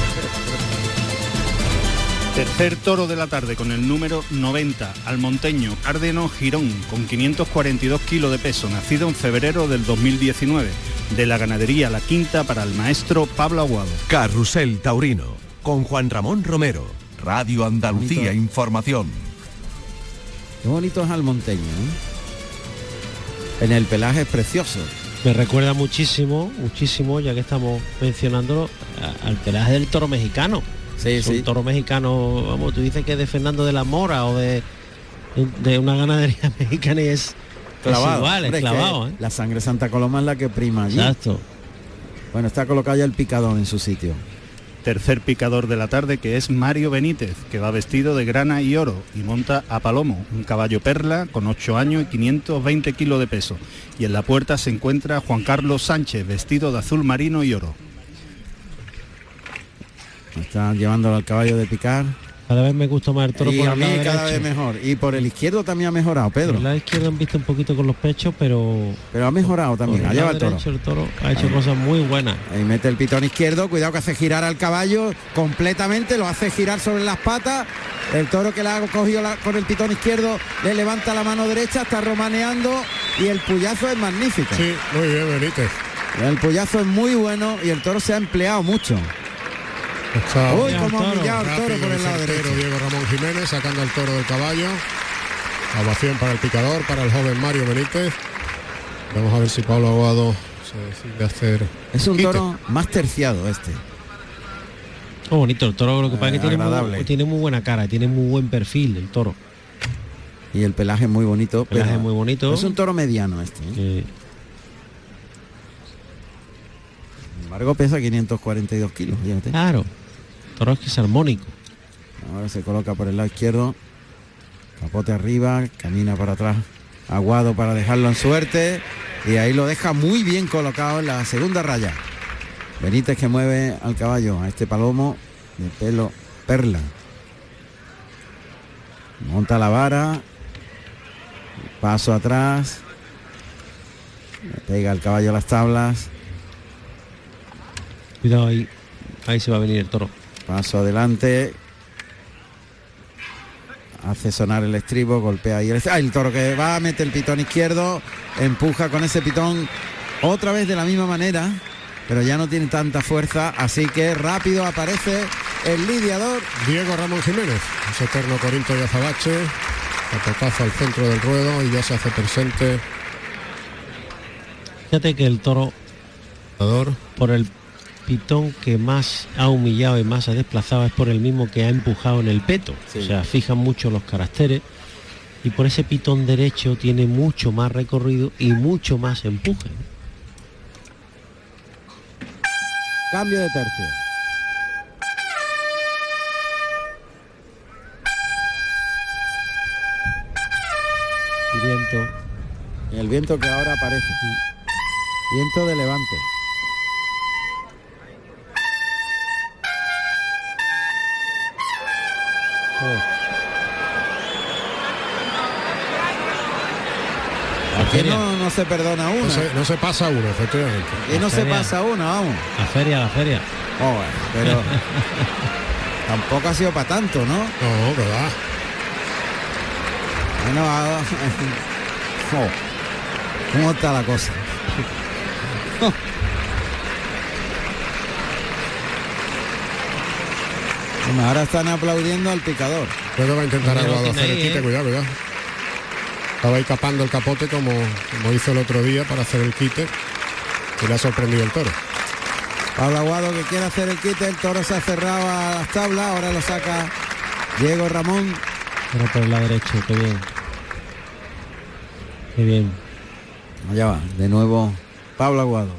Tercer 2.34 2.76
toro 2.76 3.06
de 3.06 3.16
la 3.16 3.26
tarde 3.26 3.56
con 3.56 3.72
el 3.72 3.86
número 3.86 4.22
90, 4.30 4.92
Almonteño 5.06 5.74
Cárdeno 5.82 6.28
Girón, 6.28 6.70
con 6.88 7.04
542 7.06 8.00
kilos 8.02 8.30
de 8.30 8.38
peso, 8.38 8.68
nacido 8.70 9.08
en 9.08 9.14
febrero 9.14 9.66
del 9.66 9.84
2019, 9.84 10.68
de 11.16 11.26
la 11.26 11.38
ganadería 11.38 11.90
La 11.90 12.00
Quinta 12.00 12.44
para 12.44 12.62
el 12.62 12.72
maestro 12.74 13.26
Pablo 13.26 13.62
Aguado. 13.62 13.88
Carrusel 14.08 14.78
Taurino, 14.80 15.34
con 15.62 15.82
Juan 15.84 16.08
Ramón 16.08 16.44
Romero, 16.44 16.86
Radio 17.22 17.64
Andalucía 17.64 18.16
Bonito. 18.26 18.32
Información. 18.32 19.06
Qué 20.62 20.68
bonito 20.68 21.02
es 21.02 21.10
Almonteño. 21.10 21.60
¿eh? 21.60 22.09
En 23.60 23.72
el 23.72 23.84
pelaje 23.84 24.22
es 24.22 24.28
precioso. 24.28 24.78
Me 25.24 25.32
recuerda 25.34 25.74
muchísimo, 25.74 26.50
muchísimo, 26.58 27.20
ya 27.20 27.34
que 27.34 27.40
estamos 27.40 27.80
mencionándolo, 28.00 28.70
al 29.24 29.36
pelaje 29.36 29.72
del 29.72 29.86
toro 29.86 30.08
mexicano. 30.08 30.62
Sí, 30.96 31.10
es 31.10 31.26
un 31.26 31.36
sí. 31.36 31.42
toro 31.42 31.62
mexicano, 31.62 32.42
vamos, 32.46 32.74
tú 32.74 32.80
dices 32.80 33.04
que 33.04 33.12
es 33.12 33.18
de 33.18 33.26
Fernando 33.26 33.64
de 33.64 33.72
la 33.72 33.84
Mora 33.84 34.24
o 34.26 34.36
de, 34.36 34.62
de 35.62 35.78
una 35.78 35.94
ganadería 35.96 36.52
mexicana 36.58 37.02
y 37.02 37.08
es, 37.08 37.34
Clavado. 37.82 38.12
es 38.12 38.18
igual, 38.18 38.44
Hombre, 38.44 38.58
es 38.58 38.64
clavado. 38.64 39.08
¿eh? 39.08 39.12
La 39.18 39.30
sangre 39.30 39.60
Santa 39.60 39.88
Coloma 39.88 40.20
es 40.20 40.24
la 40.26 40.36
que 40.36 40.48
prima 40.48 40.84
allí. 40.84 40.98
Exacto. 40.98 41.40
Bueno, 42.32 42.48
está 42.48 42.66
colocado 42.66 42.96
ya 42.96 43.04
el 43.04 43.12
picadón 43.12 43.58
en 43.58 43.66
su 43.66 43.78
sitio. 43.78 44.14
Tercer 44.84 45.20
picador 45.20 45.66
de 45.66 45.76
la 45.76 45.88
tarde 45.88 46.16
que 46.16 46.36
es 46.36 46.48
Mario 46.48 46.90
Benítez, 46.90 47.36
que 47.50 47.58
va 47.58 47.70
vestido 47.70 48.16
de 48.16 48.24
grana 48.24 48.62
y 48.62 48.76
oro 48.76 49.02
y 49.14 49.18
monta 49.18 49.62
a 49.68 49.80
Palomo, 49.80 50.24
un 50.32 50.42
caballo 50.44 50.80
perla 50.80 51.26
con 51.30 51.46
8 51.46 51.76
años 51.76 52.02
y 52.02 52.06
520 52.06 52.94
kilos 52.94 53.20
de 53.20 53.26
peso. 53.26 53.58
Y 53.98 54.06
en 54.06 54.14
la 54.14 54.22
puerta 54.22 54.56
se 54.56 54.70
encuentra 54.70 55.20
Juan 55.20 55.44
Carlos 55.44 55.82
Sánchez, 55.82 56.26
vestido 56.26 56.72
de 56.72 56.78
azul 56.78 57.04
marino 57.04 57.44
y 57.44 57.52
oro. 57.52 57.74
Están 60.40 60.78
llevándolo 60.78 61.16
al 61.16 61.24
caballo 61.24 61.58
de 61.58 61.66
picar. 61.66 62.06
Cada 62.50 62.62
vez 62.62 62.74
me 62.74 62.88
gusta 62.88 63.12
más 63.12 63.26
el 63.28 63.32
toro 63.34 63.52
y 63.52 63.58
por 63.60 63.68
a 63.68 63.72
el 63.74 63.78
mí 63.78 63.84
lado 63.84 64.02
cada 64.02 64.24
derecho. 64.24 64.42
vez 64.42 64.56
mejor. 64.56 64.74
Y 64.82 64.96
por 64.96 65.14
el 65.14 65.24
izquierdo 65.24 65.62
también 65.62 65.86
ha 65.86 65.92
mejorado, 65.92 66.30
Pedro. 66.30 66.48
Por 66.48 66.56
el 66.56 66.64
lado 66.64 66.76
izquierdo 66.78 67.06
han 67.06 67.16
visto 67.16 67.38
un 67.38 67.44
poquito 67.44 67.76
con 67.76 67.86
los 67.86 67.94
pechos, 67.94 68.34
pero... 68.36 68.74
Pero 69.12 69.26
ha 69.28 69.30
mejorado 69.30 69.76
también. 69.76 70.02
por 70.02 70.10
el 70.10 70.18
Allá 70.18 70.24
va 70.26 70.32
lado 70.32 70.36
el 70.36 70.38
toro. 70.40 70.50
derecho 70.50 70.70
el 70.70 70.78
toro 70.80 71.08
ha 71.22 71.30
hecho 71.30 71.48
cosas 71.54 71.76
muy 71.76 72.00
buenas. 72.00 72.34
Ahí 72.52 72.64
mete 72.64 72.88
el 72.88 72.96
pitón 72.96 73.22
izquierdo, 73.22 73.68
cuidado 73.70 73.92
que 73.92 73.98
hace 73.98 74.16
girar 74.16 74.42
al 74.42 74.56
caballo 74.56 75.12
completamente, 75.36 76.18
lo 76.18 76.26
hace 76.26 76.50
girar 76.50 76.80
sobre 76.80 77.04
las 77.04 77.18
patas. 77.18 77.68
El 78.14 78.26
toro 78.26 78.52
que 78.52 78.64
le 78.64 78.68
ha 78.70 78.80
cogido 78.80 79.22
la- 79.22 79.36
con 79.36 79.54
el 79.54 79.64
pitón 79.64 79.92
izquierdo 79.92 80.36
le 80.64 80.74
levanta 80.74 81.14
la 81.14 81.22
mano 81.22 81.46
derecha, 81.46 81.82
está 81.82 82.00
romaneando 82.00 82.72
y 83.20 83.26
el 83.28 83.38
puyazo 83.38 83.88
es 83.88 83.96
magnífico. 83.96 84.52
Sí, 84.56 84.72
muy 84.98 85.06
bien, 85.06 85.28
Benítez. 85.38 85.70
El 86.20 86.36
puyazo 86.38 86.80
es 86.80 86.86
muy 86.86 87.14
bueno 87.14 87.58
y 87.64 87.68
el 87.68 87.80
toro 87.80 88.00
se 88.00 88.12
ha 88.12 88.16
empleado 88.16 88.64
mucho. 88.64 88.96
Está 90.14 90.54
Uy, 90.54 90.72
cómo 90.74 90.98
ha 90.98 91.12
humillado 91.12 91.42
el 91.42 91.56
toro 91.56 91.76
por 91.80 91.92
el 91.92 92.02
lado 92.02 92.18
derecho. 92.18 92.56
Diego 92.56 92.78
Ramón 92.78 93.06
Jiménez 93.06 93.48
sacando 93.48 93.82
el 93.82 93.90
toro 93.90 94.12
del 94.12 94.26
caballo. 94.26 94.66
Ovación 95.84 96.16
para 96.18 96.32
el 96.32 96.38
picador, 96.38 96.84
para 96.86 97.04
el 97.04 97.12
joven 97.12 97.40
Mario 97.40 97.64
Benítez. 97.66 98.12
Vamos 99.14 99.32
a 99.32 99.38
ver 99.38 99.48
si 99.48 99.62
Pablo 99.62 99.88
Aguado 99.88 100.34
se 100.64 100.78
decide 100.78 101.24
hacer. 101.24 101.66
Es 101.92 102.08
un 102.08 102.16
quite. 102.16 102.28
toro 102.28 102.58
más 102.68 102.88
terciado 102.88 103.48
este. 103.48 103.70
Oh, 105.30 105.38
bonito 105.38 105.66
el 105.66 105.74
toro, 105.76 106.02
lo 106.02 106.10
que 106.10 106.16
pasa 106.16 106.28
es 106.28 106.32
que 106.34 106.38
tiene 106.40 106.54
agradable. 106.56 106.96
muy, 106.96 107.04
tiene 107.04 107.24
muy 107.24 107.38
buena 107.38 107.62
cara, 107.62 107.86
tiene 107.86 108.08
muy 108.08 108.28
buen 108.28 108.48
perfil 108.48 108.96
el 108.96 109.08
toro. 109.08 109.34
Y 110.52 110.64
el 110.64 110.72
pelaje 110.72 111.04
es 111.04 111.10
muy 111.10 111.24
bonito. 111.24 111.64
Pelaje 111.66 111.90
pero 111.90 112.00
muy 112.00 112.12
bonito. 112.12 112.52
Es 112.52 112.64
un 112.64 112.74
toro 112.74 112.92
mediano 112.92 113.40
este. 113.40 113.60
¿eh? 113.76 114.04
Embargo, 117.50 117.74
pesa 117.74 118.00
542 118.00 118.92
kilos. 118.92 119.18
fíjate. 119.24 119.50
Claro. 119.50 119.84
Toro 120.56 120.72
es 120.72 120.78
que 120.78 120.86
es 120.86 120.98
armónico. 120.98 121.44
Ahora 122.32 122.48
se 122.48 122.62
coloca 122.62 122.94
por 122.94 123.08
el 123.08 123.16
lado 123.16 123.26
izquierdo. 123.26 123.74
Capote 124.80 125.10
arriba, 125.12 125.64
camina 125.76 126.14
para 126.14 126.32
atrás. 126.32 126.56
Aguado 127.08 127.54
para 127.54 127.74
dejarlo 127.74 128.08
en 128.08 128.14
suerte. 128.14 128.80
Y 129.26 129.36
ahí 129.36 129.52
lo 129.52 129.66
deja 129.66 129.92
muy 129.92 130.22
bien 130.22 130.46
colocado 130.46 131.00
en 131.00 131.06
la 131.06 131.24
segunda 131.24 131.62
raya. 131.62 131.92
Benítez 132.80 133.18
que 133.18 133.26
mueve 133.26 133.76
al 133.82 133.96
caballo, 133.96 134.40
a 134.40 134.48
este 134.48 134.68
palomo 134.68 135.16
de 135.58 135.68
pelo 135.70 136.12
perla. 136.46 136.78
Monta 139.28 139.58
la 139.58 139.68
vara. 139.68 140.20
Paso 141.80 142.14
atrás. 142.14 142.78
Pega 144.68 144.92
el 144.92 145.00
caballo 145.00 145.30
a 145.30 145.32
las 145.32 145.46
tablas. 145.46 146.10
Cuidado 148.20 148.46
ahí. 148.48 148.68
Ahí 149.26 149.40
se 149.40 149.50
va 149.50 149.56
a 149.56 149.60
venir 149.60 149.78
el 149.78 149.88
toro. 149.88 150.08
Paso 150.46 150.78
adelante. 150.78 151.54
Hace 154.06 154.32
sonar 154.32 154.64
el 154.64 154.74
estribo, 154.74 155.20
golpea 155.20 155.58
ahí 155.58 155.70
el, 155.70 155.82
¡Ah! 155.90 155.98
el 155.98 156.10
toro 156.10 156.32
que 156.32 156.54
va, 156.54 156.80
mete 156.80 157.02
el 157.02 157.10
pitón 157.10 157.38
izquierdo, 157.38 158.00
empuja 158.38 158.88
con 158.88 159.04
ese 159.04 159.20
pitón 159.20 159.68
otra 160.22 160.52
vez 160.52 160.66
de 160.66 160.74
la 160.74 160.86
misma 160.86 161.06
manera, 161.06 161.50
pero 162.08 162.22
ya 162.22 162.38
no 162.38 162.48
tiene 162.48 162.66
tanta 162.68 163.02
fuerza, 163.02 163.50
así 163.58 163.86
que 163.86 164.14
rápido 164.14 164.64
aparece 164.64 165.22
el 165.66 165.86
lidiador. 165.86 166.40
Diego 166.66 166.96
Ramón 166.96 167.20
Jiménez, 167.20 167.60
ese 167.90 168.04
eterno 168.04 168.38
Corinto 168.38 168.74
y 168.74 168.80
Azabache. 168.80 169.36
Capotazo 170.10 170.64
al 170.64 170.72
centro 170.72 171.06
del 171.06 171.20
ruedo 171.20 171.62
y 171.62 171.70
ya 171.70 171.82
se 171.82 171.94
hace 171.94 172.10
presente. 172.10 172.80
Fíjate 174.86 175.14
que 175.14 175.26
el 175.26 175.40
toro, 175.40 175.72
por 177.16 177.30
el 177.30 177.46
pitón 178.10 178.52
que 178.64 178.76
más 178.76 179.28
ha 179.38 179.48
humillado 179.48 179.96
y 179.96 180.02
más 180.02 180.28
ha 180.28 180.34
desplazado, 180.34 180.84
es 180.84 180.90
por 180.90 181.08
el 181.08 181.20
mismo 181.20 181.48
que 181.48 181.62
ha 181.62 181.68
empujado 181.68 182.18
en 182.18 182.26
el 182.26 182.40
peto. 182.40 182.74
O 182.98 183.00
sea, 183.00 183.22
fijan 183.22 183.56
mucho 183.56 183.88
los 183.88 184.02
caracteres. 184.02 184.62
Y 185.44 185.50
por 185.50 185.64
ese 185.66 185.84
pitón 185.84 186.26
derecho 186.26 186.74
tiene 186.74 187.06
mucho 187.06 187.52
más 187.52 187.70
recorrido 187.70 188.32
y 188.36 188.50
mucho 188.50 188.98
más 188.98 189.24
empuje. 189.24 189.70
Cambio 193.12 193.38
de 193.38 193.48
tercio. 193.48 193.84
Y 201.54 201.64
viento. 201.64 202.12
El 202.90 203.08
viento 203.08 203.38
que 203.38 203.46
ahora 203.46 203.72
aparece. 203.72 204.04
Viento 205.32 205.66
de 205.68 205.76
levante. 205.76 206.39
Aquí 217.78 218.08
no, 218.08 218.36
no 218.36 218.50
se 218.50 218.64
perdona 218.64 219.08
uno. 219.10 219.24
No 219.24 219.30
se, 219.30 219.54
no 219.54 219.64
se 219.64 219.76
pasa 219.76 220.08
uno, 220.08 220.28
efectivamente. 220.28 220.88
Y 221.14 221.18
no 221.18 221.28
se 221.28 221.44
pasa 221.44 221.82
uno, 221.82 222.04
vamos. 222.04 222.34
La 222.58 222.66
feria, 222.66 223.00
la 223.00 223.08
feria. 223.08 223.40
Oh, 223.80 223.92
bueno, 223.92 224.12
pero 224.32 224.62
tampoco 226.08 226.48
ha 226.48 226.54
sido 226.54 226.70
para 226.72 226.88
tanto, 226.88 227.20
¿no? 227.20 227.36
No, 227.36 227.44
va. 227.44 228.30
Bueno, 230.44 230.62
oh, 232.32 232.48
¿cómo 233.52 233.70
está 233.72 233.92
la 233.92 234.02
cosa? 234.02 234.32
Bueno, 241.12 241.26
ahora 241.26 241.42
están 241.42 241.66
aplaudiendo 241.66 242.30
al 242.30 242.40
picador. 242.40 242.86
Luego 243.18 243.34
va 243.34 243.42
a 243.42 243.44
intentar 243.44 243.74
lo 243.74 243.82
Aguado 243.82 244.10
hacer 244.10 244.30
el 244.30 244.36
quite, 244.36 244.58
¿eh? 244.58 244.62
cuidado, 244.62 244.84
cuidado. 244.84 245.04
Estaba 246.36 246.56
ahí 246.56 246.62
capando 246.62 247.02
el 247.02 247.10
capote 247.10 247.48
como, 247.48 247.72
como 247.72 248.32
hizo 248.32 248.52
el 248.52 248.58
otro 248.58 248.80
día 248.84 249.02
para 249.04 249.22
hacer 249.22 249.40
el 249.40 249.52
quite. 249.52 249.88
Y 250.82 250.86
le 250.86 250.94
ha 250.94 250.98
sorprendido 250.98 251.42
el 251.42 251.50
toro. 251.50 251.70
Pablo 252.76 252.98
Aguado 252.98 253.32
que 253.32 253.42
quiere 253.42 253.64
hacer 253.64 253.88
el 253.88 253.98
quite, 253.98 254.28
el 254.28 254.36
toro 254.36 254.62
se 254.62 254.76
ha 254.76 254.80
cerrado 254.80 255.28
a 255.28 255.54
las 255.56 255.68
tablas, 255.70 256.10
ahora 256.10 256.32
lo 256.32 256.40
saca 256.40 256.88
Diego 257.58 257.88
Ramón. 257.88 258.32
Ahora 258.92 259.12
por 259.12 259.22
el 259.22 259.30
lado 259.30 259.48
derecho, 259.48 259.82
qué 259.88 259.94
bien. 259.94 260.20
Qué 262.36 262.44
bien. 262.44 262.72
Allá 263.68 263.86
va, 263.86 264.00
de 264.16 264.28
nuevo 264.28 264.72
Pablo 265.18 265.40
Aguado. 265.40 265.74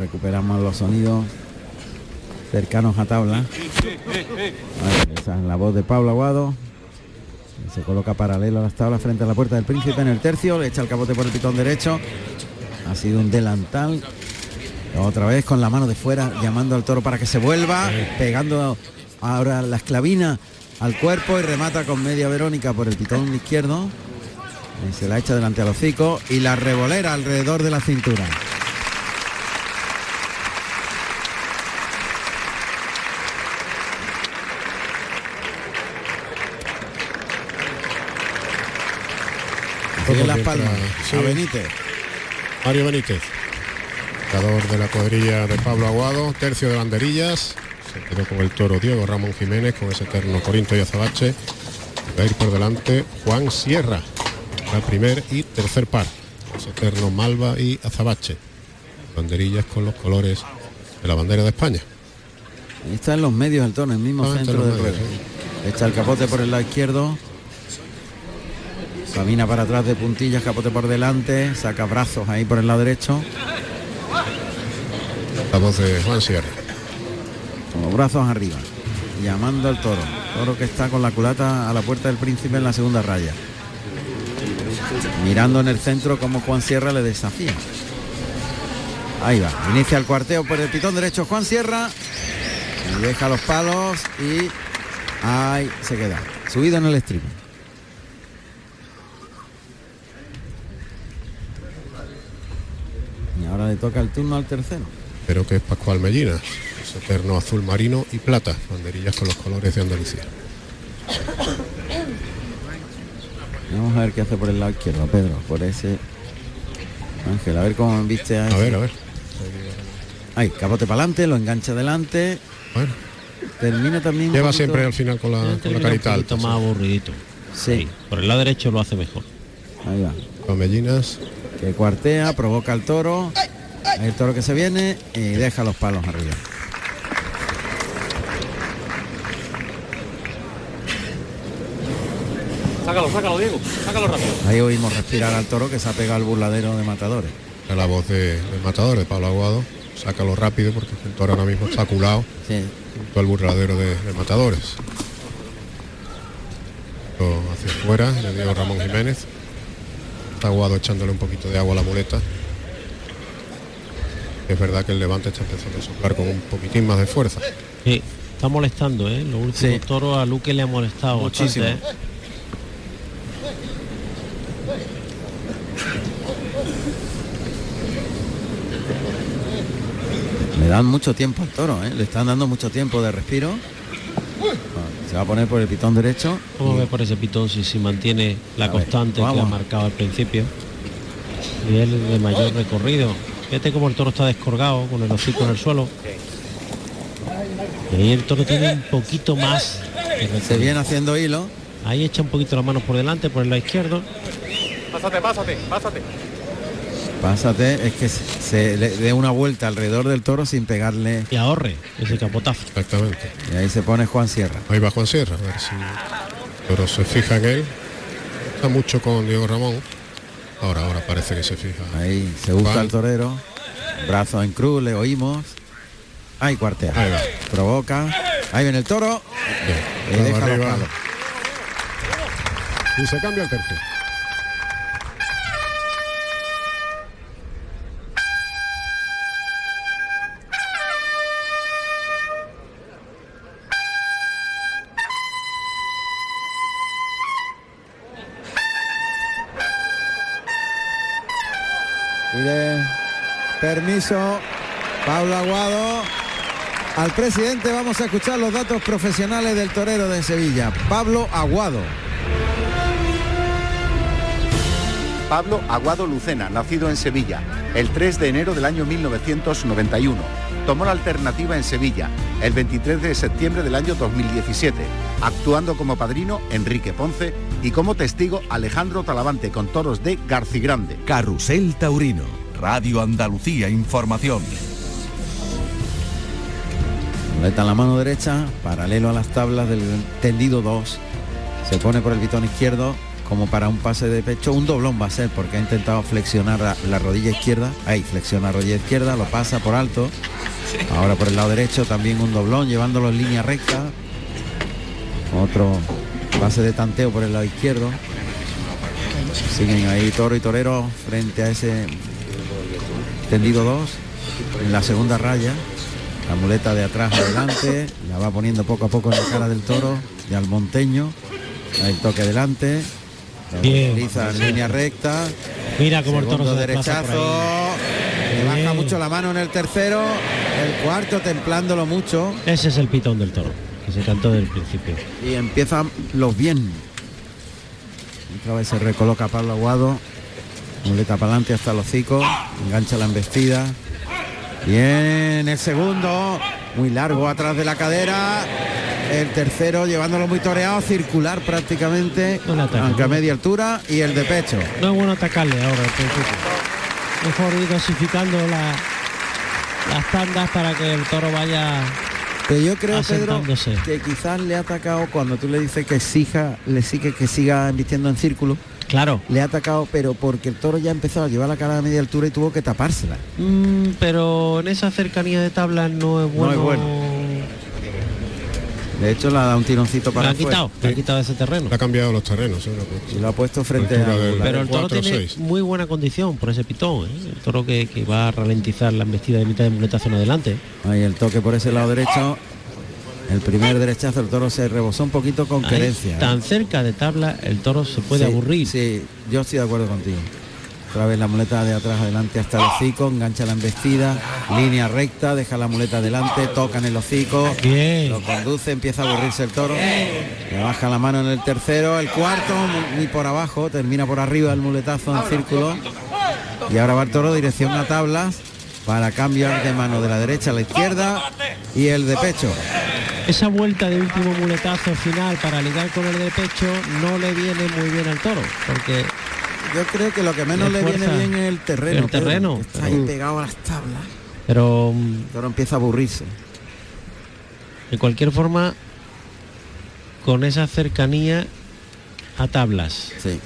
Recuperamos 0.00 0.62
los 0.62 0.78
sonidos 0.78 1.26
cercanos 2.50 2.98
a 2.98 3.04
tabla. 3.04 3.44
Esa 5.14 5.36
es 5.36 5.42
la 5.42 5.56
voz 5.56 5.74
de 5.74 5.82
Pablo 5.82 6.08
Aguado. 6.08 6.54
Se 7.74 7.82
coloca 7.82 8.14
paralelo 8.14 8.60
a 8.60 8.62
las 8.62 8.72
tablas 8.72 9.02
frente 9.02 9.24
a 9.24 9.26
la 9.26 9.34
puerta 9.34 9.56
del 9.56 9.64
príncipe 9.64 10.00
en 10.00 10.08
el 10.08 10.18
tercio, 10.20 10.58
le 10.58 10.68
echa 10.68 10.80
el 10.80 10.88
capote 10.88 11.14
por 11.14 11.26
el 11.26 11.32
pitón 11.32 11.54
derecho. 11.54 12.00
Ha 12.90 12.94
sido 12.94 13.20
un 13.20 13.30
delantal. 13.30 14.02
Otra 14.98 15.26
vez 15.26 15.44
con 15.44 15.60
la 15.60 15.68
mano 15.68 15.86
de 15.86 15.94
fuera, 15.94 16.32
llamando 16.42 16.76
al 16.76 16.82
toro 16.82 17.02
para 17.02 17.18
que 17.18 17.26
se 17.26 17.36
vuelva, 17.36 17.90
pegando 18.16 18.78
ahora 19.20 19.60
la 19.60 19.76
esclavina 19.76 20.38
al 20.80 20.98
cuerpo 20.98 21.38
y 21.38 21.42
remata 21.42 21.84
con 21.84 22.02
media 22.02 22.26
Verónica 22.28 22.72
por 22.72 22.88
el 22.88 22.96
pitón 22.96 23.34
izquierdo. 23.34 23.86
Se 24.98 25.08
la 25.08 25.18
echa 25.18 25.34
delante 25.34 25.60
al 25.60 25.68
hocico 25.68 26.20
y 26.30 26.40
la 26.40 26.56
revolera 26.56 27.12
alrededor 27.12 27.62
de 27.62 27.70
la 27.70 27.80
cintura. 27.80 28.26
Sigue 40.12 40.26
las 40.26 40.38
palmas 40.40 40.70
sí. 41.08 41.16
a 41.16 41.20
Benítez. 41.20 41.66
Mario 42.64 42.84
Benítez, 42.86 43.22
jugador 44.32 44.62
de 44.68 44.78
la 44.78 44.88
cuadrilla 44.88 45.46
de 45.46 45.56
Pablo 45.56 45.86
Aguado, 45.86 46.32
tercio 46.38 46.68
de 46.68 46.76
banderillas. 46.76 47.54
Se 47.92 48.00
quedó 48.04 48.26
con 48.28 48.38
el 48.38 48.50
toro 48.50 48.78
Diego 48.78 49.06
Ramón 49.06 49.32
Jiménez, 49.34 49.74
con 49.74 49.90
ese 49.90 50.04
eterno 50.04 50.40
Corinto 50.42 50.76
y 50.76 50.80
Azabache. 50.80 51.34
Va 52.18 52.22
a 52.22 52.26
ir 52.26 52.34
por 52.34 52.50
delante 52.52 53.04
Juan 53.24 53.50
Sierra, 53.50 54.00
la 54.72 54.80
primer 54.80 55.22
y 55.30 55.42
tercer 55.42 55.86
par. 55.86 56.06
Ese 56.56 56.70
eterno 56.70 57.10
Malva 57.10 57.58
y 57.58 57.78
Azabache. 57.82 58.36
Banderillas 59.16 59.64
con 59.64 59.84
los 59.86 59.94
colores 59.94 60.40
de 61.02 61.08
la 61.08 61.14
bandera 61.14 61.42
de 61.42 61.48
España. 61.48 61.80
Ahí 62.86 62.94
está 62.94 63.14
en 63.14 63.22
los 63.22 63.32
medios 63.32 63.64
del 63.64 63.72
tono, 63.74 63.92
en 63.94 64.00
el 64.00 64.04
mismo 64.04 64.24
Ah, 64.24 64.36
centro 64.36 64.58
medios, 64.58 64.78
ruedo. 64.78 64.96
Echa 65.66 65.86
el 65.86 65.92
capote 65.94 66.26
por 66.28 66.40
el 66.40 66.50
lado 66.50 66.62
izquierdo. 66.62 67.18
Camina 69.14 69.46
para 69.46 69.62
atrás 69.62 69.84
de 69.84 69.94
puntillas, 69.94 70.42
capote 70.42 70.70
por 70.70 70.86
delante, 70.86 71.54
saca 71.54 71.84
brazos 71.84 72.28
ahí 72.28 72.44
por 72.44 72.58
el 72.58 72.66
lado 72.66 72.80
derecho. 72.80 73.22
La 75.52 75.58
voz 75.58 75.78
de 75.78 76.02
Juan 76.02 76.20
Sierra. 76.20 76.48
Con 77.72 77.82
los 77.82 77.92
brazos 77.92 78.28
arriba. 78.28 78.56
Llamando 79.22 79.68
al 79.68 79.80
toro. 79.80 80.00
Toro 80.34 80.56
que 80.56 80.64
está 80.64 80.88
con 80.88 81.02
la 81.02 81.10
culata 81.10 81.68
a 81.68 81.72
la 81.72 81.82
puerta 81.82 82.08
del 82.08 82.16
príncipe 82.16 82.56
en 82.56 82.64
la 82.64 82.72
segunda 82.72 83.02
raya. 83.02 83.32
Mirando 85.24 85.60
en 85.60 85.68
el 85.68 85.78
centro 85.78 86.18
como 86.18 86.40
Juan 86.40 86.62
Sierra 86.62 86.92
le 86.92 87.02
desafía. 87.02 87.52
Ahí 89.24 89.40
va. 89.40 89.50
Inicia 89.70 89.98
el 89.98 90.04
cuarteo 90.04 90.44
por 90.44 90.60
el 90.60 90.70
pitón 90.70 90.94
derecho 90.94 91.24
Juan 91.24 91.44
Sierra. 91.44 91.90
Deja 93.00 93.28
los 93.28 93.40
palos 93.40 94.00
y 94.18 94.48
ahí 95.26 95.70
se 95.82 95.96
queda. 95.96 96.18
Subido 96.50 96.78
en 96.78 96.86
el 96.86 96.94
estribo. 96.94 97.24
Y 103.40 103.44
ahora 103.60 103.72
le 103.74 103.76
toca 103.78 104.00
el 104.00 104.08
turno 104.10 104.36
al 104.36 104.44
tercero. 104.46 104.82
Pero 105.26 105.46
que 105.46 105.56
es 105.56 105.62
Pascual 105.62 106.00
Mellina. 106.00 106.34
Ese 106.82 106.98
eterno 106.98 107.36
azul 107.36 107.62
marino 107.62 108.04
y 108.12 108.18
plata. 108.18 108.56
Banderillas 108.70 109.14
con 109.16 109.28
los 109.28 109.36
colores 109.36 109.74
de 109.74 109.80
Andalucía. 109.82 110.22
Vamos 113.72 113.96
a 113.96 114.00
ver 114.00 114.12
qué 114.12 114.22
hace 114.22 114.36
por 114.36 114.48
el 114.48 114.58
lado 114.58 114.72
izquierdo, 114.72 115.06
Pedro, 115.06 115.38
por 115.46 115.62
ese 115.62 115.96
Ángel, 117.30 117.56
a 117.58 117.62
ver 117.62 117.74
cómo 117.74 118.02
viste 118.04 118.36
a, 118.38 118.46
A 118.48 118.56
ver, 118.56 118.74
a 118.74 118.78
ver. 118.78 118.90
Ahí, 120.34 120.48
capote 120.50 120.86
para 120.86 121.00
adelante, 121.02 121.26
lo 121.26 121.36
engancha 121.36 121.72
adelante. 121.72 122.38
Bueno. 122.74 122.92
Termina 123.60 124.00
también. 124.02 124.32
Lleva 124.32 124.48
poquito- 124.48 124.56
siempre 124.56 124.84
al 124.84 124.92
final 124.92 125.18
con 125.20 125.32
la, 125.32 125.58
con 125.62 125.72
la 125.72 125.80
carita 125.80 126.14
alta. 126.14 126.36
más 126.36 126.54
aburridito. 126.54 127.12
Sí. 127.54 127.86
Por 128.08 128.18
el 128.20 128.28
lado 128.28 128.38
derecho 128.40 128.70
lo 128.70 128.80
hace 128.80 128.96
mejor. 128.96 129.22
Ahí 129.86 130.02
va. 130.02 130.12
Con 130.46 130.58
mellinas. 130.58 131.18
Que 131.60 131.72
cuartea, 131.72 132.32
provoca 132.34 132.72
al 132.72 132.82
toro. 132.82 133.32
El 134.00 134.12
toro 134.14 134.34
que 134.34 134.42
se 134.42 134.54
viene 134.54 134.96
y 135.14 135.20
deja 135.20 135.62
los 135.64 135.76
palos 135.76 136.06
arriba. 136.06 136.32
Sácalo, 142.84 143.10
sácalo, 143.12 143.38
Diego. 143.38 143.60
Sácalo 143.84 144.06
rápido. 144.08 144.28
Ahí 144.48 144.60
oímos 144.60 144.94
respirar 144.96 145.32
al 145.34 145.44
toro 145.46 145.70
que 145.70 145.78
se 145.78 145.88
ha 145.88 145.92
pegado 145.92 146.16
al 146.16 146.24
burladero 146.24 146.76
de 146.76 146.82
matadores. 146.82 147.30
Es 147.68 147.76
la 147.76 147.86
voz 147.86 148.08
de, 148.08 148.36
del 148.40 148.60
matador, 148.64 148.98
de 148.98 149.04
Pablo 149.04 149.28
Aguado. 149.28 149.64
Sácalo 149.96 150.34
rápido 150.34 150.72
porque 150.72 150.90
el 151.04 151.12
toro 151.12 151.34
ahora 151.34 151.44
mismo 151.44 151.66
está 151.68 151.84
culado 151.84 152.24
Sí. 152.48 152.64
junto 152.96 153.20
al 153.20 153.26
burladero 153.26 153.76
de, 153.76 153.94
de 153.94 154.12
matadores. 154.14 154.74
Hacia 157.52 157.70
afuera, 157.82 158.10
le 158.22 158.32
dio 158.32 158.54
Ramón 158.54 158.80
Jiménez. 158.80 159.18
Está 160.40 160.48
Aguado 160.48 160.74
echándole 160.74 161.12
un 161.12 161.18
poquito 161.18 161.50
de 161.50 161.58
agua 161.58 161.74
a 161.74 161.76
la 161.76 161.82
muleta. 161.82 162.18
Es 164.48 164.58
verdad 164.58 164.86
que 164.86 164.92
el 164.92 164.98
levante 164.98 165.28
está 165.28 165.42
empezando 165.44 165.76
a 165.78 165.82
soplar 165.82 166.16
con 166.16 166.26
un 166.28 166.40
poquitín 166.50 166.86
más 166.86 166.96
de 166.98 167.04
fuerza. 167.04 167.40
Sí, 167.84 168.00
está 168.36 168.48
molestando, 168.48 169.06
¿eh? 169.10 169.22
Los 169.22 169.34
últimos 169.34 169.56
Sí. 169.58 169.80
toros 169.86 170.16
a 170.16 170.24
Luque 170.24 170.54
le 170.54 170.62
ha 170.62 170.66
molestado 170.66 171.18
Muchísimo. 171.18 171.66
bastante, 171.66 171.88
¿eh? 171.90 171.96
Le 180.60 180.68
dan 180.68 180.84
mucho 180.84 181.14
tiempo 181.14 181.42
al 181.42 181.48
toro, 181.48 181.82
¿eh? 181.84 181.90
le 181.94 182.02
están 182.04 182.26
dando 182.26 182.46
mucho 182.46 182.70
tiempo 182.70 183.00
de 183.02 183.12
respiro. 183.12 183.50
Se 185.08 185.16
va 185.16 185.22
a 185.22 185.24
poner 185.24 185.48
por 185.48 185.60
el 185.60 185.66
pitón 185.66 185.94
derecho. 185.94 186.38
Vamos 186.58 186.76
a 186.76 186.78
ver 186.80 186.88
por 186.88 187.02
ese 187.02 187.16
pitón 187.16 187.48
si 187.48 187.64
se 187.64 187.78
mantiene 187.78 188.36
la 188.56 188.66
A 188.66 188.68
ver, 188.68 188.82
constante 188.82 189.20
que 189.20 189.26
ha 189.26 189.44
marcado 189.44 189.86
al 189.86 189.92
principio. 189.92 190.44
Y 191.70 191.76
él 191.76 192.08
de 192.10 192.18
mayor 192.18 192.52
recorrido. 192.54 193.10
Fíjate 193.48 193.72
como 193.72 193.88
el 193.88 193.94
toro 193.94 194.10
está 194.10 194.26
descorgado 194.26 194.86
con 194.86 195.02
el 195.02 195.10
hocico 195.10 195.44
en 195.44 195.50
el 195.50 195.58
suelo. 195.58 195.88
Y 197.92 197.96
ahí 197.96 198.12
el 198.12 198.24
toro 198.24 198.44
tiene 198.44 198.74
un 198.74 198.82
poquito 198.82 199.34
más. 199.34 199.80
Se 200.46 200.58
viene 200.58 200.78
haciendo 200.78 201.16
hilo. 201.16 201.46
Ahí 201.84 202.04
echa 202.04 202.22
un 202.22 202.28
poquito 202.28 202.56
las 202.56 202.64
manos 202.64 202.82
por 202.82 202.96
delante, 202.96 203.30
por 203.30 203.42
el 203.42 203.50
lado 203.50 203.58
izquierdo. 203.64 204.02
Pásate, 204.92 205.20
pásate, 205.20 205.56
pásate. 205.68 206.02
Pásate, 207.20 207.86
es 207.86 207.92
que 207.94 208.08
se, 208.08 208.24
se 208.40 208.76
le 208.78 208.88
dé 208.96 209.12
una 209.12 209.30
vuelta 209.30 209.68
alrededor 209.68 210.08
del 210.08 210.22
toro 210.22 210.46
sin 210.46 210.64
pegarle. 210.64 211.24
Y 211.30 211.36
ahorre 211.36 211.76
ese 211.98 212.16
capotazo. 212.18 212.62
Exactamente. 212.68 213.30
Y 213.52 213.56
ahí 213.56 213.68
se 213.68 213.82
pone 213.82 214.06
Juan 214.06 214.26
Sierra. 214.26 214.58
Ahí 214.68 214.78
va 214.78 214.90
Juan 214.90 215.06
Sierra, 215.06 215.36
a 215.36 215.46
ver 215.46 215.60
si 215.60 215.74
el 215.74 216.68
toro 216.68 216.88
se 216.88 217.04
fija 217.04 217.36
en 217.36 217.44
él. 217.44 217.64
Está 218.56 218.68
mucho 218.68 219.02
con 219.02 219.26
Diego 219.26 219.46
Ramón. 219.46 219.74
Ahora, 220.62 220.86
ahora 220.86 221.06
parece 221.06 221.34
que 221.34 221.42
se 221.42 221.56
fija. 221.56 221.82
Ahí 221.98 222.34
se 222.42 222.52
busca 222.52 222.72
Juan. 222.72 222.84
el 222.84 222.90
torero. 222.90 223.38
Brazo 224.08 224.42
en 224.42 224.52
cruz, 224.52 224.82
le 224.82 224.94
oímos. 224.94 225.44
Ahí 226.38 226.56
cuartea. 226.56 226.92
Ahí 226.96 227.10
va. 227.10 227.20
Provoca. 227.50 228.06
Ahí 228.52 228.64
viene 228.64 228.78
el 228.78 228.84
toro. 228.84 229.22
Y 230.10 230.22
deja 230.22 230.46
los 230.46 230.58
palos. 230.66 230.88
Y 232.98 233.06
se 233.06 233.20
cambia 233.20 233.44
el 233.44 233.50
tercio. 233.50 233.76
Permiso 254.00 254.40
Pablo 255.06 255.36
Aguado. 255.36 256.02
Al 256.96 257.10
presidente 257.12 257.70
vamos 257.72 258.00
a 258.00 258.06
escuchar 258.06 258.38
los 258.38 258.52
datos 258.52 258.82
profesionales 258.82 259.54
del 259.54 259.70
torero 259.70 260.08
de 260.08 260.22
Sevilla. 260.22 260.72
Pablo 260.88 261.28
Aguado. 261.32 261.80
Pablo 265.28 265.60
Aguado 265.68 266.06
Lucena, 266.06 266.48
nacido 266.50 266.88
en 266.90 266.96
Sevilla, 266.96 267.42
el 267.74 267.88
3 267.90 268.18
de 268.18 268.28
enero 268.28 268.54
del 268.54 268.64
año 268.64 268.84
1991. 268.84 270.16
Tomó 270.66 270.84
la 270.84 270.92
alternativa 270.92 271.56
en 271.56 271.64
Sevilla 271.64 272.10
el 272.42 272.52
23 272.52 273.02
de 273.02 273.14
septiembre 273.14 273.62
del 273.62 273.74
año 273.74 273.94
2017, 273.94 274.76
actuando 275.20 275.76
como 275.76 275.96
padrino 275.96 276.40
Enrique 276.50 276.92
Ponce 276.92 277.34
y 277.62 277.70
como 277.70 277.94
testigo 277.94 278.40
Alejandro 278.48 279.04
Talavante 279.04 279.50
con 279.50 279.68
toros 279.68 280.02
de 280.02 280.18
Garcigrande. 280.26 280.98
Carrusel 281.06 281.76
Taurino. 281.76 282.39
Radio 282.60 283.00
Andalucía 283.00 283.70
Información. 283.70 284.42
Muleta 287.36 287.62
en 287.62 287.66
la 287.66 287.74
mano 287.74 287.96
derecha, 287.96 288.46
paralelo 288.62 289.08
a 289.08 289.14
las 289.14 289.28
tablas 289.28 289.66
del 289.66 289.80
tendido 290.20 290.60
2. 290.60 290.98
Se 291.70 291.78
pone 291.78 292.02
por 292.02 292.12
el 292.12 292.18
pitón 292.18 292.44
izquierdo 292.44 292.94
como 293.26 293.46
para 293.46 293.70
un 293.70 293.78
pase 293.78 294.08
de 294.08 294.22
pecho. 294.22 294.52
Un 294.52 294.66
doblón 294.66 295.00
va 295.00 295.06
a 295.06 295.10
ser 295.10 295.30
porque 295.30 295.56
ha 295.56 295.60
intentado 295.60 296.02
flexionar 296.02 296.60
la, 296.60 296.76
la 296.90 296.98
rodilla 296.98 297.30
izquierda. 297.30 297.72
Ahí 297.86 298.02
flexiona 298.02 298.48
la 298.48 298.52
rodilla 298.52 298.76
izquierda, 298.76 299.16
lo 299.16 299.24
pasa 299.24 299.60
por 299.60 299.74
alto. 299.74 300.10
Ahora 300.94 301.14
por 301.14 301.28
el 301.28 301.36
lado 301.36 301.48
derecho 301.48 301.86
también 301.86 302.20
un 302.20 302.34
doblón 302.34 302.68
llevándolo 302.68 303.08
en 303.08 303.16
línea 303.16 303.42
recta. 303.42 303.84
Otro 305.42 305.78
pase 306.38 306.60
de 306.60 306.74
tanteo 306.74 307.10
por 307.10 307.22
el 307.22 307.32
lado 307.32 307.46
izquierdo. 307.46 307.90
Siguen 309.56 309.86
ahí 309.86 310.10
toro 310.10 310.36
y 310.36 310.40
torero 310.40 310.86
frente 311.08 311.42
a 311.42 311.50
ese 311.50 311.86
tendido 313.30 313.62
2 313.62 313.90
en 314.64 314.72
la 314.72 314.82
segunda 314.82 315.16
raya. 315.16 315.52
La 316.28 316.34
muleta 316.34 316.74
de 316.74 316.84
atrás 316.84 317.12
adelante, 317.12 317.86
la 318.08 318.18
va 318.18 318.30
poniendo 318.30 318.64
poco 318.64 318.86
a 318.86 318.88
poco 318.88 319.12
en 319.12 319.18
la 319.18 319.24
cara 319.30 319.48
del 319.48 319.60
toro, 319.60 319.96
de 320.28 320.36
al 320.36 320.46
monteño. 320.46 321.12
El 321.84 321.96
toque 321.98 322.22
delante. 322.22 322.82
la 323.52 323.60
Bien. 323.60 323.96
en 323.98 324.38
línea 324.38 324.68
recta. 324.68 325.26
Mira 325.78 326.02
cómo 326.02 326.18
el 326.18 326.26
toro 326.26 326.44
se 326.44 326.54
derechazo. 326.60 327.70
Le 328.36 328.44
baja 328.44 328.74
mucho 328.74 328.98
la 328.98 329.08
mano 329.08 329.30
en 329.30 329.36
el 329.38 329.48
tercero. 329.48 330.02
El 330.02 330.84
cuarto 330.84 331.20
templándolo 331.20 331.86
mucho. 331.86 332.34
Ese 332.46 332.68
es 332.68 332.78
el 332.78 332.88
pitón 332.88 333.18
del 333.18 333.32
toro, 333.32 333.50
que 333.86 333.92
se 333.92 334.02
cantó 334.02 334.30
desde 334.32 334.44
el 334.46 334.50
principio. 334.50 334.94
Y 335.24 335.34
empiezan 335.34 335.90
los 336.14 336.36
bien. 336.36 336.70
Otra 338.40 338.54
vez 338.54 338.68
se 338.68 338.78
recoloca 338.78 339.28
Pablo 339.28 339.52
Aguado. 339.52 339.98
Muleta 340.84 341.16
para 341.16 341.32
adelante 341.32 341.54
hasta 341.54 341.72
el 341.72 341.78
hocico. 341.78 342.22
Engancha 342.66 342.96
la 342.96 343.04
embestida. 343.04 343.64
Bien, 344.66 345.48
el 345.48 345.58
segundo. 345.58 346.40
Muy 346.76 346.90
largo 346.90 347.28
atrás 347.28 347.56
de 347.56 347.64
la 347.64 347.76
cadera. 347.76 348.44
El 349.12 349.28
tercero 349.32 349.86
llevándolo 349.86 350.28
muy 350.28 350.38
toreado, 350.38 350.80
circular 350.80 351.40
prácticamente. 351.40 352.40
No 352.46 352.68
aunque 352.80 353.02
a 353.02 353.08
media 353.08 353.32
altura. 353.32 353.80
Y 353.88 354.00
el 354.00 354.14
de 354.14 354.24
pecho. 354.24 354.58
No 354.80 354.90
es 354.90 354.94
bueno 354.96 355.12
atacarle 355.12 355.62
ahora. 355.62 355.82
Mejor 357.24 357.52
ir 357.60 357.68
dosificando 357.68 358.38
la- 358.46 358.74
las 359.94 360.10
tandas 360.12 360.50
para 360.50 360.72
que 360.74 360.94
el 360.94 361.02
toro 361.04 361.30
vaya 361.32 361.82
Que 362.48 362.64
yo 362.64 362.74
creo, 362.76 363.02
Pedro, 363.02 363.42
que 363.84 364.00
quizás 364.00 364.40
le 364.40 364.56
ha 364.56 364.60
atacado 364.60 365.06
cuando 365.12 365.36
tú 365.36 365.48
le 365.48 365.60
dices 365.60 365.86
que 365.86 366.00
siga, 366.00 366.58
le 366.66 366.82
sigue 366.82 367.14
que 367.14 367.26
siga 367.26 367.68
embistiendo 367.68 368.08
en 368.08 368.16
círculo. 368.16 368.56
Claro. 368.90 369.20
Le 369.28 369.40
ha 369.40 369.44
atacado, 369.44 369.88
pero 369.90 370.14
porque 370.14 370.48
el 370.50 370.56
toro 370.56 370.76
ya 370.76 370.90
empezó 370.90 371.22
a 371.22 371.28
llevar 371.28 371.48
la 371.48 371.56
cara 371.56 371.78
a 371.78 371.82
media 371.82 372.00
altura 372.00 372.26
y 372.26 372.30
tuvo 372.30 372.52
que 372.52 372.60
tapársela. 372.60 373.16
Mm, 373.38 373.92
pero 374.00 374.60
en 374.60 374.68
esa 374.68 374.90
cercanía 374.90 375.40
de 375.40 375.48
tablas 375.50 375.90
no 375.90 376.26
es 376.26 376.34
bueno. 376.34 376.52
es 376.54 376.58
bueno. 376.58 376.82
De 379.00 379.12
hecho, 379.12 379.30
le 379.30 379.38
ha 379.38 379.44
dado 379.44 379.56
un 379.56 379.64
tironcito 379.64 380.12
para 380.12 380.30
afuera. 380.30 380.50
quitado, 380.50 380.70
le 380.82 380.88
han 380.88 380.94
quitado 380.94 381.20
ese 381.20 381.32
terreno. 381.32 381.70
Le 381.70 381.74
ha 381.74 381.78
cambiado 381.78 382.12
los 382.12 382.22
terrenos. 382.22 382.66
¿eh? 382.66 382.72
Lo 382.76 382.82
ha 382.82 382.84
puesto. 382.84 383.16
Y 383.16 383.20
lo 383.20 383.28
ha 383.28 383.32
puesto 383.32 383.64
frente 383.64 383.96
a... 383.96 384.04
Del- 384.06 384.34
Pero 384.42 384.60
el 384.60 384.68
toro 384.68 384.80
cuatro, 384.88 385.00
tiene 385.00 385.16
seis. 385.16 385.38
muy 385.38 385.62
buena 385.62 385.86
condición 385.86 386.36
por 386.36 386.50
ese 386.50 386.64
pitón. 386.64 387.06
¿eh? 387.06 387.30
El 387.34 387.40
toro 387.42 387.64
que, 387.64 387.86
que 387.86 388.04
va 388.04 388.28
a 388.28 388.30
ralentizar 388.32 388.92
la 388.92 389.04
embestida 389.04 389.38
de 389.38 389.46
mitad 389.46 389.64
de 389.64 389.70
muletazo 389.70 390.08
en 390.08 390.16
adelante. 390.16 390.56
Ahí 390.84 391.00
el 391.00 391.14
toque 391.14 391.40
por 391.40 391.54
ese 391.54 391.72
lado 391.72 391.88
derecho. 391.88 392.36
El 393.32 393.40
primer 393.40 393.78
derechazo, 393.78 394.20
el 394.20 394.28
toro 394.28 394.50
se 394.50 394.68
rebosó 394.68 395.04
un 395.04 395.10
poquito 395.10 395.46
con 395.46 395.64
Ahí, 395.64 395.70
querencia. 395.70 396.16
¿eh? 396.16 396.20
tan 396.20 396.42
cerca 396.42 396.82
de 396.82 396.92
tabla, 396.92 397.36
el 397.42 397.60
toro 397.60 397.84
se 397.84 398.00
puede 398.00 398.26
Sí, 398.26 398.30
aburrir. 398.32 398.66
Sí, 398.66 399.02
yo 399.30 399.42
estoy 399.42 399.58
de 399.60 399.64
acuerdo 399.64 399.86
contigo. 399.86 400.16
Otra 400.90 401.06
vez 401.06 401.16
la 401.20 401.28
muleta 401.28 401.62
de 401.62 401.72
atrás 401.72 402.00
adelante 402.00 402.40
hasta 402.40 402.58
el 402.58 402.64
hocico, 402.64 403.06
engancha 403.06 403.46
la 403.46 403.52
embestida, 403.52 404.18
línea 404.56 404.88
recta, 404.88 405.36
deja 405.36 405.56
la 405.56 405.68
muleta 405.68 405.98
adelante, 405.98 406.48
toca 406.52 406.78
en 406.78 406.86
el 406.86 406.96
hocico, 406.96 407.48
Bien. 407.62 408.08
lo 408.10 408.20
conduce, 408.20 408.72
empieza 408.72 409.04
a 409.04 409.12
aburrirse 409.12 409.44
el 409.44 409.50
toro, 409.50 409.74
le 409.76 410.60
baja 410.60 410.88
la 410.88 410.98
mano 410.98 411.20
en 411.20 411.26
el 411.28 411.44
tercero, 411.44 412.00
el 412.00 412.10
cuarto, 412.10 412.52
mu- 412.56 412.96
muy 412.96 413.06
por 413.06 413.24
abajo, 413.28 413.70
termina 413.70 414.04
por 414.04 414.18
arriba 414.18 414.52
el 414.52 414.60
muletazo 414.60 415.16
en 415.16 415.22
círculo 415.28 415.76
y 416.72 416.78
ahora 416.78 416.94
va 416.94 417.04
el 417.04 417.10
toro 417.12 417.32
dirección 417.32 417.70
a 417.70 417.86
tablas 417.86 418.38
para 418.86 419.10
cambiar 419.12 419.62
de 419.62 419.72
mano 419.72 420.00
de 420.00 420.08
la 420.08 420.18
derecha 420.18 420.50
a 420.50 420.54
la 420.54 420.62
izquierda 420.62 421.22
y 421.74 421.88
el 421.88 422.06
de 422.06 422.16
pecho. 422.16 422.52
Esa 423.26 423.48
vuelta 423.48 423.88
de 423.88 424.00
último 424.00 424.32
muletazo 424.34 424.94
final 424.94 425.36
para 425.36 425.62
ligar 425.62 425.88
con 425.90 426.04
el 426.06 426.18
de 426.18 426.30
pecho 426.30 426.66
no 427.00 427.18
le 427.18 427.32
viene 427.34 427.68
muy 427.78 427.90
bien 427.90 428.08
al 428.08 428.18
toro, 428.20 428.40
porque 428.66 429.04
Yo 429.74 429.84
creo 429.84 430.12
que 430.12 430.22
lo 430.24 430.32
que 430.34 430.44
menos 430.44 430.72
le, 430.72 430.82
viene 430.82 431.06
bien 431.06 431.34
es 431.34 431.48
el 431.48 431.58
terreno. 431.60 432.00
El 432.06 432.10
terreno. 432.10 432.56
Pedro, 432.56 432.68
Está 432.72 432.84
ahí 432.86 433.04
pegado 433.06 433.38
a 433.38 433.42
las 433.42 433.54
tablas. 433.56 434.02
pero 434.46 434.92
El 434.96 435.24
toro 435.32 435.46
empieza 435.46 435.76
a 435.76 435.78
aburrirse. 435.78 436.24
de 437.90 437.98
cualquier 437.98 438.32
forma 438.32 438.74
con 440.24 440.42
esa 440.42 440.66
cercanía 440.66 441.46
a 442.38 442.48
tablas. 442.48 443.12
Sí. 443.22 443.38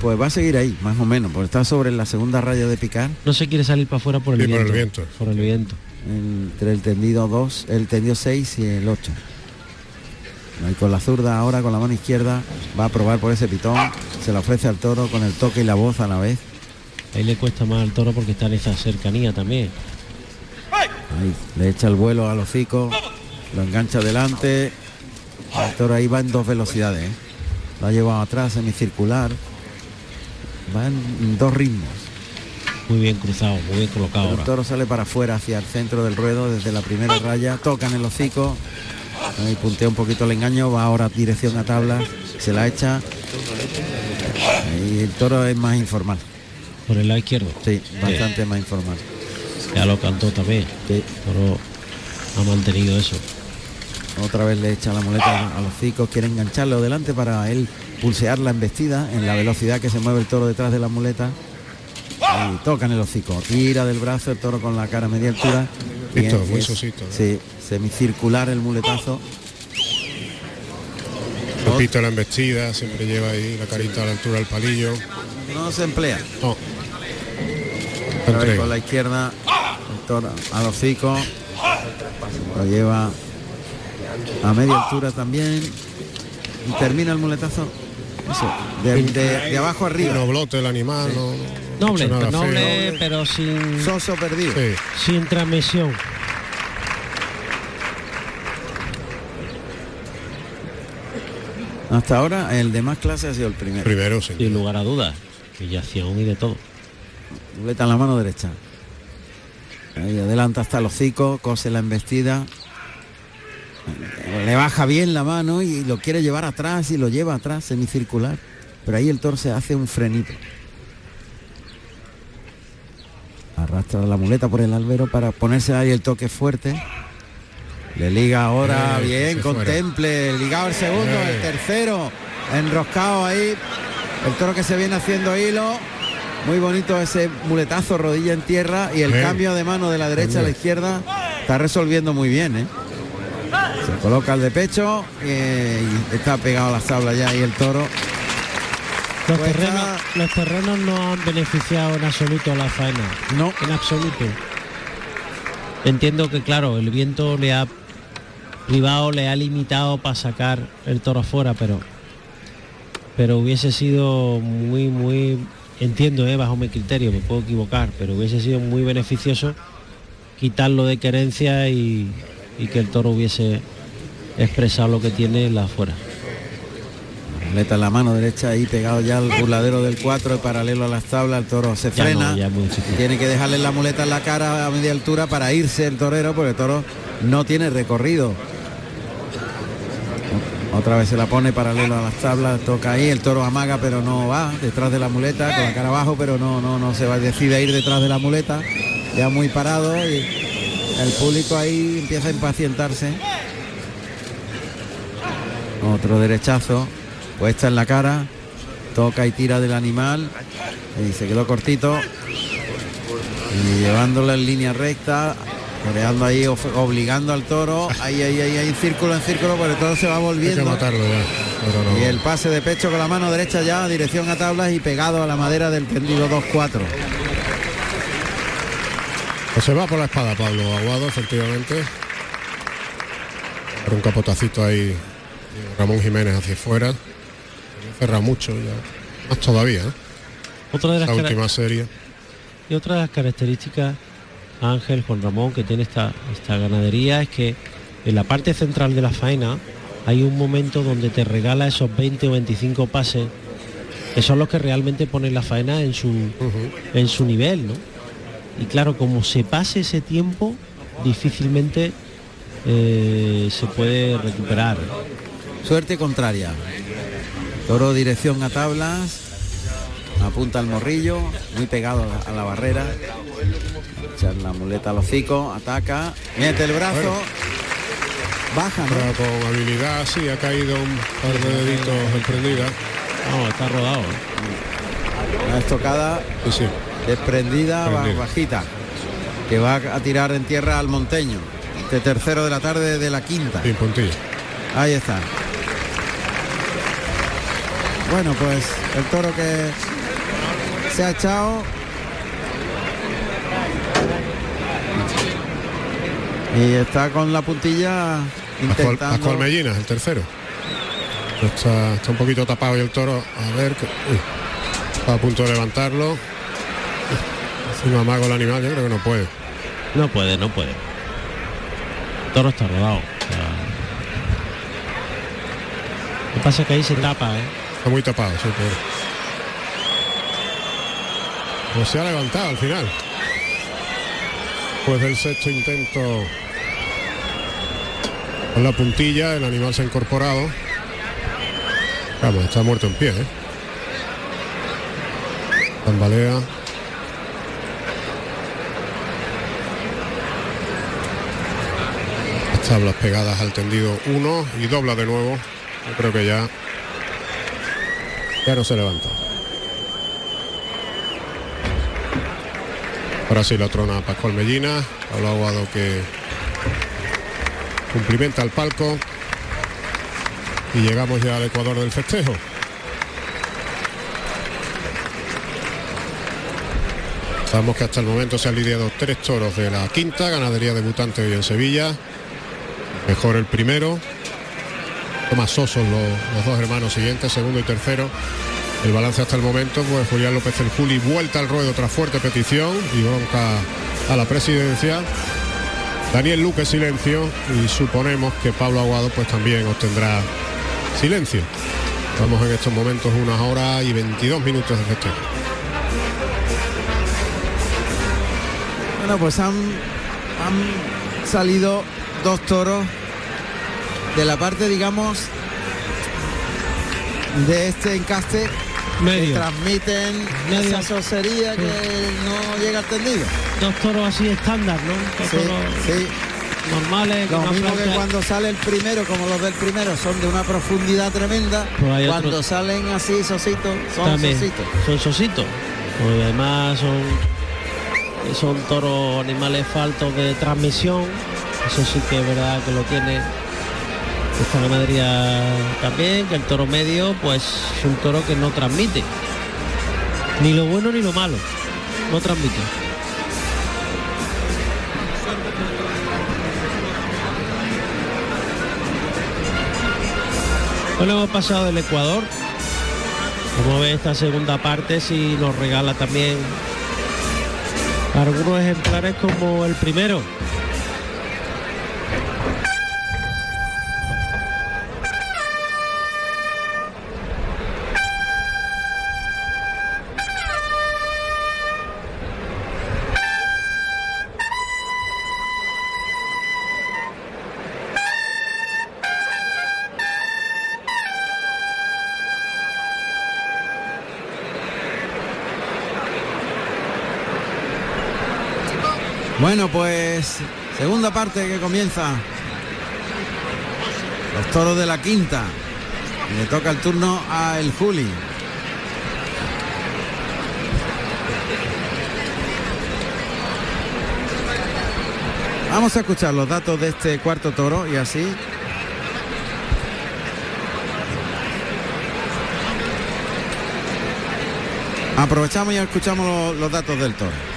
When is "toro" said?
14.76-15.06, 17.92-18.12, 25.76-25.92, 34.44-34.64, 45.10-45.46, 51.24-51.58, 60.26-60.46, 64.38-64.60, 80.06-80.30, 119.20-119.36, 134.38-134.54, 147.52-147.86, 161.00-161.20, 172.88-173.10, 181.48-181.74, 186.56-186.84, 193.20-193.42, 217.44-217.88, 219.76-219.96, 267.66-267.92, 299.04-299.34, 312.90-313.22, 322.34-322.50, 446.42-446.66, 447.96-448.24, 517.52-517.86, 527.14-527.49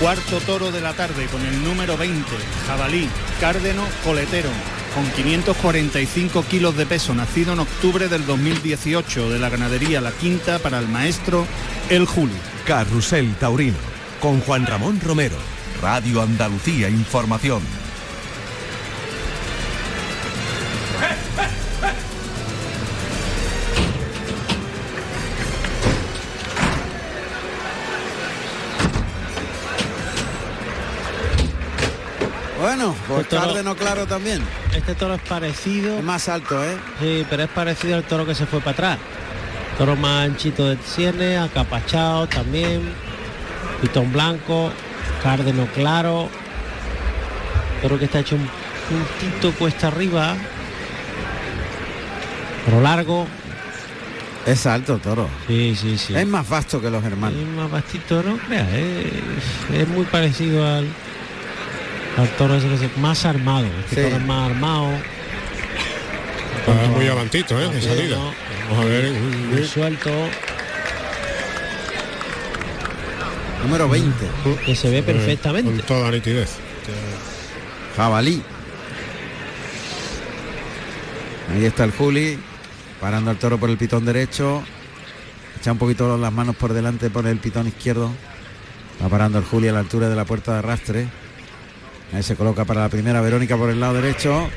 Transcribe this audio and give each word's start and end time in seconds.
Cuarto 0.00 0.40
toro 0.40 0.70
de 0.70 0.82
la 0.82 0.92
tarde 0.92 1.26
con 1.26 1.40
el 1.44 1.64
número 1.64 1.96
20, 1.96 2.22
jabalí, 2.66 3.08
cárdeno, 3.40 3.82
coletero, 4.04 4.50
con 4.94 5.10
545 5.12 6.44
kilos 6.44 6.76
de 6.76 6.84
peso, 6.84 7.14
nacido 7.14 7.54
en 7.54 7.60
octubre 7.60 8.06
del 8.08 8.26
2018 8.26 9.30
de 9.30 9.38
la 9.38 9.48
ganadería 9.48 10.02
La 10.02 10.12
Quinta 10.12 10.58
para 10.58 10.80
el 10.80 10.88
maestro 10.88 11.46
El 11.88 12.04
Juli. 12.04 12.36
Carrusel 12.66 13.34
Taurino 13.36 13.96
con 14.20 14.40
Juan 14.40 14.66
Ramón 14.66 15.00
Romero. 15.00 15.36
Radio 15.80 16.20
Andalucía 16.20 16.90
Información. 16.90 17.62
Bueno, 32.66 32.96
pues 33.06 33.20
Este 33.20 33.36
toro- 33.36 33.46
cárdeno 33.48 33.76
claro 33.76 34.06
también. 34.06 34.42
Este 34.74 34.96
toro 34.96 35.14
es 35.14 35.20
parecido. 35.22 36.02
más 36.02 36.28
alto, 36.28 36.64
¿eh? 36.64 36.76
Sí, 37.00 37.24
pero 37.30 37.44
es 37.44 37.48
parecido 37.50 37.94
al 37.94 38.02
toro 38.02 38.26
que 38.26 38.34
se 38.34 38.44
fue 38.44 38.58
para 38.58 38.72
atrás. 38.72 38.98
Toro 39.78 39.94
más 39.94 40.24
anchito 40.24 40.66
de 40.68 40.76
sienes, 40.84 41.38
acapachado 41.38 42.26
también. 42.26 42.82
Pitón 43.80 44.12
blanco, 44.12 44.72
cárdeno 45.22 45.66
claro. 45.76 46.28
Toro 47.82 48.00
que 48.00 48.06
está 48.06 48.18
hecho 48.18 48.34
un 48.34 48.48
puntito 48.88 49.52
cuesta 49.56 49.86
arriba. 49.86 50.34
Pero 52.64 52.80
largo. 52.80 53.28
Es 54.44 54.66
alto, 54.66 54.98
toro. 54.98 55.28
Sí, 55.46 55.76
sí, 55.80 55.96
sí. 55.96 56.16
Es 56.16 56.26
más 56.26 56.48
vasto 56.48 56.80
que 56.80 56.90
los 56.90 57.04
hermanos. 57.04 57.38
Es 57.40 57.46
más 57.48 57.70
vastito, 57.70 58.24
no 58.24 58.36
creas, 58.38 58.68
es, 58.72 59.72
es 59.82 59.88
muy 59.88 60.04
parecido 60.06 60.66
al, 60.66 60.88
al 62.16 62.28
toro 62.36 62.54
ese 62.56 62.68
que 62.68 62.78
se- 62.78 62.90
más 63.00 63.24
armado. 63.24 63.66
Este 63.80 63.96
Sí. 63.96 64.02
toro 64.02 64.16
es 64.16 64.26
más 64.26 64.50
armado. 64.50 64.90
Está 66.60 66.88
muy 66.88 67.06
avantito, 67.06 67.60
¿eh? 67.60 67.68
De 67.68 67.80
salida. 67.82 68.16
Vamos 68.70 68.84
a 68.84 68.88
ver. 68.88 69.12
Muy 69.12 69.64
suelto. 69.64 70.10
Número 73.62 73.88
20. 73.88 74.26
Que 74.64 74.76
se 74.76 74.90
ve 74.90 74.98
Eh, 74.98 75.02
perfectamente. 75.02 75.70
Con 75.70 75.80
toda 75.82 76.10
nitidez. 76.10 76.56
Jabalí. 77.96 78.42
Ahí 81.54 81.64
está 81.64 81.84
el 81.84 81.92
Juli, 81.92 82.38
parando 83.00 83.30
al 83.30 83.38
toro 83.38 83.58
por 83.58 83.70
el 83.70 83.76
pitón 83.76 84.04
derecho. 84.04 84.62
Echa 85.58 85.72
un 85.72 85.78
poquito 85.78 86.16
las 86.18 86.32
manos 86.32 86.54
por 86.56 86.72
delante 86.72 87.08
por 87.10 87.26
el 87.26 87.38
pitón 87.38 87.66
izquierdo. 87.68 88.10
Va 89.02 89.08
parando 89.08 89.38
el 89.38 89.44
Juli 89.44 89.68
a 89.68 89.72
la 89.72 89.80
altura 89.80 90.08
de 90.08 90.16
la 90.16 90.24
puerta 90.24 90.52
de 90.52 90.58
arrastre. 90.58 91.08
Ahí 92.12 92.22
se 92.22 92.36
coloca 92.36 92.64
para 92.64 92.82
la 92.82 92.88
primera 92.88 93.20
Verónica 93.20 93.56
por 93.56 93.70
el 93.70 93.80
lado 93.80 93.94
derecho. 93.94 94.48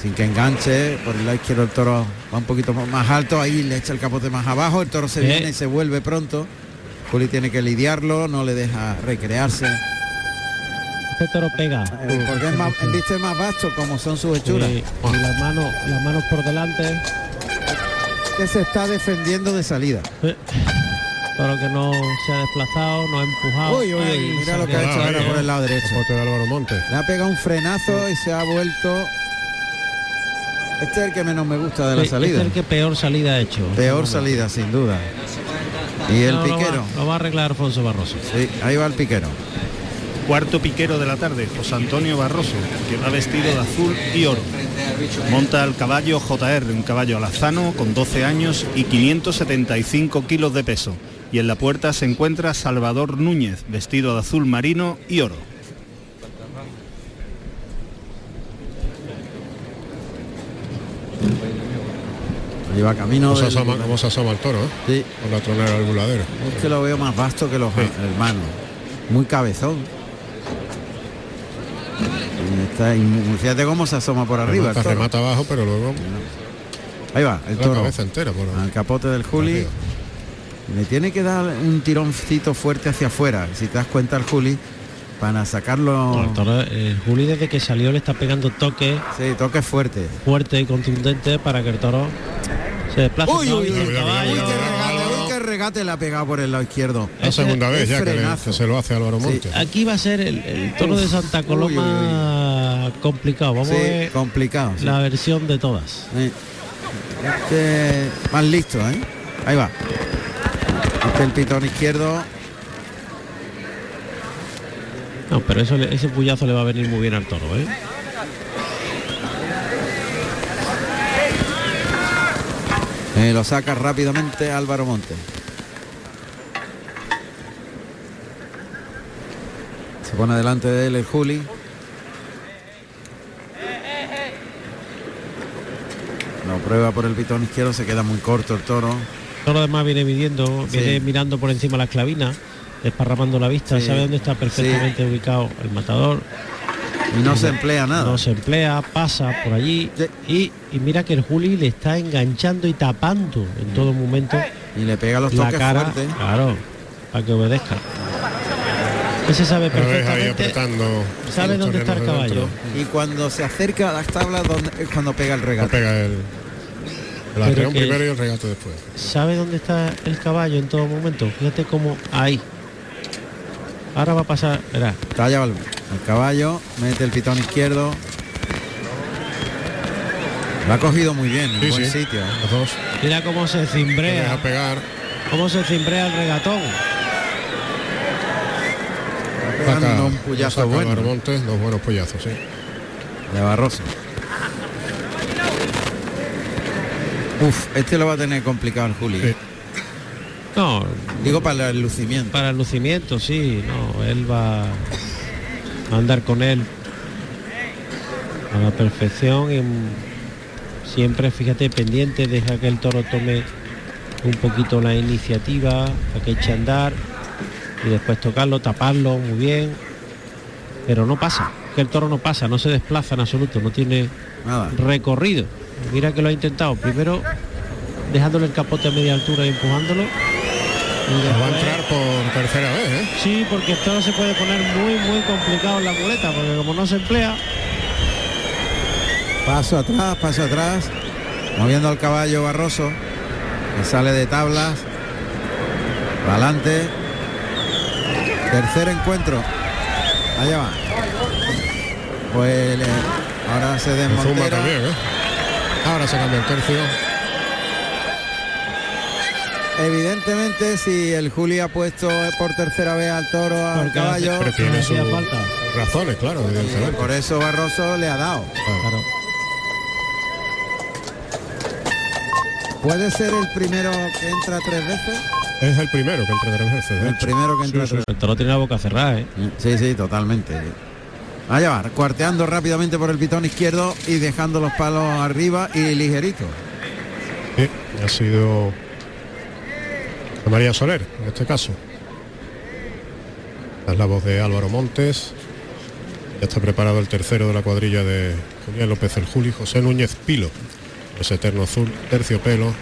Sin 0.00 0.14
que 0.14 0.24
enganche. 0.24 0.98
Por 1.04 1.14
el 1.14 1.24
lado 1.24 1.36
izquierdo 1.36 1.62
el 1.64 1.68
toro 1.70 2.06
va 2.32 2.38
un 2.38 2.44
poquito 2.44 2.72
más 2.72 3.10
alto. 3.10 3.40
Ahí 3.40 3.62
le 3.62 3.76
echa 3.76 3.92
el 3.92 3.98
capote 3.98 4.30
más 4.30 4.46
abajo. 4.46 4.82
El 4.82 4.88
toro 4.88 5.08
se 5.08 5.20
viene 5.20 5.50
y 5.50 5.52
se 5.52 5.66
vuelve 5.66 6.00
pronto. 6.00 6.46
Juli 7.10 7.28
tiene 7.28 7.50
que 7.50 7.60
lidiarlo, 7.60 8.26
no 8.26 8.42
le 8.42 8.54
deja 8.54 8.96
recrearse. 9.04 9.66
Este 11.12 11.28
toro 11.32 11.48
pega. 11.56 11.84
Eh, 12.08 12.24
Porque 12.26 12.48
es 12.48 12.56
más, 12.56 12.72
viste 12.90 13.18
más 13.18 13.38
vasto 13.38 13.70
como 13.76 13.98
son 13.98 14.16
sus 14.16 14.38
hechuras. 14.38 14.68
Sí, 14.68 14.82
y 14.82 15.16
las 15.18 15.38
manos, 15.38 15.72
las 15.86 16.02
manos 16.02 16.24
por 16.30 16.42
delante. 16.42 17.00
Que 18.38 18.46
se 18.46 18.62
está 18.62 18.86
defendiendo 18.86 19.52
de 19.52 19.62
salida. 19.62 20.00
Eh, 20.22 20.34
Toro 21.36 21.58
que 21.58 21.68
no 21.68 21.90
se 22.26 22.32
ha 22.32 22.38
desplazado, 22.40 23.08
no 23.08 23.20
ha 23.20 23.24
empujado. 23.24 23.78
Uy, 23.78 23.94
uy, 23.94 24.00
uy, 24.02 24.06
Ahí 24.06 24.36
mira 24.38 24.58
lo 24.58 24.66
que 24.66 24.76
ha 24.76 24.82
hecho 24.82 25.02
ahora 25.02 25.26
por 25.26 25.38
el 25.38 25.46
lado 25.46 25.62
derecho. 25.62 25.86
Capote 25.90 26.12
de 26.14 26.20
Álvaro 26.20 26.46
Montes. 26.46 26.82
Le 26.90 26.96
ha 26.96 27.06
pegado 27.06 27.30
un 27.30 27.36
frenazo 27.36 28.08
y 28.10 28.16
se 28.16 28.32
ha 28.32 28.42
vuelto. 28.44 29.06
Este 30.82 31.00
es 31.00 31.06
el 31.08 31.12
que 31.14 31.24
menos 31.24 31.46
me 31.46 31.56
gusta 31.56 31.88
de 31.90 31.96
la 31.96 32.02
Sí, 32.02 32.08
salida. 32.08 32.28
Este 32.32 32.40
es 32.40 32.46
el 32.48 32.52
que 32.52 32.62
peor 32.62 32.96
salida 32.96 33.32
ha 33.34 33.40
hecho. 33.40 33.64
Peor 33.76 34.06
salida, 34.06 34.48
sin 34.48 34.70
duda. 34.72 34.98
Y 36.10 36.22
el 36.22 36.34
No, 36.34 36.46
lo 36.46 36.52
va- 36.52 36.58
piquero. 36.58 36.84
Lo 36.96 37.06
va, 37.06 37.12
a 37.14 37.16
arreglar 37.16 37.50
Alfonso 37.52 37.82
Barroso. 37.82 38.16
Sí, 38.32 38.48
ahí 38.62 38.76
va 38.76 38.86
el 38.86 38.92
piquero. 38.92 39.28
Cuarto 40.26 40.60
piquero 40.60 40.98
de 40.98 41.06
la 41.06 41.16
tarde, 41.16 41.48
José 41.56 41.74
Antonio 41.76 42.16
Barroso, 42.16 42.52
que 42.90 42.96
va 42.96 43.08
vestido 43.08 43.44
de 43.44 43.58
azul 43.58 43.96
y 44.14 44.26
oro. 44.26 44.40
Monta 45.30 45.64
el 45.64 45.74
caballo 45.74 46.20
JR, 46.20 46.64
un 46.72 46.82
caballo 46.82 47.16
alazano 47.16 47.72
con 47.76 47.94
12 47.94 48.24
años 48.24 48.66
y 48.76 48.84
575 48.84 50.26
kilos 50.26 50.52
de 50.54 50.62
peso. 50.64 50.94
Y 51.32 51.38
en 51.38 51.46
la 51.46 51.54
puerta 51.56 51.92
se 51.92 52.04
encuentra 52.04 52.52
Salvador 52.54 53.18
Núñez, 53.18 53.64
vestido 53.68 54.14
de 54.14 54.20
azul 54.20 54.44
marino 54.46 54.98
y 55.08 55.20
oro. 55.22 55.36
Ahí 62.74 62.80
va 62.80 62.94
camino 62.94 63.28
Cómo 63.28 63.36
se, 63.36 63.44
del- 63.46 63.56
asoma, 63.58 63.76
cómo 63.76 63.98
se 63.98 64.06
asoma 64.06 64.30
el 64.30 64.38
toro, 64.38 64.58
¿eh? 64.58 64.68
Sí. 64.86 65.04
Con 65.22 65.30
la 65.30 65.40
tronera 65.40 65.70
del 65.72 65.84
buladero. 65.84 66.22
Es 66.56 66.62
que 66.62 66.68
lo 66.68 66.80
veo 66.82 66.96
más 66.96 67.14
vasto 67.14 67.50
que 67.50 67.58
los 67.58 67.70
hermanos. 67.76 68.42
Muy 69.10 69.26
cabezón. 69.26 69.76
Está- 72.70 72.96
y 72.96 73.02
fíjate 73.40 73.64
cómo 73.64 73.86
se 73.86 73.96
asoma 73.96 74.24
por 74.24 74.40
arriba. 74.40 74.68
el 74.68 74.74
Remata, 74.74 74.82
toro. 74.82 74.94
remata 74.94 75.18
abajo, 75.18 75.44
pero 75.48 75.64
luego 75.66 75.92
Ahí 77.14 77.24
va, 77.24 77.40
el 77.48 77.56
la 77.56 77.62
toro. 77.62 77.74
cabeza 77.74 78.02
entera. 78.02 78.32
Por 78.32 78.48
Al 78.58 78.70
capote 78.72 79.08
del 79.08 79.22
Juli. 79.22 79.52
Arriba. 79.52 79.70
Le 80.76 80.84
tiene 80.84 81.10
que 81.12 81.22
dar 81.22 81.44
un 81.44 81.80
tironcito 81.82 82.54
fuerte 82.54 82.88
hacia 82.88 83.08
afuera. 83.08 83.48
Si 83.54 83.66
te 83.66 83.74
das 83.78 83.86
cuenta 83.86 84.16
el 84.16 84.22
Juli, 84.22 84.56
para 85.20 85.44
sacarlo. 85.44 85.92
No, 86.16 86.24
el 86.24 86.32
toro, 86.32 86.60
el 86.62 86.98
Juli 87.06 87.26
desde 87.26 87.48
que 87.48 87.60
salió 87.60 87.92
le 87.92 87.98
está 87.98 88.14
pegando 88.14 88.50
toques 88.50 88.96
Sí, 89.18 89.24
toque 89.38 89.60
fuerte. 89.62 90.06
fuertes 90.24 90.60
y 90.62 90.64
contundentes 90.64 91.38
para 91.38 91.62
que 91.62 91.68
el 91.70 91.78
toro 91.78 92.06
se 92.94 93.02
desplace. 93.02 93.30
Uy, 93.32 93.52
uy, 93.52 93.70
uy, 93.70 93.76
el 93.76 93.82
uy, 93.82 93.86
qué 93.86 93.92
regate, 93.92 94.96
uy, 95.22 95.28
qué 95.28 95.38
regate 95.40 95.84
le 95.84 95.90
ha 95.90 95.96
pegado 95.98 96.26
por 96.26 96.40
el 96.40 96.50
lado 96.52 96.62
izquierdo. 96.64 97.08
La 97.20 97.30
segunda 97.32 97.68
vez 97.68 97.88
ya 97.88 97.98
que, 97.98 98.04
le- 98.06 98.12
frenazo. 98.14 98.44
que 98.46 98.52
se 98.56 98.66
lo 98.66 98.78
hace 98.78 98.94
Álvaro 98.94 99.18
Montes. 99.20 99.54
Aquí 99.54 99.84
va 99.84 99.92
a 99.94 99.98
ser 99.98 100.20
el, 100.20 100.38
el 100.38 100.74
toro 100.76 100.96
de 100.96 101.06
Santa 101.08 101.40
Uy, 101.40 101.44
Coloma 101.46 102.90
complicado. 103.02 103.52
Vamos 103.54 103.68
Sí, 103.68 103.74
a 103.74 103.78
ver 103.78 104.10
complicado. 104.12 104.72
sí. 104.78 104.84
la 104.84 104.98
versión 105.00 105.46
de 105.46 105.58
todas. 105.58 106.06
Sí. 106.16 106.30
Este 107.44 108.08
más 108.32 108.44
listo, 108.44 108.78
¿eh? 108.80 109.00
Ahí 109.46 109.56
va. 109.56 109.70
Este 111.06 111.24
el 111.24 111.32
pitón 111.32 111.64
izquierdo. 111.64 112.22
No, 115.30 115.40
pero 115.40 115.60
eso, 115.60 115.76
ese 115.76 116.08
puyazo 116.08 116.46
le 116.46 116.52
va 116.52 116.60
a 116.60 116.64
venir 116.64 116.88
muy 116.88 117.00
bien 117.00 117.14
al 117.14 117.26
toro, 117.26 117.56
¿eh? 117.56 117.66
Eh, 123.16 123.32
lo 123.32 123.44
saca 123.44 123.74
rápidamente 123.74 124.50
Álvaro 124.50 124.84
Montes. 124.84 125.16
Se 130.02 130.16
pone 130.16 130.34
delante 130.34 130.68
de 130.68 130.86
él 130.86 130.96
el 130.96 131.04
Juli. 131.04 131.42
Lo 136.46 136.58
prueba 136.58 136.90
por 136.90 137.06
el 137.06 137.12
pitón 137.12 137.42
izquierdo, 137.42 137.72
se 137.72 137.86
queda 137.86 138.02
muy 138.02 138.18
corto 138.18 138.54
el 138.54 138.62
toro. 138.62 138.94
El 139.42 139.46
toro 139.46 139.58
además 139.58 139.84
viene 139.84 140.04
midiendo, 140.04 140.66
Sí. 140.70 140.78
viene 140.78 141.00
mirando 141.00 141.36
por 141.36 141.50
encima 141.50 141.76
la 141.76 141.88
clavina, 141.88 142.32
desparramando 142.84 143.40
la 143.40 143.48
vista, 143.48 143.80
Sí. 143.80 143.86
sabe 143.86 144.00
dónde 144.02 144.16
está 144.18 144.34
perfectamente 144.36 145.04
ubicado 145.04 145.48
el 145.64 145.70
matador. 145.72 146.20
Y 147.18 147.22
no 147.22 147.36
se 147.36 147.48
emplea 147.48 147.86
nada. 147.86 148.04
No 148.04 148.16
se 148.16 148.30
emplea, 148.30 148.80
pasa 148.92 149.32
por 149.44 149.52
allí 149.52 149.90
y, 150.28 150.50
y 150.72 150.78
mira 150.78 151.02
que 151.04 151.12
el 151.14 151.20
Juli 151.22 151.56
le 151.56 151.66
está 151.66 151.98
enganchando 151.98 152.66
y 152.68 152.72
tapando 152.72 153.44
en 153.60 153.74
todo 153.74 153.92
momento 153.92 154.38
Y 154.76 154.84
le 154.84 154.96
pega 154.96 155.20
los 155.20 155.34
la 155.34 155.44
toques 155.46 155.58
cara, 155.58 155.80
fuertes. 155.80 156.14
claro, 156.16 156.56
para 157.12 157.26
que 157.26 157.32
obedezca. 157.32 157.76
Ese 159.28 159.44
sabe 159.44 159.66
Lo 159.66 159.72
perfectamente, 159.72 160.30
apretando. 160.30 161.04
sabe 161.34 161.56
dónde 161.58 161.78
está 161.78 161.92
el 161.94 162.04
caballo. 162.04 162.22
dentro. 162.34 162.80
Y 162.80 162.84
cuando 162.84 163.28
se 163.30 163.44
acerca 163.44 163.90
a 163.90 163.92
las 163.92 164.06
tablas 164.06 164.42
donde, 164.44 164.70
es 164.82 164.88
cuando 164.88 165.12
pega 165.12 165.34
el 165.34 165.40
No 165.40 165.46
regate. 165.46 165.68
pega 165.70 166.00
el, 166.00 166.12
el 167.36 167.42
arreón 167.42 167.72
primero 167.72 168.04
y 168.04 168.08
el 168.08 168.18
regato 168.18 168.46
después. 168.46 168.74
sabe 168.96 169.36
dónde 169.36 169.56
está 169.56 169.92
el 170.04 170.18
caballo 170.18 170.56
en 170.58 170.68
todo 170.68 170.86
momento. 170.86 171.30
Fíjate 171.38 171.64
cómo 171.64 171.96
ahí. 172.12 172.40
Ahora 173.94 174.14
va 174.14 174.20
a 174.22 174.24
pasar, 174.24 174.60
verá, 174.72 174.94
Talla 175.16 175.44
el, 175.44 175.50
el 175.50 176.02
caballo, 176.06 176.60
mete 176.80 177.04
el 177.04 177.10
pitón 177.10 177.38
izquierdo. 177.38 177.90
Lo 180.66 180.74
ha 180.74 180.78
cogido 180.78 181.12
muy 181.12 181.28
bien, 181.28 181.50
en 181.56 181.60
Sí, 181.60 181.68
buen 181.70 181.84
sí. 181.84 181.90
sitio. 182.00 182.20
¿eh? 182.20 182.24
Los 182.42 182.50
dos. 182.50 182.68
mira 183.02 183.22
cómo 183.22 183.46
se 183.48 183.66
cimbrea, 183.66 184.22
deja 184.22 184.36
pegar. 184.42 184.78
cómo 185.30 185.48
se 185.48 185.62
cimbrea 185.64 186.06
el 186.06 186.12
regatón. 186.12 186.60
Saca, 189.66 190.02
un 190.02 190.16
puyazo 190.18 190.50
saca 190.56 190.64
bueno. 190.66 190.90
Álvaro 190.90 191.02
Montes, 191.08 191.46
dos 191.46 191.58
buenos 191.60 191.80
pollazos, 191.80 192.22
sí. 192.22 192.30
De 193.34 193.40
Barroso. 193.40 193.82
Uf, 197.46 197.76
este 197.76 197.98
lo 197.98 198.06
va 198.06 198.14
a 198.14 198.16
tener 198.16 198.42
complicado 198.42 198.86
el 198.88 198.94
Juli. 198.94 199.20
Sí. 199.20 199.34
No, 200.56 200.84
Digo 201.24 201.40
para 201.40 201.70
el 201.70 201.80
lucimiento. 201.80 202.30
para 202.30 202.50
el 202.50 202.58
lucimiento, 202.58 203.18
sí, 203.18 203.62
no, 203.66 204.04
él 204.04 204.30
va 204.30 204.64
a 204.64 204.66
andar 205.96 206.22
con 206.22 206.42
él 206.42 206.62
a 208.54 208.58
la 208.64 208.70
perfección 208.70 209.50
y 209.50 209.62
siempre, 210.88 211.30
fíjate, 211.30 211.70
pendiente, 211.70 212.26
deja 212.26 212.58
que 212.58 212.68
el 212.68 212.78
toro 212.78 213.02
tome 213.04 213.42
un 214.24 214.32
poquito 214.32 214.80
la 214.80 214.94
iniciativa, 214.94 215.86
a 215.86 216.24
que 216.24 216.32
eche 216.32 216.52
a 216.52 216.54
andar 216.56 216.92
y 217.86 217.88
después 217.88 218.20
tocarlo, 218.20 218.60
taparlo 218.60 219.16
muy 219.16 219.38
bien, 219.38 219.70
pero 220.86 221.06
no 221.06 221.18
pasa, 221.18 221.50
que 221.74 221.80
el 221.80 221.88
toro 221.88 222.08
no 222.10 222.18
pasa, 222.18 222.46
no 222.46 222.58
se 222.58 222.68
desplaza 222.68 223.14
en 223.14 223.22
absoluto, 223.22 223.58
no 223.60 223.70
tiene 223.70 224.08
Nada. 224.44 224.70
recorrido. 224.76 225.46
Mira 225.90 226.12
que 226.12 226.22
lo 226.22 226.28
ha 226.28 226.32
intentado, 226.32 226.76
primero 226.76 227.22
dejándole 228.12 228.46
el 228.46 228.52
capote 228.52 228.88
a 228.88 228.90
media 228.90 229.14
altura 229.14 229.44
y 229.46 229.48
empujándolo. 229.48 230.02
y 230.02 230.06
Va 230.06 231.18
a 231.18 231.48
después- 231.48 231.54
entrar 231.62 231.80
por 231.88 232.32
tercera 232.42 232.70
vez, 232.72 232.88
¿eh? 232.88 233.08
Sí, 233.22 233.46
porque 233.50 233.72
esto 233.72 234.00
se 234.02 234.12
puede 234.12 234.34
poner 234.34 234.60
muy, 234.76 234.94
muy 235.00 235.20
complicado 235.22 235.78
en 235.78 235.84
la 235.86 235.92
muleta, 235.92 236.30
porque 236.32 236.54
como 236.56 236.74
no 236.74 236.86
se 236.86 236.96
emplea, 236.96 237.34
Paso 239.46 239.78
atrás, 239.78 240.16
paso 240.20 240.44
atrás. 240.44 240.88
Moviendo 241.58 241.88
al 241.88 241.98
caballo 241.98 242.44
Barroso. 242.44 242.90
que 243.76 243.84
sale 243.84 244.12
de 244.12 244.26
tablas. 244.26 244.78
Para 246.24 246.34
adelante. 246.46 246.88
Tercer 248.52 248.88
encuentro. 248.88 249.42
Allá 250.40 250.58
va. 250.58 250.70
Pues 252.32 252.78
le- 252.78 252.84
ahora 253.52 253.78
se 253.78 253.90
Zumba 253.90 253.96
desmontera. 254.08 254.56
también, 254.58 254.76
¿eh? 254.84 254.90
Ahora 255.86 256.06
se 256.06 256.16
cambia 256.16 256.38
el 256.38 256.46
tercio. 256.46 256.76
Evidentemente, 259.80 260.76
si 260.76 261.12
el 261.12 261.30
Juli 261.30 261.58
ha 261.58 261.68
puesto 261.68 262.08
por 262.38 262.54
tercera 262.54 262.94
vez 262.94 263.10
al 263.10 263.28
toro 263.30 263.56
al 263.66 263.78
Porque 263.84 263.98
caballo, 263.98 264.38
Pero 264.38 264.52
tiene 264.52 264.82
sus 264.82 264.98
falta. 264.98 265.38
razones, 265.76 266.16
claro, 266.16 266.42
por 266.98 267.10
eso 267.10 267.38
Barroso 267.38 267.96
le 267.96 268.06
ha 268.08 268.16
dado. 268.16 268.44
Claro. 268.52 268.98
¿Puede 272.82 273.10
ser 273.10 273.32
el 273.32 273.48
primero 273.54 273.90
que 274.20 274.28
entra 274.28 274.58
tres 274.64 274.86
veces? 274.86 275.20
Es 275.62 275.78
el 275.78 275.88
primero 275.88 276.26
que 276.26 276.32
entra 276.32 276.56
tres 276.56 276.72
veces. 276.72 277.02
El 277.02 277.08
hecho. 277.08 277.26
primero 277.26 277.58
que 277.58 277.64
entra 277.66 277.86
Sí, 277.86 277.90
tres 277.92 278.04
El 278.08 278.16
toro 278.16 278.36
tiene 278.36 278.50
la 278.52 278.58
boca 278.58 278.78
cerrada, 278.78 279.18
¿eh? 279.20 279.26
Sí, 279.58 279.78
sí, 279.78 279.94
totalmente. 279.94 280.52
Allá 281.48 281.70
va, 281.70 281.82
cuarteando 281.90 282.46
rápidamente 282.46 282.98
por 282.98 283.10
el 283.10 283.18
pitón 283.18 283.44
izquierdo 283.44 283.94
y 284.06 284.14
dejando 284.14 284.60
los 284.60 284.72
palos 284.72 285.02
arriba 285.20 285.68
y 285.74 285.94
ligerito. 285.94 286.44
Sí, 287.56 287.68
ha 288.02 288.08
sido 288.08 288.72
a 290.46 290.50
María 290.50 290.72
Soler, 290.72 291.02
en 291.20 291.28
este 291.28 291.44
caso. 291.44 291.72
Es 293.86 293.98
la 293.98 294.06
voz 294.06 294.24
de 294.24 294.40
Álvaro 294.40 294.68
Montes. 294.68 295.32
Ya 296.40 296.46
está 296.46 296.60
preparado 296.60 296.98
el 296.98 297.08
tercero 297.08 297.48
de 297.48 297.54
la 297.54 297.62
cuadrilla 297.62 298.02
de 298.02 298.34
Julián 298.66 298.88
López 298.88 299.16
el 299.16 299.26
Juli, 299.26 299.52
José 299.52 299.82
Núñez 299.82 300.16
Pilo, 300.26 300.50
ese 301.20 301.34
eterno 301.34 301.64
azul, 301.64 301.92
terciopelo 302.10 302.72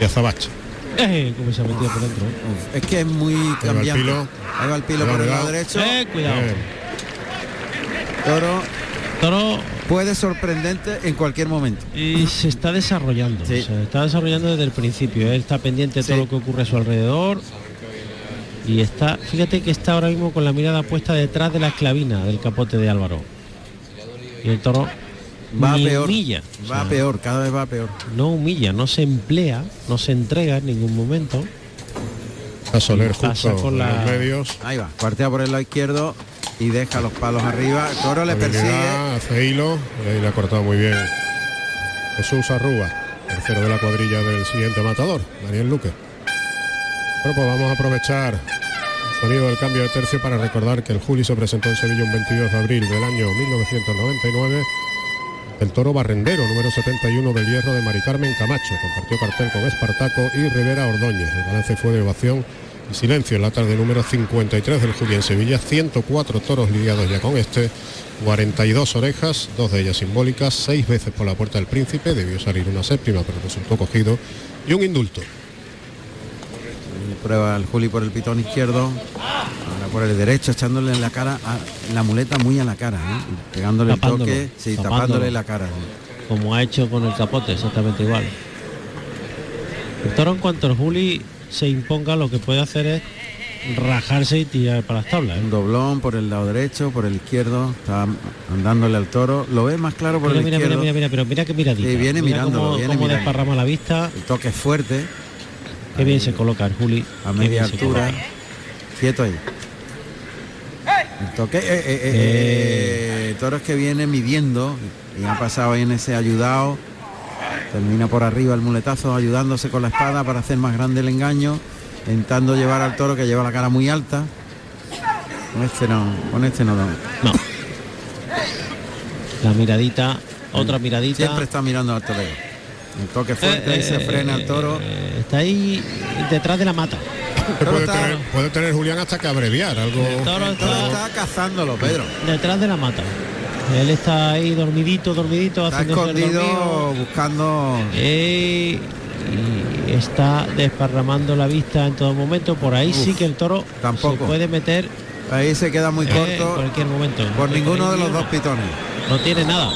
y 0.00 0.04
azabache. 0.04 0.48
Eh, 0.96 1.32
como 1.36 1.52
se 1.52 1.60
ha 1.62 1.64
metido 1.64 1.90
por 1.90 2.00
dentro. 2.00 2.24
Uf, 2.24 2.76
es 2.76 2.86
que 2.86 3.00
es 3.00 3.06
muy 3.06 3.34
el 3.34 3.58
cambiante. 3.58 4.00
pilo. 4.00 4.28
Ahí 4.58 4.68
va 4.68 4.76
el 4.76 4.82
pilo 4.82 4.98
Cuidado, 5.00 5.16
por 5.18 5.26
el 5.26 5.30
lado 5.30 5.46
derecho. 5.50 5.80
Eh, 5.80 6.06
cuidado. 6.12 6.40
Bien. 6.42 6.79
Toro 8.24 8.62
Toro 9.20 9.58
puede 9.88 10.14
sorprendente 10.14 11.00
en 11.04 11.14
cualquier 11.14 11.48
momento. 11.48 11.84
y 11.94 12.26
se 12.26 12.48
está 12.48 12.72
desarrollando. 12.72 13.44
Sí. 13.44 13.62
Se 13.62 13.82
está 13.82 14.02
desarrollando 14.04 14.48
desde 14.50 14.64
el 14.64 14.70
principio. 14.70 15.30
Él 15.30 15.40
está 15.40 15.58
pendiente 15.58 16.00
de 16.00 16.04
todo 16.04 16.14
Sí. 16.16 16.22
lo 16.22 16.28
que 16.28 16.36
ocurre 16.36 16.62
a 16.62 16.64
su 16.64 16.76
alrededor. 16.76 17.40
Y 18.66 18.80
está, 18.80 19.16
fíjate 19.18 19.60
que 19.62 19.70
está 19.70 19.92
ahora 19.94 20.08
mismo 20.08 20.32
con 20.32 20.44
la 20.44 20.52
mirada 20.52 20.82
puesta 20.82 21.12
detrás 21.12 21.52
de 21.52 21.58
la 21.60 21.68
esclavina 21.68 22.24
del 22.24 22.40
capote 22.40 22.78
de 22.78 22.88
Álvaro. 22.88 23.20
Y 24.44 24.48
el 24.48 24.60
toro 24.60 24.88
Va 25.62 25.76
ni 25.76 25.84
peor. 25.84 26.08
humilla. 26.08 26.42
o 26.64 26.70
Va 26.70 26.80
sea, 26.80 26.88
peor, 26.88 27.20
cada 27.20 27.40
vez 27.42 27.54
va 27.54 27.66
peor. 27.66 27.88
No 28.16 28.28
humilla, 28.28 28.72
no 28.72 28.86
se 28.86 29.02
emplea, 29.02 29.64
no 29.88 29.98
se 29.98 30.12
entrega 30.12 30.58
en 30.58 30.66
ningún 30.66 30.94
momento. 30.96 31.44
A 32.72 32.80
Soler 32.80 33.12
justo 33.12 33.56
con 33.56 33.78
la- 33.78 34.04
medios. 34.06 34.56
Ahí 34.62 34.76
va, 34.78 34.88
cuartea 34.98 35.28
por 35.28 35.40
el 35.42 35.50
lado 35.50 35.60
izquierdo 35.60 36.14
y 36.60 36.68
deja 36.68 37.00
los 37.00 37.12
palos 37.12 37.42
arriba. 37.42 37.90
El 37.90 37.96
toro 37.96 38.24
le 38.24 38.36
persigue. 38.36 38.88
Hace 39.16 39.46
hilo, 39.46 39.78
y 40.06 40.20
le 40.20 40.28
ha 40.28 40.32
cortado 40.32 40.62
muy 40.62 40.76
bien 40.76 40.94
Jesús 42.16 42.50
Arrúa, 42.50 42.88
tercero 43.26 43.62
de 43.62 43.68
la 43.68 43.78
cuadrilla 43.78 44.20
del 44.20 44.44
siguiente 44.44 44.82
matador, 44.82 45.20
Daniel 45.42 45.70
Luque. 45.70 45.90
Bueno, 47.24 47.34
pues 47.34 47.46
vamos 47.46 47.70
a 47.70 47.72
aprovechar 47.72 48.34
el 48.34 49.20
sonido 49.20 49.48
del 49.48 49.58
cambio 49.58 49.82
de 49.82 49.88
tercio 49.88 50.20
para 50.20 50.36
recordar 50.36 50.84
que 50.84 50.92
el 50.92 51.00
Juli 51.00 51.24
se 51.24 51.34
presentó 51.34 51.70
en 51.70 51.76
Sevilla 51.76 52.04
un 52.04 52.12
22 52.12 52.52
de 52.52 52.58
abril 52.58 52.88
del 52.88 53.02
año 53.02 53.26
1999. 53.26 54.62
El 55.60 55.72
toro 55.72 55.92
barrendero, 55.92 56.46
número 56.46 56.70
71 56.70 57.32
del 57.32 57.46
hierro 57.46 57.72
de 57.72 57.82
Mari 57.82 58.00
Carmen 58.02 58.34
Camacho, 58.38 58.74
compartió 58.82 59.18
cartel 59.18 59.50
con 59.52 59.62
Espartaco 59.62 60.30
y 60.34 60.48
Rivera 60.48 60.86
Ordóñez. 60.86 61.28
El 61.34 61.44
balance 61.44 61.76
fue 61.76 61.92
de 61.92 62.02
ovación 62.02 62.44
y 62.90 62.94
silencio 62.94 63.36
en 63.36 63.42
la 63.42 63.50
tarde 63.50 63.76
número 63.76 64.02
53 64.02 64.80
del 64.82 64.92
Juli 64.92 65.14
en 65.14 65.22
Sevilla. 65.22 65.58
104 65.58 66.40
toros 66.40 66.70
lidiados 66.70 67.08
ya 67.08 67.20
con 67.20 67.36
este, 67.36 67.70
42 68.24 68.96
orejas, 68.96 69.48
dos 69.56 69.72
de 69.72 69.80
ellas 69.80 69.96
simbólicas, 69.98 70.54
seis 70.54 70.86
veces 70.86 71.12
por 71.12 71.26
la 71.26 71.34
puerta 71.34 71.58
del 71.58 71.66
príncipe, 71.66 72.14
debió 72.14 72.38
salir 72.40 72.66
una 72.68 72.82
séptima, 72.82 73.22
pero 73.22 73.38
resultó 73.42 73.76
cogido, 73.76 74.18
y 74.66 74.72
un 74.74 74.82
indulto. 74.82 75.20
Y 75.20 77.14
Prueba 77.22 77.56
el 77.56 77.64
Juli 77.66 77.88
por 77.88 78.02
el 78.02 78.10
pitón 78.10 78.40
izquierdo. 78.40 78.84
Ahora 79.16 79.86
por 79.92 80.02
el 80.02 80.16
derecho, 80.18 80.52
echándole 80.52 80.92
en 80.92 81.00
la 81.00 81.10
cara, 81.10 81.38
a- 81.44 81.58
la 81.94 82.02
muleta 82.02 82.38
muy 82.38 82.58
a 82.60 82.64
la 82.64 82.74
cara, 82.76 82.98
¿eh? 82.98 83.20
pegándole 83.54 83.92
el 83.94 84.00
Tapándolo, 84.00 84.24
toque, 84.30 84.48
sí, 84.58 84.76
tapándolo. 84.76 85.00
tapándole 85.02 85.30
la 85.30 85.44
cara. 85.44 85.68
como 86.28 86.54
ha 86.54 86.62
hecho 86.62 86.88
con 86.88 87.04
el 87.04 87.14
capote, 87.14 87.52
exactamente 87.52 88.02
igual. 88.04 88.22
El 90.04 90.14
toro 90.14 90.30
en 90.32 90.38
cuanto 90.38 90.66
el 90.68 90.74
Juli 90.76 91.20
se 91.50 91.68
imponga 91.68 92.16
lo 92.16 92.30
que 92.30 92.38
puede 92.38 92.60
hacer 92.60 92.86
es 92.86 93.02
rajarse 93.76 94.38
y 94.38 94.44
tirar 94.46 94.82
para 94.84 95.00
las 95.02 95.10
tablas. 95.10 95.36
¿eh? 95.36 95.40
Un 95.42 95.50
doblón 95.50 96.00
por 96.00 96.14
el 96.14 96.30
lado 96.30 96.46
derecho, 96.46 96.90
por 96.90 97.04
el 97.04 97.16
izquierdo, 97.16 97.70
está 97.80 98.06
andándole 98.52 98.96
al 98.96 99.06
toro. 99.06 99.46
Lo 99.52 99.64
ve 99.64 99.76
más 99.76 99.94
claro 99.94 100.18
por 100.20 100.28
Mira, 100.30 100.38
el 100.40 100.44
mira, 100.44 100.56
mira, 100.58 100.66
izquierdo. 100.68 100.80
mira, 100.82 100.92
mira, 100.94 101.08
pero 101.10 101.24
mira 101.26 101.44
que 101.44 101.52
miradita. 101.54 101.88
Sí, 101.88 101.96
viene 101.96 102.22
mira 102.22 102.36
mirándolo, 102.38 102.64
cómo, 102.64 102.76
viene 102.78 102.94
cómo 102.94 103.06
mirando. 103.06 103.24
desparrama 103.24 103.54
la 103.56 103.64
vista. 103.64 104.10
El 104.14 104.22
toque 104.22 104.48
es 104.48 104.54
fuerte, 104.54 105.04
Qué 105.96 106.04
bien 106.04 106.20
se 106.20 106.32
coloca 106.32 106.64
el 106.66 106.72
Juli. 106.74 107.04
a 107.26 107.32
media 107.32 107.64
altura. 107.64 108.10
Quieto 108.98 109.24
ahí. 109.24 109.34
El 111.20 111.34
toque, 111.34 111.58
eh, 111.58 111.62
eh, 111.64 111.84
eh, 111.86 112.00
eh, 112.04 113.26
el 113.30 113.36
toro 113.36 113.56
es 113.56 113.62
que 113.62 113.74
viene 113.74 114.06
midiendo 114.06 114.74
y 115.20 115.24
ha 115.24 115.38
pasado 115.38 115.72
ahí 115.72 115.82
en 115.82 115.92
ese 115.92 116.14
ayudado. 116.14 116.78
Termina 117.72 118.06
por 118.08 118.22
arriba 118.22 118.54
el 118.54 118.60
muletazo 118.60 119.14
ayudándose 119.14 119.68
con 119.70 119.82
la 119.82 119.88
espada 119.88 120.24
para 120.24 120.40
hacer 120.40 120.56
más 120.56 120.74
grande 120.74 121.00
el 121.00 121.08
engaño, 121.08 121.58
intentando 122.06 122.54
llevar 122.56 122.80
al 122.82 122.96
toro 122.96 123.14
que 123.16 123.26
lleva 123.26 123.42
la 123.42 123.52
cara 123.52 123.68
muy 123.68 123.88
alta. 123.88 124.24
Con 125.52 125.62
este 125.64 125.88
no, 125.88 126.04
con 126.30 126.44
este 126.44 126.64
no. 126.64 126.74
no. 126.76 126.86
No. 127.22 127.32
La 129.42 129.52
miradita, 129.52 130.18
otra 130.52 130.78
miradita. 130.78 131.16
Siempre 131.16 131.44
está 131.44 131.62
mirando 131.62 131.94
al 131.94 132.02
torero. 132.02 132.30
El 133.00 133.06
toque 133.08 133.34
fuerte 133.34 133.78
y 133.78 133.82
se 133.82 133.96
Eh, 133.96 134.00
frena 134.00 134.34
el 134.34 134.46
toro. 134.46 134.78
eh, 134.82 135.16
está 135.20 135.38
ahí 135.38 135.82
detrás 136.30 136.58
de 136.58 136.64
la 136.64 136.72
mata. 136.72 136.98
Puede 137.58 137.80
está- 137.80 137.92
tener, 137.92 138.18
puede 138.32 138.50
tener 138.50 138.72
Julián 138.74 138.98
hasta 138.98 139.18
que 139.18 139.26
abreviar 139.28 139.78
algo. 139.78 140.06
El 140.06 140.22
toro 140.24 140.46
El 140.46 140.56
toro 140.56 140.72
está 140.72 141.06
está 141.06 141.08
cazándolo, 141.14 141.76
Pedro. 141.76 142.04
detrás 142.26 142.60
de 142.60 142.66
la 142.68 142.76
mata. 142.76 143.02
Él 143.78 143.90
está 143.90 144.32
ahí 144.32 144.54
dormidito, 144.54 145.14
dormidito, 145.14 145.66
Está 145.68 145.82
escondido 145.82 146.92
buscando 146.98 147.78
Eh, 147.94 148.78
y 149.88 149.92
está 149.92 150.46
desparramando 150.56 151.36
la 151.36 151.46
vista 151.46 151.86
en 151.86 151.94
todo 151.94 152.12
momento. 152.14 152.54
Por 152.56 152.74
ahí 152.74 152.92
sí 152.92 153.14
que 153.14 153.24
el 153.24 153.34
toro 153.34 153.64
tampoco. 153.80 154.18
se 154.18 154.24
puede 154.24 154.48
meter 154.48 154.88
Ahí 155.30 155.54
se 155.54 155.70
queda 155.70 155.90
muy 155.92 156.06
eh, 156.06 156.10
corto 156.10 156.48
en 156.48 156.54
cualquier 156.56 156.86
momento. 156.88 157.22
por 157.36 157.48
No 157.48 157.54
ninguno 157.54 157.90
de 157.92 157.98
los 157.98 158.12
dos 158.12 158.22
una. 158.22 158.30
pitones. 158.30 158.64
No 159.08 159.18
tiene 159.20 159.44
nada. 159.44 159.70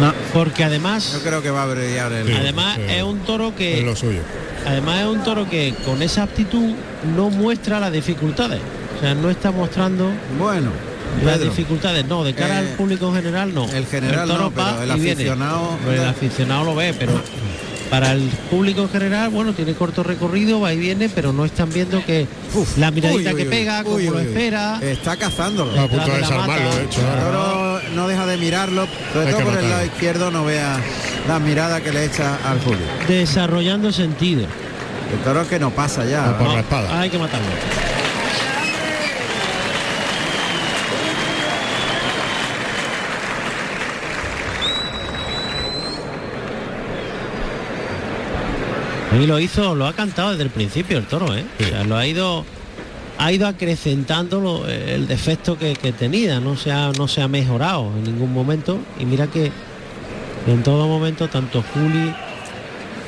No, 0.00 0.12
Porque 0.32 0.62
además, 0.62 1.12
yo 1.12 1.20
creo 1.28 1.42
que 1.42 1.50
va 1.50 1.64
a 1.64 1.66
brillar 1.66 2.12
el. 2.12 2.32
además 2.36 2.76
sí. 2.76 2.82
es 2.88 3.02
un 3.02 3.18
toro 3.20 3.48
Es 3.48 3.54
que 3.54 3.82
lo 3.82 3.96
suyo. 3.96 4.20
Además 4.64 5.00
es 5.00 5.06
un 5.06 5.24
toro 5.24 5.48
que 5.50 5.74
con 5.84 6.02
esa 6.02 6.22
aptitud 6.22 6.72
no 7.16 7.30
muestra 7.30 7.80
las 7.80 7.90
dificultades. 7.92 8.60
O 8.98 9.00
sea, 9.00 9.14
no 9.14 9.30
está 9.30 9.50
mostrando 9.52 10.10
Bueno, 10.38 10.70
las 11.24 11.40
dificultades. 11.40 12.04
No, 12.06 12.24
de 12.24 12.34
cara 12.34 12.56
Eh, 12.56 12.58
al 12.58 12.66
público 12.76 13.08
en 13.08 13.14
general 13.14 13.54
no. 13.54 13.64
el 13.70 13.86
general 13.86 14.26
toro 14.28 14.44
no, 14.44 14.50
pero 14.50 14.82
el 14.82 14.90
y 14.90 15.00
viene. 15.00 15.12
aficionado- 15.22 15.78
Pero 15.84 16.02
el 16.02 16.08
aficionado 16.08 16.64
lo 16.64 16.74
ve, 16.74 16.94
pero 16.98 17.12
para 17.90 18.12
el 18.12 18.22
público 18.50 18.82
en 18.82 18.90
general, 18.90 19.30
bueno, 19.30 19.52
tiene 19.54 19.72
corto 19.74 20.02
recorrido, 20.02 20.60
va 20.60 20.74
y 20.74 20.78
viene, 20.78 21.08
pero 21.08 21.32
no 21.32 21.44
están 21.46 21.70
viendo 21.72 22.04
que 22.04 22.26
Uf, 22.54 22.76
la 22.76 22.90
miradita 22.90 23.30
uy, 23.30 23.36
uy, 23.36 23.42
que 23.44 23.48
pega, 23.48 23.78
uy, 23.78 23.84
como 23.84 23.96
uy, 23.96 24.06
lo 24.06 24.18
espera. 24.18 24.78
Está 24.82 25.16
cazándolo. 25.16 25.70
Está 25.70 25.84
a 25.84 25.88
punto 25.88 26.10
de 26.12 26.18
desarmarlo, 26.18 26.74
de 26.76 26.84
hecho. 26.84 27.00
El 27.00 27.96
no 27.96 28.08
deja 28.08 28.26
de 28.26 28.36
mirarlo, 28.36 28.86
sobre 29.12 29.26
Hay 29.28 29.32
todo 29.32 29.44
por 29.44 29.58
el 29.58 29.70
lado 29.70 29.84
izquierdo 29.86 30.30
no 30.30 30.44
vea 30.44 30.78
la 31.26 31.38
mirada 31.38 31.80
que 31.80 31.92
le 31.92 32.04
echa 32.04 32.36
al 32.44 32.60
Julio. 32.60 32.84
Desarrollando 33.08 33.90
sentido. 33.92 34.42
El 35.12 35.20
toro 35.24 35.48
que 35.48 35.58
no 35.58 35.70
pasa 35.70 36.04
ya. 36.04 36.30
Ah, 36.30 36.38
por 36.38 36.48
la 36.48 36.60
espada. 36.60 37.00
Hay 37.00 37.08
que 37.08 37.16
matarlo. 37.18 37.46
Y 49.20 49.26
lo 49.26 49.38
hizo, 49.40 49.74
lo 49.74 49.86
ha 49.86 49.92
cantado 49.94 50.30
desde 50.30 50.44
el 50.44 50.50
principio 50.50 50.98
el 50.98 51.06
toro, 51.06 51.34
¿eh? 51.36 51.44
O 51.60 51.64
sea, 51.64 51.84
lo 51.84 51.96
ha 51.96 52.06
ido 52.06 52.44
ha 53.20 53.32
ido 53.32 53.48
acrecentando 53.48 54.40
lo- 54.40 54.68
el 54.68 55.08
defecto 55.08 55.58
que, 55.58 55.72
que 55.74 55.90
tenía, 55.90 56.38
no 56.38 56.56
se, 56.56 56.70
ha, 56.70 56.92
no 56.92 57.08
se 57.08 57.20
ha 57.20 57.26
mejorado 57.26 57.90
en 57.96 58.04
ningún 58.04 58.32
momento. 58.32 58.78
Y 59.00 59.06
mira 59.06 59.26
que 59.26 59.50
en 60.46 60.62
todo 60.62 60.86
momento, 60.86 61.26
tanto 61.28 61.64
Juli, 61.74 62.14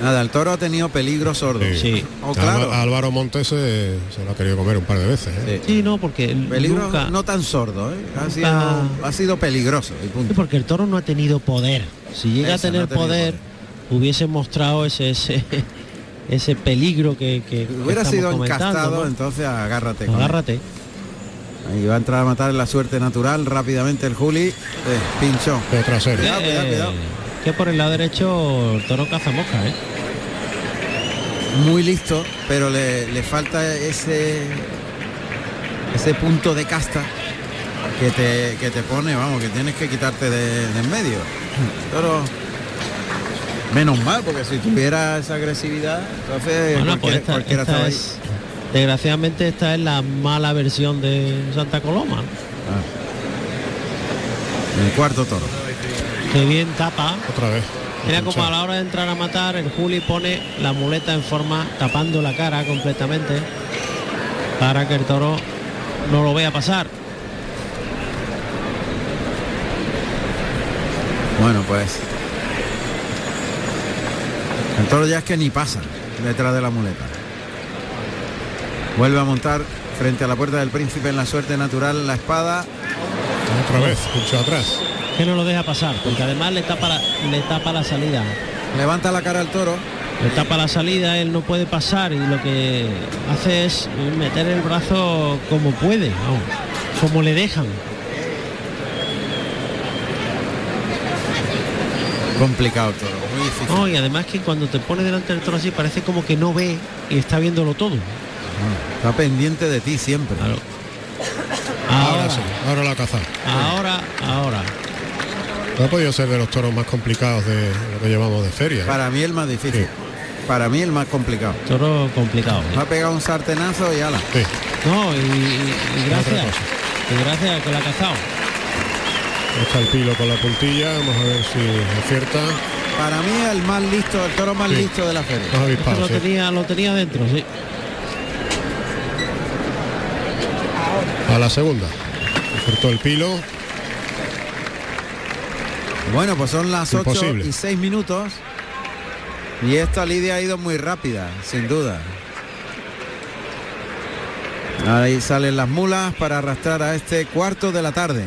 Nada, 0.03 0.23
el 0.23 0.31
toro 0.31 0.51
ha 0.51 0.57
tenido 0.57 0.89
peligro 0.89 1.33
sordo. 1.35 1.61
sí, 1.77 2.03
O 2.27 2.33
claro, 2.33 2.63
Álvaro- 2.63 2.73
Álvaro 2.73 3.11
Montes 3.13 3.47
se, 3.49 3.99
se 4.17 4.25
lo 4.25 4.31
ha 4.31 4.35
querido 4.35 4.57
comer 4.57 4.79
un 4.79 4.85
par 4.85 4.99
de 4.99 5.07
veces. 5.07 5.33
¿eh? 5.47 5.61
sí. 5.65 5.75
sí, 5.75 5.83
no, 5.83 5.99
porque 5.99 6.27
peligro 6.49 6.85
nunca, 6.85 7.09
no 7.11 7.23
tan 7.23 7.43
sordo, 7.45 7.93
¿eh? 7.93 7.97
ha, 8.19 8.31
sido, 8.31 8.49
ha 9.05 9.13
sido 9.13 9.37
peligroso. 9.37 9.93
y 10.05 10.09
punto. 10.09 10.29
Sí, 10.29 10.35
porque 10.35 10.57
el 10.57 10.65
toro 10.65 10.87
no 10.87 10.97
ha 10.97 11.03
tenido 11.03 11.39
poder. 11.39 11.85
Si 12.15 12.31
llega 12.31 12.55
a 12.55 12.59
tener 12.59 12.89
poder, 12.89 12.99
poder. 12.99 13.35
hubiese 13.91 14.27
mostrado 14.27 14.87
ese 14.87 15.11
ese, 15.11 15.45
ese 16.31 16.55
peligro 16.57 17.17
que, 17.19 17.43
que 17.49 17.67
Hubiera 17.85 18.05
sido 18.05 18.31
encastado, 18.33 19.03
¿no? 19.03 19.07
entonces 19.07 19.45
agárrate. 19.47 20.07
con 20.07 20.15
él. 20.15 20.21
Agárrate. 20.23 20.61
Ahí 21.71 21.87
va 21.87 21.95
a 21.95 21.97
entrar 21.99 22.23
a 22.23 22.25
matar 22.25 22.53
la 22.55 22.67
suerte 22.67 22.99
natural 22.99 23.47
rápidamente 23.47 24.07
el 24.07 24.15
Juli. 24.15 24.49
Eh, 24.49 24.53
pinchón. 25.21 25.61
De 25.71 25.83
trasero. 25.83 26.19
Cuidado, 26.19 26.41
cuidado, 26.43 26.65
Eh, 26.67 26.69
cuidado. 26.71 26.93
Que 27.45 27.53
por 27.53 27.69
el 27.69 27.79
lado 27.79 27.91
derecho 27.91 28.77
el 28.77 28.87
toro 28.87 29.09
caza 29.09 29.31
mosca, 29.31 29.67
¿eh? 29.67 29.73
Muy 31.65 31.83
listo, 31.83 32.23
pero 32.49 32.71
le, 32.71 33.11
le 33.13 33.23
falta 33.23 33.75
ese 33.75 34.43
ese 35.95 36.15
punto 36.15 36.55
de 36.55 36.65
casta 36.65 37.03
que 37.99 38.11
te, 38.11 38.57
que 38.61 38.71
te 38.71 38.83
pone, 38.83 39.15
vamos, 39.17 39.41
que 39.43 39.49
tienes 39.49 39.75
que 39.75 39.89
quitarte 39.89 40.31
de, 40.31 40.69
de 40.69 40.81
en 40.81 40.91
medio. 40.91 41.19
Pero 41.93 42.23
menos 43.75 43.99
mal, 44.05 44.23
porque 44.25 44.45
si 44.45 44.57
tuviera 44.59 45.19
esa 45.19 45.35
agresividad, 45.35 46.01
entonces 46.27 46.79
Bueno, 46.79 46.99
cualquiera, 47.01 47.01
pues 47.01 47.15
esta- 47.17 47.33
cualquiera 47.33 47.63
esta 47.63 47.73
estaba 47.73 47.87
ahí. 47.89 47.93
es- 47.95 48.15
desgraciadamente 48.73 49.49
esta 49.49 49.75
es 49.75 49.81
la 49.81 50.03
mala 50.03 50.53
versión 50.53 51.01
de 51.01 51.35
Santa 51.55 51.81
Coloma. 51.81 52.17
¿no? 52.17 52.23
El 54.85 54.91
cuarto 54.93 55.25
toro. 55.25 55.47
Que 56.33 56.45
bien 56.45 56.69
tapa. 56.79 57.15
Otra 57.29 57.51
vez. 57.51 57.65
Mira 58.07 58.23
como 58.23 58.43
a 58.45 58.51
la 58.51 58.63
hora 58.63 58.75
de 58.75 58.81
entrar 58.81 59.09
a 59.09 59.15
matar, 59.15 59.57
el 59.57 59.69
Juli 59.71 60.01
pone 60.01 60.41
la 60.63 60.73
muleta 60.73 61.13
en 61.13 61.23
forma 61.23 61.67
tapando 61.79 62.23
la 62.23 62.35
cara 62.35 62.65
completamente 62.65 63.35
para 64.59 64.89
que 64.89 64.95
el 64.95 65.05
toro 65.05 65.37
no 66.11 66.23
lo 66.23 66.33
vea 66.33 66.51
pasar. 66.51 66.87
Bueno, 71.41 71.63
pues. 71.67 71.99
El 74.81 74.87
toro 74.87 75.07
ya 75.07 75.19
es 75.19 75.25
que 75.25 75.37
ni 75.37 75.51
pasa 75.51 75.79
detrás 76.25 76.55
de 76.55 76.63
la 76.63 76.71
muleta. 76.71 77.05
Vuelve 78.97 79.21
a 79.21 79.25
montar 79.25 79.61
frente 79.99 80.25
a 80.25 80.27
la 80.27 80.37
puerta 80.37 80.57
del 80.57 80.71
príncipe 80.71 81.11
en 81.11 81.17
la 81.17 81.27
suerte 81.27 81.59
natural 81.59 82.07
la 82.07 82.15
espada. 82.15 82.65
Otra 83.67 83.81
vez, 83.87 83.99
mucho 84.15 84.39
atrás. 84.39 84.79
Que 85.19 85.27
no 85.27 85.37
lo 85.37 85.45
deja 85.45 85.63
pasar, 85.63 85.95
porque 86.03 86.23
además 86.23 86.53
le 86.53 86.63
tapa 86.63 86.89
la, 86.89 86.99
le 87.31 87.41
tapa 87.41 87.73
la 87.73 87.85
salida. 87.85 88.23
Levanta 88.79 89.13
la 89.13 89.21
cara 89.21 89.41
al 89.41 89.49
toro. 89.49 89.77
Le 90.23 90.31
tapa 90.31 90.57
la 90.57 90.69
salida, 90.69 91.19
él 91.19 91.33
no 91.33 91.43
puede 91.43 91.67
pasar 91.67 92.13
y 92.13 92.19
lo 92.19 92.43
que 92.43 92.87
hace 93.33 93.67
es 93.67 93.89
meter 94.19 94.47
el 94.47 94.61
brazo 94.61 95.39
como 95.49 95.73
puede, 95.73 96.11
como 97.01 97.23
le 97.23 97.35
dejan. 97.35 97.67
Complicado 102.39 102.91
el 102.91 103.20
No, 103.69 103.89
y 103.89 103.97
además 103.97 104.27
que 104.27 104.41
cuando 104.41 104.67
te 104.67 104.79
pone 104.79 105.03
delante 105.03 105.33
del 105.33 105.43
toro 105.43 105.57
así 105.57 105.71
parece 105.71 106.03
como 106.03 106.25
que 106.25 106.37
no 106.37 106.53
ve 106.55 106.77
y 107.09 107.19
está 107.19 107.39
viéndolo 107.39 107.75
todo. 107.75 107.97
Está 108.97 109.13
pendiente 109.17 109.69
de 109.69 109.81
ti 109.81 109.97
siempre. 109.99 110.37
Ahora, 110.41 110.57
Ahora, 111.89 112.31
sí, 112.31 112.41
ahora 112.69 112.85
la 112.85 112.95
caza. 112.95 113.19
ahora, 113.47 114.01
ahora. 114.27 114.63
No 115.79 115.87
ha 115.87 115.89
podido 115.89 116.13
ser 116.13 116.29
de 116.29 116.37
los 116.39 116.51
toros 116.51 116.73
más 116.75 116.85
complicados 116.87 117.45
de 117.47 117.71
lo 117.95 118.01
que 118.03 118.09
llevamos 118.09 118.45
de 118.45 118.51
feria. 118.51 118.83
¿eh? 118.83 118.87
Para 118.87 119.09
mí 119.11 119.23
el 119.23 119.33
más 119.33 119.49
difícil. 119.49 119.87
Para 120.47 120.69
mí 120.69 120.83
el 120.83 120.93
más 120.93 121.07
complicado. 121.07 121.55
Toro 121.67 122.11
complicado. 122.15 122.63
Va 122.77 122.83
a 122.83 122.87
pegar 122.87 123.09
un 123.11 123.21
sartenazo 123.21 123.93
y 123.97 124.01
ala. 124.01 124.19
No, 124.85 125.15
y, 125.15 125.19
y- 125.19 125.21
y 125.21 126.09
gracias. 126.11 126.45
Y 127.11 127.25
gracias 127.25 127.61
a 127.61 127.65
que 127.65 127.71
la 127.73 127.79
ha 127.79 127.83
cazado. 127.83 128.15
Está 129.63 129.79
el 129.81 129.87
pilo 129.89 130.15
con 130.15 130.29
la 130.29 130.37
puntilla, 130.37 130.93
vamos 130.99 131.17
a 131.17 131.23
ver 131.25 131.45
si 131.45 132.05
acierta. 132.05 132.39
Para 133.01 133.23
mí 133.23 133.33
el 133.51 133.63
más 133.63 133.83
listo, 133.83 134.23
el 134.27 134.33
toro 134.33 134.55
más 134.55 134.69
Sí. 134.69 134.77
listo 134.77 135.07
de 135.09 135.15
la 135.15 135.23
feria. 135.23 135.47
Avispado, 135.63 136.01
lo 136.01 136.07
sí. 136.09 136.13
tenía, 136.21 136.51
lo 136.51 136.65
tenía 136.65 136.93
dentro, 136.93 137.27
sí. 137.33 137.43
A 141.35 141.39
la 141.39 141.49
segunda. 141.49 141.87
Acertó 142.63 142.91
el 142.91 142.99
pilo. 142.99 143.39
Bueno, 146.13 146.37
pues 146.37 146.51
son 146.51 146.71
las 146.71 146.93
8 146.93 146.99
Imposible. 147.11 147.47
y 147.47 147.53
6 147.53 147.79
minutos. 147.79 148.33
Y 149.67 149.77
esta 149.77 150.05
lidia 150.05 150.35
ha 150.35 150.41
ido 150.43 150.59
muy 150.59 150.77
rápida, 150.77 151.29
sin 151.43 151.69
duda. 151.69 152.01
Ahí 154.89 155.21
salen 155.23 155.57
las 155.57 155.69
mulas 155.69 156.15
para 156.17 156.39
arrastrar 156.39 156.83
a 156.83 156.95
este 156.95 157.25
cuarto 157.27 157.73
de 157.73 157.81
la 157.83 157.93
tarde. 157.93 158.25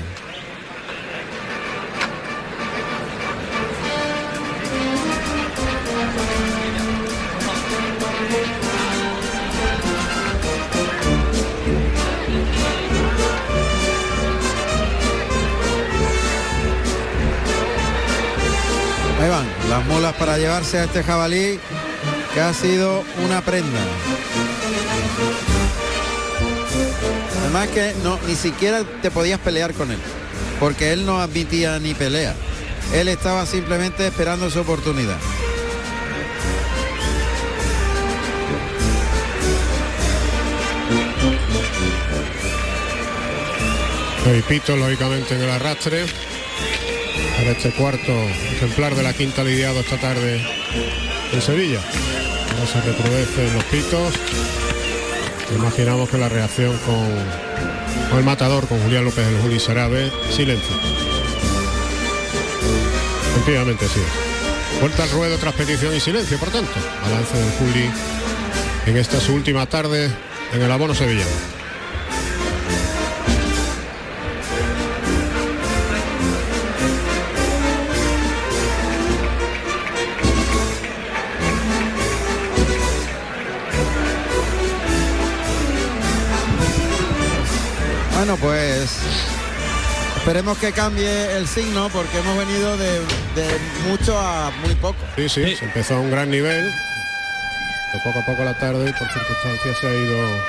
Las 19.73 19.85
mulas 19.87 20.13
para 20.13 20.37
llevarse 20.37 20.77
a 20.77 20.83
este 20.83 21.01
jabalí 21.01 21.59
que 22.31 22.39
ha 22.39 22.53
sido 22.53 23.03
una 23.25 23.41
prenda. 23.41 23.79
Además 27.41 27.69
que 27.69 27.95
no, 28.03 28.19
ni 28.27 28.35
siquiera 28.35 28.83
te 29.01 29.09
podías 29.09 29.39
pelear 29.39 29.73
con 29.73 29.89
él, 29.89 29.97
porque 30.59 30.93
él 30.93 31.07
no 31.07 31.19
admitía 31.19 31.79
ni 31.79 31.95
pelea. 31.95 32.35
Él 32.93 33.07
estaba 33.07 33.47
simplemente 33.47 34.05
esperando 34.05 34.47
su 34.51 34.59
oportunidad. 34.59 35.17
Hay 44.27 44.41
pito, 44.43 44.75
lógicamente, 44.75 45.33
en 45.33 45.41
el 45.41 45.49
arrastre. 45.49 46.05
Para 47.37 47.51
este 47.51 47.71
cuarto 47.71 48.11
ejemplar 48.55 48.95
de 48.95 49.03
la 49.03 49.13
quinta 49.13 49.43
lidiado 49.43 49.79
esta 49.79 49.97
tarde 49.97 50.41
en 51.31 51.41
Sevilla. 51.41 51.79
Ahora 52.53 52.67
se 52.67 52.81
recrudecen 52.81 53.53
los 53.53 53.63
pitos. 53.65 54.13
Imaginamos 55.55 56.09
que 56.09 56.17
la 56.17 56.29
reacción 56.29 56.77
con, 56.79 57.09
con 58.09 58.19
el 58.19 58.23
matador, 58.23 58.67
con 58.67 58.81
Julián 58.81 59.05
López 59.05 59.25
del 59.25 59.41
Juli 59.41 59.59
será 59.59 59.89
de 59.89 60.11
silencio. 60.31 60.75
Efectivamente 63.31 63.87
sí. 63.87 64.01
Vuelta 64.79 65.03
al 65.03 65.09
ruedo 65.11 65.37
tras 65.37 65.53
petición 65.53 65.95
y 65.95 65.99
silencio, 65.99 66.37
por 66.37 66.49
tanto. 66.49 66.71
Balance 67.03 67.37
del 67.37 67.51
Juli 67.51 67.89
en 68.85 68.97
esta 68.97 69.19
su 69.19 69.33
última 69.33 69.65
tarde 69.65 70.11
en 70.53 70.61
el 70.61 70.71
abono 70.71 70.93
sevillano. 70.93 71.52
Bueno, 88.25 88.37
pues 88.37 88.99
esperemos 90.15 90.57
que 90.57 90.71
cambie 90.71 91.35
el 91.35 91.45
signo 91.45 91.89
porque 91.89 92.19
hemos 92.19 92.37
venido 92.37 92.77
de, 92.77 92.99
de 93.35 93.59
mucho 93.85 94.17
a 94.17 94.49
muy 94.63 94.73
poco. 94.75 94.95
Sí, 95.17 95.27
sí, 95.27 95.57
se 95.57 95.65
empezó 95.65 95.95
a 95.95 95.99
un 95.99 96.09
gran 96.09 96.29
nivel. 96.31 96.63
De 96.63 97.99
poco 98.01 98.19
a 98.19 98.25
poco 98.25 98.45
la 98.45 98.57
tarde 98.57 98.89
y 98.89 98.93
por 98.93 99.11
circunstancias 99.11 99.77
se 99.77 99.87
ha 99.87 99.93
ido, 99.93 100.41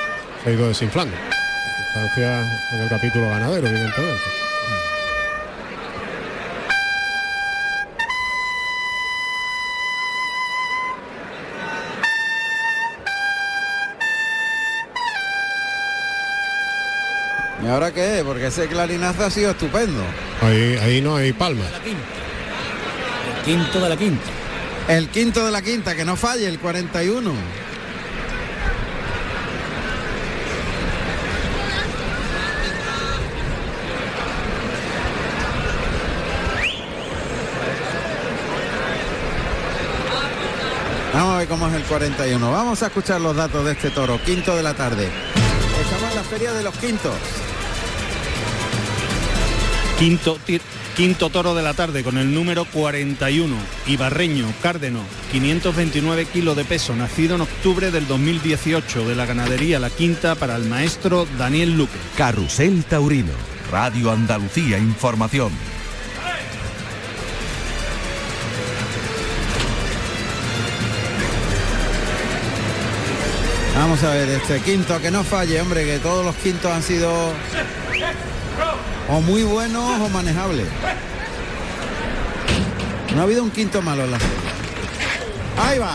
se 0.44 0.50
ha 0.50 0.52
ido 0.52 0.68
desinflando. 0.68 1.16
Circunstancias 1.16 2.46
en 2.74 2.80
el 2.82 2.88
capítulo 2.88 3.28
ganadero, 3.28 3.66
evidentemente. 3.66 4.43
¿Y 17.94 18.00
ahora 18.00 18.16
qué? 18.16 18.24
Porque 18.24 18.46
ese 18.46 18.66
clarinazo 18.66 19.24
ha 19.24 19.30
sido 19.30 19.50
estupendo. 19.50 20.02
Ahí, 20.40 20.78
ahí 20.82 21.00
no 21.00 21.16
hay 21.16 21.32
palma. 21.32 21.64
El 21.84 23.44
quinto 23.44 23.80
de 23.80 23.88
la 23.88 23.96
quinta. 23.96 24.24
El 24.88 25.08
quinto 25.08 25.44
de 25.44 25.50
la 25.50 25.62
quinta, 25.62 25.94
que 25.94 26.04
no 26.04 26.16
falle, 26.16 26.46
el 26.46 26.58
41. 26.58 27.32
Vamos 41.12 41.34
a 41.34 41.38
ver 41.38 41.48
cómo 41.48 41.68
es 41.68 41.74
el 41.74 41.82
41. 41.84 42.50
Vamos 42.50 42.82
a 42.82 42.86
escuchar 42.86 43.20
los 43.20 43.36
datos 43.36 43.64
de 43.64 43.72
este 43.72 43.90
toro, 43.90 44.20
quinto 44.24 44.56
de 44.56 44.62
la 44.62 44.74
tarde. 44.74 45.08
Estamos 45.80 46.10
en 46.10 46.16
la 46.16 46.24
feria 46.24 46.52
de 46.52 46.62
los 46.64 46.76
quintos. 46.76 47.14
Quinto, 49.98 50.38
quinto 50.96 51.30
toro 51.30 51.54
de 51.54 51.62
la 51.62 51.72
tarde 51.72 52.02
con 52.02 52.18
el 52.18 52.34
número 52.34 52.64
41, 52.64 53.56
Ibarreño, 53.86 54.52
Cárdeno, 54.60 55.00
529 55.30 56.26
kilos 56.26 56.56
de 56.56 56.64
peso, 56.64 56.96
nacido 56.96 57.36
en 57.36 57.42
octubre 57.42 57.92
del 57.92 58.06
2018 58.08 59.08
de 59.08 59.14
la 59.14 59.24
ganadería 59.24 59.78
La 59.78 59.90
Quinta 59.90 60.34
para 60.34 60.56
el 60.56 60.64
maestro 60.64 61.26
Daniel 61.38 61.76
Luque. 61.76 61.96
Carrusel 62.16 62.84
Taurino, 62.84 63.32
Radio 63.70 64.10
Andalucía 64.10 64.78
Información. 64.78 65.52
Vamos 73.76 74.02
a 74.02 74.10
ver, 74.14 74.28
este 74.28 74.60
quinto 74.60 75.00
que 75.00 75.10
no 75.10 75.24
falle, 75.24 75.60
hombre, 75.60 75.84
que 75.84 75.98
todos 75.98 76.24
los 76.24 76.34
quintos 76.36 76.70
han 76.70 76.82
sido 76.82 77.32
o 79.08 79.20
muy 79.20 79.42
buenos 79.42 80.00
o 80.00 80.08
manejables. 80.08 80.66
No 83.14 83.20
ha 83.20 83.24
habido 83.24 83.42
un 83.42 83.50
quinto 83.50 83.80
malo 83.82 84.04
en 84.04 84.10
la 84.10 84.18
feria. 84.18 84.34
Ahí 85.56 85.78
va. 85.78 85.92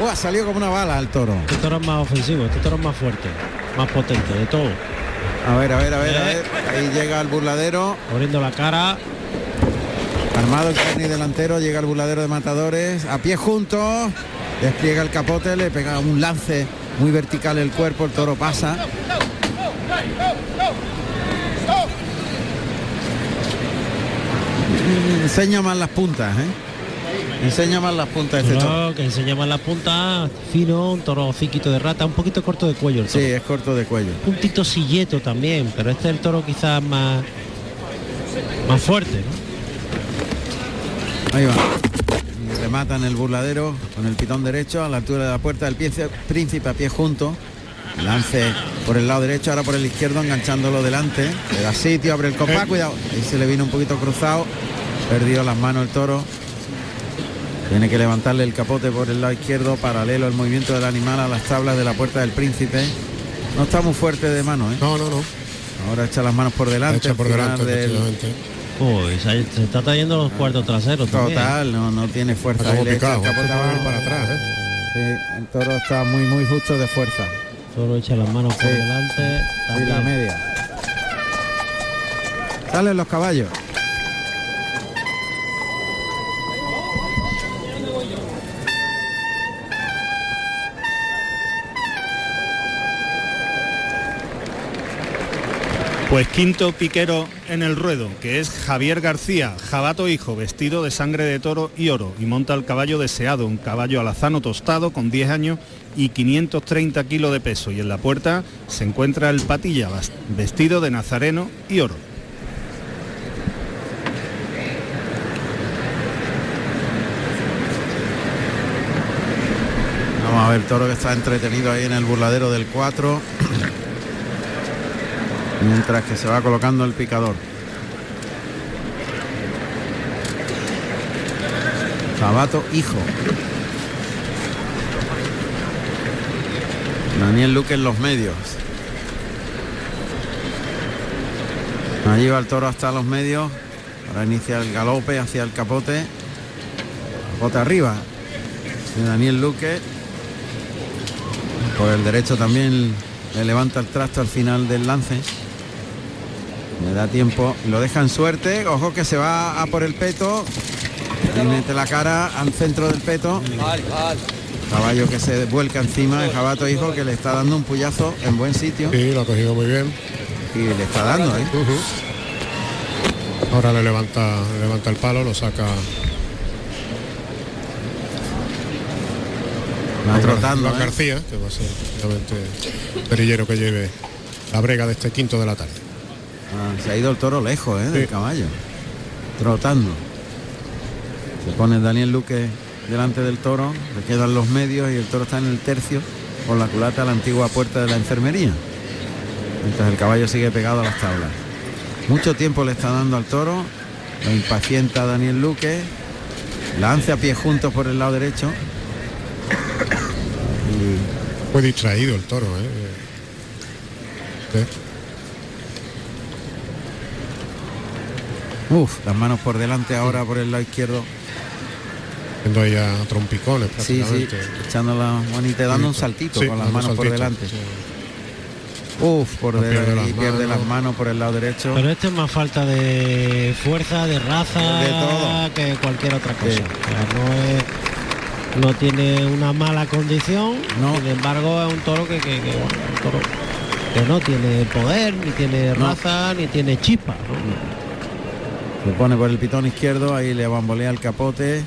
Uh, 0.00 0.08
ha 0.08 0.16
salido 0.16 0.46
como 0.46 0.58
una 0.58 0.68
bala 0.68 0.98
el 0.98 1.08
toro. 1.08 1.34
Este 1.34 1.56
toro 1.56 1.76
es 1.76 1.86
más 1.86 2.02
ofensivo, 2.02 2.44
este 2.46 2.60
toro 2.60 2.76
es 2.76 2.82
más 2.82 2.96
fuerte, 2.96 3.28
más 3.76 3.90
potente 3.90 4.32
de 4.32 4.46
todo. 4.46 4.70
A 5.48 5.56
ver, 5.56 5.72
a 5.72 5.76
ver, 5.76 5.92
a 5.92 5.98
ver, 5.98 6.16
a 6.16 6.24
ver. 6.24 6.44
Ahí 6.70 6.90
llega 6.94 7.20
el 7.20 7.26
burladero. 7.28 7.96
Abriendo 8.12 8.40
la 8.40 8.52
cara. 8.52 8.96
Armado 10.36 10.70
el 10.70 10.74
carne 10.76 11.08
delantero, 11.08 11.58
llega 11.58 11.80
el 11.80 11.86
burladero 11.86 12.22
de 12.22 12.28
matadores. 12.28 13.04
A 13.06 13.18
pie 13.18 13.36
juntos. 13.36 14.10
Despliega 14.60 15.02
el 15.02 15.10
capote, 15.10 15.56
le 15.56 15.70
pega 15.70 15.98
un 15.98 16.20
lance 16.20 16.66
muy 17.00 17.10
vertical 17.10 17.58
el 17.58 17.72
cuerpo, 17.72 18.04
el 18.04 18.12
toro 18.12 18.36
pasa. 18.36 18.76
Enseña 25.22 25.62
más 25.62 25.76
las 25.76 25.88
puntas, 25.90 26.36
¿eh? 26.38 26.44
Enseña 27.44 27.80
más 27.80 27.94
las 27.94 28.08
puntas 28.08 28.42
este 28.44 28.54
toro. 28.56 28.88
No, 28.90 28.94
que 28.94 29.04
enseña 29.04 29.34
más 29.34 29.48
la 29.48 29.58
punta, 29.58 30.28
fino, 30.52 30.92
un 30.92 31.00
toro 31.00 31.26
hociquito 31.28 31.72
de 31.72 31.78
rata, 31.80 32.06
un 32.06 32.12
poquito 32.12 32.42
corto 32.42 32.68
de 32.68 32.74
cuello 32.74 33.02
el 33.02 33.08
Sí, 33.08 33.14
toro. 33.18 33.26
es 33.36 33.42
corto 33.42 33.74
de 33.74 33.84
cuello. 33.84 34.12
Puntito 34.24 34.64
silleto 34.64 35.20
también, 35.20 35.72
pero 35.76 35.90
este 35.90 36.08
es 36.08 36.14
el 36.14 36.20
toro 36.20 36.44
quizás 36.46 36.82
más 36.82 37.22
más 38.68 38.80
fuerte, 38.80 39.10
¿no? 41.32 41.36
Ahí 41.36 41.46
va. 41.46 41.54
Le 42.60 42.68
matan 42.68 43.02
el 43.04 43.16
burladero 43.16 43.74
con 43.96 44.06
el 44.06 44.14
pitón 44.14 44.44
derecho 44.44 44.84
a 44.84 44.88
la 44.88 44.98
altura 44.98 45.24
de 45.24 45.30
la 45.30 45.38
puerta 45.38 45.64
del 45.66 45.74
pie- 45.76 46.08
príncipe 46.28 46.68
a 46.68 46.74
pie 46.74 46.88
junto. 46.88 47.34
Lance 48.02 48.44
por 48.86 48.96
el 48.96 49.06
lado 49.06 49.20
derecho, 49.22 49.50
ahora 49.50 49.62
por 49.62 49.74
el 49.74 49.84
izquierdo, 49.86 50.22
enganchándolo 50.22 50.82
delante. 50.82 51.30
Le 51.52 51.60
da 51.60 51.72
sitio, 51.72 52.14
abre 52.14 52.28
el 52.28 52.34
compás, 52.34 52.66
cuidado. 52.66 52.94
Ahí 53.12 53.22
se 53.22 53.38
le 53.38 53.46
vino 53.46 53.64
un 53.64 53.70
poquito 53.70 53.96
cruzado. 53.96 54.46
Perdió 55.10 55.42
las 55.42 55.56
manos 55.56 55.82
el 55.84 55.88
toro. 55.90 56.24
Tiene 57.68 57.88
que 57.88 57.96
levantarle 57.98 58.44
el 58.44 58.52
capote 58.54 58.90
por 58.90 59.08
el 59.08 59.20
lado 59.20 59.32
izquierdo, 59.32 59.76
paralelo 59.76 60.26
al 60.26 60.32
movimiento 60.32 60.74
del 60.74 60.84
animal 60.84 61.20
a 61.20 61.28
las 61.28 61.42
tablas 61.44 61.76
de 61.76 61.84
la 61.84 61.92
puerta 61.94 62.20
del 62.20 62.30
príncipe. 62.30 62.84
No 63.56 63.62
está 63.64 63.80
muy 63.82 63.94
fuerte 63.94 64.28
de 64.28 64.42
mano, 64.42 64.70
¿eh? 64.72 64.76
No, 64.80 64.98
no, 64.98 65.08
no. 65.08 65.22
Ahora 65.88 66.04
echa 66.04 66.22
las 66.22 66.34
manos 66.34 66.52
por 66.54 66.68
delante. 66.70 66.98
Echa 66.98 67.14
por 67.14 67.28
delante, 67.28 67.64
del- 67.64 67.90
efectivamente. 67.96 68.32
Uy, 68.80 69.18
se, 69.22 69.54
se 69.54 69.64
está 69.64 69.80
trayendo 69.82 70.16
los 70.16 70.32
cuartos 70.32 70.66
traseros 70.66 71.08
también. 71.10 71.38
Total, 71.38 71.72
no, 71.72 71.90
no 71.90 72.08
tiene 72.08 72.34
fuerza. 72.34 72.62
Está 72.78 72.90
el 72.90 72.98
capote 72.98 73.28
abajo. 73.52 73.84
para 73.84 73.98
atrás, 73.98 74.28
¿eh? 74.30 74.38
Sí, 74.94 75.36
el 75.38 75.46
toro 75.46 75.72
está 75.76 76.04
muy 76.04 76.22
muy 76.24 76.44
justo 76.46 76.76
de 76.78 76.86
fuerza. 76.88 77.24
Solo 77.74 77.96
echa 77.96 78.16
las 78.16 78.28
manos 78.32 78.54
por 78.54 78.62
Sí. 78.64 78.68
delante. 78.68 79.40
Y 79.80 79.86
la 79.86 80.00
media. 80.00 80.36
Salen 82.70 82.96
los 82.96 83.06
caballos. 83.08 83.48
Pues 96.12 96.28
quinto 96.28 96.72
piquero 96.72 97.26
en 97.48 97.62
el 97.62 97.74
ruedo, 97.74 98.10
que 98.20 98.38
es 98.38 98.50
Javier 98.50 99.00
García, 99.00 99.56
jabato 99.70 100.08
hijo, 100.08 100.36
vestido 100.36 100.82
de 100.82 100.90
sangre 100.90 101.24
de 101.24 101.40
toro 101.40 101.70
y 101.74 101.88
oro, 101.88 102.12
y 102.20 102.26
monta 102.26 102.52
el 102.52 102.66
caballo 102.66 102.98
deseado, 102.98 103.46
un 103.46 103.56
caballo 103.56 103.98
alazano 103.98 104.42
tostado 104.42 104.90
con 104.90 105.10
10 105.10 105.30
años 105.30 105.58
y 105.96 106.10
530 106.10 107.02
kilos 107.04 107.32
de 107.32 107.40
peso. 107.40 107.70
Y 107.70 107.80
en 107.80 107.88
la 107.88 107.96
puerta 107.96 108.44
se 108.66 108.84
encuentra 108.84 109.30
el 109.30 109.40
patilla, 109.40 109.88
vestido 110.36 110.82
de 110.82 110.90
nazareno 110.90 111.50
y 111.70 111.80
oro. 111.80 111.94
Vamos 120.26 120.44
a 120.46 120.50
ver 120.50 120.60
toro 120.68 120.88
que 120.88 120.92
está 120.92 121.14
entretenido 121.14 121.72
ahí 121.72 121.86
en 121.86 121.92
el 121.92 122.04
burladero 122.04 122.50
del 122.50 122.66
4. 122.66 123.18
Mientras 125.64 126.04
que 126.04 126.16
se 126.16 126.28
va 126.28 126.40
colocando 126.40 126.84
el 126.84 126.92
picador. 126.92 127.34
Sabato 132.18 132.64
hijo. 132.72 132.96
Daniel 137.20 137.54
Luque 137.54 137.74
en 137.74 137.84
los 137.84 137.98
medios. 137.98 138.34
Allí 142.10 142.28
va 142.28 142.38
el 142.38 142.46
toro 142.46 142.66
hasta 142.66 142.90
los 142.92 143.04
medios. 143.04 143.50
Ahora 144.08 144.24
inicia 144.24 144.58
el 144.58 144.72
galope 144.72 145.18
hacia 145.18 145.42
el 145.42 145.52
capote. 145.52 146.04
Capote 147.34 147.58
arriba. 147.58 147.94
De 148.96 149.04
Daniel 149.04 149.40
Luque. 149.40 149.78
Por 151.78 151.88
el 151.88 152.04
derecho 152.04 152.36
también 152.36 152.94
le 153.34 153.44
levanta 153.44 153.80
el 153.80 153.86
trasto 153.86 154.20
al 154.20 154.26
final 154.26 154.68
del 154.68 154.86
lance. 154.86 155.20
Le 156.84 156.94
da 156.94 157.06
tiempo. 157.06 157.54
Lo 157.68 157.80
deja 157.80 158.00
en 158.00 158.08
suerte. 158.08 158.66
Ojo 158.66 158.92
que 158.92 159.04
se 159.04 159.16
va 159.16 159.62
a 159.62 159.66
por 159.66 159.82
el 159.82 159.94
peto. 159.94 160.44
Y 161.40 161.44
mete 161.46 161.72
la 161.74 161.86
cara 161.86 162.26
al 162.38 162.52
centro 162.52 162.88
del 162.88 163.00
peto. 163.00 163.42
Caballo 164.70 165.08
que 165.08 165.18
se 165.18 165.44
vuelca 165.46 165.80
encima. 165.80 166.24
El 166.24 166.32
jabato 166.32 166.68
hijo 166.68 166.92
que 166.92 167.04
le 167.04 167.12
está 167.12 167.34
dando 167.34 167.56
un 167.56 167.62
puyazo 167.62 168.14
en 168.24 168.36
buen 168.36 168.54
sitio. 168.54 168.90
Sí, 168.90 169.12
lo 169.12 169.22
ha 169.22 169.26
cogido 169.26 169.54
muy 169.54 169.66
bien. 169.66 169.92
Y 170.54 170.58
le 170.58 170.82
está 170.82 171.04
dando, 171.04 171.36
¿eh? 171.36 171.44
Ahora 173.52 173.72
le 173.72 173.82
levanta, 173.82 174.40
le 174.54 174.60
levanta 174.60 174.90
el 174.90 174.96
palo, 174.96 175.24
lo 175.24 175.34
saca. 175.34 175.64
Va 180.08 180.18
trotando, 180.20 180.68
¿eh? 180.68 180.78
García, 180.78 181.22
que 181.30 181.36
va 181.36 181.46
a 181.46 181.50
ser 181.50 181.68
perillero 183.08 183.46
que 183.46 183.56
lleve 183.56 183.90
la 184.52 184.60
brega 184.60 184.86
de 184.86 184.92
este 184.92 185.10
quinto 185.10 185.38
de 185.38 185.46
la 185.46 185.54
tarde. 185.54 185.91
Ah, 186.54 186.72
se 186.82 186.90
ha 186.90 186.96
ido 186.96 187.10
el 187.10 187.16
toro 187.16 187.40
lejos, 187.40 187.80
¿eh? 187.80 187.90
Del 187.90 188.02
Sí. 188.02 188.08
caballo. 188.08 188.44
Trotando. 189.38 189.90
Se 191.46 191.52
pone 191.52 191.80
Daniel 191.80 192.12
Luque 192.12 192.46
delante 192.88 193.20
del 193.22 193.38
toro, 193.38 193.72
le 193.96 194.02
quedan 194.04 194.34
los 194.34 194.48
medios 194.48 194.90
y 194.90 194.96
el 194.96 195.04
toro 195.06 195.24
está 195.24 195.38
en 195.38 195.46
el 195.46 195.58
tercio 195.58 196.00
con 196.46 196.58
la 196.58 196.66
culata 196.66 197.02
a 197.02 197.04
la 197.04 197.12
antigua 197.12 197.48
puerta 197.48 197.80
de 197.80 197.86
la 197.88 197.96
enfermería. 197.96 198.52
Mientras 199.64 199.88
el 199.90 199.96
caballo 199.96 200.28
sigue 200.28 200.50
pegado 200.50 200.80
a 200.80 200.84
las 200.84 201.00
tablas. 201.00 201.30
Mucho 202.08 202.34
tiempo 202.34 202.64
le 202.64 202.72
está 202.72 202.90
dando 202.90 203.16
al 203.16 203.24
toro, 203.24 203.64
lo 204.24 204.30
impacienta 204.32 205.06
Daniel 205.06 205.40
Luque, 205.40 205.80
lance 206.80 207.12
a 207.12 207.16
pie 207.16 207.34
juntos 207.34 207.72
por 207.72 207.86
el 207.86 207.98
lado 207.98 208.12
derecho. 208.12 208.50
Fue 211.52 211.62
distraído 211.62 212.14
el 212.16 212.22
toro, 212.22 212.46
¿eh? 212.46 212.68
Sí. 214.52 214.58
Uf, 218.72 219.04
las 219.04 219.14
manos 219.14 219.40
por 219.40 219.58
delante 219.58 219.96
ahora 219.96 220.24
por 220.24 220.38
el 220.38 220.50
lado 220.50 220.62
izquierdo. 220.62 221.02
Yendo 222.44 222.60
ahí 222.62 222.74
a 222.74 222.92
trompicones 223.08 223.70
Sí, 223.78 223.96
sí, 223.96 224.00
prácticamente. 224.02 224.36
echando 224.66 224.94
la 224.98 225.12
manita, 225.32 225.66
dando 225.66 225.88
un 225.88 225.94
saltito 225.94 226.40
Sí, 226.40 226.46
con 226.46 226.58
las 226.58 226.72
manos 226.72 226.96
por 226.96 227.08
delante. 227.10 227.46
sí. 227.46 227.56
Uf, 229.00 229.36
por 229.36 229.54
No 229.54 229.60
de- 229.62 229.70
pierde 229.70 229.94
las 229.96 230.06
pierde 230.12 230.46
las 230.46 230.64
manos. 230.64 230.94
por 230.96 231.08
el 231.08 231.18
lado 231.18 231.32
derecho. 231.32 231.72
Pero 231.74 231.90
este 231.90 232.06
es 232.08 232.12
más 232.12 232.30
falta 232.30 232.64
de 232.64 233.54
fuerza, 233.64 234.06
de 234.06 234.18
raza, 234.18 234.60
De 234.80 234.88
todo. 234.88 235.54
que 235.54 235.74
cualquier 235.82 236.14
otra 236.14 236.32
cosa. 236.34 236.52
Sí. 236.52 236.62
O 236.62 236.88
sea, 236.88 237.24
no 237.24 237.32
es- 237.32 237.64
no 238.66 238.74
tiene 238.74 239.24
una 239.26 239.52
mala 239.52 239.86
condición, 239.86 240.56
No. 240.80 240.94
sin 240.96 241.06
embargo 241.08 241.66
es 241.66 241.72
un 241.72 241.80
toro 241.80 242.06
que, 242.06 242.18
que- 242.18 242.40
que, 242.40 242.50
bueno, 242.52 242.66
un 242.96 243.02
toro 243.02 243.18
que 243.94 244.00
no 244.02 244.20
tiene 244.20 244.64
poder, 244.66 245.14
ni 245.14 245.30
tiene 245.32 245.74
No. 245.74 245.86
raza, 245.86 246.34
ni 246.34 246.46
tiene 246.48 246.78
chispa. 246.80 247.12
¿no? 247.28 247.81
Se 248.84 248.92
pone 248.92 249.16
por 249.16 249.30
el 249.30 249.38
pitón 249.38 249.66
izquierdo, 249.66 250.14
ahí 250.14 250.34
le 250.34 250.46
bambolea 250.46 250.90
el 250.90 251.00
capote 251.00 251.62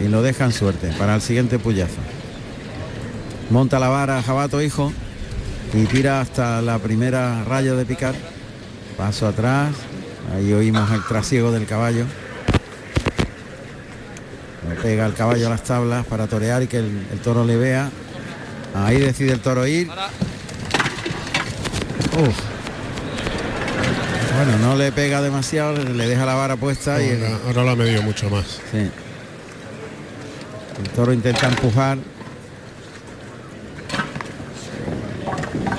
y 0.00 0.08
lo 0.08 0.22
deja 0.22 0.44
en 0.44 0.52
suerte 0.52 0.92
para 0.98 1.14
el 1.14 1.20
siguiente 1.20 1.58
puyazo. 1.58 2.00
Monta 3.50 3.78
la 3.78 3.88
vara 3.88 4.22
Jabato 4.22 4.62
hijo 4.62 4.92
y 5.74 5.84
tira 5.84 6.20
hasta 6.20 6.62
la 6.62 6.78
primera 6.78 7.44
raya 7.44 7.74
de 7.74 7.84
picar. 7.84 8.14
Paso 8.96 9.26
atrás, 9.26 9.70
Ahí 10.30 10.52
oímos 10.52 10.90
el 10.90 11.02
trasiego 11.02 11.50
del 11.50 11.66
caballo. 11.66 12.06
Le 14.68 14.76
pega 14.76 15.04
el 15.06 15.14
caballo 15.14 15.46
a 15.48 15.50
las 15.50 15.62
tablas 15.62 16.06
para 16.06 16.26
torear 16.26 16.62
y 16.62 16.68
que 16.68 16.78
el, 16.78 17.06
el 17.12 17.18
toro 17.20 17.44
le 17.44 17.56
vea. 17.56 17.90
Ahí 18.74 18.98
decide 18.98 19.32
el 19.32 19.40
toro 19.40 19.66
ir. 19.66 19.88
Uf. 22.18 22.51
Bueno, 24.36 24.58
no 24.58 24.76
le 24.76 24.90
pega 24.92 25.20
demasiado, 25.22 25.74
le 25.76 26.06
deja 26.08 26.24
la 26.24 26.34
vara 26.34 26.56
puesta 26.56 27.02
y 27.02 27.08
el, 27.10 27.24
Ahora, 27.46 27.64
lo 27.64 27.70
ha 27.70 27.76
medido 27.76 28.02
mucho 28.02 28.28
más. 28.30 28.60
Sí. 28.70 28.78
El 30.82 30.88
toro 30.94 31.12
intenta 31.12 31.48
empujar. 31.48 31.98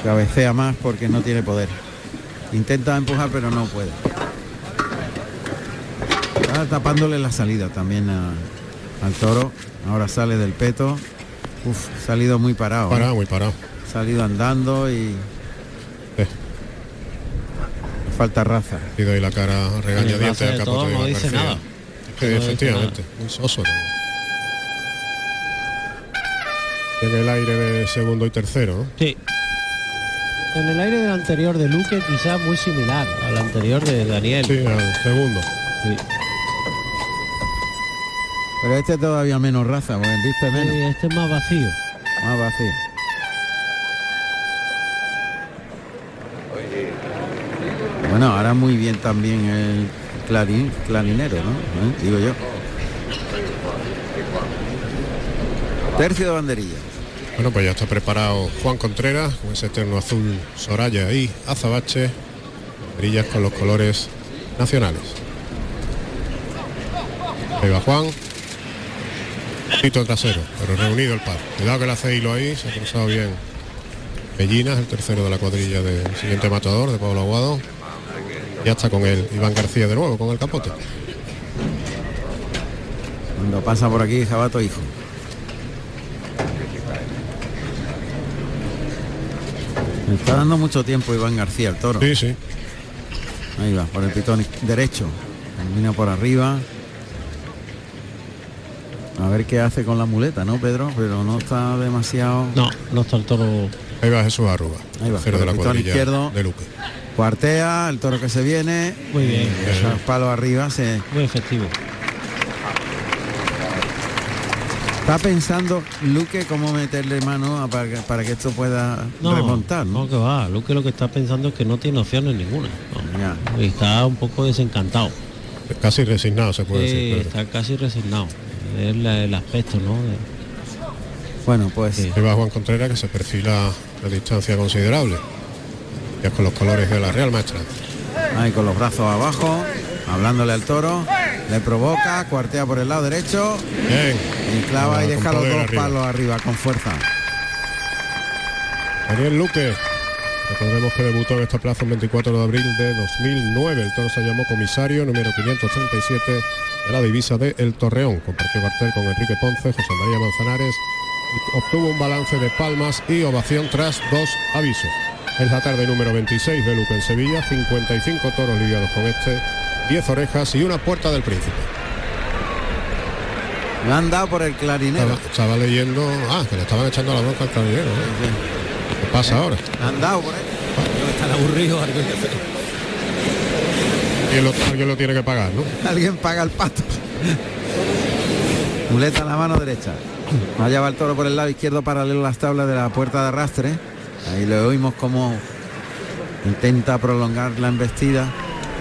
Cabecea 0.03 0.53
más 0.53 0.75
porque 0.81 1.07
no 1.09 1.21
tiene 1.21 1.43
poder. 1.43 1.69
Intenta 2.51 2.95
empujar 2.97 3.30
pero 3.31 3.49
no 3.49 3.65
puede. 3.65 3.89
Está 6.41 6.65
tapándole 6.65 7.17
la 7.19 7.31
salida 7.31 7.69
también 7.69 8.09
a- 8.09 8.34
al 9.05 9.13
toro. 9.13 9.51
Ahora 9.89 10.07
sale 10.07 10.38
del 10.38 10.51
peto. 10.51 10.97
Uf, 11.65 11.88
salido 12.05 12.38
muy 12.39 12.53
parado. 12.53 12.88
¿eh? 12.88 12.91
Parado, 12.91 13.15
muy 13.15 13.25
parado. 13.25 13.53
Salido 13.91 14.23
andando 14.23 14.91
y. 14.91 15.15
Falta 18.18 18.44
raza. 18.44 18.77
Y 18.98 19.02
doy 19.03 19.19
la 19.19 19.31
cara 19.31 19.53
capote 20.57 20.88
de 20.88 20.94
no 20.94 21.06
dice 21.06 21.22
García. 21.30 21.31
nada. 21.44 21.57
Es 22.10 22.19
que 22.19 22.26
No 22.27 22.31
dice 22.35 22.45
efectivamente, 22.45 23.03
muy 23.19 23.30
soso. 23.30 23.64
¿no? 23.64 23.69
Tiene 26.99 27.19
el 27.22 27.30
aire 27.30 27.53
de 27.56 27.88
segundo 27.88 28.26
y 28.26 28.30
tercero. 28.30 28.85
Sí. 28.98 29.18
En 30.56 30.68
el 30.69 30.80
aire 30.80 30.98
del 31.02 31.11
anterior 31.11 31.57
de 31.57 31.68
Luque 31.68 31.99
quizás 32.07 32.40
muy 32.41 32.56
similar 32.56 33.07
al 33.26 33.38
anterior 33.38 33.84
de 33.84 34.06
Daniel. 34.06 34.45
Sí, 34.45 34.64
al 34.65 35.03
segundo. 35.03 35.41
Sí. 35.84 35.95
Pero 38.61 38.77
este 38.77 38.98
todavía 38.98 39.40
menos 39.40 39.65
raza, 39.68 39.95
porque 39.95 40.15
viste 40.23 40.52
menos. 40.52 40.73
Sí, 40.73 40.81
este 40.84 41.07
es 41.07 41.15
más 41.15 41.30
vacío. 41.30 41.68
Más 42.23 42.40
vacío. 42.40 42.92
Bueno, 48.14 48.27
ahora 48.27 48.53
muy 48.53 48.77
bien 48.77 48.98
también 48.98 49.44
el 49.49 49.88
clarín, 50.27 50.72
clarinero, 50.85 51.38
¿no? 51.38 51.49
¿Eh? 51.49 51.95
Digo 52.03 52.19
yo. 52.19 52.31
Tercio 55.98 56.27
de 56.27 56.31
banderilla. 56.31 56.77
Bueno, 57.34 57.49
pues 57.49 57.65
ya 57.65 57.72
está 57.72 57.88
preparado 57.88 58.52
Juan 58.61 58.77
Contreras 58.77 59.34
con 59.34 59.53
ese 59.53 59.65
eterno 59.65 59.98
azul 59.98 60.38
Soraya 60.56 61.11
y 61.11 61.27
azabache, 61.48 62.11
brillas 62.99 63.26
con 63.26 63.41
los 63.41 63.52
colores 63.52 64.10
nacionales. 64.60 65.02
Ahí 67.64 67.69
va 67.72 67.80
Juan. 67.80 68.11
Tito 69.81 70.06
trasero, 70.06 70.41
pero 70.60 70.76
reunido 70.76 71.15
el 71.15 71.19
par. 71.22 71.40
Cuidado 71.57 71.80
que 71.80 71.85
le 71.88 71.91
hace 71.94 72.15
hilo 72.15 72.31
ahí, 72.31 72.56
se 72.56 72.69
ha 72.69 72.73
cruzado 72.73 73.07
bien. 73.07 73.30
Bellinas, 74.38 74.77
el 74.77 74.85
tercero 74.85 75.23
de 75.23 75.31
la 75.31 75.40
cuadrilla 75.40 75.81
del 75.81 76.15
siguiente 76.15 76.48
matador 76.52 76.91
de 76.91 76.99
Pablo 76.99 77.22
Aguado. 77.22 77.72
Ya 78.65 78.72
está 78.72 78.90
con 78.90 79.06
él 79.06 79.27
Iván 79.35 79.53
García 79.53 79.88
de 79.88 79.95
nuevo, 79.95 80.18
con 80.18 80.30
el 80.30 80.38
capote. 80.38 80.69
Cuando 83.38 83.61
pasa 83.61 83.90
por 83.90 84.02
aquí 84.02 84.26
Jabato 84.26 84.61
Hijo. 84.61 84.80
Me 90.07 90.15
está 90.15 90.35
dando 90.35 90.57
mucho 90.57 90.84
tiempo 90.84 91.14
Iván 91.14 91.35
García, 91.35 91.69
el 91.69 91.76
toro. 91.77 91.99
Sí, 91.99 92.15
sí. 92.15 92.35
Ahí 93.60 93.73
va, 93.73 93.85
por 93.85 94.03
el 94.03 94.11
pitón 94.11 94.45
derecho. 94.64 95.06
Termina 95.57 95.91
por 95.94 96.10
arriba. 96.10 96.57
A 99.22 99.27
ver 99.30 99.45
qué 99.45 99.60
hace 99.60 99.84
con 99.84 99.98
la 99.98 100.06
muleta, 100.06 100.44
¿no, 100.44 100.57
Pedro? 100.60 100.91
Pero 100.98 101.23
no 101.23 101.38
está 101.38 101.77
demasiado. 101.77 102.48
No, 102.56 102.69
no 102.91 103.02
está 103.02 103.18
el 103.18 103.26
toro. 103.26 103.45
Ahí 104.02 104.10
va 104.10 104.23
Jesús 104.23 104.48
Arruga, 104.48 104.77
Ahí 105.02 105.11
va, 105.11 105.18
tercero 105.19 105.40
de 105.40 105.45
la 105.45 105.52
pitón 105.53 105.65
cuadrilla 105.65 105.90
izquierdo. 105.90 106.31
de 106.31 106.44
Luque. 106.44 106.64
Cuartea, 107.15 107.90
el 107.90 107.99
toro 107.99 108.19
que 108.19 108.27
se 108.30 108.41
viene. 108.41 108.94
Muy 109.14 109.26
bien. 109.27 109.48
Esos 109.69 109.99
palos 110.02 110.30
arriba 110.30 110.69
se. 110.69 111.02
Muy 111.14 111.23
efectivo. 111.23 111.65
Está 115.01 115.17
pensando 115.17 115.83
Luque 116.01 116.45
cómo 116.45 116.72
meterle 116.72 117.19
mano 117.22 117.61
a- 117.61 117.67
para 117.67 117.90
que, 117.90 117.98
para 117.98 118.24
que 118.24 118.32
esto 118.32 118.51
pueda 118.51 119.06
No, 119.22 119.35
remontar, 119.35 119.85
¿no? 119.85 120.03
no 120.06 120.09
que 120.09 120.16
va. 120.16 120.48
Luque 120.48 120.74
lo 120.74 120.82
que 120.82 120.90
está 120.90 121.09
pensando 121.09 121.50
es 121.50 121.53
que 121.53 121.66
no 121.66 121.77
tiene 121.77 122.00
opciones 122.00 122.35
ninguna. 122.35 122.69
no. 122.95 123.19
Ya. 123.19 123.35
Y 123.61 123.66
está 123.67 124.06
un 124.06 124.16
poco 124.16 124.45
desencantado. 124.45 125.11
Casi 125.82 126.03
resignado 126.06 126.53
se 126.53 126.64
puede 126.66 126.88
Sí, 126.88 126.93
decir. 126.95 127.17
Pedro. 127.17 127.30
está 127.42 127.45
casi 127.51 127.75
resignado. 127.75 128.27
Es 128.80 128.95
la- 128.95 129.24
el 129.25 129.33
aspecto, 129.33 129.77
¿no? 129.77 129.93
De- 129.95 130.33
Bueno, 131.45 131.69
pues 131.75 131.95
Sí. 131.98 132.09
Va 132.25 132.33
Juan 132.35 132.50
Contreras 132.50 132.90
que 132.90 132.95
se 132.95 133.08
perfila 133.09 133.67
a 133.67 134.08
distancia 134.09 134.56
considerable. 134.56 135.17
Ya 136.24 136.30
con 136.32 136.45
los 136.45 136.53
colores 136.53 136.90
de 136.90 137.00
la 137.00 137.11
Real 137.11 137.32
Maestra. 137.32 137.60
ahí 138.40 138.52
con 138.52 138.66
los 138.66 138.77
brazos 138.77 139.02
abajo, 139.02 139.64
hablándole 140.11 140.53
al 140.53 140.61
toro, 140.64 141.06
le 141.50 141.60
provoca, 141.60 142.26
cuartea 142.30 142.66
por 142.66 142.80
el 142.80 142.88
lado 142.90 143.03
derecho 143.03 143.58
Bien. 143.88 144.18
y 144.58 144.61
clava 144.69 145.03
y 145.03 145.10
deja 145.10 145.34
los 145.34 145.45
dos 145.48 145.60
arriba. 145.64 145.84
palos 145.84 146.06
arriba 146.08 146.38
con 146.40 146.53
fuerza. 146.56 146.92
Daniel 149.10 149.38
Luque. 149.38 149.74
Recordemos 150.50 150.93
que 150.93 151.03
debutó 151.03 151.34
en 151.35 151.43
esta 151.43 151.58
plaza 151.58 151.84
el 151.84 151.90
24 151.90 152.32
de 152.38 152.43
abril 152.43 152.77
de 152.77 152.93
2009. 152.93 153.82
El 153.82 153.93
toro 153.95 154.10
se 154.10 154.22
llamó 154.22 154.43
comisario 154.48 155.06
número 155.06 155.30
537 155.35 156.32
de 156.32 156.92
la 156.92 157.02
divisa 157.02 157.38
de 157.38 157.56
El 157.58 157.74
Torreón. 157.74 158.19
Compartió 158.19 158.61
cartel 158.61 158.92
con 158.93 159.03
Enrique 159.03 159.34
Ponce, 159.42 159.72
José 159.74 159.93
María 160.00 160.19
Manzanares. 160.19 160.76
y 161.34 161.58
obtuvo 161.58 161.88
un 161.90 162.00
balance 162.00 162.38
de 162.38 162.50
palmas 162.58 163.02
y 163.10 163.24
ovación 163.24 163.68
tras 163.72 164.00
dos 164.11 164.30
avisos. 164.53 164.90
Es 165.39 165.51
la 165.51 165.61
tarde 165.61 165.87
número 165.87 166.13
26 166.13 166.63
de 166.63 166.75
Luque 166.75 166.93
en 166.93 167.01
Sevilla. 167.01 167.41
55 167.41 168.31
toros 168.35 168.59
lidiados 168.59 168.91
con 168.91 169.03
este. 169.05 169.41
10 169.89 170.09
orejas 170.09 170.53
y 170.53 170.61
una 170.61 170.77
puerta 170.77 171.11
del 171.11 171.23
príncipe. 171.23 171.51
Me 173.87 173.93
han 173.93 174.11
dado 174.11 174.27
por 174.27 174.43
el 174.43 174.53
clarinero. 174.53 175.13
Estaba, 175.13 175.31
estaba 175.31 175.57
leyendo. 175.57 176.07
Ah, 176.29 176.43
que 176.47 176.55
le 176.55 176.61
estaban 176.61 176.85
echando 176.85 177.15
la 177.15 177.21
bronca 177.21 177.45
al 177.45 177.49
clarinero. 177.49 177.83
¿eh? 177.83 179.01
¿Qué 179.01 179.07
pasa 179.11 179.37
ahora? 179.39 179.57
Me 179.79 179.87
han 179.87 179.99
dado 179.99 180.21
por 180.21 180.33
ahí. 180.35 180.41
Están 181.15 181.31
aburridos. 181.31 181.81
algo 181.81 181.93
que 181.95 182.13
hacer. 182.13 182.31
Alguien 184.27 184.45
lo, 184.45 184.53
alguien 184.69 184.87
lo 184.87 184.97
tiene 184.97 185.13
que 185.15 185.23
pagar, 185.23 185.51
¿no? 185.53 185.89
Alguien 185.89 186.15
paga 186.17 186.43
el 186.43 186.51
pato. 186.51 186.83
Muleta 188.91 189.21
en 189.21 189.27
la 189.27 189.35
mano 189.35 189.57
derecha. 189.57 189.93
Allá 190.59 190.79
va 190.79 190.89
el 190.89 190.95
toro 190.95 191.15
por 191.15 191.25
el 191.25 191.35
lado 191.35 191.49
izquierdo 191.49 191.81
paralelo 191.81 192.19
a 192.19 192.23
las 192.23 192.37
tablas 192.37 192.67
de 192.67 192.75
la 192.75 192.89
puerta 192.89 193.23
de 193.23 193.27
arrastre. 193.29 193.92
Ahí 194.32 194.45
lo 194.45 194.68
oímos 194.68 194.93
como 194.95 195.35
intenta 196.45 196.98
prolongar 196.98 197.60
la 197.60 197.69
embestida 197.69 198.27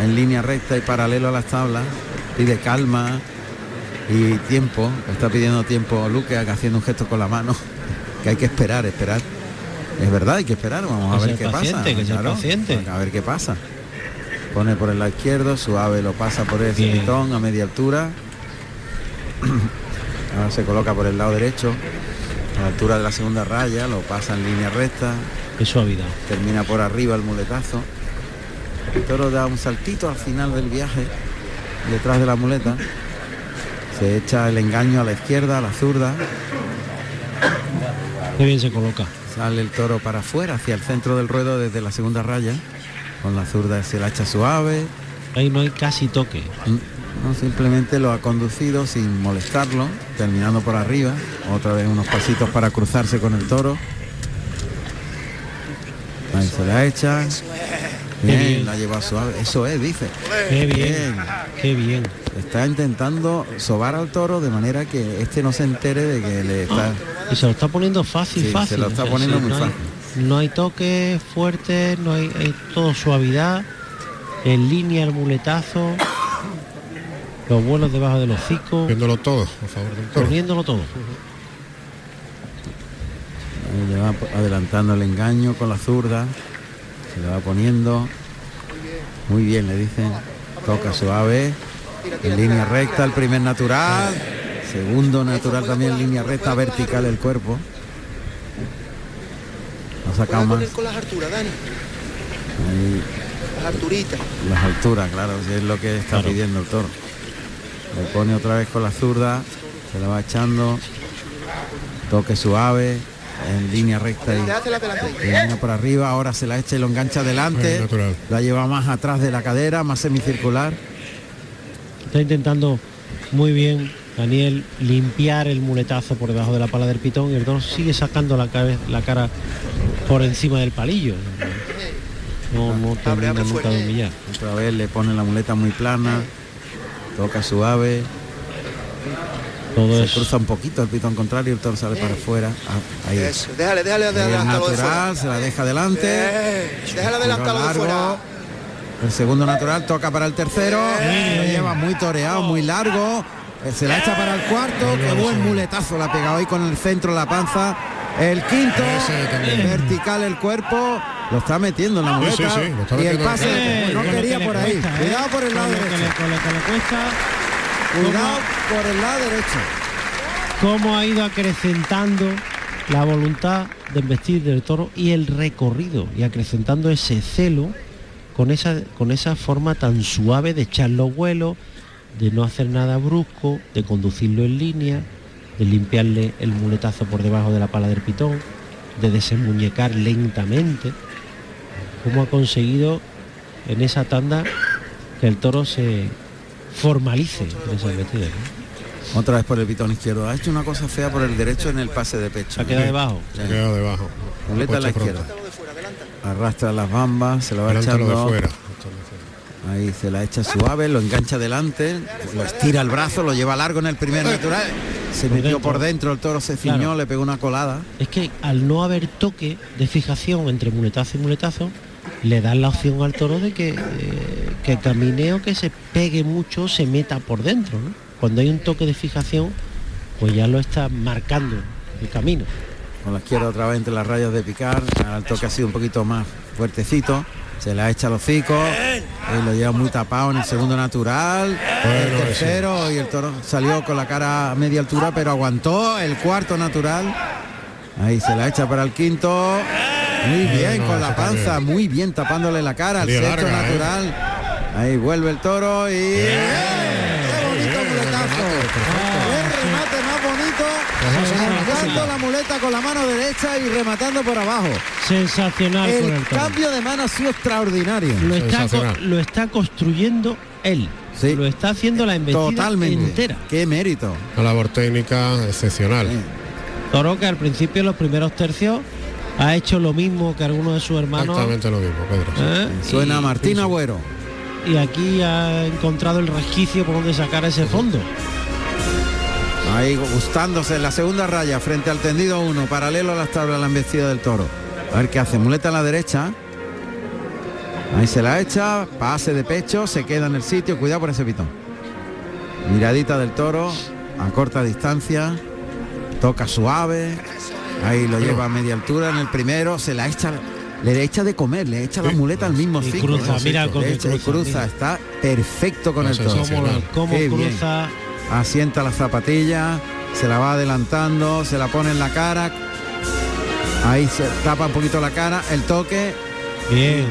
en 0.01 0.15
línea 0.15 0.43
recta 0.43 0.77
y 0.77 0.81
paralelo 0.81 1.29
a 1.29 1.33
las 1.33 1.47
tablas. 1.47 1.85
Pide 2.37 2.59
calma 2.59 3.21
y 4.09 4.35
tiempo. 4.49 4.91
Está 5.11 5.29
pidiendo 5.29 5.65
tiempo 5.65 6.09
Luque 6.09 6.37
haciendo 6.37 6.79
un 6.79 6.85
gesto 6.85 7.07
con 7.07 7.19
la 7.19 7.29
mano. 7.29 7.55
Que 8.23 8.31
hay 8.31 8.37
que 8.37 8.47
esperar, 8.47 8.87
esperar. 8.87 9.21
Es 10.01 10.11
verdad, 10.11 10.37
hay 10.37 10.45
que 10.45 10.55
esperar. 10.55 10.85
Vamos 10.85 11.23
a 11.23 11.27
ver 11.27 11.37
qué 11.37 11.45
pasa. 11.45 11.59
paciente, 11.59 11.97
ser 11.97 12.07
claro. 12.07 12.33
paciente. 12.35 12.85
A 12.91 12.99
ver 12.99 13.11
qué 13.11 13.23
pasa. 13.23 13.57
Pone 14.55 14.77
por 14.77 14.91
el 14.91 14.99
lado 14.99 15.11
izquierdo, 15.11 15.57
suave 15.57 16.03
lo 16.03 16.13
pasa 16.13 16.45
por 16.45 16.61
Bien. 16.75 17.01
pitón 17.01 17.33
a 17.33 17.39
media 17.39 17.65
altura. 17.65 18.11
Ahora 20.37 20.51
se 20.51 20.65
coloca 20.65 20.95
por 20.95 21.07
el 21.07 21.19
lado 21.19 21.33
derecho, 21.33 21.73
a 22.63 22.67
la 22.67 22.69
altura 22.69 22.97
de 22.97 23.03
la 23.03 23.11
segunda 23.11 23.43
raya, 23.45 23.89
lo 23.89 24.01
pasa 24.03 24.35
en 24.35 24.45
línea 24.45 24.71
recta, 24.71 25.15
Qué 25.59 25.67
suavidad. 25.67 26.05
termina 26.29 26.63
por 26.63 26.81
arriba 26.81 27.17
el 27.17 27.23
muletazo. 27.23 27.83
El 28.95 29.03
toro 29.03 29.31
da 29.33 29.47
un 29.47 29.59
saltito 29.59 30.09
al 30.09 30.15
final 30.15 30.55
del 30.55 30.69
viaje, 30.69 31.07
detrás 31.91 32.21
de 32.21 32.27
la 32.27 32.37
muleta. 32.37 32.77
Se 33.99 34.17
echa 34.17 34.49
el 34.49 34.59
engaño 34.59 35.01
a 35.01 35.05
la 35.05 35.13
izquierda, 35.13 35.59
a 35.59 35.61
la 35.61 35.73
zurda. 35.73 36.15
Qué 38.39 38.45
bien 38.45 38.61
se 38.61 38.71
coloca. 38.71 39.07
Sale 39.35 39.61
el 39.61 39.71
toro 39.71 39.99
para 39.99 40.21
afuera, 40.21 40.55
hacia 40.55 40.75
el 40.75 40.81
centro 40.81 41.17
del 41.17 41.27
ruedo 41.27 41.59
desde 41.59 41.81
la 41.81 41.91
segunda 41.91 42.23
raya. 42.23 42.55
Con 43.23 43.35
la 43.35 43.45
zurda 43.45 43.83
se 43.83 43.99
la 43.99 44.09
echa 44.09 44.25
suave. 44.25 44.85
Ahí 45.35 45.51
no 45.51 45.61
hay 45.61 45.71
casi 45.71 46.07
toque. 46.07 46.43
No, 47.25 47.35
simplemente 47.35 47.99
lo 48.01 48.11
ha 48.13 48.19
conducido 48.19 48.87
sin 48.87 49.21
molestarlo, 49.23 49.87
terminando 50.19 50.61
por 50.61 50.75
arriba. 50.75 51.13
Otra 51.55 51.73
vez 51.73 51.87
unos 51.87 52.07
pasitos 52.09 52.51
para 52.51 52.71
cruzarse 52.71 53.21
con 53.21 53.35
el 53.35 53.47
toro. 53.47 53.79
Ahí 56.35 56.49
se 56.49 56.65
la 56.65 56.85
echa. 56.85 57.21
Bien, 58.23 58.39
bien. 58.39 58.67
la 58.67 58.77
lleva 58.77 59.03
suave. 59.03 59.35
Eso 59.41 59.67
es, 59.67 59.81
dice. 59.81 60.07
Qué 60.49 60.67
bien. 60.67 61.17
Qué 61.61 61.75
bien. 61.75 62.03
Está 62.39 62.67
intentando 62.67 63.47
sobar 63.59 63.95
al 63.95 64.09
toro 64.11 64.41
de 64.41 64.49
manera 64.51 64.85
que 64.87 65.21
este 65.21 65.43
no 65.43 65.53
se 65.53 65.65
entere 65.65 66.03
de 66.05 66.23
que 66.23 66.45
le 66.45 66.63
está. 66.65 66.93
Y 67.31 67.37
se 67.37 67.47
lo 67.47 67.53
está 67.53 67.69
poniendo 67.69 68.03
fácil, 68.05 68.43
Sí, 68.43 68.49
se 68.49 68.53
fácil. 68.53 68.81
lo 68.81 68.89
está 68.89 69.05
poniendo 69.05 69.37
sí, 69.37 69.43
muy 69.43 69.51
no 69.51 69.57
hay- 69.57 69.63
fácil. 69.71 70.29
no 70.29 70.39
hay 70.39 70.49
toque 70.49 71.21
fuerte, 71.35 71.97
no 72.03 72.15
hay, 72.15 72.31
hay 72.39 72.55
todo 72.75 72.95
suavidad. 72.95 73.63
en 74.45 74.69
línea 74.69 75.05
el 75.05 75.13
muletazo, 75.13 75.95
los 77.49 77.65
vuelos 77.65 77.93
debajo 77.93 78.19
del 78.21 78.31
hocico, 78.33 78.87
Viéndolo 78.87 79.17
todo, 79.19 79.43
a 79.43 79.69
favor 79.69 79.95
del 79.97 80.07
toro. 80.09 80.27
poniéndolo 80.27 80.65
todo. 80.65 80.81
Ahí 83.71 83.95
le 83.95 84.01
va 84.01 84.15
adelantando 84.37 84.95
el 84.95 85.03
engaño 85.03 85.55
con 85.55 85.69
la 85.69 85.77
zurda. 85.79 86.27
Se 87.15 87.21
le 87.21 87.27
va 87.29 87.39
poniendo. 87.41 88.09
Muy 89.29 89.45
bien, 89.45 89.67
le 89.67 89.77
dicen. 89.77 90.11
Toca 90.67 90.93
suave. 90.93 91.53
En 92.23 92.37
línea 92.37 92.65
recta, 92.65 93.05
el 93.05 93.13
primer 93.13 93.41
natural. 93.41 94.15
Segundo 94.71 95.25
natural 95.25 95.65
también 95.65 95.93
en 95.93 95.99
línea 95.99 96.23
recta, 96.23 96.55
vertical 96.55 97.05
el 97.05 97.19
cuerpo. 97.19 97.59
Ha 100.13 100.17
sacado 100.17 100.47
más. 100.47 100.65
con 100.71 100.85
las 100.85 100.97
alturas, 100.97 101.31
Dani. 101.31 101.49
Ahí, 102.69 103.03
Las 103.57 103.75
alturitas. 103.75 104.21
las 104.49 104.65
alturas, 104.65 105.11
claro, 105.11 105.33
si 105.47 105.53
es 105.55 105.63
lo 105.63 105.79
que 105.81 105.99
está 105.99 106.23
pidiendo 106.23 106.61
el 106.61 106.67
toro. 106.67 106.89
Le 107.97 108.05
pone 108.13 108.35
otra 108.35 108.57
vez 108.57 108.69
con 108.69 108.83
la 108.83 108.91
zurda. 108.91 109.43
Se 109.93 109.99
la 110.01 110.09
va 110.09 110.21
echando. 110.21 110.79
Toque 112.11 112.37
suave. 112.37 112.99
En 113.49 113.73
línea 113.73 113.99
recta 113.99 114.35
y 114.35 114.39
delante. 114.39 114.71
Venga 115.43 115.57
por 115.57 115.71
arriba, 115.71 116.09
ahora 116.11 116.33
se 116.33 116.47
la 116.47 116.59
echa 116.59 116.77
y 116.77 116.79
lo 116.79 116.87
engancha 116.87 117.23
natural. 117.81 118.15
La 118.31 118.41
lleva 118.41 118.67
más 118.69 118.87
atrás 118.89 119.21
de 119.21 119.33
la 119.33 119.43
cadera, 119.43 119.83
más 119.83 119.99
semicircular. 119.99 120.73
Está 122.07 122.21
intentando 122.21 122.79
muy 123.33 123.53
bien 123.53 123.91
Daniel 124.17 124.63
limpiar 124.79 125.49
el 125.49 125.61
muletazo 125.61 126.15
por 126.15 126.29
debajo 126.33 126.53
de 126.53 126.61
la 126.61 126.69
pala 126.69 126.87
del 126.87 126.99
pitón 126.99 127.33
y 127.33 127.35
el 127.35 127.45
toro 127.45 127.61
sigue 127.61 127.93
sacando 127.95 128.37
la, 128.37 128.47
cabe- 128.47 128.79
la 128.89 129.01
cara 129.03 129.29
por 130.07 130.23
encima 130.23 130.61
del 130.61 130.71
palillo. 130.71 131.15
No, 132.55 132.77
no 132.77 132.95
termina 132.97 133.33
nunca 133.33 133.71
de 133.71 133.83
humillar. 133.83 134.11
Otra 134.37 134.55
vez 134.55 134.73
le 134.75 134.87
pone 134.87 135.15
la 135.15 135.25
muleta 135.25 135.55
muy 135.57 135.71
plana. 135.71 136.21
Toca 137.17 137.43
suave. 137.43 138.03
Todo 139.75 139.97
se 139.99 140.05
es- 140.05 140.13
cruza 140.13 140.37
un 140.37 140.45
poquito 140.45 140.83
el 140.83 140.89
pitón 140.89 141.15
contrario, 141.15 141.55
el 141.55 141.59
toro 141.59 141.77
sale 141.77 141.97
para 141.97 142.13
afuera. 142.15 142.51
Ah, 142.69 143.11
ahí. 143.11 143.19
Eso. 143.19 143.49
Déjale, 143.57 143.83
déjale 143.83 144.13
de 144.13 144.23
fuera. 144.23 144.45
natural, 144.45 145.17
se 145.17 145.27
la 145.27 145.39
deja 145.39 145.63
adelante. 145.63 146.01
Eh, 146.05 146.85
déjale 146.95 147.17
adelantarlo 147.17 147.61
de 147.61 147.67
largo. 147.67 147.81
fuera. 147.85 148.17
El 149.03 149.11
segundo 149.11 149.47
natural 149.47 149.87
toca 149.87 150.11
para 150.11 150.27
el 150.27 150.35
tercero. 150.35 150.79
Lo 150.79 151.43
lleva 151.45 151.75
muy 151.75 151.95
toreado, 151.97 152.43
muy 152.43 152.63
largo. 152.63 153.25
Eh, 153.65 153.73
Se 153.77 153.89
la 153.89 153.99
echa 153.99 154.15
para 154.17 154.35
el 154.35 154.43
cuarto. 154.43 154.97
Qué 154.97 155.13
buen 155.23 155.41
muletazo 155.43 155.97
la 155.99 156.07
ha 156.07 156.13
pegado 156.13 156.37
ahí 156.37 156.47
con 156.47 156.63
el 156.69 156.77
centro 156.77 157.13
la 157.15 157.27
panza. 157.27 157.75
El 158.21 158.43
quinto, 158.45 158.83
vertical 159.65 160.23
el 160.23 160.37
cuerpo. 160.39 161.01
Lo 161.33 161.39
está 161.39 161.59
metiendo 161.59 162.01
en 162.01 162.07
la 162.07 162.13
Sí, 162.13 162.19
muleta. 162.43 162.51
sí, 162.51 162.61
sí, 162.89 162.95
y 163.03 163.07
el 163.07 163.19
pase 163.19 163.47
Eh, 163.49 163.91
no 163.95 164.03
que 164.03 164.11
quería 164.11 164.39
por 164.45 164.57
ahí. 164.57 164.73
cuesta, 164.73 164.95
¿eh? 164.95 164.99
Cuidado 165.07 165.29
por 165.29 165.43
el 165.45 165.55
lado 165.55 165.69
derecho. 165.71 165.89
Cuidado 167.95 168.39
por 168.71 168.87
el 168.87 169.01
lado 169.01 169.19
derecho. 169.25 169.59
cómo 170.61 170.97
ha 170.97 171.05
ido 171.07 171.25
acrecentando 171.25 172.27
la 172.89 173.05
voluntad 173.05 173.67
de 173.93 174.01
embestir 174.01 174.43
del 174.43 174.63
toro 174.63 174.91
y 174.95 175.11
el 175.11 175.27
recorrido 175.27 176.07
y 176.17 176.23
acrecentando 176.23 176.89
ese 176.91 177.21
celo 177.21 177.69
con 178.37 178.51
esa 178.51 178.77
con 178.97 179.11
esa 179.11 179.35
forma 179.37 179.75
tan 179.75 180.03
suave 180.05 180.55
de 180.55 180.63
echar 180.63 180.91
los 180.91 181.15
vuelos, 181.15 181.57
de 182.19 182.31
no 182.31 182.45
hacer 182.45 182.67
nada 182.69 182.97
brusco, 182.99 183.59
de 183.75 183.83
conducirlo 183.83 184.45
en 184.45 184.59
línea, 184.59 185.01
de 185.59 185.65
limpiarle 185.65 186.33
el 186.41 186.53
muletazo 186.53 187.05
por 187.07 187.23
debajo 187.23 187.51
de 187.53 187.59
la 187.61 187.67
pala 187.67 187.89
del 187.89 188.01
pitón, 188.01 188.39
de 189.01 189.11
desenmuñecar 189.11 189.95
lentamente. 189.95 190.93
Cómo 192.05 192.23
ha 192.23 192.27
conseguido 192.27 193.01
en 193.69 193.81
esa 193.83 194.05
tanda 194.05 194.45
que 195.21 195.29
el 195.29 195.37
toro 195.37 195.65
se 195.65 196.09
formalice 196.75 197.45
en 197.69 197.77
esa 197.77 197.91
embestida. 197.91 198.27
¿no? 198.27 199.21
Otra 199.21 199.37
vez 199.37 199.45
por 199.45 199.59
el 199.59 199.67
pitón 199.67 199.93
izquierdo. 199.93 200.29
Ha 200.29 200.35
hecho 200.35 200.51
una 200.51 200.65
cosa 200.65 200.89
fea 200.89 201.11
por 201.11 201.23
el 201.23 201.37
derecho 201.37 201.69
en 201.69 201.79
el 201.79 201.89
pase 201.91 202.17
de 202.19 202.31
pecho. 202.31 202.53
Se 202.53 202.63
ha 202.63 202.65
quedado 202.65 202.87
debajo. 202.87 203.21
Se 203.35 203.43
ha 203.43 203.49
quedado 203.49 203.75
debajo. 203.77 204.09
Muleta 204.49 204.77
a 204.79 204.81
la 204.81 204.89
izquierda. 204.91 205.27
Arrastra 206.25 206.73
las 206.73 206.91
bambas, 206.91 207.45
se 207.45 207.55
lo 207.55 207.63
va 207.63 207.71
Adelántalo 207.71 208.05
echando. 208.05 208.25
de 208.25 208.29
fuera. 208.31 208.49
Ahí 209.71 209.93
se 209.93 210.11
la 210.11 210.25
echa 210.25 210.43
suave, 210.43 210.89
lo 210.89 210.99
engancha 210.99 211.37
adelante, 211.37 212.01
lo 212.35 212.43
estira 212.43 212.81
el 212.81 212.89
brazo, 212.91 213.23
lo 213.23 213.33
lleva 213.33 213.55
largo 213.55 213.79
en 213.79 213.87
el 213.87 213.95
primer 213.97 214.25
natural. 214.25 214.65
Se 215.15 215.29
Por 215.29 215.37
metió 215.37 215.51
dentro. 215.53 215.61
por 215.73 215.79
dentro, 215.79 216.13
el 216.13 216.19
toro 216.19 216.41
se 216.41 216.57
ciñó, 216.57 216.77
Claro. 216.79 216.97
le 216.97 217.07
pegó 217.07 217.23
una 217.23 217.37
colada. 217.39 217.81
es 218.01 218.09
que 218.09 218.31
al 218.43 218.67
no 218.67 218.83
haber 218.83 219.07
toque 219.07 219.59
de 219.79 219.87
fijación 219.87 220.49
entre 220.49 220.71
muletazo 220.73 221.17
y 221.17 221.21
muletazo, 221.21 221.71
le 222.23 222.41
dan 222.41 222.61
la 222.61 222.69
opción 222.69 223.03
al 223.03 223.13
toro 223.13 223.41
de 223.41 223.53
que, 223.53 223.71
eh, 223.71 223.77
que 224.65 224.79
camine 224.79 225.35
o 225.35 225.43
que 225.43 225.55
se 225.55 225.71
pegue 225.93 226.25
mucho, 226.25 226.69
se 226.69 226.87
meta 226.87 227.19
por 227.19 227.43
dentro. 227.43 227.79
¿no? 227.79 227.93
Cuando 228.21 228.41
hay 228.41 228.49
un 228.49 228.59
toque 228.59 228.87
de 228.87 228.95
fijación, 228.95 229.53
pues 230.21 230.35
ya 230.35 230.47
lo 230.47 230.59
está 230.59 230.89
marcando 230.89 231.57
el 232.01 232.09
camino. 232.09 232.45
Con 233.03 233.13
la 233.13 233.19
izquierda 233.19 233.49
otra 233.49 233.67
vez 233.67 233.79
entre 233.79 233.93
las 233.93 234.07
rayas 234.07 234.33
de 234.33 234.43
picar, 234.43 234.83
el 235.17 235.25
toque 235.25 235.47
ha 235.47 235.51
sido 235.51 235.67
un 235.67 235.73
poquito 235.73 236.05
más 236.05 236.27
fuertecito. 236.57 237.25
Se 237.59 237.75
la 237.75 237.91
echa 237.91 238.09
al 238.09 238.15
hocico, 238.15 238.61
y 239.39 239.45
lo 239.45 239.55
lleva 239.55 239.71
muy 239.71 239.89
tapado 239.89 240.33
en 240.33 240.39
el 240.39 240.45
segundo 240.45 240.77
natural, 240.77 241.57
el 241.85 242.19
tercero 242.19 242.91
y 242.91 242.99
el 242.99 243.07
toro 243.07 243.33
salió 243.41 243.85
con 243.85 243.97
la 243.97 244.09
cara 244.09 244.51
a 244.51 244.55
media 244.57 244.81
altura, 244.81 245.13
pero 245.15 245.31
aguantó 245.31 245.97
el 246.01 246.17
cuarto 246.17 246.57
natural. 246.57 247.15
Ahí 248.03 248.21
se 248.21 248.35
la 248.35 248.49
echa 248.49 248.69
para 248.69 248.83
el 248.83 248.91
quinto. 248.91 249.61
Muy 250.29 250.47
bien 250.47 250.79
no, 250.79 250.87
con 250.87 251.01
la 251.01 251.17
panza, 251.17 251.59
bien. 251.59 251.73
muy 251.73 251.89
bien 251.89 252.13
tapándole 252.13 252.63
la 252.63 252.75
cara, 252.75 253.03
el 253.03 253.09
sexto 253.09 253.29
larga, 253.29 253.49
¿eh? 253.49 253.53
natural. 253.63 254.17
Ahí 254.77 254.97
vuelve 254.97 255.31
el 255.31 255.39
toro 255.39 255.89
y. 255.91 255.93
¡Qué 255.93 256.39
bonito 257.49 257.79
muletazo! 257.91 258.45
¡Qué 258.73 259.41
remate 259.63 259.99
más 260.07 260.23
bonito! 260.23 260.65
Arrancando 261.03 262.07
la 262.07 262.19
muleta 262.19 262.59
con 262.59 262.73
la 262.73 262.81
mano 262.81 263.07
derecha 263.07 263.59
y 263.59 263.69
rematando 263.69 264.23
por 264.23 264.39
abajo. 264.39 264.69
Sensacional 265.07 265.91
con 266.01 266.13
El 266.13 266.27
cambio 266.27 266.71
de 266.71 266.81
mano 266.81 267.03
ha 267.05 267.09
sido 267.09 267.31
extraordinario. 267.31 268.15
Lo 268.23 268.37
está, 268.37 268.67
lo 269.01 269.19
está 269.19 269.49
construyendo 269.49 270.37
él. 270.63 270.89
Lo 271.23 271.47
está 271.47 271.71
haciendo 271.71 272.05
la 272.07 272.17
embestida 272.17 272.51
Totalmente. 272.51 273.05
entera. 273.05 273.37
Qué 273.49 273.67
mérito. 273.67 274.15
Una 274.37 274.45
labor 274.45 274.69
técnica 274.69 275.35
excepcional. 275.47 276.09
Toro 276.91 277.19
que 277.19 277.27
al 277.27 277.37
principio 277.37 277.81
en 277.81 277.87
los 277.87 277.97
primeros 277.97 278.35
tercios 278.35 278.81
ha 279.39 279.57
hecho 279.57 279.79
lo 279.79 279.93
mismo 279.93 280.35
que 280.37 280.45
algunos 280.45 280.75
de 280.75 280.81
sus 280.81 280.99
hermanos. 280.99 281.29
Exactamente 281.37 281.71
lo 281.71 281.79
mismo, 281.79 282.05
Pedro. 282.11 282.33
¿eh? 282.39 282.69
Suena 282.89 283.19
Y- 283.19 283.23
Martín 283.23 283.59
Agüero. 283.59 283.99
Y 284.67 284.77
aquí 284.77 285.21
ha 285.23 285.67
encontrado 285.67 286.21
el 286.21 286.29
resquicio 286.29 286.85
por 286.85 286.95
donde 286.97 287.13
sacar 287.15 287.45
ese 287.45 287.67
fondo. 287.67 287.99
Ahí 289.75 289.97
gustándose 289.97 290.77
en 290.77 290.83
la 290.83 290.91
segunda 290.93 291.27
raya 291.27 291.59
frente 291.59 291.91
al 291.91 291.99
tendido 291.99 292.41
1, 292.41 292.67
paralelo 292.67 293.13
a 293.13 293.15
las 293.17 293.31
tablas 293.31 293.59
la 293.59 293.67
embestida 293.67 294.09
del 294.09 294.21
toro. 294.21 294.47
A 294.93 294.99
ver 294.99 295.09
qué 295.09 295.19
hace, 295.19 295.39
muleta 295.39 295.71
a 295.71 295.73
la 295.73 295.83
derecha. 295.83 296.31
Ahí 297.99 298.07
se 298.07 298.23
la 298.23 298.41
echa, 298.41 298.87
pase 298.99 299.33
de 299.35 299.45
pecho, 299.45 299.87
se 299.87 300.05
queda 300.05 300.27
en 300.27 300.35
el 300.35 300.43
sitio, 300.43 300.79
cuidado 300.79 301.01
por 301.01 301.11
ese 301.11 301.25
pitón. 301.25 301.47
Miradita 302.73 303.19
del 303.19 303.31
toro, 303.33 303.73
a 304.19 304.29
corta 304.31 304.63
distancia, 304.63 305.35
toca 306.21 306.47
suave, 306.47 307.17
ahí 307.85 308.07
lo 308.09 308.19
lleva 308.19 308.45
a 308.47 308.49
media 308.49 308.75
altura 308.75 309.11
en 309.11 309.17
el 309.19 309.29
primero, 309.29 309.79
se 309.79 309.95
la 309.95 310.07
echa, 310.09 310.33
le 310.83 311.03
echa 311.03 311.25
de 311.25 311.35
comer, 311.35 311.69
le 311.69 311.83
echa 311.85 312.03
la 312.03 312.11
muleta 312.13 312.47
al 312.47 312.55
mismo 312.55 312.81
Y 312.83 312.89
hocico, 312.89 313.07
cruza, 313.07 313.37
mira 313.45 313.67
Le 313.67 313.73
cómo 313.73 313.85
echa 313.87 314.09
y 314.15 314.19
cruza, 314.19 314.31
cruza, 314.31 314.49
mira. 314.51 314.65
está 314.65 314.99
perfecto 315.21 315.95
con 315.95 316.05
No, 316.05 316.11
el 316.11 316.19
toro. 316.19 316.43
Cómo, 316.95 317.15
bien. 317.17 317.31
cruza. 317.31 317.89
Asienta 318.31 318.83
la 318.83 318.91
zapatilla, 318.93 319.79
se 320.15 320.27
la 320.29 320.39
va 320.39 320.53
adelantando, 320.55 321.45
se 321.45 321.59
la 321.59 321.69
pone 321.69 321.91
en 321.91 321.99
la 321.99 322.09
cara. 322.11 322.51
Ahí 323.85 324.07
se 324.07 324.25
tapa 324.45 324.67
un 324.67 324.73
poquito 324.73 325.01
la 325.01 325.11
cara, 325.11 325.43
el 325.51 325.63
toque. 325.63 326.15
Bien. 326.71 327.05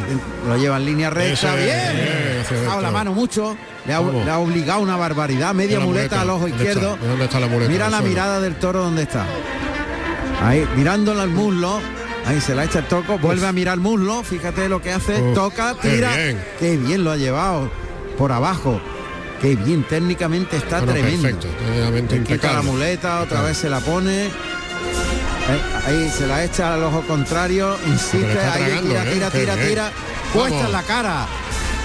Lo 0.48 0.58
lleva 0.58 0.78
en 0.78 0.86
línea 0.86 1.10
recta, 1.10 1.54
bien. 1.56 2.44
la 2.82 2.90
mano 2.92 3.14
mucho, 3.14 3.56
le 3.86 3.94
ha, 3.94 3.98
¿Cómo? 3.98 4.24
le 4.24 4.32
ha 4.32 4.40
obligado 4.40 4.80
una 4.80 4.96
barbaridad, 4.96 5.54
media 5.54 5.80
muleta, 5.82 6.22
al 6.22 6.30
ojo 6.30 6.48
¿Dónde 6.48 6.56
izquierdo. 6.56 6.94
está? 6.96 7.06
¿Dónde 7.08 7.26
está 7.26 7.40
la 7.42 7.48
muleta? 7.48 7.72
Mira 7.72 7.90
la 7.90 8.02
mirada 8.02 8.40
del 8.40 8.56
toro 8.56 8.82
donde 8.82 9.04
está. 9.04 9.26
Ahí, 10.42 10.68
mirándola 10.76 11.24
al 11.24 11.30
muslo. 11.30 11.80
Ahí 12.26 12.40
se 12.40 12.54
la 12.54 12.66
echa 12.66 12.80
el 12.80 12.86
toco, 12.86 13.18
vuelve 13.18 13.48
a 13.48 13.52
mirar 13.52 13.74
el 13.76 13.80
muslo, 13.80 14.22
fíjate 14.24 14.70
lo 14.70 14.80
que 14.80 14.92
hace, 14.94 15.20
toca, 15.34 15.76
qué 15.82 15.90
tira. 15.96 16.16
bien. 16.16 16.44
Qué 16.60 16.78
bien 16.78 17.04
lo 17.04 17.12
ha 17.12 17.18
llevado 17.18 17.70
por 18.18 18.32
abajo. 18.32 18.80
Qué 19.42 19.56
bien, 19.56 19.84
técnicamente 19.84 20.56
está 20.58 20.78
Bueno, 20.82 20.94
tremendo. 20.94 21.24
perfecto, 21.24 21.48
técnicamente 21.66 22.16
Le 22.16 22.22
quita 22.22 22.30
la 22.30 22.36
impecable. 22.60 22.72
muleta, 22.72 23.08
otra 23.08 23.22
Impecable. 23.22 23.48
vez 23.48 23.58
se 23.58 23.70
la 23.70 23.80
pone. 23.80 24.26
Eh, 24.28 24.32
Ahí 25.88 26.10
se 26.16 26.28
la 26.28 26.44
echa 26.44 26.76
al 26.76 26.84
ojo 26.84 27.02
contrario, 27.08 27.76
insiste, 27.88 28.40
ahí 28.40 28.80
tira, 28.84 29.04
¿eh? 29.04 29.14
tira, 29.14 29.30
tira, 29.32 29.56
tira. 29.56 29.92
Puesta 30.32 30.50
Vamos. 30.58 30.66
en 30.68 30.72
la 30.74 30.84
cara. 30.84 31.26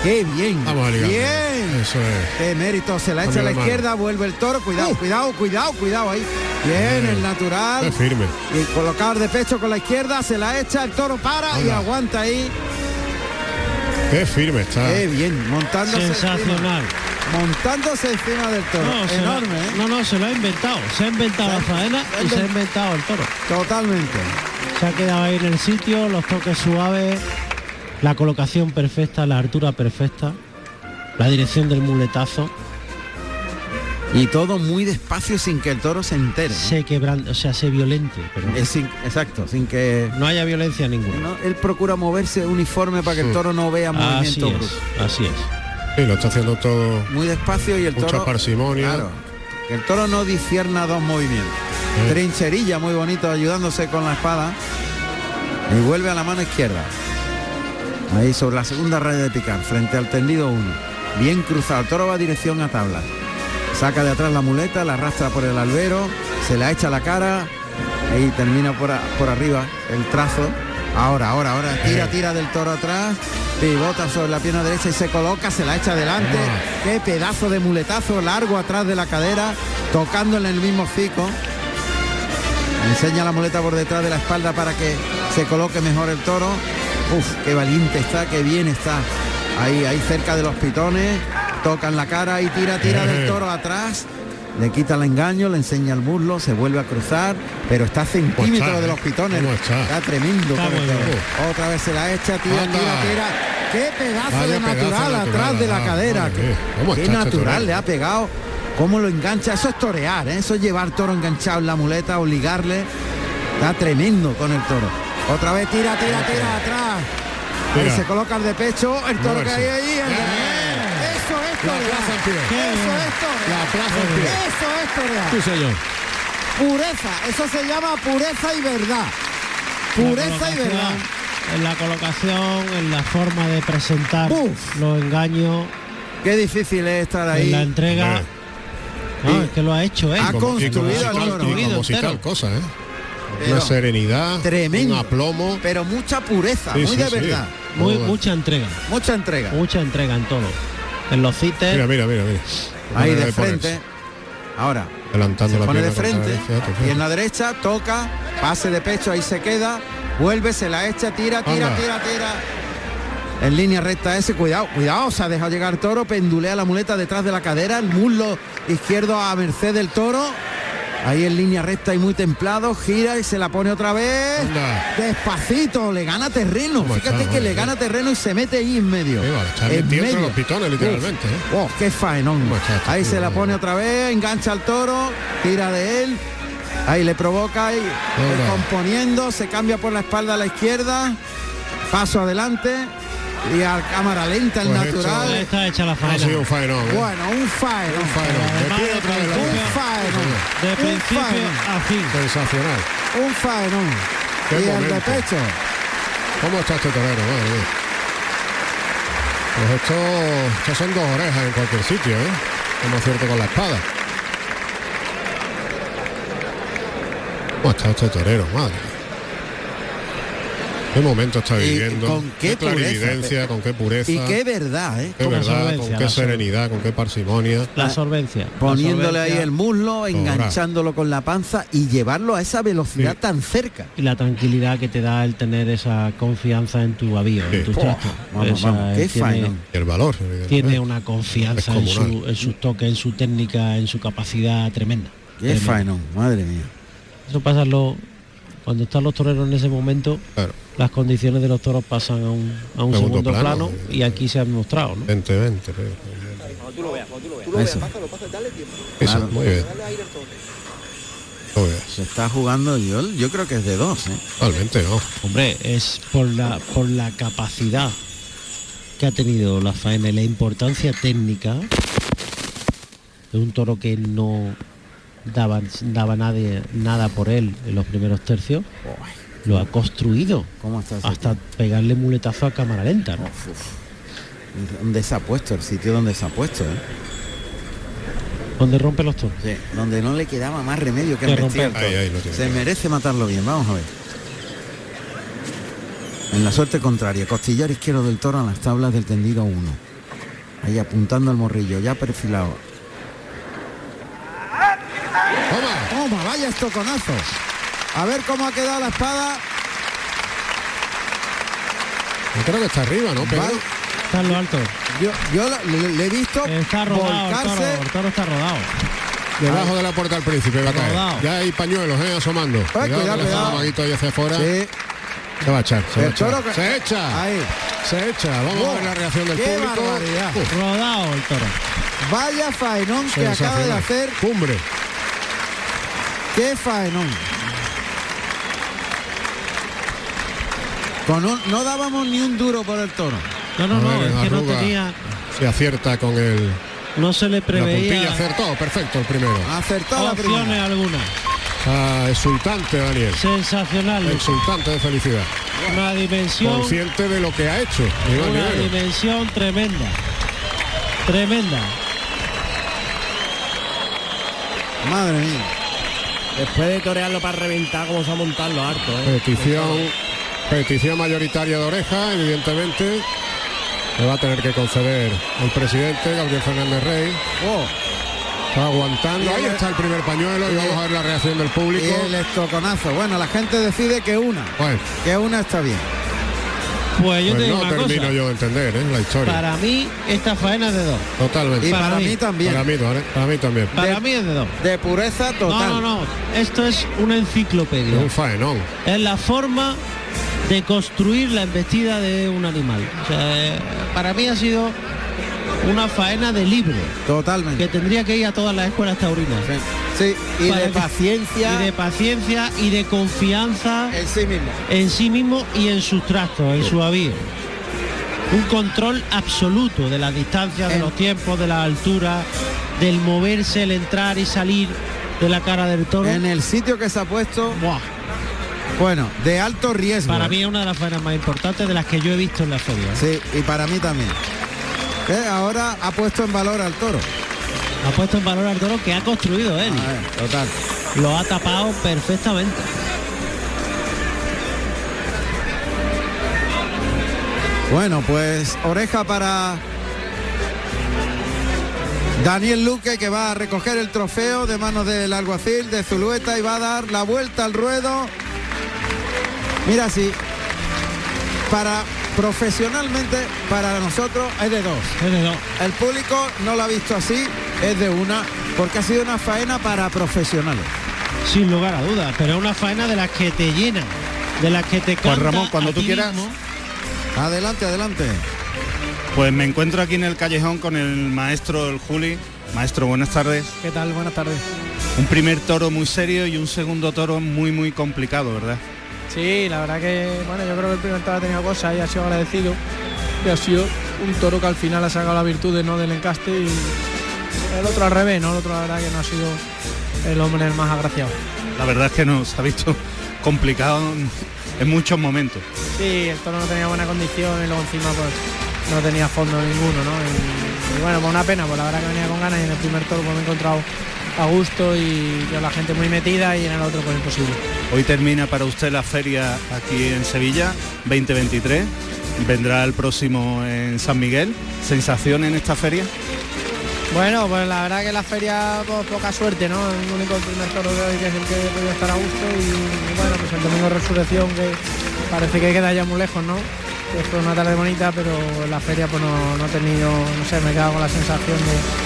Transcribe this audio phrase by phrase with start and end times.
[0.03, 0.65] Qué bien.
[0.65, 0.93] Vamos.
[0.93, 1.81] Bien.
[1.81, 2.29] Eso es.
[2.39, 6.11] Qué mérito, se la echa a la izquierda, vuelve el toro, cuidado, cuidado, cuidado, cuidado
[6.11, 6.23] ahí.
[6.65, 7.85] Bien, el natural.
[7.85, 8.25] Es firme.
[8.55, 12.21] Y colocado de pecho con la izquierda, se la echa, el toro para y aguanta
[12.21, 12.49] ahí.
[14.11, 14.87] Qué firme está.
[14.87, 16.83] Qué bien, montándose Sensacional.
[16.85, 18.85] encima, montándose encima del toro.
[18.85, 19.71] No, se lo- Enorme, ¿eh?
[19.77, 20.79] no, no, se lo ha inventado.
[20.97, 23.23] Se ha inventado la faena y se ha inventado el toro.
[23.49, 24.19] Totalmente.
[24.79, 27.19] Se ha quedado ahí en el sitio, los toques suaves,
[28.03, 30.33] la colocación perfecta, la altura perfecta,
[31.19, 32.51] la dirección del muletazo.
[34.15, 36.55] Y todo muy despacio sin que el toro se entere.
[36.55, 36.61] ¿no?
[36.61, 40.89] Se quebrante, o sea, se violente, pero Es sin- exacto, sin que no haya violencia
[40.89, 41.17] ninguna.
[41.19, 41.37] ¿no?
[41.45, 44.77] él procura moverse uniforme para que el toro no vea Así movimiento es, brusco.
[45.05, 45.33] así es.
[45.97, 48.25] Sí, lo está haciendo todo Muy despacio y el mucha toro.
[48.25, 48.89] parsimonia.
[48.95, 49.11] Claro,
[49.69, 51.53] que el toro no discierna dos movimientos.
[52.11, 54.53] Trincherilla muy bonito ayudándose con la espada.
[55.77, 56.85] Y vuelve a la mano izquierda.
[58.15, 60.63] Ahí sobre la segunda raya de picar, frente al tendido 1.
[61.21, 63.01] Bien cruzado, el toro va dirección a tabla.
[63.79, 66.09] Saca de atrás la muleta, la arrastra por el albero,
[66.49, 67.47] se la echa a la cara
[68.19, 70.49] y termina por, a- por arriba el trazo.
[70.97, 73.17] Ahora, ahora, ahora, tira, tira del toro atrás,
[73.61, 76.39] pivota sobre la pierna derecha y se coloca, se la echa adelante.
[76.85, 79.53] Qué pedazo de muletazo largo atrás de la cadera,
[79.93, 81.29] tocándole en el mismo cico.
[82.89, 84.95] Enseña la muleta por detrás de la espalda para que
[85.35, 86.49] se coloque mejor el toro.
[87.15, 88.99] Uf, qué valiente está, qué bien está.
[89.61, 91.19] Ahí, ahí cerca de los pitones,
[91.63, 94.07] tocan la cara y tira, tira del toro atrás.
[94.61, 97.37] Le quita el engaño, le enseña el muslo, se vuelve a cruzar,
[97.69, 98.89] pero está a centímetros está, de eh?
[98.89, 99.43] los pitones.
[99.43, 100.01] ¿Cómo está?
[100.01, 100.55] tremendo.
[100.55, 100.85] Está bien.
[101.51, 102.79] Otra vez se la echa, tira, Anda.
[102.79, 103.25] tira, tira.
[103.73, 106.21] Qué pedazo Vaya de pedazo natural, natural, atrás de la ah, cadera.
[106.23, 106.57] madre mía.
[106.79, 108.29] ¿Cómo Qué está este natural le ha pegado.
[108.79, 109.53] Cómo lo engancha.
[109.55, 110.39] Eso es torear, ¿eh?
[110.39, 112.85] eso es llevar toro enganchado en la muleta, obligarle.
[113.61, 115.06] Está tremendo con el toro.
[115.33, 117.03] Otra vez tira, tira, tira atrás.
[117.75, 119.91] Ahí se coloca el de pecho, el toro que hay ahí.
[119.99, 120.15] el de-
[121.17, 121.71] Eso es pie.
[121.71, 123.51] Eso es torear.
[123.51, 124.29] La plaza en pie.
[124.47, 125.45] Eso es.
[125.45, 125.73] Sí, señor.
[126.59, 127.11] Pureza.
[127.29, 129.05] Eso se llama pureza y verdad.
[129.95, 130.93] Pureza y verdad.
[131.55, 134.77] En la colocación, en la forma de presentar Uf.
[134.77, 135.67] los engaños,
[136.25, 137.47] Qué difícil es estar ahí.
[137.47, 138.23] en la entrega.
[139.23, 140.21] No, es que lo ha hecho él.
[140.21, 141.59] Ha Como- y como construido el toro.
[141.59, 142.13] y como si entero.
[142.13, 142.61] tal cosa, ¿eh?
[143.39, 144.95] Pero Una serenidad, tremendo.
[144.95, 145.59] un aplomo.
[145.63, 147.15] Pero mucha pureza, Sí, muy sí, de sí.
[147.17, 147.49] verdad.
[147.77, 149.51] Muy, mucha entrega, Mucha entrega.
[149.53, 150.47] mucha entrega en todo.
[151.11, 152.41] En los cites, Mira, mira, mira, mira.
[152.95, 153.43] Ahí de ponerse.
[153.59, 153.79] frente.
[154.59, 158.09] Ahora, Adelantando se la pone de pierna contra frente, la derecha, toca,
[158.41, 159.81] pase de pecho, ahí se queda,
[160.19, 161.77] vuelve, se la echa, tira, tira, Anda.
[161.77, 162.33] tira, tira.
[163.43, 166.97] En línea recta ese, cuidado, cuidado, se ha dejado llegar el toro, pendulea la muleta
[166.97, 170.25] detrás de la cadera, el muslo izquierdo a merced del toro.
[171.07, 174.41] Ahí en línea recta y muy templado, gira y se la pone otra vez.
[174.41, 174.97] Anda.
[174.99, 176.83] Despacito, le gana terreno.
[176.83, 179.23] ¿Cómo Fíjate está, que le gana terreno y se mete ahí en medio.
[179.23, 180.19] Está En medio.
[180.19, 181.55] los pitones, literalmente, ¿eh?
[181.55, 182.41] Oh, qué faenón.
[182.41, 185.13] ¿Cómo está Ahí se la pone otra vez, engancha al toro,
[185.45, 186.17] tira de él.
[186.89, 187.81] Ahí le provoca y
[188.51, 191.15] componiendo, se cambia por la espalda a la izquierda,
[191.93, 192.85] paso adelante
[193.55, 195.29] y a cámara lenta el Pues natural.
[195.33, 196.19] ahí está hecha la Ha faena.
[196.19, 196.93] sido un faenón, ¿eh?
[196.95, 198.01] Bueno, un faenón.
[198.03, 198.47] Un faenón.
[198.59, 200.29] De pie de otra vez Un faenón.
[200.63, 201.53] De Un principio faenón.
[201.77, 202.05] a fin.
[202.13, 202.81] Sensacional.
[203.23, 203.91] Un faenón.
[204.51, 205.11] Qué y el de momento.
[205.13, 205.37] pecho.
[206.41, 207.15] ¿Cómo está este torero?
[207.15, 207.67] Madre mía.
[209.57, 209.95] Pues esto,
[210.59, 212.31] estos son dos orejas en cualquier sitio, ¿eh?
[212.83, 213.79] Como cierto con la espada.
[217.63, 218.47] ¿Cómo está este torero?
[218.53, 218.96] Madre mía.
[220.97, 222.07] ¿Qué momento está Y viviendo?
[222.07, 224.11] con qué pureza, clarividencia, con qué pureza.
[224.13, 225.13] Y qué verdad, ¿eh?
[225.19, 227.67] qué con verdad, solvencia, qué serenidad, con qué parsimonia.
[227.77, 228.45] La solvencia.
[228.45, 233.13] la Poniéndole ahí solvencia el muslo, enganchándolo con la panza y llevarlo a esa velocidad
[233.13, 233.19] Sí.
[233.21, 233.85] tan cerca.
[233.99, 237.57] Y la tranquilidad que te da el tener esa confianza en tu avío, Sí.
[237.59, 238.09] en tu trato.
[238.33, 240.17] vamos, Esa, vamos, qué tiene, el valor.
[240.49, 245.11] tiene una confianza en, su, en sus toques, en su técnica, en su capacidad tremenda.
[245.41, 245.67] Qué Tremenda.
[245.73, 246.63] faenón, madre mía.
[247.29, 247.97] Eso pasa en lo-
[248.65, 252.31] cuando están los toreros en ese momento, Claro, las condiciones de los toros pasan a
[252.31, 255.03] un, a un Segundo segundo, plano, plano, y aquí se ha demostrado, ¿no?
[255.05, 255.73] evidentemente.
[255.75, 255.89] pero-
[256.75, 258.73] Tú lo veas, pásalo, pásalo, dale tiempo.
[259.01, 259.29] Eso, Claro.
[259.33, 259.65] muy bien.
[259.69, 260.25] Dale aire al toro.
[261.57, 261.83] Lo veas.
[261.95, 264.11] Se está jugando, yo, yo creo que es de dos, ¿eh?
[264.39, 265.01] Totalmente, ¿no?
[265.23, 267.91] Hombre, es por la por la capacidad
[269.01, 271.55] que ha tenido la faena y la importancia técnica
[273.33, 274.55] de un toro que no
[275.35, 278.65] daba, daba nadie, nada por él en los primeros tercios,
[279.47, 283.17] lo ha construido ¿Cómo hasta pegarle muletazo a cámara lenta.
[283.17, 283.25] ¿no?
[284.81, 285.55] ¿Dónde se ha puesto?
[285.55, 286.77] El sitio donde se ha puesto, ¿eh?
[288.59, 289.37] Donde rompe los toros.
[289.43, 291.73] Sí, donde no le quedaba más remedio que romper.
[292.33, 293.83] Se merece matarlo bien, vamos a ver.
[296.33, 299.57] En la suerte contraria, costillar izquierdo del toro a las tablas del tendido 1.
[300.65, 302.57] Ahí apuntando al morrillo, ya perfilado.
[305.51, 306.09] ¡Toma!
[306.09, 307.13] Toma, vaya estoconazo.
[307.97, 309.37] A ver cómo ha quedado la espada.
[312.37, 313.23] Yo creo que está arriba, ¿no?
[313.25, 313.43] Pedro?
[313.43, 313.59] Vaya,
[314.05, 314.59] Está en lo alto.
[315.01, 317.81] Yo, yo le, le he visto Está rodado, el toro, volcarse.
[317.83, 318.57] el toro está rodado.
[319.41, 320.93] Debajo de la puerta del príncipe va a caer.
[320.93, 321.21] Rodado.
[321.23, 322.15] Ya hay pañuelos, ¿eh?
[322.17, 322.63] Asomando.
[322.73, 323.47] cuidado, le está cuidado.
[323.47, 324.37] amaguito ahí hacia afuera.
[324.37, 324.69] Sí.
[325.45, 326.43] Se va a echar, se va a echar.
[326.45, 327.23] que- Se echa.
[327.23, 327.43] Ahí.
[327.89, 328.31] Se echa.
[328.43, 330.41] Vamos a ver la reacción del ¡Qué público.
[330.41, 331.47] Uf, Rodado el toro.
[332.11, 334.11] Vaya faenón que acaba de hacer.
[334.21, 334.57] Cumbre.
[336.37, 337.09] ¡Qué faenón!
[341.07, 343.17] Con un- no dábamos ni un duro por el toro.
[343.59, 344.93] No, no, no, ver, es que no tenía,
[345.39, 346.51] Se acierta con el,
[346.97, 347.65] no se le la puntilla.
[347.65, 348.55] preveía Acertó.
[348.55, 349.39] Perfecto el primero.
[349.53, 350.65] Acertó la primera.
[350.65, 351.03] algunas.
[351.69, 353.15] Ah, exultante, Daniel.
[353.15, 354.07] Sensacional.
[354.11, 355.23] Exultante de felicidad.
[355.73, 357.83] Una dimensión, Consciente de lo que ha hecho.
[358.29, 359.87] una dimensión tremenda.
[361.07, 361.61] Tremenda.
[364.91, 365.45] Madre mía.
[366.39, 369.21] Después de torearlo para reventar, como se ha montado lo harto, ¿eh?
[369.25, 369.67] Petición,
[370.51, 373.01] petición mayoritaria de oreja, evidentemente.
[373.99, 375.11] Le va a tener que conceder
[375.43, 377.13] el presidente Gabriel Fernández Rey.
[377.49, 377.65] Oh,
[378.51, 379.31] Está aguantando.
[379.35, 381.85] Ahí está el primer pañuelo y vamos a ver la reacción del público.
[381.85, 382.91] y el estoconazo.
[382.95, 384.45] Bueno, la gente decide que una.
[384.59, 385.77] Bueno, Que una está bien.
[387.03, 388.13] Pues yo pues te digo no una termino cosa.
[388.15, 388.85] yo de entender ¿eh?
[388.91, 389.33] la historia.
[389.35, 390.99] Para mí, esta faena es de dos.
[391.19, 391.69] Totalmente.
[391.69, 392.05] Y Para para, mí.
[392.07, 392.53] mí, también.
[392.53, 393.01] Para mí, ¿vale?
[393.13, 393.67] para mí también.
[393.69, 394.49] Para De- mí es de dos.
[394.63, 395.69] De pureza total.
[395.69, 396.07] No, no, no.
[396.35, 397.99] Esto es una enciclopedia.
[397.99, 398.57] Un faenón.
[398.87, 399.77] Es la forma
[400.49, 402.81] de construir la embestida de un animal.
[403.05, 403.59] O sea, eh,
[403.95, 404.71] para mí ha sido
[405.71, 406.75] una faena de libro
[407.07, 407.65] Totalmente.
[407.65, 409.41] que tendría que ir a todas las escuelas taurinas.
[409.99, 414.49] Sí, y Para de que- paciencia Y de paciencia y de confianza en sí mismo.
[414.71, 417.11] en sí mismo y en sus trastos, en su avío.
[418.33, 422.23] Un control absoluto de las distancias, de En- los tiempos, de la altura,
[422.81, 424.69] del moverse, el entrar y salir
[425.21, 426.09] de la cara del toro.
[426.09, 427.79] En el sitio que se ha puesto, Buah,
[428.79, 430.13] bueno, de alto riesgo.
[430.13, 432.43] para mí es una de las faenas más importantes de las que yo he visto
[432.43, 432.95] en la feria.
[432.95, 434.11] Sí, y para mí también.
[435.09, 436.99] Eh, Ahora ha puesto en valor al toro.
[437.87, 439.73] Ha puesto en valor al toro que ha construido él.
[439.73, 440.49] A ver, total.
[440.97, 442.53] Lo ha tapado perfectamente.
[447.73, 449.57] Bueno, pues oreja para
[452.25, 456.43] Daniel Luque que va a recoger el trofeo de manos del alguacil de Zulueta y
[456.43, 458.07] va a dar la vuelta al ruedo.
[459.67, 460.11] Mira sí.
[461.51, 461.83] Para
[462.17, 463.19] profesionalmente
[463.51, 464.79] para nosotros es de dos.
[465.05, 465.37] Es de dos.
[465.61, 467.25] El público no lo ha visto así,
[467.63, 468.23] es de una,
[468.57, 470.65] porque ha sido una faena para profesionales.
[471.33, 473.85] Sin lugar a dudas, pero es una faena de las que te llenan,
[474.43, 476.15] de las que te Juan canta Ramón, cuando a tú quieras.
[476.15, 476.31] mismo.
[477.19, 478.05] Adelante, adelante.
[479.15, 482.19] Pues me encuentro aquí en el callejón con el maestro el Juli.
[482.55, 483.45] Maestro, buenas tardes.
[483.63, 483.93] ¿Qué tal?
[483.93, 484.39] Buenas tardes.
[484.99, 488.57] Un primer toro muy serio y un segundo toro muy muy complicado, ¿verdad?
[489.13, 491.81] Sí, la verdad que, bueno, yo creo que el primer toro ha tenido cosas y
[491.81, 492.55] ha sido agradecido.
[493.25, 493.65] Y ha sido
[494.07, 496.49] un toro que al final ha sacado la virtud de no del encaste y
[497.59, 498.33] el otro al revés, ¿no?
[498.33, 499.27] El otro la verdad que no ha sido
[500.07, 501.11] el hombre el más agraciado.
[501.59, 502.77] La verdad es que nos ha visto
[503.25, 503.81] complicado
[504.61, 505.43] en- muchos momentos.
[505.79, 509.85] Sí, el toro no tenía buena condición y luego encima pues no tenía fondo ninguno,
[509.85, 509.93] ¿no?
[510.01, 512.51] Y, y bueno, pues una pena, pues la verdad que venía con ganas y en
[512.51, 513.59] el primer toro pues me he encontrado
[514.19, 517.35] a gusto y con la gente muy metida y en el otro pues imposible.
[517.75, 520.53] Hoy termina para usted la feria aquí en Sevilla
[520.87, 521.65] 2023.
[522.27, 524.35] Vendrá el próximo en San Miguel.
[524.67, 525.85] ¿Sensación en esta feria?
[526.95, 529.59] Bueno, pues la verdad que la feria pues, poca suerte, ¿no?
[529.71, 532.97] El único primer toro de hoy que es el que podido estar a gusto y,
[532.97, 534.51] bueno, pues el domingo de resurrección que
[535.11, 536.37] parece que queda ya muy lejos, ¿no?
[536.37, 538.13] Que fue una tarde bonita, pero
[538.49, 541.37] la feria pues no, no he tenido, no sé, me he quedado con la sensación
[541.37, 541.86] de,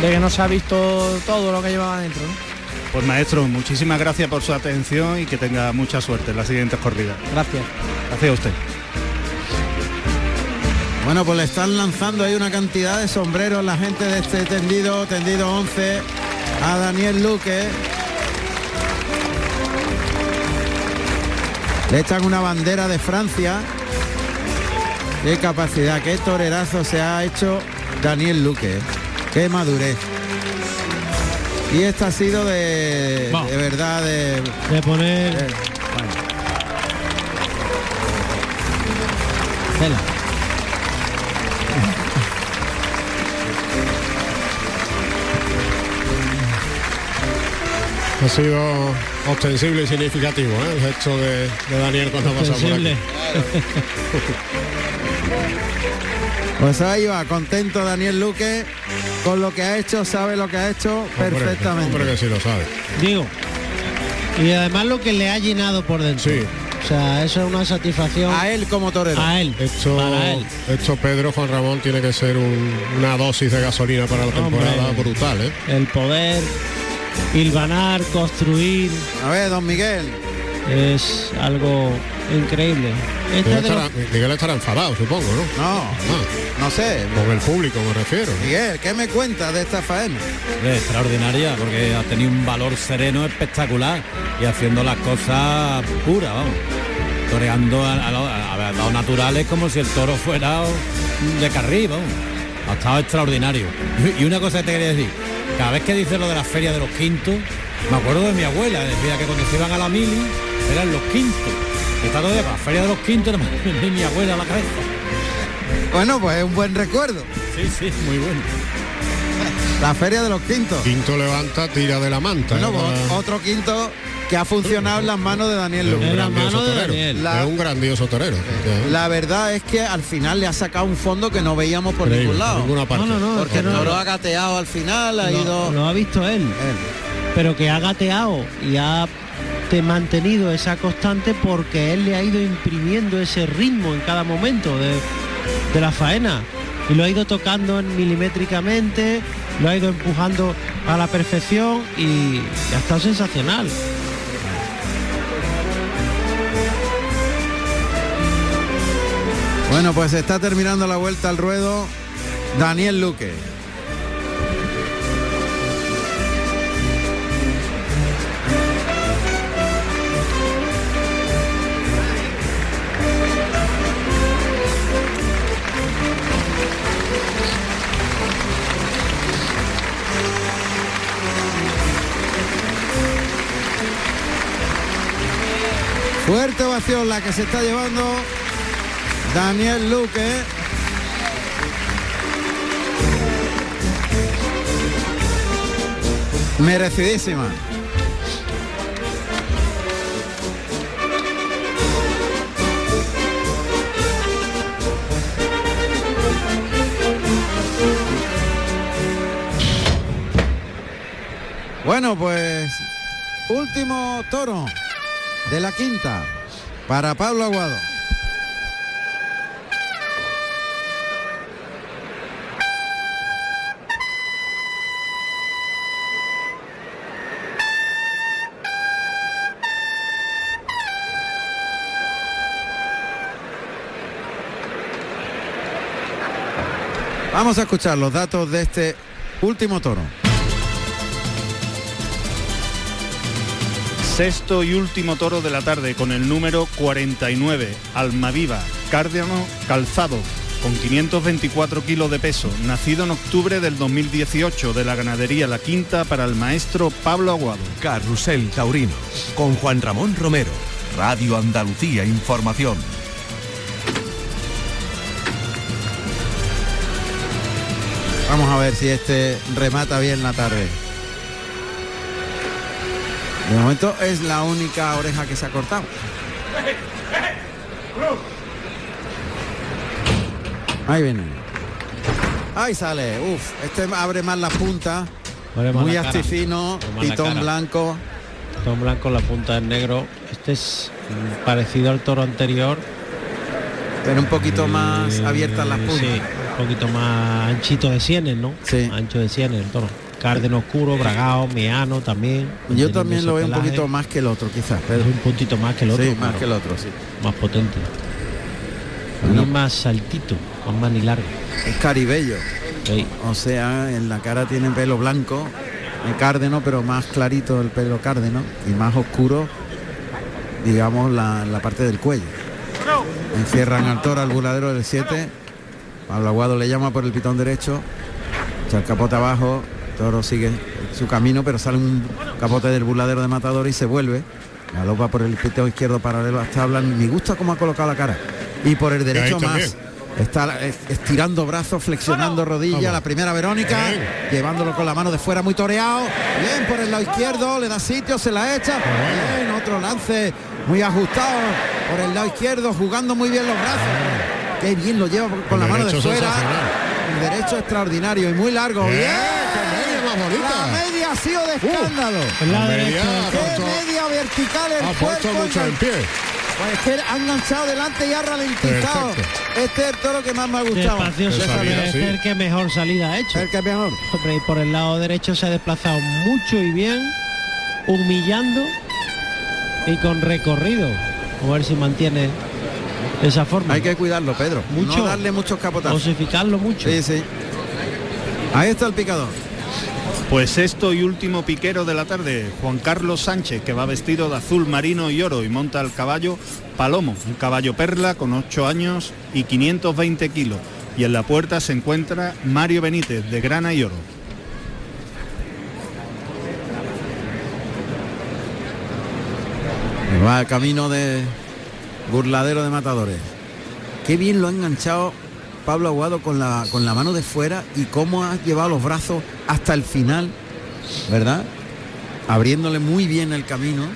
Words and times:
de 0.00 0.10
que 0.10 0.18
no 0.20 0.30
se 0.30 0.42
ha 0.42 0.46
visto 0.46 1.18
todo 1.26 1.52
lo 1.52 1.62
que 1.62 1.70
llevaba 1.70 2.00
dentro, 2.00 2.22
¿no? 2.22 2.54
Pues 2.92 3.04
maestro, 3.06 3.48
muchísimas 3.48 3.98
gracias 3.98 4.28
por 4.28 4.40
su 4.40 4.52
atención 4.52 5.18
y 5.18 5.26
que 5.26 5.36
tenga 5.36 5.72
mucha 5.72 6.00
suerte 6.00 6.30
en 6.30 6.36
las 6.36 6.46
siguientes 6.46 6.78
corridas. 6.78 7.16
Gracias. 7.32 7.64
Gracias 8.08 8.30
a 8.30 8.34
usted. 8.34 8.50
Bueno, 11.04 11.24
pues 11.24 11.36
le 11.36 11.44
están 11.44 11.76
lanzando 11.76 12.22
ahí 12.22 12.34
una 12.34 12.50
cantidad 12.52 13.00
de 13.00 13.08
sombreros 13.08 13.64
la 13.64 13.76
gente 13.76 14.04
de 14.04 14.20
este 14.20 14.44
tendido, 14.44 15.06
tendido 15.06 15.52
11, 15.54 16.00
a 16.62 16.78
Daniel 16.78 17.22
Luque. 17.22 17.68
Le 21.90 21.98
echan 21.98 22.24
una 22.24 22.40
bandera 22.40 22.86
de 22.86 22.98
Francia. 22.98 23.60
Qué 25.24 25.36
capacidad, 25.38 26.00
qué 26.00 26.16
torerazo 26.18 26.84
se 26.84 27.02
ha 27.02 27.24
hecho 27.24 27.58
Daniel 28.02 28.44
Luque. 28.44 28.78
Qué 29.34 29.48
madurez. 29.48 29.96
Y 31.72 31.82
esta 31.82 32.06
ha 32.06 32.12
sido 32.12 32.44
de, 32.44 33.30
de 33.50 33.56
verdad 33.56 34.02
de, 34.02 34.40
De 34.70 34.80
poner. 34.82 35.34
de- 35.36 35.54
bueno. 39.80 39.96
Ha 48.24 48.28
sido 48.28 48.94
ostensible 49.30 49.82
y 49.82 49.86
significativo 49.86 50.52
¿eh? 50.52 50.72
el 50.76 50.80
gesto 50.80 51.16
de, 51.18 51.48
de 51.68 51.78
Daniel 51.78 52.10
cuando 52.10 52.30
ha 52.30 52.34
pasado 52.34 52.58
por 52.60 52.72
aquí. 52.72 52.96
Pues 56.60 56.80
ahí 56.80 57.06
va, 57.06 57.24
contento 57.24 57.84
Daniel 57.84 58.20
Luque 58.20 58.64
con 59.24 59.40
lo 59.40 59.52
que 59.52 59.62
ha 59.62 59.78
hecho, 59.78 60.04
sabe 60.04 60.36
lo 60.36 60.48
que 60.48 60.56
ha 60.56 60.70
hecho 60.70 61.06
perfectamente. 61.18 61.94
Hombre 61.96 62.10
que 62.12 62.16
sí 62.16 62.26
lo 62.26 62.40
sabe. 62.40 62.64
Digo. 63.00 63.26
Y 64.42 64.50
además 64.52 64.86
lo 64.86 65.00
que 65.00 65.12
le 65.12 65.30
ha 65.30 65.38
llenado 65.38 65.84
por 65.84 66.00
dentro. 66.02 66.24
Sí, 66.32 66.40
O 66.84 66.88
sea, 66.88 67.24
eso 67.24 67.40
es 67.46 67.52
una 67.54 67.64
satisfacción. 67.64 68.32
A 68.34 68.50
él 68.50 68.66
como 68.66 68.92
torero. 68.92 69.20
A 69.20 69.40
él. 69.40 69.54
Esto, 69.58 69.96
Para 69.96 70.32
él. 70.32 70.44
esto 70.68 70.96
Pedro 70.96 71.32
Juan 71.32 71.48
Ramón 71.48 71.80
tiene 71.80 72.00
que 72.00 72.12
ser 72.12 72.36
un- 72.36 72.72
una 72.98 73.16
dosis 73.16 73.50
de 73.52 73.60
gasolina 73.60 74.06
para 74.06 74.26
la 74.26 74.32
temporada 74.32 74.88
Hombre. 74.88 75.02
brutal, 75.02 75.40
¿eh? 75.42 75.52
El 75.68 75.86
poder 75.86 76.42
hilvanar, 77.34 78.02
construir. 78.12 78.90
A 79.24 79.30
ver, 79.30 79.50
don 79.50 79.64
Miguel. 79.66 80.04
Es 80.70 81.30
algo 81.40 81.90
increíble. 82.34 82.90
Este 83.34 83.50
Miguel 83.50 83.64
estará, 83.64 83.88
Miguel 84.12 84.30
estará 84.30 84.52
enfadado, 84.54 84.96
supongo, 84.96 85.22
¿no? 85.22 85.62
No, 85.62 85.78
Ah, 85.78 85.90
no 86.64 86.70
sé. 86.70 87.04
con 87.14 87.30
el 87.30 87.38
público 87.38 87.78
me 87.86 87.92
refiero. 87.94 88.32
Miguel, 88.42 88.78
¿qué 88.80 88.94
me 88.94 89.08
cuentas 89.08 89.52
de 89.52 89.62
esta 89.62 89.82
faena? 89.82 90.16
Es 90.64 90.78
extraordinaria 90.78 91.54
porque 91.58 91.94
ha 91.94 92.02
tenido 92.04 92.30
un 92.30 92.44
valor 92.46 92.76
sereno 92.76 93.24
espectacular 93.26 94.02
y 94.40 94.44
haciendo 94.44 94.82
las 94.82 94.96
cosas 94.98 95.84
puras, 96.06 96.32
vamos. 96.32 96.54
Toreando 97.30 97.84
a, 97.84 97.94
a, 97.94 98.08
a- 98.08 98.68
a 98.88 98.90
naturales 98.92 99.46
como 99.46 99.68
si 99.68 99.80
el 99.80 99.86
toro 99.88 100.14
fuera 100.16 100.62
de 101.40 101.48
carril, 101.50 101.88
vamos. 101.88 102.04
Ha 102.68 102.72
estado 102.74 102.98
extraordinario. 103.00 103.66
Y, 104.18 104.22
y 104.22 104.24
una 104.24 104.40
cosa 104.40 104.58
que 104.58 104.64
te 104.64 104.72
quería 104.72 104.88
decir, 104.88 105.08
cada 105.58 105.70
vez 105.72 105.82
que 105.82 105.94
dice 105.94 106.16
lo 106.18 106.28
de 106.28 106.34
la 106.34 106.44
feria 106.44 106.72
de 106.72 106.78
los 106.78 106.88
quintos, 106.90 107.34
me 107.90 107.96
acuerdo 107.96 108.22
de 108.22 108.32
mi 108.32 108.42
abuela, 108.44 108.80
decía 108.80 109.18
que 109.18 109.24
cuando 109.24 109.44
se 109.50 109.56
iban 109.56 109.70
a 109.72 109.78
la 109.78 109.88
mili 109.88 110.22
eran 110.72 110.90
los 110.92 111.02
quintos. 111.12 111.52
Y 112.02 112.06
Está 112.06 112.20
con 112.22 112.34
la 112.34 112.42
feria 112.64 112.82
de 112.82 112.88
los 112.88 112.98
quintos, 113.00 113.34
de 113.82 113.90
mi 113.90 114.02
abuela 114.02 114.34
a 114.34 114.36
la 114.38 114.44
cabeza. 114.44 114.66
Bueno, 115.94 116.20
pues 116.20 116.36
es 116.38 116.44
un 116.44 116.54
buen 116.54 116.74
recuerdo. 116.74 117.22
Sí, 117.56 117.62
sí, 117.78 117.90
muy 118.06 118.18
bueno. 118.18 118.40
La 119.80 119.94
feria 119.94 120.22
de 120.22 120.28
los 120.28 120.40
quintos. 120.42 120.82
Quinto 120.82 121.16
levanta, 121.16 121.68
tira 121.68 122.00
de 122.00 122.10
la 122.10 122.20
manta. 122.20 122.54
Bueno, 122.56 122.68
¿eh? 122.70 122.94
pues, 123.08 123.12
otro 123.18 123.40
quinto 123.40 123.90
que 124.28 124.36
ha 124.36 124.44
funcionado 124.44 125.00
en 125.00 125.06
las 125.06 125.18
manos 125.18 125.48
de 125.50 125.54
Daniel 125.56 125.88
Es 125.88 125.94
un 125.94 126.00
Luque. 126.00 126.14
grandioso 126.16 126.60
torero. 126.64 127.22
La- 127.22 127.40
Es 127.42 127.46
un 127.46 127.56
grandioso 127.58 128.06
torero. 128.06 128.36
La 128.90 129.08
verdad 129.08 129.54
es 129.54 129.62
que 129.62 129.82
al 129.82 130.02
final 130.02 130.40
le 130.40 130.46
ha 130.46 130.52
sacado 130.52 130.86
un 130.86 130.96
fondo 130.96 131.30
que 131.30 131.42
no 131.42 131.54
veíamos 131.54 131.94
por 131.94 132.08
Increíble, 132.08 132.32
ningún 132.32 132.38
lado. 132.38 132.58
ninguna 132.60 132.86
parte. 132.86 133.06
No, 133.06 133.18
no, 133.18 133.32
no, 133.32 133.38
Porque 133.38 133.52
que 133.54 133.58
el 133.60 133.66
no. 133.66 133.72
toro 133.78 133.94
ha 133.94 134.04
gateado 134.04 134.56
al 134.58 134.66
final, 134.66 135.20
ha 135.20 135.30
lo, 135.30 135.42
ido. 135.42 135.72
lo 135.72 135.86
ha 135.86 135.92
visto 135.92 136.26
él. 136.26 136.42
Pero 137.34 137.54
que 137.56 137.68
ha 137.70 137.78
gateado 137.80 138.44
y 138.66 138.76
ha 138.78 139.06
te 139.70 139.82
mantenido 139.82 140.52
esa 140.52 140.76
constante 140.76 141.34
porque 141.34 141.92
él 141.92 142.04
le 142.04 142.14
ha 142.16 142.22
ido 142.22 142.40
imprimiendo 142.40 143.20
ese 143.20 143.44
ritmo 143.46 143.92
en 143.94 144.00
cada 144.00 144.22
momento 144.24 144.76
de, 144.78 144.92
de 145.74 145.80
la 145.80 145.90
faena 145.90 146.40
y 146.88 146.94
lo 146.94 147.04
ha 147.04 147.08
ido 147.08 147.24
tocando 147.24 147.80
en 147.80 147.96
milimétricamente, 147.96 149.20
lo 149.60 149.68
ha 149.68 149.76
ido 149.76 149.88
empujando 149.88 150.54
a 150.86 150.96
la 150.96 151.06
perfección 151.06 151.82
y 151.98 152.38
ha 152.74 152.78
estado 152.78 153.00
sensacional. 153.00 153.68
Bueno, 159.70 159.92
pues 159.92 160.12
está 160.12 160.38
terminando 160.38 160.86
la 160.86 160.96
vuelta 160.96 161.28
al 161.28 161.36
ruedo. 161.36 161.86
Daniel 162.60 163.00
Luque. 163.00 163.53
Fuerte 186.26 186.64
ovación 186.64 187.06
la 187.06 187.20
que 187.20 187.34
se 187.34 187.42
está 187.42 187.60
llevando 187.60 188.02
Daniel 189.34 189.90
Luque. 189.90 190.40
Merecidísima. 196.60 197.52
Bueno, 211.84 212.16
pues 212.16 212.70
último 213.50 214.24
toro 214.30 214.64
de 215.50 215.60
la 215.60 215.72
quinta 215.72 216.24
para 216.88 217.14
Pablo 217.14 217.44
Aguado. 217.44 217.76
Vamos 237.32 237.58
a 237.58 237.62
escuchar 237.62 237.98
los 237.98 238.12
datos 238.12 238.50
de 238.50 238.62
este 238.62 238.96
último 239.42 239.80
toro. 239.80 240.23
Sexto 244.16 244.62
y 244.62 244.74
último 244.74 245.16
toro 245.16 245.40
de 245.40 245.50
la 245.50 245.60
tarde 245.60 245.96
con 245.96 246.12
el 246.12 246.28
número 246.28 246.68
49, 246.76 247.74
Almaviva, 247.96 248.62
cárdeno 248.88 249.44
calzado, 249.66 250.16
con 250.62 250.72
524 250.72 251.84
kilos 251.84 252.12
de 252.12 252.20
peso, 252.20 252.48
nacido 252.64 253.02
en 253.02 253.10
octubre 253.10 253.58
del 253.58 253.76
2018 253.76 254.72
de 254.72 254.84
la 254.84 254.94
ganadería 254.94 255.48
La 255.48 255.58
Quinta 255.58 256.04
para 256.04 256.26
el 256.26 256.36
maestro 256.36 256.92
Pablo 257.02 257.32
Aguado. 257.32 257.58
Carrusel 257.82 258.50
Taurino 258.50 258.92
con 259.34 259.56
Juan 259.56 259.82
Ramón 259.82 260.14
Romero. 260.14 260.52
Radio 260.96 261.36
Andalucía 261.36 262.04
Información. 262.04 262.78
Vamos 268.28 268.48
a 268.48 268.58
ver 268.58 268.76
si 268.76 268.86
este 268.86 269.36
remata 269.56 269.98
bien 269.98 270.22
la 270.22 270.32
tarde. 270.32 270.83
De 273.50 273.58
momento 273.58 273.94
es 274.00 274.22
la 274.22 274.42
única 274.42 274.96
oreja 274.96 275.26
que 275.26 275.36
se 275.36 275.46
ha 275.46 275.50
cortado. 275.50 275.82
Ahí 280.88 281.02
viene. 281.02 281.22
Ahí 282.54 282.74
sale. 282.74 283.18
Uf, 283.20 283.52
este 283.64 283.86
abre 283.94 284.22
más 284.22 284.38
las 284.38 284.52
puntas. 284.54 285.08
Abre 285.56 285.72
más 285.72 285.82
Muy 285.82 285.92
la 285.92 286.00
astifino, 286.00 286.78
más 286.96 287.04
la 287.06 287.10
pitón 287.10 287.40
blanco. 287.40 287.96
Tom 288.64 288.80
blanco, 288.80 289.10
la 289.10 289.20
punta 289.20 289.58
en 289.58 289.68
negro. 289.68 290.06
Este 290.30 290.52
es 290.52 290.90
parecido 291.44 291.90
al 291.90 292.00
toro 292.00 292.22
anterior. 292.22 292.78
Pero 294.04 294.20
un 294.20 294.26
poquito 294.26 294.66
más 294.68 295.18
Eh, 295.18 295.26
abiertas 295.26 295.66
las 295.66 295.78
puntas. 295.78 295.98
Sí, 295.98 296.20
un 296.50 296.64
poquito 296.64 296.88
más 296.88 297.48
anchito 297.48 297.90
de 297.90 298.00
sienes, 298.00 298.36
¿no? 298.36 298.52
Sí. 298.62 298.90
Ancho 298.92 299.18
de 299.18 299.28
sienes 299.28 299.64
el 299.64 299.70
toro. 299.70 299.88
Cárdeno 300.24 300.56
oscuro, 300.56 300.96
bragado, 300.96 301.46
meano 301.48 302.00
también. 302.00 302.48
Yo 302.70 302.90
también 302.90 303.26
lo 303.26 303.34
veo 303.34 303.44
un 303.44 303.52
poquito 303.52 303.86
más 303.86 304.06
que 304.06 304.20
el 304.20 304.26
otro, 304.26 304.48
quizás, 304.48 304.80
Es 304.80 304.86
Pedro. 304.86 305.04
un 305.04 305.18
puntito 305.18 305.58
más 305.58 305.74
que 305.74 305.84
el 305.84 305.90
otro. 305.90 306.02
Sí, 306.02 306.16
más 306.18 306.34
que 306.36 306.44
el 306.44 306.52
otro, 306.52 306.78
sí. 306.78 306.88
Más 307.22 307.34
potente. 307.34 307.76
También 309.20 309.52
más 309.52 309.70
saltito, 309.74 310.34
más 310.64 310.74
manilargo. 310.80 311.26
Es 311.66 311.76
caribello. 311.76 312.36
Sí. 312.84 313.06
O 313.28 313.34
sea, 313.34 313.94
en 313.94 314.08
la 314.08 314.20
cara 314.20 314.46
tiene 314.46 314.70
pelo 314.70 314.96
blanco, 314.96 315.46
el 316.08 316.16
cárdeno, 316.16 316.62
pero 316.64 316.82
más 316.82 317.04
clarito 317.04 317.60
el 317.60 317.68
pelo 317.68 317.98
cárdeno 318.00 318.40
y 318.66 318.70
más 318.70 318.96
oscuro, 318.96 319.46
digamos, 320.64 321.12
la, 321.12 321.44
la 321.44 321.60
parte 321.60 321.82
del 321.84 321.98
cuello. 321.98 322.24
Encierran 323.36 323.84
al 323.84 324.00
toro 324.00 324.22
al 324.22 324.30
buladero 324.30 324.72
del 324.72 324.84
7. 324.84 325.28
Pablo 326.08 326.28
Aguado 326.28 326.56
le 326.56 326.66
llama 326.66 326.92
por 326.92 327.04
el 327.04 327.12
pitón 327.12 327.36
derecho, 327.36 327.82
echa 328.66 328.78
el 328.78 328.84
capote 328.84 329.16
abajo, 329.16 329.62
toro 329.94 330.22
sigue 330.22 330.50
su 330.96 331.06
camino, 331.06 331.42
pero 331.42 331.58
sale 331.58 331.78
un 331.78 332.02
capote 332.38 332.68
del 332.68 332.84
buladero 332.84 333.22
de 333.22 333.28
matador 333.28 333.66
y 333.66 333.72
se 333.72 333.86
vuelve. 333.86 334.22
Galopa 334.74 335.08
por 335.08 335.22
el 335.22 335.36
pitón 335.36 335.68
izquierdo 335.68 336.00
paralelo 336.00 336.40
a 336.40 336.42
las 336.42 336.50
tablas. 336.50 336.82
Me 336.82 337.06
gusta 337.06 337.36
cómo 337.36 337.52
ha 337.52 337.56
colocado 337.56 337.88
la 337.88 337.96
cara. 337.96 338.18
Y 338.64 338.74
por 338.76 338.92
el 338.92 339.04
derecho 339.04 339.38
más. 339.40 339.76
Está 340.18 340.58
eh, 340.60 340.72
estirando 340.88 341.44
brazos, 341.44 341.82
flexionando 341.82 342.44
rodillas, 342.44 342.92
la 342.92 343.00
primera 343.00 343.32
Verónica, 343.32 343.90
llevándolo 344.30 344.74
con 344.76 344.86
la 344.86 344.94
mano 344.94 345.10
de 345.10 345.18
fuera 345.18 345.42
muy 345.42 345.54
toreado. 345.54 346.02
Bien 346.40 346.66
por 346.68 346.78
el 346.78 346.90
lado 346.90 347.02
izquierdo, 347.02 347.58
le 347.58 347.68
da 347.68 347.80
sitio, 347.80 348.16
se 348.16 348.30
la 348.30 348.54
echa. 348.54 348.78
Bien, 349.36 349.50
otro 349.50 349.80
lance 349.80 350.32
muy 350.68 350.82
ajustado 350.82 351.40
por 351.90 352.00
el 352.00 352.14
lado 352.14 352.28
izquierdo, 352.28 352.72
jugando 352.72 353.16
muy 353.16 353.28
bien 353.28 353.44
los 353.46 353.56
brazos. 353.56 353.80
Qué 354.60 354.74
bien 354.76 354.98
lo 354.98 355.08
lleva 355.08 355.28
con 355.48 355.58
la 355.58 355.66
mano 355.66 355.84
de 355.84 356.00
fuera. 356.00 356.30
El 357.14 357.30
derecho 357.30 357.58
extraordinario 357.58 358.30
y 358.30 358.34
muy 358.34 358.52
largo. 358.52 358.86
Bien, 358.86 359.00
Bien. 359.00 359.83
Bonita. 360.14 360.66
La 360.66 360.66
media 360.66 361.12
ha 361.12 361.16
sido 361.16 361.46
de 361.46 361.54
escándalo. 361.54 362.18
En 362.40 362.52
la 362.52 362.60
media 362.60 363.02
Qué 363.30 363.62
media 363.62 364.06
vertical 364.06 364.72
el 364.72 364.84
ha 364.84 364.92
puesto 364.92 365.32
mucho 365.32 365.64
en 365.64 365.76
pie. 365.76 365.92
Pues 366.56 366.72
es 366.72 366.78
que 366.80 367.02
ha 367.02 367.16
enganchado 367.16 367.66
delante 367.66 368.06
y 368.06 368.12
ha 368.12 368.22
ralentizado. 368.22 369.10
Este 369.56 369.82
es 369.82 369.88
el 369.88 369.96
toro 369.96 370.22
que 370.22 370.32
más 370.32 370.48
me 370.48 370.58
ha 370.58 370.62
gustado. 370.62 370.98
Despacio, 370.98 371.32
sí, 371.32 371.40
es 371.40 371.92
sí. 371.92 371.98
el 371.98 372.20
que 372.20 372.34
mejor 372.34 372.70
salida 372.70 373.12
ha 373.12 373.18
hecho. 373.18 373.40
El 373.40 373.50
que 373.50 373.60
mejor. 373.62 373.90
Hombre, 374.12 374.36
y 374.36 374.40
por 374.46 374.58
el 374.58 374.72
lado 374.72 374.98
derecho 374.98 375.34
se 375.34 375.46
ha 375.46 375.50
desplazado 375.50 375.98
mucho 375.98 376.56
y 376.56 376.70
bien, 376.70 377.00
humillando 377.88 378.62
y 379.86 379.96
con 379.96 380.20
recorrido. 380.20 380.88
A 381.42 381.52
ver 381.52 381.64
si 381.64 381.74
mantiene 381.74 382.30
esa 383.22 383.44
forma. 383.44 383.74
Hay 383.74 383.80
que 383.80 383.96
cuidarlo, 383.96 384.34
Pedro. 384.34 384.62
Mucho. 384.70 384.98
No 384.98 385.04
darle 385.06 385.32
muchos 385.32 385.58
capotazos. 385.58 386.02
Osificarlo 386.02 386.58
mucho. 386.58 386.88
Sí, 386.88 387.02
sí. 387.02 387.22
Ahí 388.54 388.70
está 388.70 388.86
el 388.86 388.92
picador. 388.92 389.28
Pues 390.30 390.50
sexto 390.50 390.92
y 390.92 391.02
último 391.02 391.44
piquero 391.44 391.84
de 391.84 391.94
la 391.94 392.06
tarde, 392.06 392.50
Juan 392.60 392.78
Carlos 392.78 393.20
Sánchez, 393.20 393.62
que 393.62 393.72
va 393.72 393.86
vestido 393.86 394.28
de 394.30 394.36
azul 394.36 394.66
marino 394.66 395.10
y 395.10 395.22
oro 395.22 395.44
y 395.44 395.48
monta 395.48 395.80
el 395.80 395.92
caballo 395.92 396.38
Palomo, 396.76 397.14
un 397.26 397.34
caballo 397.34 397.74
perla 397.74 398.14
con 398.14 398.32
8 398.32 398.66
años 398.66 399.12
y 399.32 399.44
520 399.44 400.28
kilos. 400.30 400.58
Y 400.96 401.04
en 401.04 401.12
la 401.12 401.22
puerta 401.24 401.60
se 401.60 401.72
encuentra 401.72 402.34
Mario 402.44 402.80
Benítez, 402.80 403.30
de 403.30 403.40
grana 403.40 403.74
y 403.74 403.84
oro. 403.84 403.94
Va 410.26 410.40
el 410.40 410.46
camino 410.46 410.88
de 410.88 411.22
burladero 412.10 412.64
de 412.64 412.70
matadores. 412.70 413.18
Qué 414.06 414.16
bien 414.16 414.40
lo 414.40 414.48
ha 414.48 414.50
enganchado 414.50 415.12
Pablo 415.66 415.88
Aguado 415.88 416.20
con 416.20 416.38
la, 416.38 416.66
con 416.70 416.84
la 416.84 416.94
mano 416.94 417.12
de 417.12 417.22
fuera 417.22 417.62
y 417.76 417.84
cómo 417.84 418.24
ha 418.24 418.36
llevado 418.44 418.68
los 418.70 418.82
brazos 418.82 419.22
hasta 419.46 419.74
el 419.74 419.82
final, 419.82 420.28
¿verdad? 421.10 421.42
Abriéndole 422.28 422.78
muy 422.78 423.06
bien 423.06 423.32
el 423.32 423.44
camino. 423.44 423.86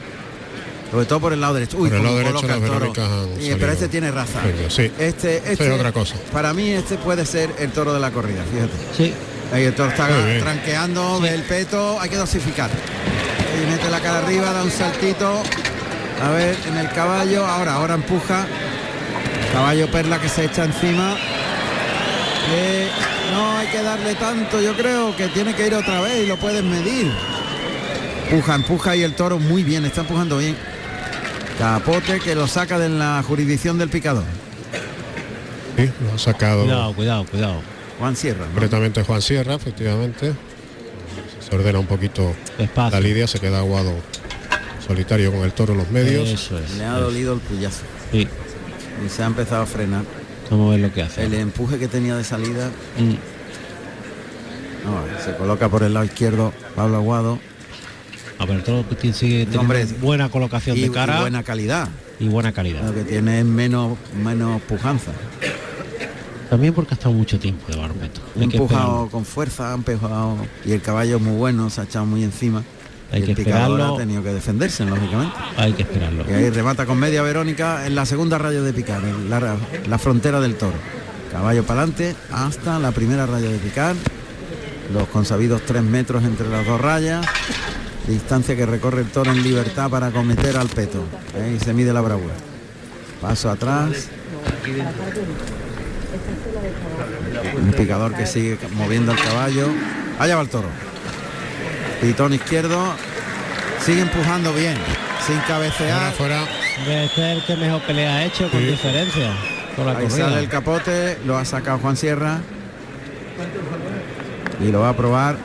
Sobre 0.91 1.05
todo 1.05 1.21
por 1.21 1.33
el 1.35 1.41
lado 1.43 1.53
derecho. 1.55 1.77
Uy, 1.77 1.91
Por 1.91 1.99
el 1.99 2.05
lado 2.05 2.17
derecho 2.17 2.35
coloca 2.37 2.55
las 2.55 2.63
el 2.63 2.69
toro. 2.69 2.81
Verónicas 2.81 3.05
han 3.11 3.29
Sí, 3.29 3.35
salido. 3.43 3.59
pero 3.59 3.73
este 3.73 3.89
tiene 3.89 4.11
raza. 4.11 4.41
Sí. 4.71 4.91
Este, 4.99 5.37
este 5.53 5.67
es 5.67 5.73
otra 5.75 5.93
cosa. 5.93 6.15
Para 6.33 6.55
mí 6.55 6.71
este 6.71 6.97
puede 6.97 7.27
ser 7.27 7.51
el 7.59 7.71
toro 7.73 7.93
de 7.93 8.01
la 8.01 8.11
corrida, 8.11 8.43
fíjate. 8.51 8.73
Sí. 8.97 9.13
Ahí 9.53 9.65
el 9.65 9.75
toro 9.75 9.91
está 9.91 10.09
tranqueando, 10.41 11.21
ve 11.21 11.35
el 11.35 11.43
peto, 11.43 12.01
hay 12.01 12.09
que 12.09 12.17
dosificar. 12.17 12.71
Y 12.71 13.71
mete 13.71 13.91
la 13.91 14.01
cara 14.01 14.19
arriba, 14.19 14.51
da 14.53 14.63
un 14.63 14.71
saltito. 14.71 15.43
A 16.25 16.31
ver, 16.31 16.57
en 16.67 16.79
el 16.79 16.91
caballo, 16.93 17.47
ahora, 17.47 17.75
ahora 17.75 17.95
empuja. 17.95 18.47
Caballo 19.53 19.91
perla 19.91 20.19
que 20.21 20.29
se 20.31 20.45
echa 20.47 20.65
encima. 20.65 21.17
Eh, 22.51 22.89
no 23.33 23.59
hay 23.59 23.67
que 23.69 23.83
darle 23.83 24.15
tanto, 24.15 24.61
yo 24.61 24.75
creo 24.75 25.15
que 25.17 25.29
tiene 25.29 25.55
que 25.55 25.67
ir 25.67 25.75
otra 25.75 26.01
vez 26.01 26.25
y 26.25 26.27
lo 26.27 26.39
pueden 26.39 26.71
medir. 26.71 27.11
Empuja, 28.25 28.55
empuja 28.55 28.97
y 28.97 29.03
el 29.03 29.15
toro 29.15 29.39
muy 29.39 29.63
bien, 29.63 29.85
está 29.85 30.03
empujando 30.03 30.39
bien. 30.39 30.57
Capote 31.59 32.21
que 32.21 32.35
lo 32.35 32.47
saca 32.47 32.79
de 32.79 32.89
la 32.89 33.23
jurisdicción 33.27 33.79
del 33.79 33.89
picador. 33.89 34.25
Sí, 35.77 35.91
lo 36.05 36.15
ha 36.15 36.19
sacado 36.19 36.63
Cuidado, 36.63 36.95
cuidado, 36.95 37.25
cuidado. 37.25 37.63
Juan 37.99 38.17
Sierra. 38.17 38.41
¿no? 38.41 38.53
completamente 38.53 39.03
Juan 39.03 39.23
Sierra, 39.23 39.55
efectivamente. 39.55 40.33
Se 41.41 41.55
ordena 41.55 41.79
un 41.79 41.87
poquito 41.87 42.35
la 42.77 43.01
lidia, 43.01 43.27
se 43.27 43.41
queda 43.41 43.59
aguado 43.59 43.93
solitario 44.87 45.33
con 45.33 45.43
el 45.43 45.53
toro 45.53 45.73
en 45.73 45.79
los 45.79 45.91
medios. 45.91 46.29
Eso 46.29 46.59
es. 46.59 46.77
Le 46.77 46.85
ha 46.85 46.99
dolido 46.99 47.35
el 47.35 47.41
puyazo. 47.41 47.83
Sí. 48.13 48.29
Y 49.05 49.09
se 49.09 49.23
ha 49.23 49.27
empezado 49.27 49.63
a 49.63 49.67
frenar. 49.67 50.05
Vamos 50.51 50.69
a 50.69 50.71
ver 50.73 50.81
lo 50.81 50.93
que 50.93 51.03
hace. 51.03 51.25
El 51.25 51.35
empuje 51.35 51.79
que 51.79 51.89
tenía 51.89 52.17
de 52.17 52.25
salida. 52.25 52.69
Mm. 52.99 53.15
no, 54.87 55.23
se 55.25 55.37
coloca 55.37 55.69
por 55.69 55.83
el 55.83 55.93
lado 55.95 56.07
izquierdo 56.07 56.53
Pablo 56.75 56.97
Aguado. 56.97 57.39
A 58.39 58.47
ver, 58.47 58.63
todo 58.63 58.85
tiene- 58.85 59.17
sigue 59.17 59.39
teniendo 59.41 59.61
Hombre, 59.61 59.85
buena 60.01 60.29
colocación 60.31 60.77
y, 60.77 60.83
de 60.83 60.91
cara 60.93 61.19
y 61.19 61.21
buena 61.23 61.43
calidad. 61.43 61.89
y 62.21 62.29
buena 62.29 62.53
calidad. 62.53 62.85
Lo 62.85 62.95
que 62.95 63.03
tiene 63.05 63.41
es 63.41 63.45
menos, 63.45 63.99
menos 64.23 64.63
pujanza. 64.63 65.11
También 66.49 66.73
porque 66.73 66.95
ha 66.95 66.97
estado 66.97 67.15
mucho 67.15 67.39
tiempo 67.39 67.71
de 67.71 67.77
barbeto. 67.77 68.21
Ha 68.39 68.43
empujado 68.45 69.09
con 69.11 69.25
fuerza, 69.25 69.73
ha 69.73 69.75
empujado 69.75 70.37
y 70.65 70.73
el 70.73 70.81
caballo 70.81 71.17
es 71.17 71.23
muy 71.23 71.37
bueno, 71.37 71.69
se 71.69 71.81
ha 71.81 71.85
echado 71.85 72.07
muy 72.07 72.23
encima. 72.23 72.63
Hay 73.11 73.23
y 73.23 73.25
que 73.25 73.33
el 73.33 73.39
esperarlo. 73.39 73.95
ha 73.95 73.99
tenido 73.99 74.23
que 74.23 74.33
defenderse, 74.33 74.85
lógicamente. 74.85 75.35
Hay 75.57 75.73
que 75.73 75.83
esperarlo. 75.83 76.25
Y 76.29 76.35
ahí 76.35 76.51
remata 76.51 76.85
con 76.85 76.99
media 76.99 77.23
Verónica 77.23 77.87
en 77.87 77.95
la 77.95 78.05
segunda 78.05 78.37
raya 78.39 78.61
de 78.61 78.73
picar, 78.73 79.03
en 79.03 79.31
la, 79.31 79.57
la 79.87 79.99
frontera 79.99 80.41
del 80.41 80.57
toro. 80.57 80.77
Caballo 81.33 81.63
para 81.65 81.83
adelante 81.83 82.15
hasta 82.33 82.79
la 82.79 82.93
primera 82.93 83.27
raya 83.27 83.49
de 83.49 83.59
picar. 83.59 83.95
Los 84.93 85.09
consabidos 85.09 85.63
tres 85.67 85.83
metros 85.83 86.25
entre 86.25 86.49
las 86.49 86.67
dos 86.67 86.81
rayas. 86.81 87.27
Distancia 88.07 88.57
que 88.57 88.65
recorre 88.65 89.03
el 89.03 89.09
toro 89.09 89.31
en 89.31 89.43
libertad 89.43 89.91
para 89.91 90.11
cometer 90.11 90.57
al 90.57 90.69
peto. 90.69 91.05
Ahí 91.35 91.59
se 91.59 91.75
mide 91.75 91.93
la 91.93 92.01
bravura. 92.01 92.33
Paso 93.21 93.51
atrás. 93.51 94.09
Un 97.63 97.73
picador 97.73 98.15
que 98.15 98.27
sigue 98.27 98.59
moviendo 98.77 99.13
el 99.13 99.19
caballo. 99.19 99.69
Allá 100.19 100.37
va 100.37 100.43
el 100.43 100.49
toro. 100.49 100.69
Pitón 102.01 102.35
izquierdo. 102.35 102.95
Sigue 103.85 104.03
empujando 104.03 104.53
bien. 104.53 104.77
Sin 105.27 105.39
cabecear. 105.41 106.13
Hombre, 106.19 107.05
Este 107.05 107.33
es 107.33 107.39
el 107.39 107.45
que 107.45 107.57
mejor 107.57 107.83
pelea 107.83 108.17
ha 108.17 108.25
hecho 108.25 108.51
con 108.51 108.65
diferencia. 108.67 109.31
Con 109.77 109.87
la 109.87 109.93
Ahí 109.93 110.07
corrida. 110.07 110.27
sale 110.29 110.41
el 110.41 110.49
capote, 110.49 111.19
lo 111.27 111.37
ha 111.39 111.45
sacado 111.45 111.79
Juan 111.79 111.97
Sierra. 111.97 112.39
Y 114.61 114.71
lo 114.73 114.81
va 114.81 114.91
a 114.91 114.97
probar. 114.97 115.37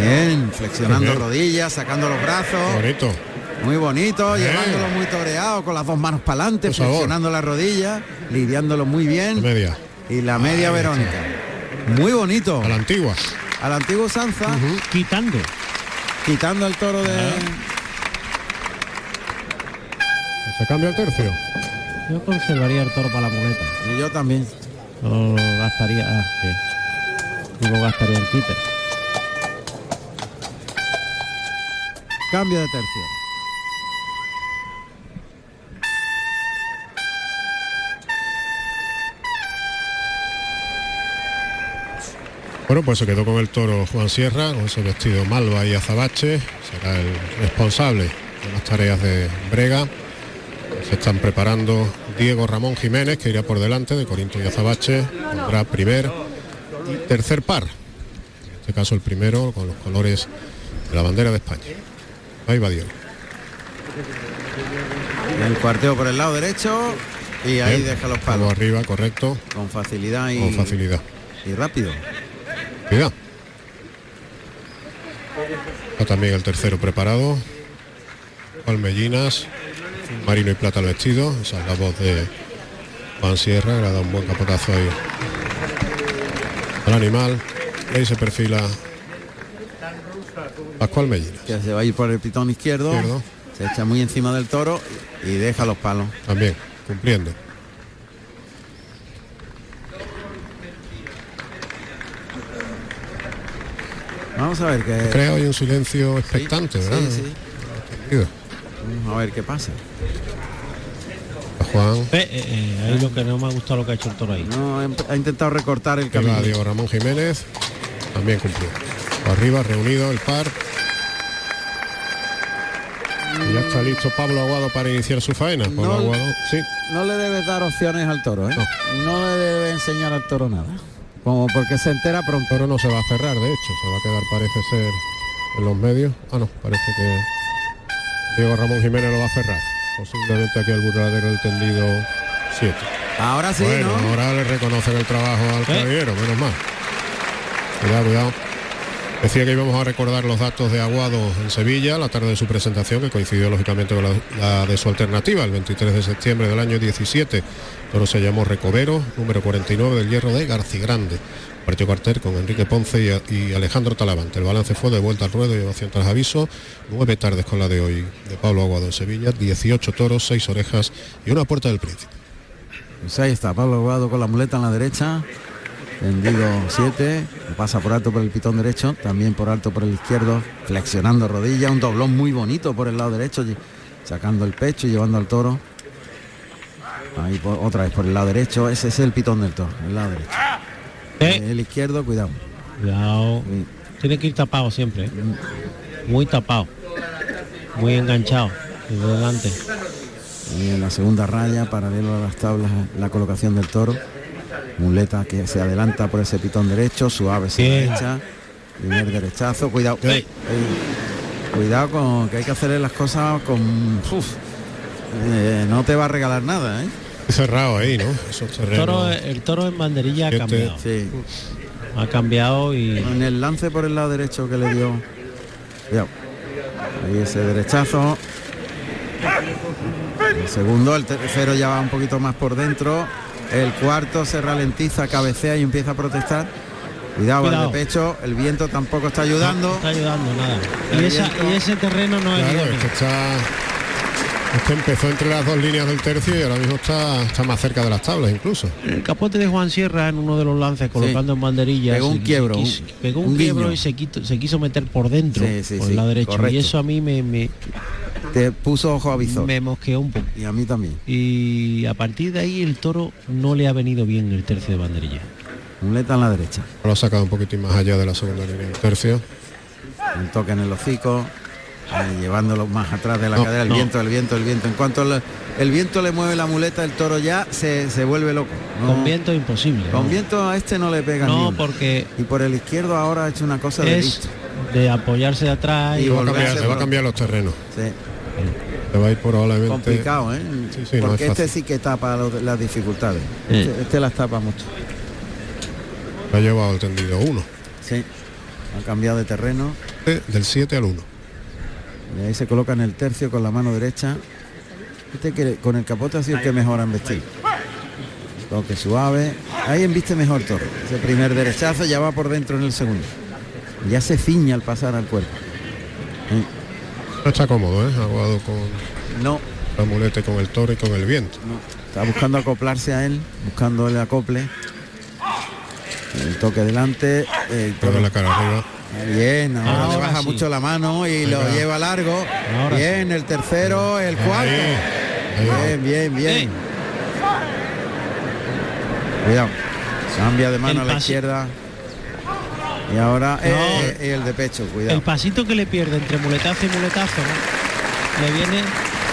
Bien, 0.00 0.50
flexionando 0.52 1.06
bien. 1.12 1.18
rodillas, 1.18 1.72
sacando 1.72 2.08
los 2.08 2.20
brazos. 2.22 2.74
Bonito. 2.74 3.10
Muy 3.64 3.76
bonito, 3.76 4.34
Bien. 4.34 4.48
llevándolo 4.50 4.88
muy 4.88 5.06
toreado, 5.06 5.64
con 5.64 5.74
las 5.74 5.86
dos 5.86 5.96
manos 5.98 6.20
para 6.20 6.42
adelante, 6.42 6.68
Por 6.68 6.76
favor. 6.76 6.92
flexionando 6.94 7.30
las 7.30 7.44
rodillas, 7.44 8.02
lidiándolo 8.30 8.84
muy 8.84 9.06
bien. 9.06 9.40
Media. 9.40 9.76
Y 10.10 10.20
la 10.20 10.38
media 10.38 10.66
está. 10.68 10.72
Verónica. 10.72 11.10
Muy 11.98 12.12
bonito. 12.12 12.60
A 12.62 12.68
la 12.68 12.74
antigua. 12.74 13.14
A 13.62 13.68
la 13.68 13.76
antigua 13.76 14.06
usanza. 14.06 14.46
Quitando. 14.90 15.38
Quitando 16.26 16.66
el 16.66 16.74
toro 16.76 17.02
de. 17.02 17.32
Se 20.58 20.66
cambia 20.66 20.88
el 20.88 20.96
tercio. 20.96 21.30
Yo 22.08 22.24
conservaría 22.24 22.82
el 22.82 22.90
toro 22.92 23.08
para 23.08 23.22
la 23.22 23.28
muleta. 23.28 23.64
Y 23.92 23.98
yo 23.98 24.10
también. 24.10 24.46
Gastaría. 25.02 26.06
Ah, 26.08 26.24
lo 27.60 27.80
gastaría 27.82 28.16
en 28.16 28.26
quite. 28.26 28.54
Cambio 32.32 32.58
de 32.58 32.66
tercio. 32.68 33.13
Bueno, 42.74 42.86
pues 42.86 42.98
se 42.98 43.06
quedó 43.06 43.24
con 43.24 43.36
el 43.36 43.50
toro 43.50 43.86
Juan 43.86 44.08
Sierra, 44.08 44.52
con 44.52 44.64
ese 44.64 44.82
vestido 44.82 45.24
malva 45.26 45.64
y 45.64 45.74
azabache. 45.74 46.40
Será 46.72 46.98
el 46.98 47.06
responsable 47.40 48.02
de 48.02 48.52
las 48.52 48.64
tareas 48.64 49.00
de 49.00 49.28
Brega. 49.48 49.86
Se 50.88 50.96
están 50.96 51.18
preparando 51.18 51.86
Diego 52.18 52.48
Ramón 52.48 52.74
Jiménez, 52.74 53.16
que 53.18 53.28
irá 53.30 53.44
por 53.44 53.60
delante 53.60 53.94
de 53.94 54.04
Corinto 54.06 54.40
y 54.42 54.46
Azabache. 54.48 55.04
Pondrá 55.04 55.62
primer 55.62 56.10
y 56.92 57.06
tercer 57.06 57.42
par. 57.42 57.62
En 57.62 58.60
este 58.62 58.72
caso 58.72 58.96
el 58.96 59.00
primero 59.00 59.52
con 59.52 59.68
los 59.68 59.76
colores 59.76 60.26
de 60.90 60.96
la 60.96 61.02
bandera 61.02 61.30
de 61.30 61.36
España. 61.36 61.62
Ahí 62.48 62.58
va 62.58 62.70
Diego. 62.70 62.88
El 65.46 65.54
cuarteo 65.58 65.94
por 65.94 66.08
el 66.08 66.18
lado 66.18 66.34
derecho. 66.34 66.92
Y 67.44 67.60
ahí 67.60 67.82
Bien. 67.82 67.94
deja 67.94 68.08
los 68.08 68.18
Palo 68.18 68.46
palos. 68.46 68.50
arriba, 68.50 68.82
correcto. 68.82 69.38
Con 69.54 69.70
facilidad 69.70 70.30
y. 70.30 70.40
Con 70.40 70.54
facilidad. 70.54 71.00
Y 71.46 71.52
rápido. 71.52 71.92
Cuidado. 72.88 73.12
Está 75.92 76.06
también 76.06 76.34
el 76.34 76.42
tercero 76.42 76.78
preparado. 76.78 77.36
Palmellinas, 78.64 79.46
marino 80.26 80.50
y 80.50 80.54
plata 80.54 80.80
al 80.80 80.86
vestido. 80.86 81.34
Esa 81.42 81.60
es 81.60 81.66
la 81.66 81.74
voz 81.74 81.98
de 81.98 82.26
Juan 83.20 83.36
Sierra, 83.36 83.80
le 83.80 83.86
ha 83.86 83.92
dado 83.92 84.02
un 84.02 84.12
buen 84.12 84.26
capotazo 84.26 84.72
ahí 84.72 84.88
al 86.86 86.92
animal. 86.94 87.40
Y 87.92 87.98
ahí 87.98 88.06
se 88.06 88.16
perfila 88.16 88.60
Pascual 90.78 91.06
Mellinas. 91.06 91.40
Que 91.46 91.60
se 91.60 91.72
va 91.72 91.80
a 91.80 91.84
ir 91.84 91.94
por 91.94 92.10
el 92.10 92.18
pitón 92.20 92.50
izquierdo. 92.50 92.94
Izquierdo. 92.94 93.22
Se 93.56 93.64
echa 93.64 93.84
muy 93.84 94.00
encima 94.00 94.34
del 94.34 94.46
toro 94.46 94.80
y 95.22 95.34
deja 95.36 95.64
los 95.64 95.78
palos. 95.78 96.06
También, 96.26 96.56
cumpliendo. 96.86 97.30
Vamos 104.44 104.60
a 104.60 104.66
ver 104.66 104.84
qué. 104.84 105.08
Creo 105.10 105.36
hay 105.36 105.42
un 105.46 105.54
silencio 105.54 106.18
expectante, 106.18 106.78
Sí, 106.78 106.88
¿verdad? 106.90 107.08
sí. 107.10 107.32
Vamos 109.06 109.14
a 109.14 109.18
ver 109.20 109.32
qué 109.32 109.42
pasa. 109.42 109.70
Juan. 111.72 111.96
Eh, 111.96 112.06
eh, 112.12 112.28
eh, 112.30 112.84
ahí 112.84 113.00
lo 113.00 113.10
que 113.14 113.24
no 113.24 113.38
me 113.38 113.46
ha 113.46 113.50
gustado 113.50 113.76
lo 113.78 113.86
que 113.86 113.92
ha 113.92 113.94
hecho 113.94 114.10
el 114.10 114.16
toro 114.16 114.34
ahí. 114.34 114.44
No, 114.44 114.80
ha 114.80 115.16
intentado 115.16 115.50
recortar 115.50 115.98
el 115.98 116.10
camino. 116.10 116.42
Diego 116.42 116.62
Ramón 116.62 116.88
Jiménez. 116.88 117.46
También 118.12 118.38
cumplió. 118.38 118.68
Arriba, 119.30 119.62
reunido 119.62 120.10
el 120.10 120.18
par. 120.18 120.46
Y 123.48 123.54
ya 123.54 123.60
está 123.60 123.80
listo 123.82 124.10
Pablo 124.14 124.42
Aguado 124.42 124.68
para 124.74 124.90
iniciar 124.90 125.22
su 125.22 125.32
faena. 125.32 125.64
Pablo 125.64 125.84
No. 125.84 125.92
Aguado, 125.94 126.22
sí. 126.50 126.58
No 126.92 127.06
le 127.06 127.14
debes 127.14 127.46
dar 127.46 127.62
opciones 127.62 128.06
al 128.06 128.22
toro, 128.22 128.50
¿eh? 128.50 128.54
No, 129.06 129.26
le 129.26 129.36
debes 129.36 129.72
enseñar 129.72 130.12
al 130.12 130.26
toro 130.28 130.50
nada. 130.50 130.66
Como 131.24 131.46
porque 131.48 131.78
se 131.78 131.90
entera 131.90 132.20
pronto. 132.22 132.46
Pero 132.50 132.66
no 132.66 132.78
se 132.78 132.88
va 132.88 132.98
a 132.98 133.02
cerrar, 133.08 133.34
de 133.34 133.48
hecho, 133.48 133.72
se 133.82 133.88
va 133.90 133.96
a 133.96 134.02
quedar, 134.02 134.22
parece 134.30 134.62
ser, 134.70 134.92
en 135.58 135.64
los 135.64 135.76
medios. 135.76 136.12
Ah, 136.30 136.38
no, 136.38 136.46
parece 136.62 136.92
que 136.96 137.20
Diego 138.36 138.56
Ramón 138.56 138.80
Jiménez 138.82 139.10
lo 139.10 139.18
va 139.18 139.26
a 139.26 139.30
cerrar. 139.30 139.58
Posiblemente 139.96 140.60
aquí 140.60 140.70
al 140.70 140.80
burladero 140.80 141.26
del 141.28 141.40
tendido 141.40 141.86
7. 142.58 142.74
Ahora 143.18 143.52
sí, 143.52 143.64
bueno, 143.64 143.96
¿no? 143.96 144.08
ahora 144.08 144.32
le 144.32 144.44
reconocen 144.44 144.96
el 144.96 145.04
trabajo 145.04 145.44
al 145.56 145.64
caballero, 145.64 146.14
menos 146.14 146.38
mal. 146.38 146.52
Cuidado, 147.80 148.04
cuidado. 148.04 148.32
Decía 149.22 149.44
que 149.46 149.52
íbamos 149.52 149.74
a 149.74 149.84
recordar 149.84 150.24
los 150.24 150.38
datos 150.38 150.70
de 150.70 150.80
Aguado 150.80 151.18
en 151.42 151.50
Sevilla, 151.50 151.96
la 151.98 152.08
tarde 152.08 152.28
de 152.28 152.36
su 152.36 152.46
presentación, 152.46 153.00
que 153.00 153.10
coincidió 153.10 153.48
lógicamente 153.48 153.94
con 153.94 154.04
la, 154.38 154.66
de 154.66 154.76
su 154.76 154.88
alternativa, 154.88 155.44
el 155.44 155.50
23 155.50 155.94
de 155.94 156.02
septiembre 156.02 156.48
del 156.48 156.58
año 156.58 156.78
17. 156.78 157.42
Toro 157.90 158.06
se 158.06 158.20
llamó 158.20 158.44
Recovero, 158.44 159.02
número 159.16 159.40
49 159.40 159.96
del 159.96 160.10
hierro 160.10 160.32
de 160.32 160.46
Garcigrande. 160.46 161.18
Partió 161.64 161.86
cartel 161.86 162.20
con 162.20 162.34
Enrique 162.34 162.66
Ponce 162.66 163.22
y, 163.30 163.54
Alejandro 163.54 163.94
Talavante. 163.94 164.38
El 164.38 164.44
balance 164.44 164.74
fue 164.74 164.90
de 164.90 164.98
vuelta 164.98 165.24
al 165.24 165.32
ruedo 165.32 165.56
y 165.56 165.62
ovación 165.62 165.90
tras 165.90 166.06
aviso. 166.06 166.46
Nueve 166.90 167.16
tardes 167.16 167.46
con 167.46 167.58
la 167.58 167.68
de 167.68 167.80
hoy 167.80 168.04
de 168.28 168.36
Pablo 168.40 168.62
Aguado 168.62 168.86
en 168.86 168.92
Sevilla, 168.92 169.32
18 169.32 169.92
toros, 169.92 170.26
seis 170.26 170.46
orejas 170.50 170.92
y 171.24 171.30
una 171.30 171.44
puerta 171.44 171.68
del 171.68 171.78
príncipe. 171.78 172.12
Pues 173.00 173.18
ahí 173.18 173.32
está, 173.32 173.54
Pablo 173.54 173.76
Aguado 173.76 174.10
con 174.10 174.20
la 174.20 174.26
muleta 174.26 174.56
en 174.58 174.62
la 174.62 174.70
derecha. 174.70 175.22
Tendido 176.00 176.46
7, 176.68 177.24
pasa 177.56 177.80
por 177.80 177.92
alto 177.92 178.10
por 178.12 178.22
el 178.22 178.30
pitón 178.30 178.56
derecho, 178.56 178.94
también 179.02 179.32
por 179.34 179.48
alto 179.48 179.70
por 179.70 179.84
el 179.84 179.94
izquierdo, 179.94 180.42
flexionando 180.66 181.28
rodilla, 181.28 181.70
un 181.70 181.80
doblón 181.80 182.16
muy 182.16 182.32
bonito 182.32 182.74
por 182.74 182.88
el 182.88 182.96
lado 182.98 183.12
derecho, 183.12 183.44
sacando 184.04 184.44
el 184.44 184.52
pecho 184.52 184.86
y 184.86 184.90
llevando 184.90 185.16
al 185.18 185.26
toro. 185.26 185.58
Ahí 187.22 187.38
por- 187.38 187.58
otra 187.62 187.84
vez 187.84 187.92
por 187.92 188.04
el 188.04 188.12
lado 188.12 188.26
derecho, 188.26 188.68
ese 188.68 188.88
es 188.88 188.98
el 188.98 189.12
pitón 189.12 189.40
del 189.40 189.52
toro, 189.52 189.70
el 189.86 189.94
lado 189.94 190.10
derecho. 190.10 190.30
El 191.20 191.60
izquierdo, 191.60 192.04
cuidado. 192.04 192.28
Cuidado. 192.80 193.42
Tiene 194.00 194.18
que 194.18 194.26
ir 194.26 194.34
tapado 194.34 194.70
siempre. 194.70 195.04
¿eh? 195.06 195.10
Muy 196.08 196.26
tapado. 196.26 196.66
Muy 197.80 197.94
enganchado. 197.94 198.50
Desde 198.90 199.06
delante. 199.06 199.52
Y 200.58 200.68
en 200.70 200.80
la 200.82 200.90
segunda 200.90 201.26
raya, 201.26 201.70
paralelo 201.70 202.16
a 202.16 202.20
las 202.20 202.36
tablas, 202.36 202.70
la 202.98 203.08
colocación 203.08 203.54
del 203.54 203.68
toro. 203.68 203.94
Muleta 204.78 205.24
que 205.24 205.46
se 205.46 205.60
adelanta 205.60 206.08
por 206.08 206.20
ese 206.20 206.38
pitón 206.38 206.68
derecho, 206.68 207.08
suave 207.08 207.48
se 207.50 207.62
derecha. 207.62 208.18
Primer 208.78 209.10
derechazo, 209.10 209.70
cuidado. 209.70 209.98
Ey, 210.02 210.26
Cuidado 211.54 211.90
con 211.90 212.28
que 212.28 212.38
hay 212.38 212.44
que 212.44 212.50
hacerle 212.50 212.80
las 212.80 212.92
cosas 212.92 213.40
con. 213.42 213.60
uf, 214.10 214.26
eh, 215.26 215.64
no 215.68 215.84
te 215.84 215.94
va 215.94 216.06
a 216.06 216.08
regalar 216.08 216.42
nada, 216.42 216.82
¿eh? 216.82 216.88
Cerrado 217.28 217.78
ahí, 217.78 217.96
¿no? 217.96 218.04
El 218.04 218.76
toro, 218.76 219.08
el 219.10 219.40
toro 219.42 219.68
en 219.68 219.78
banderilla 219.78 220.28
ha 220.28 220.38
cambiado. 220.38 220.76
Sí. 220.82 221.08
Ha 221.96 222.08
cambiado 222.08 222.74
y. 222.74 222.98
En 222.98 223.22
el 223.22 223.40
lance 223.40 223.70
por 223.70 223.84
el 223.84 223.94
lado 223.94 224.10
derecho 224.10 224.48
que 224.50 224.58
le 224.58 224.74
dio. 224.74 225.00
Cuidado. 225.88 226.08
Ahí 227.06 227.18
ese 227.18 227.38
derechazo. 227.38 228.18
El 230.42 230.48
segundo, 230.48 230.96
el 230.96 231.04
tercero 231.04 231.54
ya 231.54 231.68
va 231.68 231.80
un 231.80 231.88
poquito 231.88 232.18
más 232.18 232.34
por 232.34 232.56
dentro. 232.56 233.06
El 233.52 233.72
cuarto 233.74 234.24
se 234.24 234.40
ralentiza, 234.40 235.06
cabecea 235.08 235.56
y 235.56 235.62
empieza 235.62 235.92
a 235.92 235.94
protestar. 235.94 236.46
Cuidado, 237.16 237.42
Cuidado. 237.44 237.66
el 237.66 237.72
de 237.72 237.78
pecho, 237.78 238.16
el 238.24 238.34
viento 238.34 238.66
tampoco 238.68 239.06
está 239.08 239.22
ayudando. 239.22 239.68
No 239.68 239.74
está 239.76 239.88
ayudando 239.88 240.34
nada. 240.34 240.56
Y, 241.00 241.04
esa- 241.04 241.28
viento- 241.28 241.50
y 241.50 241.52
ese 241.54 241.76
terreno 241.76 242.18
no 242.20 242.36
es 242.36 242.42
Claro, 242.42 242.58
idóneo. 242.58 242.74
este 242.74 242.86
está. 242.88 243.06
Este 244.56 244.72
empezó 244.72 245.08
entre 245.10 245.28
las 245.28 245.44
dos 245.44 245.56
líneas 245.58 245.86
del 245.86 246.00
tercio 246.00 246.38
y 246.38 246.42
ahora 246.42 246.56
mismo 246.56 246.76
está, 246.76 247.22
está 247.22 247.42
más 247.42 247.60
cerca 247.60 247.82
de 247.82 247.90
las 247.90 248.02
tablas 248.02 248.30
incluso. 248.30 248.68
El 248.86 249.02
capote 249.02 249.36
de 249.38 249.46
Juan 249.48 249.68
Sierra 249.68 250.08
en 250.08 250.16
uno 250.16 250.38
de 250.38 250.44
los 250.44 250.58
lances 250.58 250.90
colocando 250.90 251.32
en 251.32 251.40
banderillas. 251.40 251.96
Pegó 251.96 252.08
un 252.08 252.18
se- 252.18 252.22
quiebro, 252.22 252.54
quiso- 252.54 252.82
un- 252.82 252.88
pegó 253.02 253.20
un, 253.20 253.26
un 253.30 253.36
quiebro 253.36 253.62
guiño. 253.64 253.72
y 253.72 253.76
se, 253.76 253.92
quito- 253.94 254.24
se 254.24 254.38
quiso 254.38 254.58
meter 254.60 254.84
por 254.84 255.08
dentro, 255.10 255.44
Sí, 255.44 255.64
sí, 255.64 255.76
por 255.78 255.90
el 255.90 255.96
derecho. 255.96 256.30
correcto. 256.30 256.54
Y 256.54 256.58
eso 256.58 256.78
a 256.78 256.82
mí 256.84 257.00
me, 257.00 257.22
me, 257.22 257.50
Te 258.32 258.52
puso 258.52 258.94
ojo 258.94 259.10
a 259.10 259.16
visor. 259.16 259.44
me 259.44 259.60
mosqueó 259.60 259.98
un 260.00 260.12
poco. 260.12 260.24
Y 260.36 260.44
a 260.44 260.52
mí 260.52 260.64
también. 260.64 260.94
Y 261.06 261.84
a 261.86 261.94
partir 261.94 262.32
de 262.32 262.38
ahí 262.40 262.62
el 262.62 262.76
toro 262.76 263.12
no 263.28 263.54
le 263.56 263.66
ha 263.66 263.72
venido 263.72 264.06
bien 264.06 264.32
el 264.32 264.44
tercio 264.44 264.76
de 264.76 264.80
banderilla. 264.80 265.20
Muleta 265.82 266.14
en 266.14 266.20
la 266.20 266.30
derecha. 266.30 266.62
Lo 266.84 266.92
ha 266.92 266.96
sacado 266.96 267.24
un 267.24 267.28
poquitín 267.28 267.60
más 267.60 267.74
allá 267.74 267.96
de 267.98 268.06
la 268.06 268.14
segunda 268.14 268.46
línea 268.46 268.62
del 268.68 268.72
tercio. 268.78 269.20
Un 270.18 270.28
toque 270.28 270.52
en 270.52 270.60
el 270.60 270.72
hocico. 270.72 271.26
Llevándolo 272.20 272.66
más 272.66 272.92
atrás 272.92 273.20
de 273.20 273.28
la 273.28 273.36
No, 273.36 273.44
cadera, 273.44 273.62
el 273.62 273.68
no. 273.68 273.74
viento, 273.74 274.00
el 274.00 274.08
viento, 274.08 274.36
el 274.36 274.42
viento. 274.44 274.66
En 274.68 274.74
cuanto 274.74 275.04
le- 275.04 275.22
el 275.58 275.70
viento 275.70 276.02
le 276.02 276.10
mueve 276.12 276.34
la 276.36 276.46
muleta, 276.46 276.82
el 276.84 276.90
toro 276.92 277.18
ya 277.18 277.46
se, 277.50 277.88
se 277.90 278.04
vuelve 278.04 278.32
loco. 278.32 278.48
No, 278.80 278.88
Con 278.88 279.04
viento 279.04 279.30
es 279.32 279.38
imposible. 279.38 279.88
con 279.90 280.04
¿no? 280.04 280.08
viento 280.10 280.48
a 280.48 280.56
este 280.56 280.78
no 280.78 280.90
le 280.90 281.02
pega 281.02 281.26
No, 281.26 281.36
ni 281.38 281.46
uno. 281.48 281.56
porque 281.56 282.06
Y 282.18 282.22
por 282.22 282.42
el 282.42 282.54
izquierdo 282.54 282.96
ahora 282.96 283.26
ha 283.26 283.28
hecho 283.28 283.44
una 283.44 283.58
cosa 283.60 283.82
de 283.84 283.96
listo. 283.98 284.28
de 284.72 284.90
apoyarse 284.90 285.44
de 285.44 285.50
atrás 285.52 285.98
Y 285.98 286.02
y, 286.02 286.04
Se 286.04 286.10
va 286.10 286.16
a 286.16 286.18
volverse 286.20 286.42
cambiar, 286.44 286.62
se 286.62 286.66
va 286.68 286.74
a 286.74 286.78
cambiar 286.78 287.02
los 287.04 287.14
terrenos. 287.14 287.54
Sí. 287.76 287.82
Se 288.92 288.98
va 288.98 289.06
a 289.08 289.10
ir 289.10 289.18
probablemente. 289.18 289.68
Complicado, 289.68 290.34
¿eh? 290.34 290.40
Sí, 290.74 290.80
sí, 290.90 290.96
no 291.00 291.08
Porque 291.08 291.24
es 291.24 291.30
este 291.30 291.48
sí 291.48 291.62
que 291.62 291.78
tapa 291.78 292.16
lo- 292.16 292.40
las 292.40 292.58
dificultades. 292.58 293.20
Sí. 293.48 293.56
Este, 293.56 293.82
este 293.82 294.00
las 294.00 294.12
tapa 294.12 294.38
mucho. 294.40 294.64
Ha 296.32 296.38
llevado 296.40 296.72
el 296.72 296.78
tendido 296.78 297.18
1. 297.18 297.42
Sí. 297.80 298.02
Ha 298.80 298.84
cambiado 298.86 299.18
de 299.18 299.24
terreno. 299.24 299.72
Del 300.28 300.44
7 300.44 300.76
al 300.76 300.84
1. 300.84 301.02
Y 302.20 302.26
ahí 302.26 302.34
se 302.34 302.46
coloca 302.46 302.72
en 302.72 302.80
el 302.80 302.94
tercio 302.94 303.30
con 303.30 303.42
la 303.42 303.50
mano 303.50 303.72
derecha. 303.72 304.16
Este 305.14 305.32
que 305.32 305.56
con 305.56 305.76
el 305.76 305.84
capote 305.84 306.18
ha 306.18 306.22
sido 306.22 306.38
el 306.38 306.42
que 306.44 306.52
mejor 306.52 306.80
han 306.80 306.92
vestido. 306.92 307.22
Toque 308.50 308.76
suave. 308.76 309.32
Ahí 309.66 309.82
embiste 309.82 310.14
mejor 310.14 310.42
toro. 310.42 310.64
Ese 310.86 310.96
primer 310.98 311.34
derechazo 311.34 311.84
ya 311.84 311.98
va 312.00 312.12
por 312.12 312.28
dentro 312.28 312.56
en 312.58 312.64
el 312.64 312.72
segundo. 312.72 313.02
Ya 313.90 314.00
se 314.00 314.16
ciña 314.18 314.54
al 314.54 314.62
pasar 314.62 314.94
al 314.94 315.04
cuerpo. 315.06 315.28
Sí. 316.30 316.44
No 317.24 317.30
está 317.30 317.46
cómodo, 317.46 317.88
¿eh? 317.88 317.92
Aguado 318.00 318.38
con 318.40 318.54
No. 319.22 319.40
la 319.78 319.84
muleta 319.84 320.22
con 320.22 320.34
el 320.36 320.48
toro 320.48 320.72
y 320.72 320.76
con 320.76 320.92
el 320.92 321.04
viento. 321.06 321.38
Está 321.88 322.02
buscando 322.04 322.38
acoplarse 322.38 322.92
a 322.92 323.06
él, 323.06 323.20
buscando 323.44 323.88
el 323.88 323.96
acople. 323.98 324.48
El 326.20 326.36
toque 326.38 326.60
delante. 326.60 327.26
El 327.50 327.74
toro- 327.74 328.00
la 328.00 328.10
cara 328.10 328.34
arriba. 328.34 328.64
Bien, 329.14 329.56
ahora, 329.56 329.84
Ahora 329.84 329.94
le 329.96 330.00
baja 330.00 330.20
sí. 330.20 330.26
mucho 330.26 330.48
la 330.48 330.60
mano 330.60 331.06
y 331.06 331.26
lo 331.26 331.42
lleva 331.50 331.78
largo. 331.78 332.24
Ahora 332.62 332.76
bien, 332.76 333.12
el 333.12 333.24
tercero, 333.24 334.00
el 334.00 334.16
cuarto. 334.16 334.50
Ahí. 334.50 335.76
Bien, 335.80 335.84
bien, 335.84 336.14
bien. 336.14 336.50
Cuidado. 339.26 339.48
Cambia 340.16 340.50
de 340.50 340.58
mano 340.58 340.82
El 340.82 340.90
a 340.90 340.92
la 340.92 340.98
izquierda. 340.98 341.46
Y 342.94 342.98
ahora 342.98 343.36
No. 343.42 343.48
eh, 343.48 343.96
eh, 344.00 344.14
el 344.14 344.24
de 344.24 344.34
pecho, 344.34 344.64
cuidado. 344.66 344.94
el 344.96 345.02
pasito 345.02 345.44
que 345.46 345.54
le 345.54 345.66
pierde 345.66 345.96
entre 345.96 346.18
muletazo 346.18 346.66
y 346.66 346.68
muletazo 346.68 347.14
¿no? 347.22 348.26
le 348.26 348.32
viene 348.32 348.62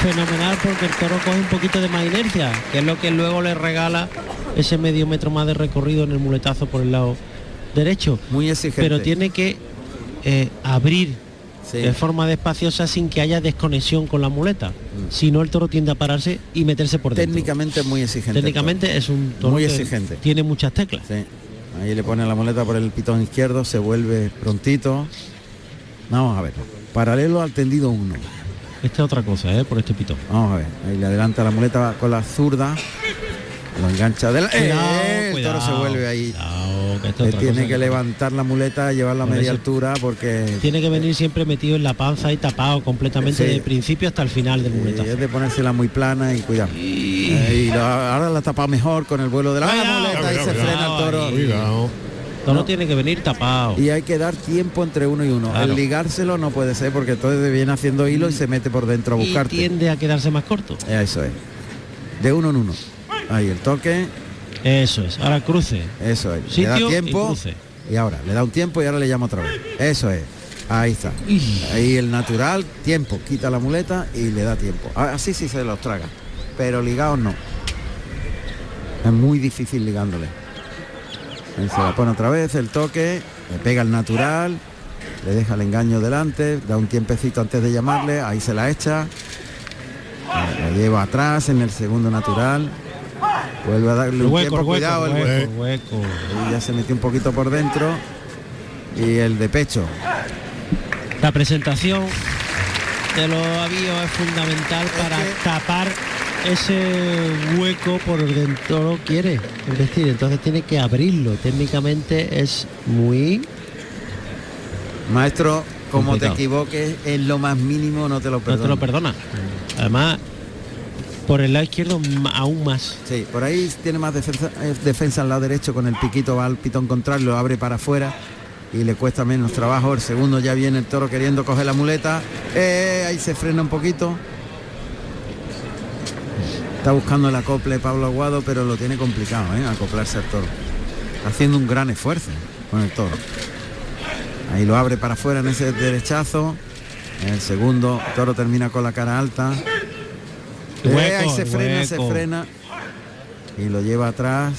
fenomenal 0.04 0.58
porque 0.62 0.86
el 0.86 0.92
toro 0.92 1.18
coge 1.24 1.38
un 1.38 1.46
poquito 1.46 1.80
de 1.82 1.88
más 1.88 2.06
inercia, 2.06 2.52
que 2.72 2.80
es 2.80 2.84
lo 2.84 3.00
que 3.00 3.10
luego 3.12 3.42
le 3.42 3.56
regala 3.56 4.10
ese 4.56 4.78
medio 4.78 5.08
metro 5.08 5.32
más 5.32 5.48
de 5.48 5.54
recorrido 5.54 6.04
en 6.04 6.12
el 6.12 6.20
muletazo 6.20 6.66
por 6.68 6.82
el 6.82 6.92
lado 6.92 7.16
derecho. 7.74 8.20
Muy 8.30 8.50
exigente. 8.52 8.82
Pero 8.82 9.02
tiene 9.02 9.30
que 9.32 9.58
eh, 10.24 10.50
abrir 10.64 11.16
Sí. 11.64 11.78
de 11.78 11.94
forma 11.94 12.26
despaciosa 12.28 12.86
sin 12.88 13.08
que 13.08 13.22
haya 13.22 13.40
desconexión 13.40 14.08
con 14.08 14.20
la 14.22 14.30
muleta. 14.30 14.74
Si 15.10 15.32
no 15.32 15.42
el 15.42 15.50
toro 15.50 15.68
tiende 15.68 15.92
a 15.92 15.96
pararse 15.96 16.40
y 16.54 16.66
meterse 16.66 17.00
por 17.00 17.14
dentro. 17.16 17.34
Técnicamente 17.36 17.84
muy 17.84 18.02
exigente. 18.02 18.34
Técnicamente 18.42 18.98
es 18.98 19.08
un 19.10 19.34
toro 19.40 19.54
Muy 19.54 19.62
que 19.66 19.68
exigente. 19.70 20.16
tiene 20.18 20.44
muchas 20.44 20.74
teclas. 20.74 21.04
Sí. 21.08 21.24
Ahí 21.82 21.96
le 21.96 22.04
pone 22.04 22.26
la 22.26 22.36
muleta 22.36 22.66
por 22.66 22.76
el 22.76 22.90
pitón 22.92 23.22
izquierdo, 23.22 23.64
se 23.64 23.78
vuelve 23.78 24.30
prontito. 24.42 25.06
Vamos 26.10 26.38
a 26.38 26.42
ver. 26.42 26.54
Paralelo 26.94 27.42
al 27.42 27.52
tendido 27.52 27.90
1. 27.92 28.16
Esta 28.84 28.96
es 28.96 29.00
otra 29.06 29.22
cosa, 29.22 29.54
¿eh? 29.58 29.64
por 29.64 29.78
este 29.78 29.94
pitón. 29.94 30.18
Vamos 30.30 30.54
a 30.54 30.56
ver. 30.58 30.66
Ahí 30.90 30.98
le 30.98 31.06
adelanta 31.06 31.44
la 31.44 31.52
muleta 31.52 31.96
con 32.00 32.12
la 32.12 32.22
zurda. 32.24 32.76
Lo 33.80 33.90
engancha 33.90 34.32
de 34.32 34.42
la... 34.42 34.50
Cuidado, 34.50 34.82
¡Eh! 35.06 35.32
El 35.36 35.44
toro 35.44 35.62
se 35.62 35.72
vuelve 35.72 36.08
ahí. 36.08 36.32
cuidado, 36.32 37.02
que 37.32 37.32
tiene 37.38 37.68
que 37.68 37.78
levantar 37.78 38.32
la 38.34 38.44
muleta, 38.44 38.92
llevarla 38.92 39.24
a 39.24 39.28
media 39.28 39.44
eso- 39.44 39.52
altura 39.52 39.94
porque 40.02 40.58
Tiene 40.62 40.82
que 40.82 40.90
venir 40.90 41.16
siempre 41.16 41.46
metido 41.46 41.76
en 41.78 41.84
la 41.84 41.94
panza 41.94 42.32
y 42.34 42.38
tapado 42.38 42.84
completamente 42.84 43.48
Sí. 43.48 43.54
de 43.56 43.62
principio 43.62 44.10
hasta 44.10 44.22
el 44.24 44.30
final 44.30 44.62
del 44.62 44.74
eh, 44.74 44.76
muletazo. 44.76 45.10
es 45.10 45.20
de 45.20 45.28
ponérsela 45.30 45.72
muy 45.74 45.88
plana 45.88 46.34
y 46.36 46.42
cuidado. 46.42 46.70
Eh, 46.76 47.68
y 47.70 47.74
lo- 47.74 47.82
ahora 47.82 48.30
la 48.30 48.42
tapa 48.42 48.68
mejor 48.68 49.06
con 49.06 49.22
el 49.22 49.30
vuelo 49.30 49.54
de 49.54 49.62
la 49.62 49.68
Cuidado, 49.70 50.00
muleta 50.02 50.20
y 50.20 50.26
cuidado, 50.38 50.46
se 50.46 50.54
frena 50.54 50.82
el 50.82 50.98
toro. 51.04 51.30
Cuidado. 51.32 51.90
Todo 52.46 52.56
no. 52.56 52.66
tiene 52.66 52.88
que 52.88 52.96
venir 52.96 53.24
tapado. 53.24 53.80
Y 53.80 53.90
hay 53.92 54.02
que 54.02 54.18
dar 54.18 54.36
tiempo 54.36 54.84
entre 54.84 55.06
uno 55.08 55.24
y 55.24 55.30
uno. 55.30 55.52
Claro. 55.52 55.72
El 55.72 55.76
ligárselo 55.76 56.38
no 56.38 56.50
puede 56.50 56.74
ser 56.76 56.92
porque 56.92 57.12
entonces 57.12 57.54
viene 57.54 57.72
haciendo 57.72 58.08
hilo 58.08 58.28
y 58.30 58.34
se 58.34 58.48
mete 58.48 58.70
por 58.70 58.86
dentro 58.88 59.16
a 59.16 59.20
y 59.22 59.26
buscarte. 59.26 59.56
tiende 59.56 59.90
a 59.92 59.96
quedarse 59.96 60.30
más 60.32 60.44
corto. 60.44 60.76
Eso 60.90 61.24
es. 61.24 61.32
De 62.22 62.34
uno 62.34 62.50
en 62.50 62.56
uno. 62.58 62.74
Ahí 63.32 63.48
el 63.50 63.58
toque, 63.60 64.08
Eso 64.64 65.04
es. 65.04 65.18
Ahora 65.20 65.42
cruce. 65.42 65.82
eso 66.04 66.34
es. 66.36 66.44
le 66.44 66.50
Sitio 66.50 66.70
da 66.70 66.80
y 66.80 66.88
tiempo. 66.88 67.28
cruce. 67.28 67.54
Y 67.90 67.96
ahora, 67.96 68.20
le 68.26 68.34
da 68.34 68.44
un 68.44 68.52
tiempo 68.52 68.82
y 68.82 68.86
ahora 68.86 69.00
le 69.00 69.08
llama 69.08 69.26
otra 69.26 69.42
vez. 69.42 69.52
Eso 69.80 70.10
es. 70.12 70.22
Ahí 70.70 70.92
está. 70.94 71.12
Ahí 71.74 71.98
el 71.98 72.10
natural, 72.12 72.64
tiempo, 72.86 73.20
quita 73.28 73.50
la 73.50 73.60
muleta 73.60 74.08
y 74.14 74.30
le 74.30 74.44
da 74.44 74.56
tiempo. 74.56 74.90
Ah, 74.96 75.12
Así 75.14 75.34
sí 75.34 75.50
se 75.50 75.64
los 75.64 75.80
traga. 75.82 76.06
Pero 76.58 76.82
ligados 76.82 77.20
no. 77.20 77.34
Es 79.04 79.12
muy 79.12 79.40
difícil 79.40 79.84
ligándole. 79.86 80.28
Ahí 81.58 81.68
se 81.68 81.78
la 81.78 81.94
pone 81.96 82.12
otra 82.12 82.30
vez, 82.30 82.56
el 82.56 82.70
toque, 82.70 83.22
le 83.52 83.58
pega 83.60 83.82
el 83.82 83.92
natural, 83.92 84.58
le 85.26 85.34
deja 85.34 85.56
el 85.56 85.62
engaño 85.62 86.00
delante, 86.00 86.60
da 86.68 86.78
un 86.78 86.88
tiempecito 86.88 87.42
antes 87.42 87.62
de 87.62 87.72
llamarle, 87.74 88.22
ahí 88.22 88.40
se 88.40 88.54
la 88.54 88.70
echa. 88.70 89.08
La 90.28 90.70
lleva 90.72 91.02
atrás 91.02 91.50
en 91.50 91.62
el 91.62 91.70
segundo 91.72 92.10
natural. 92.10 92.70
Vuelve 93.66 93.90
a 93.90 93.96
darle 93.96 94.20
El 94.20 94.26
un 94.26 94.34
hueco, 94.34 94.56
tiempo, 94.56 94.60
el 94.60 94.66
hueco, 94.66 94.66
cuidado, 94.66 95.06
el 95.08 95.18
el 95.18 95.50
hueco. 95.50 95.96
Ahí 95.98 96.52
ya 96.52 96.62
se 96.62 96.74
metió 96.74 96.96
un 96.96 97.02
poquito 97.02 97.32
por 97.32 97.50
dentro. 97.50 97.94
Y 98.96 99.18
el 99.18 99.40
de 99.40 99.48
pecho. 99.48 99.86
La 101.22 101.32
presentación 101.32 102.04
de 103.16 103.28
los 103.28 103.46
avíos 103.46 104.04
es 104.04 104.12
fundamental 104.12 104.88
para 104.98 105.18
tapar 105.44 105.88
ese 106.46 107.30
hueco 107.58 108.00
por 108.00 108.20
toro 108.68 108.98
quiere 109.06 109.40
investir. 109.68 110.08
Entonces 110.08 110.40
tiene 110.42 110.64
que 110.64 110.80
abrirlo. 110.80 111.34
Técnicamente 111.34 112.42
es 112.42 112.68
muy 112.86 113.42
Maestro, 115.14 115.64
como 115.92 116.18
te 116.18 116.28
equivoques 116.28 116.96
en 117.06 117.28
lo 117.28 117.38
más 117.38 117.58
mínimo 117.58 118.08
no 118.08 118.22
te 118.22 118.30
lo 118.30 118.40
no 118.40 118.46
perdona. 118.46 118.64
te 118.64 118.68
lo 118.70 118.78
perdona. 118.78 119.14
Además, 119.78 120.20
por 121.28 121.42
el 121.42 121.54
lado 121.54 121.64
izquierdo 121.64 122.00
aún 122.34 122.64
más. 122.64 122.98
Sí, 123.08 123.26
por 123.32 123.44
ahí 123.44 123.72
tiene 123.84 124.00
más 124.00 124.14
defensa, 124.14 124.50
eh, 124.62 124.74
defensa 124.84 125.22
al 125.22 125.30
lado 125.30 125.42
derecho 125.42 125.74
con 125.74 125.88
el 125.88 125.96
piquito, 125.96 126.36
va 126.36 126.46
al 126.46 126.58
pitón 126.58 126.88
contrario, 126.88 127.28
lo 127.28 127.38
abre 127.38 127.58
para 127.58 127.76
afuera 127.76 128.14
y 128.74 128.84
le 128.84 128.96
cuesta 128.96 129.26
menos 129.26 129.52
trabajo. 129.52 129.94
El 129.94 130.02
segundo 130.02 130.40
ya 130.40 130.54
viene 130.54 130.80
el 130.80 130.86
toro 130.86 131.10
queriendo 131.10 131.46
coger 131.46 131.66
la 131.66 131.74
muleta. 131.74 132.22
Eh, 132.56 133.06
ahí 133.08 133.20
se 133.20 133.36
frena 133.36 133.62
un 133.62 133.68
poquito. 133.68 134.16
Está 136.78 136.94
buscando 136.94 137.30
el 137.30 137.36
acople 137.36 137.78
Pablo 137.80 138.08
Aguado, 138.08 138.42
pero 138.42 138.66
lo 138.66 138.76
tiene 138.76 138.98
complicado, 138.98 139.56
¿eh? 139.56 139.66
acoplarse 139.66 140.18
al 140.18 140.24
toro. 140.26 140.48
Haciendo 141.28 141.58
un 141.58 141.68
gran 141.68 141.90
esfuerzo 141.92 142.32
con 142.72 142.82
el 142.82 142.90
toro. 142.92 143.16
Ahí 144.54 144.66
lo 144.66 144.76
abre 144.76 144.98
para 144.98 145.14
afuera 145.14 145.42
en 145.42 145.48
ese 145.48 145.72
derechazo. 145.72 146.56
El 147.26 147.40
segundo, 147.40 148.02
toro 148.16 148.34
termina 148.34 148.70
con 148.70 148.84
la 148.84 148.92
cara 148.94 149.20
alta. 149.20 149.54
Eh, 150.84 150.90
Hueco, 150.94 151.18
ahí 151.30 151.36
se 151.36 151.46
frena, 151.46 151.86
se 151.86 151.98
frena. 152.10 152.46
Y 153.58 153.70
lo 153.70 153.82
lleva 153.82 154.08
atrás. 154.10 154.54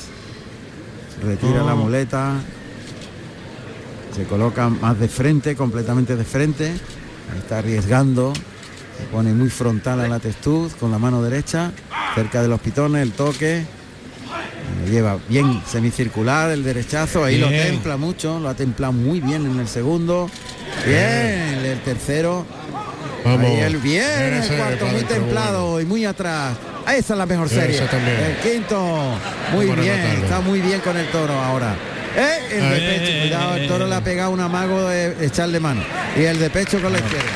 Retira 1.23 1.63
Oh. 1.63 1.67
la 1.67 1.75
muleta. 1.75 2.35
Se 4.15 4.25
coloca 4.25 4.69
más 4.69 4.99
de 5.01 5.09
frente, 5.09 5.57
completamente 5.57 6.17
de 6.17 6.25
frente. 6.25 6.67
Ahí 6.67 7.39
está 7.39 7.59
arriesgando. 7.59 8.33
Se 8.35 9.05
pone 9.11 9.33
muy 9.33 9.49
frontal 9.49 10.01
a 10.01 10.09
la 10.09 10.19
testuz 10.19 10.75
con 10.75 10.91
la 10.91 10.99
mano 10.99 11.23
derecha. 11.23 11.73
Cerca 12.15 12.43
de 12.43 12.49
los 12.49 12.61
pitones, 12.61 13.03
el 13.03 13.13
toque. 13.13 13.65
Lo 14.85 14.91
lleva 14.91 15.19
bien 15.29 15.63
semicircular, 15.67 16.51
el 16.51 16.63
derechazo. 16.63 17.25
Ahí 17.25 17.39
lo 17.39 17.49
templa 17.49 17.97
mucho. 17.97 18.39
Lo 18.39 18.49
ha 18.51 18.55
templado 18.55 18.93
muy 18.93 19.21
bien 19.21 19.47
en 19.47 19.59
el 19.59 19.69
segundo. 19.69 20.29
Bien, 20.85 21.65
el 21.65 21.81
tercero. 21.81 22.45
Vamos. 23.25 23.51
Ahí 23.51 23.61
el 23.61 23.77
bien, 23.77 24.35
el 24.43 24.57
cuarto 24.57 24.87
muy 24.87 25.03
templado 25.03 25.81
y 25.81 25.85
muy 25.85 26.05
atrás. 26.05 26.55
Esa 26.89 27.15
es 27.15 27.19
la 27.19 27.27
mejor 27.27 27.49
serie. 27.49 27.81
también. 27.83 28.17
El 28.19 28.37
quinto, 28.37 28.79
muy 29.53 29.67
Vamos 29.67 29.85
bien, 29.85 30.01
está 30.23 30.41
muy 30.41 30.61
bien 30.61 30.81
con 30.81 30.97
el 30.97 31.07
toro 31.09 31.33
ahora. 31.35 31.75
Eh, 32.17 32.39
el 32.51 32.71
de 32.71 32.81
pecho, 32.89 33.21
cuidado, 33.21 33.57
el 33.57 33.69
toro 33.69 33.87
le 33.87 33.95
ha 33.95 34.01
pegado 34.03 34.31
un 34.33 34.41
amago 34.41 34.89
de 34.89 35.25
echarle 35.25 35.61
mano. 35.61 35.83
Y 36.17 36.23
el 36.25 36.39
de 36.39 36.51
pecho 36.51 36.81
con 36.83 36.93
la 36.93 36.99
izquierda. 36.99 37.31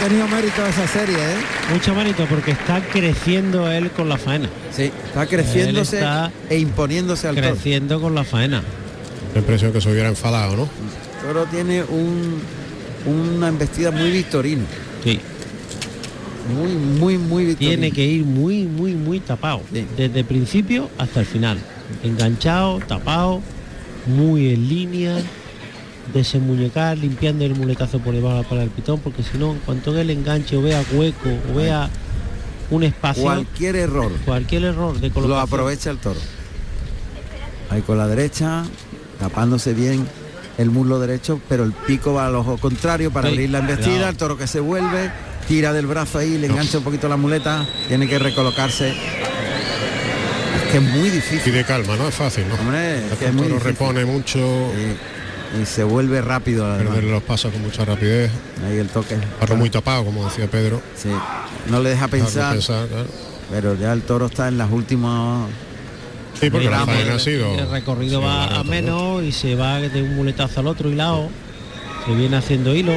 Ha 0.00 0.04
tenido 0.08 0.26
mérito 0.28 0.66
esa 0.66 0.86
serie, 0.88 1.14
¿eh? 1.16 1.36
Mucho 1.72 1.94
mérito 1.94 2.26
porque 2.26 2.52
está 2.52 2.80
creciendo 2.80 3.70
él 3.70 3.90
con 3.90 4.08
la 4.08 4.16
faena. 4.16 4.48
Sí, 4.74 4.90
está 5.06 5.26
creciéndose 5.26 5.96
está 5.98 6.32
e 6.50 6.58
imponiéndose 6.58 7.28
al 7.28 7.36
toro. 7.36 7.50
creciendo 7.50 8.00
con 8.00 8.14
la 8.14 8.24
faena. 8.24 8.62
La 9.34 9.40
impresión 9.40 9.72
que 9.72 9.80
se 9.80 9.90
hubiera 9.90 10.08
enfadado, 10.08 10.56
¿no? 10.56 10.62
El 10.62 11.26
toro 11.26 11.46
tiene 11.46 11.82
un, 11.84 12.40
una 13.06 13.48
embestida 13.48 13.90
muy 13.90 14.10
victorina. 14.10 14.64
Sí. 15.02 15.20
Muy, 16.54 16.72
muy, 16.72 17.18
muy 17.18 17.44
victorina. 17.46 17.70
Tiene 17.70 17.90
que 17.92 18.04
ir 18.04 18.24
muy, 18.24 18.64
muy, 18.64 18.94
muy 18.94 19.20
tapado. 19.20 19.62
Desde 19.70 20.20
el 20.20 20.24
principio 20.24 20.90
hasta 20.98 21.20
el 21.20 21.26
final. 21.26 21.58
Enganchado, 22.02 22.78
tapado, 22.80 23.40
muy 24.06 24.52
en 24.52 24.68
línea, 24.68 25.16
desenmuñecar, 26.12 26.98
limpiando 26.98 27.44
el 27.44 27.54
muletazo 27.54 28.00
por 28.00 28.14
debajo 28.14 28.42
para 28.48 28.62
el 28.64 28.70
pitón, 28.70 29.00
porque 29.00 29.22
si 29.22 29.38
no, 29.38 29.52
en 29.52 29.58
cuanto 29.60 29.96
el 29.98 30.10
enganche 30.10 30.56
o 30.56 30.62
vea 30.62 30.82
hueco 30.92 31.28
o 31.50 31.54
vea 31.56 31.88
un 32.70 32.82
espacio, 32.82 33.22
Cualquier 33.22 33.76
error 33.76 34.10
cualquier 34.24 34.64
error 34.64 34.94
de 34.94 35.10
colocación. 35.10 35.28
lo 35.30 35.38
aprovecha 35.38 35.90
el 35.90 35.98
toro. 35.98 36.20
Ahí 37.70 37.82
con 37.82 37.98
la 37.98 38.06
derecha, 38.08 38.64
tapándose 39.22 39.72
bien 39.72 40.04
el 40.58 40.70
muslo 40.70 40.98
derecho, 40.98 41.40
pero 41.48 41.62
el 41.62 41.72
pico 41.72 42.12
va 42.14 42.26
al 42.26 42.34
ojo 42.34 42.58
contrario 42.58 43.12
para 43.12 43.28
abrir 43.28 43.50
la 43.50 43.60
embestida, 43.60 44.08
el 44.08 44.16
toro 44.16 44.36
que 44.36 44.48
se 44.48 44.58
vuelve, 44.58 45.10
tira 45.46 45.72
del 45.72 45.86
brazo 45.86 46.18
ahí, 46.18 46.38
le 46.38 46.48
engancha 46.48 46.78
un 46.78 46.84
poquito 46.84 47.08
la 47.08 47.16
muleta, 47.16 47.64
tiene 47.86 48.08
que 48.08 48.18
recolocarse. 48.18 48.90
Es 48.90 50.70
que 50.72 50.78
es 50.78 50.82
muy 50.82 51.08
difícil. 51.10 51.52
Y 51.52 51.56
de 51.56 51.64
calma, 51.64 51.96
no 51.96 52.08
es 52.08 52.14
fácil, 52.14 52.48
¿no? 52.48 52.54
Hombre, 52.56 53.06
es 53.06 53.18
que 53.18 53.26
es 53.26 53.32
muy 53.32 53.44
difícil. 53.46 53.64
repone 53.64 54.04
mucho, 54.04 54.40
Y 55.60 55.66
se 55.66 55.84
vuelve 55.84 56.20
rápido. 56.20 56.64
perderle 56.76 57.12
los 57.12 57.22
pasos 57.22 57.52
con 57.52 57.62
mucha 57.62 57.84
rapidez. 57.84 58.30
Ahí 58.66 58.78
el 58.78 58.88
toque. 58.88 59.16
Parro 59.38 59.54
muy 59.56 59.70
tapado, 59.70 60.04
como 60.04 60.24
decía 60.24 60.48
Pedro. 60.48 60.82
Sí. 60.96 61.10
No 61.70 61.80
le 61.80 61.90
deja 61.90 62.08
pensar. 62.08 62.54
pensar, 62.54 62.88
claro. 62.88 63.06
Pero 63.50 63.74
ya 63.76 63.92
el 63.92 64.02
toro 64.02 64.26
está 64.26 64.48
en 64.48 64.58
las 64.58 64.70
últimas. 64.72 65.48
Sí, 66.42 66.50
porque 66.50 66.66
la 66.68 66.78
Digamos, 66.80 66.94
faena 66.96 67.14
ha 67.14 67.18
sido... 67.20 67.54
El 67.56 67.70
recorrido 67.70 68.18
sí, 68.20 68.26
va 68.26 68.46
a 68.58 68.64
menos 68.64 69.22
y 69.22 69.30
se 69.30 69.54
va 69.54 69.80
de 69.80 70.02
un 70.02 70.16
muletazo 70.16 70.58
al 70.60 70.66
otro 70.66 70.90
hilado. 70.90 71.28
Se 72.04 72.12
viene 72.14 72.36
haciendo 72.36 72.74
hilo. 72.74 72.92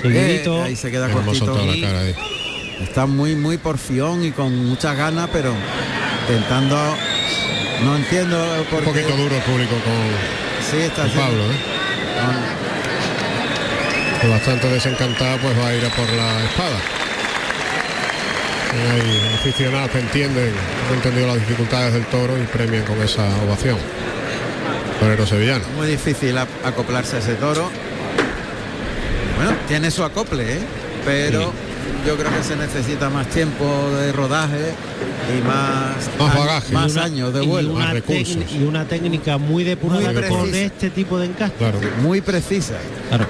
Seguidito. 0.00 0.58
Eh, 0.58 0.62
ahí 0.62 0.76
se 0.76 0.92
queda 0.92 1.10
cortito. 1.10 1.46
la 1.66 1.88
cara. 1.88 2.02
Está 2.80 3.06
muy, 3.06 3.34
muy 3.34 3.58
porfión 3.58 4.24
y 4.24 4.30
con 4.30 4.64
muchas 4.64 4.96
ganas, 4.96 5.28
pero 5.32 5.52
intentando. 6.28 6.76
No 7.84 7.96
entiendo 7.96 8.38
por 8.70 8.78
Un 8.78 8.84
qué. 8.94 9.00
poquito 9.00 9.16
duro 9.16 9.34
el 9.34 9.42
público 9.42 9.72
con, 9.82 10.70
Sí, 10.70 10.76
está 10.84 11.02
con 11.02 11.10
Pablo, 11.12 11.42
¿eh? 11.42 11.56
Que 14.20 14.28
bastante 14.28 14.68
desencantada 14.68 15.36
pues 15.38 15.58
va 15.58 15.68
a 15.68 15.74
ir 15.74 15.84
a 15.84 15.88
por 15.90 16.08
la 16.12 16.44
espada. 16.44 16.78
Y 18.72 18.90
hay 18.92 19.34
aficionados 19.34 19.90
que 19.90 19.98
entienden, 20.00 20.52
han 20.88 20.94
entendido 20.96 21.26
las 21.26 21.36
dificultades 21.36 21.92
del 21.92 22.04
toro 22.06 22.38
y 22.38 22.42
premian 22.46 22.84
con 22.84 23.00
esa 23.02 23.26
ovación. 23.44 23.76
Torero 25.00 25.26
sevillano. 25.26 25.64
Muy 25.76 25.86
difícil 25.88 26.36
a- 26.38 26.46
acoplarse 26.64 27.16
a 27.16 27.18
ese 27.20 27.34
toro. 27.34 27.70
Bueno, 29.36 29.52
tiene 29.66 29.90
su 29.90 30.04
acople, 30.04 30.56
¿eh? 30.56 30.58
pero 31.04 31.52
yo 32.06 32.16
creo 32.16 32.30
que 32.30 32.42
se 32.44 32.56
necesita 32.56 33.08
más 33.08 33.26
tiempo 33.28 33.64
de 33.98 34.12
rodaje 34.12 34.72
y 35.36 35.42
más, 35.46 35.96
Más 36.18 36.36
bagaje. 36.38 36.72
más 36.74 36.88
Y 36.90 36.92
una- 36.92 37.04
años 37.04 37.34
de 37.34 37.42
y 37.44 37.46
vuelo. 37.46 37.72
una 37.74 37.84
más 37.86 37.94
recursos. 37.94 38.36
Y 38.52 38.62
una 38.64 38.84
técnica 38.84 39.38
muy 39.38 39.64
depurada 39.64 40.12
Muy 40.12 40.22
con 40.28 40.54
este 40.54 40.90
tipo 40.90 41.18
de 41.18 41.26
encaje. 41.26 41.54
Claro. 41.58 41.80
Muy 42.02 42.20
precisa. 42.20 42.74
Claro. 43.08 43.26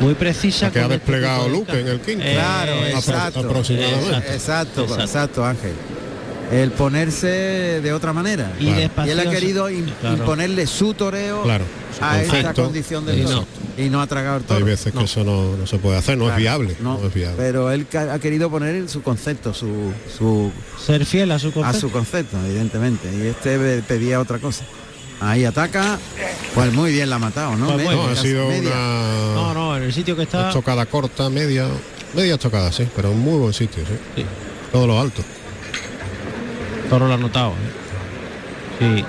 Muy 0.00 0.14
precisa. 0.14 0.70
Que 0.70 0.78
ha 0.80 0.82
este 0.82 0.94
desplegado 0.94 1.44
de 1.44 1.50
Luque 1.50 1.80
en 1.80 1.88
el 1.88 2.00
quinto. 2.00 2.24
Eh, 2.24 2.32
Claro, 2.34 2.72
Apro- 2.74 2.96
exacto. 2.96 3.40
aproximadamente. 3.40 4.34
Exacto, 4.34 5.00
exacto, 5.00 5.44
Ángel. 5.44 5.72
El 6.52 6.70
ponerse 6.70 7.26
de 7.82 7.92
otra 7.92 8.12
manera. 8.12 8.52
Y 8.60 8.66
Y 8.66 8.70
él 9.10 9.20
ha 9.20 9.30
querido 9.30 9.68
im- 9.68 9.90
Claro. 10.00 10.16
imponerle 10.18 10.66
su 10.68 10.94
toreo 10.94 11.42
Claro, 11.42 11.64
su 11.98 12.04
a 12.04 12.22
esta 12.22 12.54
condición 12.54 13.04
del 13.04 13.20
Y 13.20 13.24
toro. 13.24 13.46
Y 13.76 13.88
no 13.90 14.00
ha 14.00 14.06
tragado 14.06 14.36
el 14.38 14.42
toro. 14.44 14.58
Hay 14.58 14.62
veces 14.62 14.92
que 14.92 15.04
eso 15.04 15.24
no, 15.24 15.56
no 15.56 15.66
se 15.66 15.78
puede 15.78 15.96
hacer, 15.98 16.16
no 16.16 16.24
Claro, 16.26 16.36
es 16.38 16.42
viable. 16.42 16.76
no, 16.80 16.98
No, 17.00 17.06
es 17.08 17.12
viable. 17.12 17.36
Pero 17.36 17.70
él 17.72 17.86
ha 17.94 18.18
querido 18.20 18.48
poner 18.48 18.88
su 18.88 19.02
concepto, 19.02 19.52
su, 19.52 19.92
su 20.16 20.52
Ser 20.84 21.04
fiel 21.04 21.32
a 21.32 21.38
su 21.40 21.48
a 21.48 21.52
concepto. 21.52 21.80
su 21.80 21.90
concepto, 21.90 22.36
evidentemente. 22.46 23.08
Y 23.12 23.26
este 23.26 23.82
pedía 23.82 24.20
otra 24.20 24.38
cosa. 24.38 24.64
Ahí 25.20 25.44
ataca, 25.46 25.98
pues 26.54 26.72
muy 26.72 26.92
bien 26.92 27.08
la 27.08 27.16
ha 27.16 27.18
matado, 27.18 27.56
¿no? 27.56 27.66
Pues 27.72 27.78
Media, 27.86 27.94
No, 27.94 28.08
ha 28.08 28.16
sido 28.16 28.48
media. 28.48 28.70
una, 28.70 29.34
No, 29.34 29.54
no, 29.54 29.76
en 29.76 29.84
el 29.84 29.92
sitio 29.92 30.14
que 30.14 30.22
está. 30.24 30.40
una 30.40 30.52
chocada 30.52 30.84
corta, 30.86 31.30
media, 31.30 31.66
media 32.14 32.36
chocada, 32.38 32.70
sí, 32.70 32.86
pero 32.94 33.12
en 33.12 33.18
muy 33.18 33.38
buen 33.38 33.54
sitio, 33.54 33.82
sí. 33.86 33.94
Sí. 34.16 34.26
Todo 34.72 34.86
lo 34.86 35.00
alto. 35.00 35.22
Toro 36.90 37.08
lo 37.08 37.14
ha 37.14 37.16
notado. 37.16 37.50
¿eh? 38.80 38.96
Sí. 38.98 39.04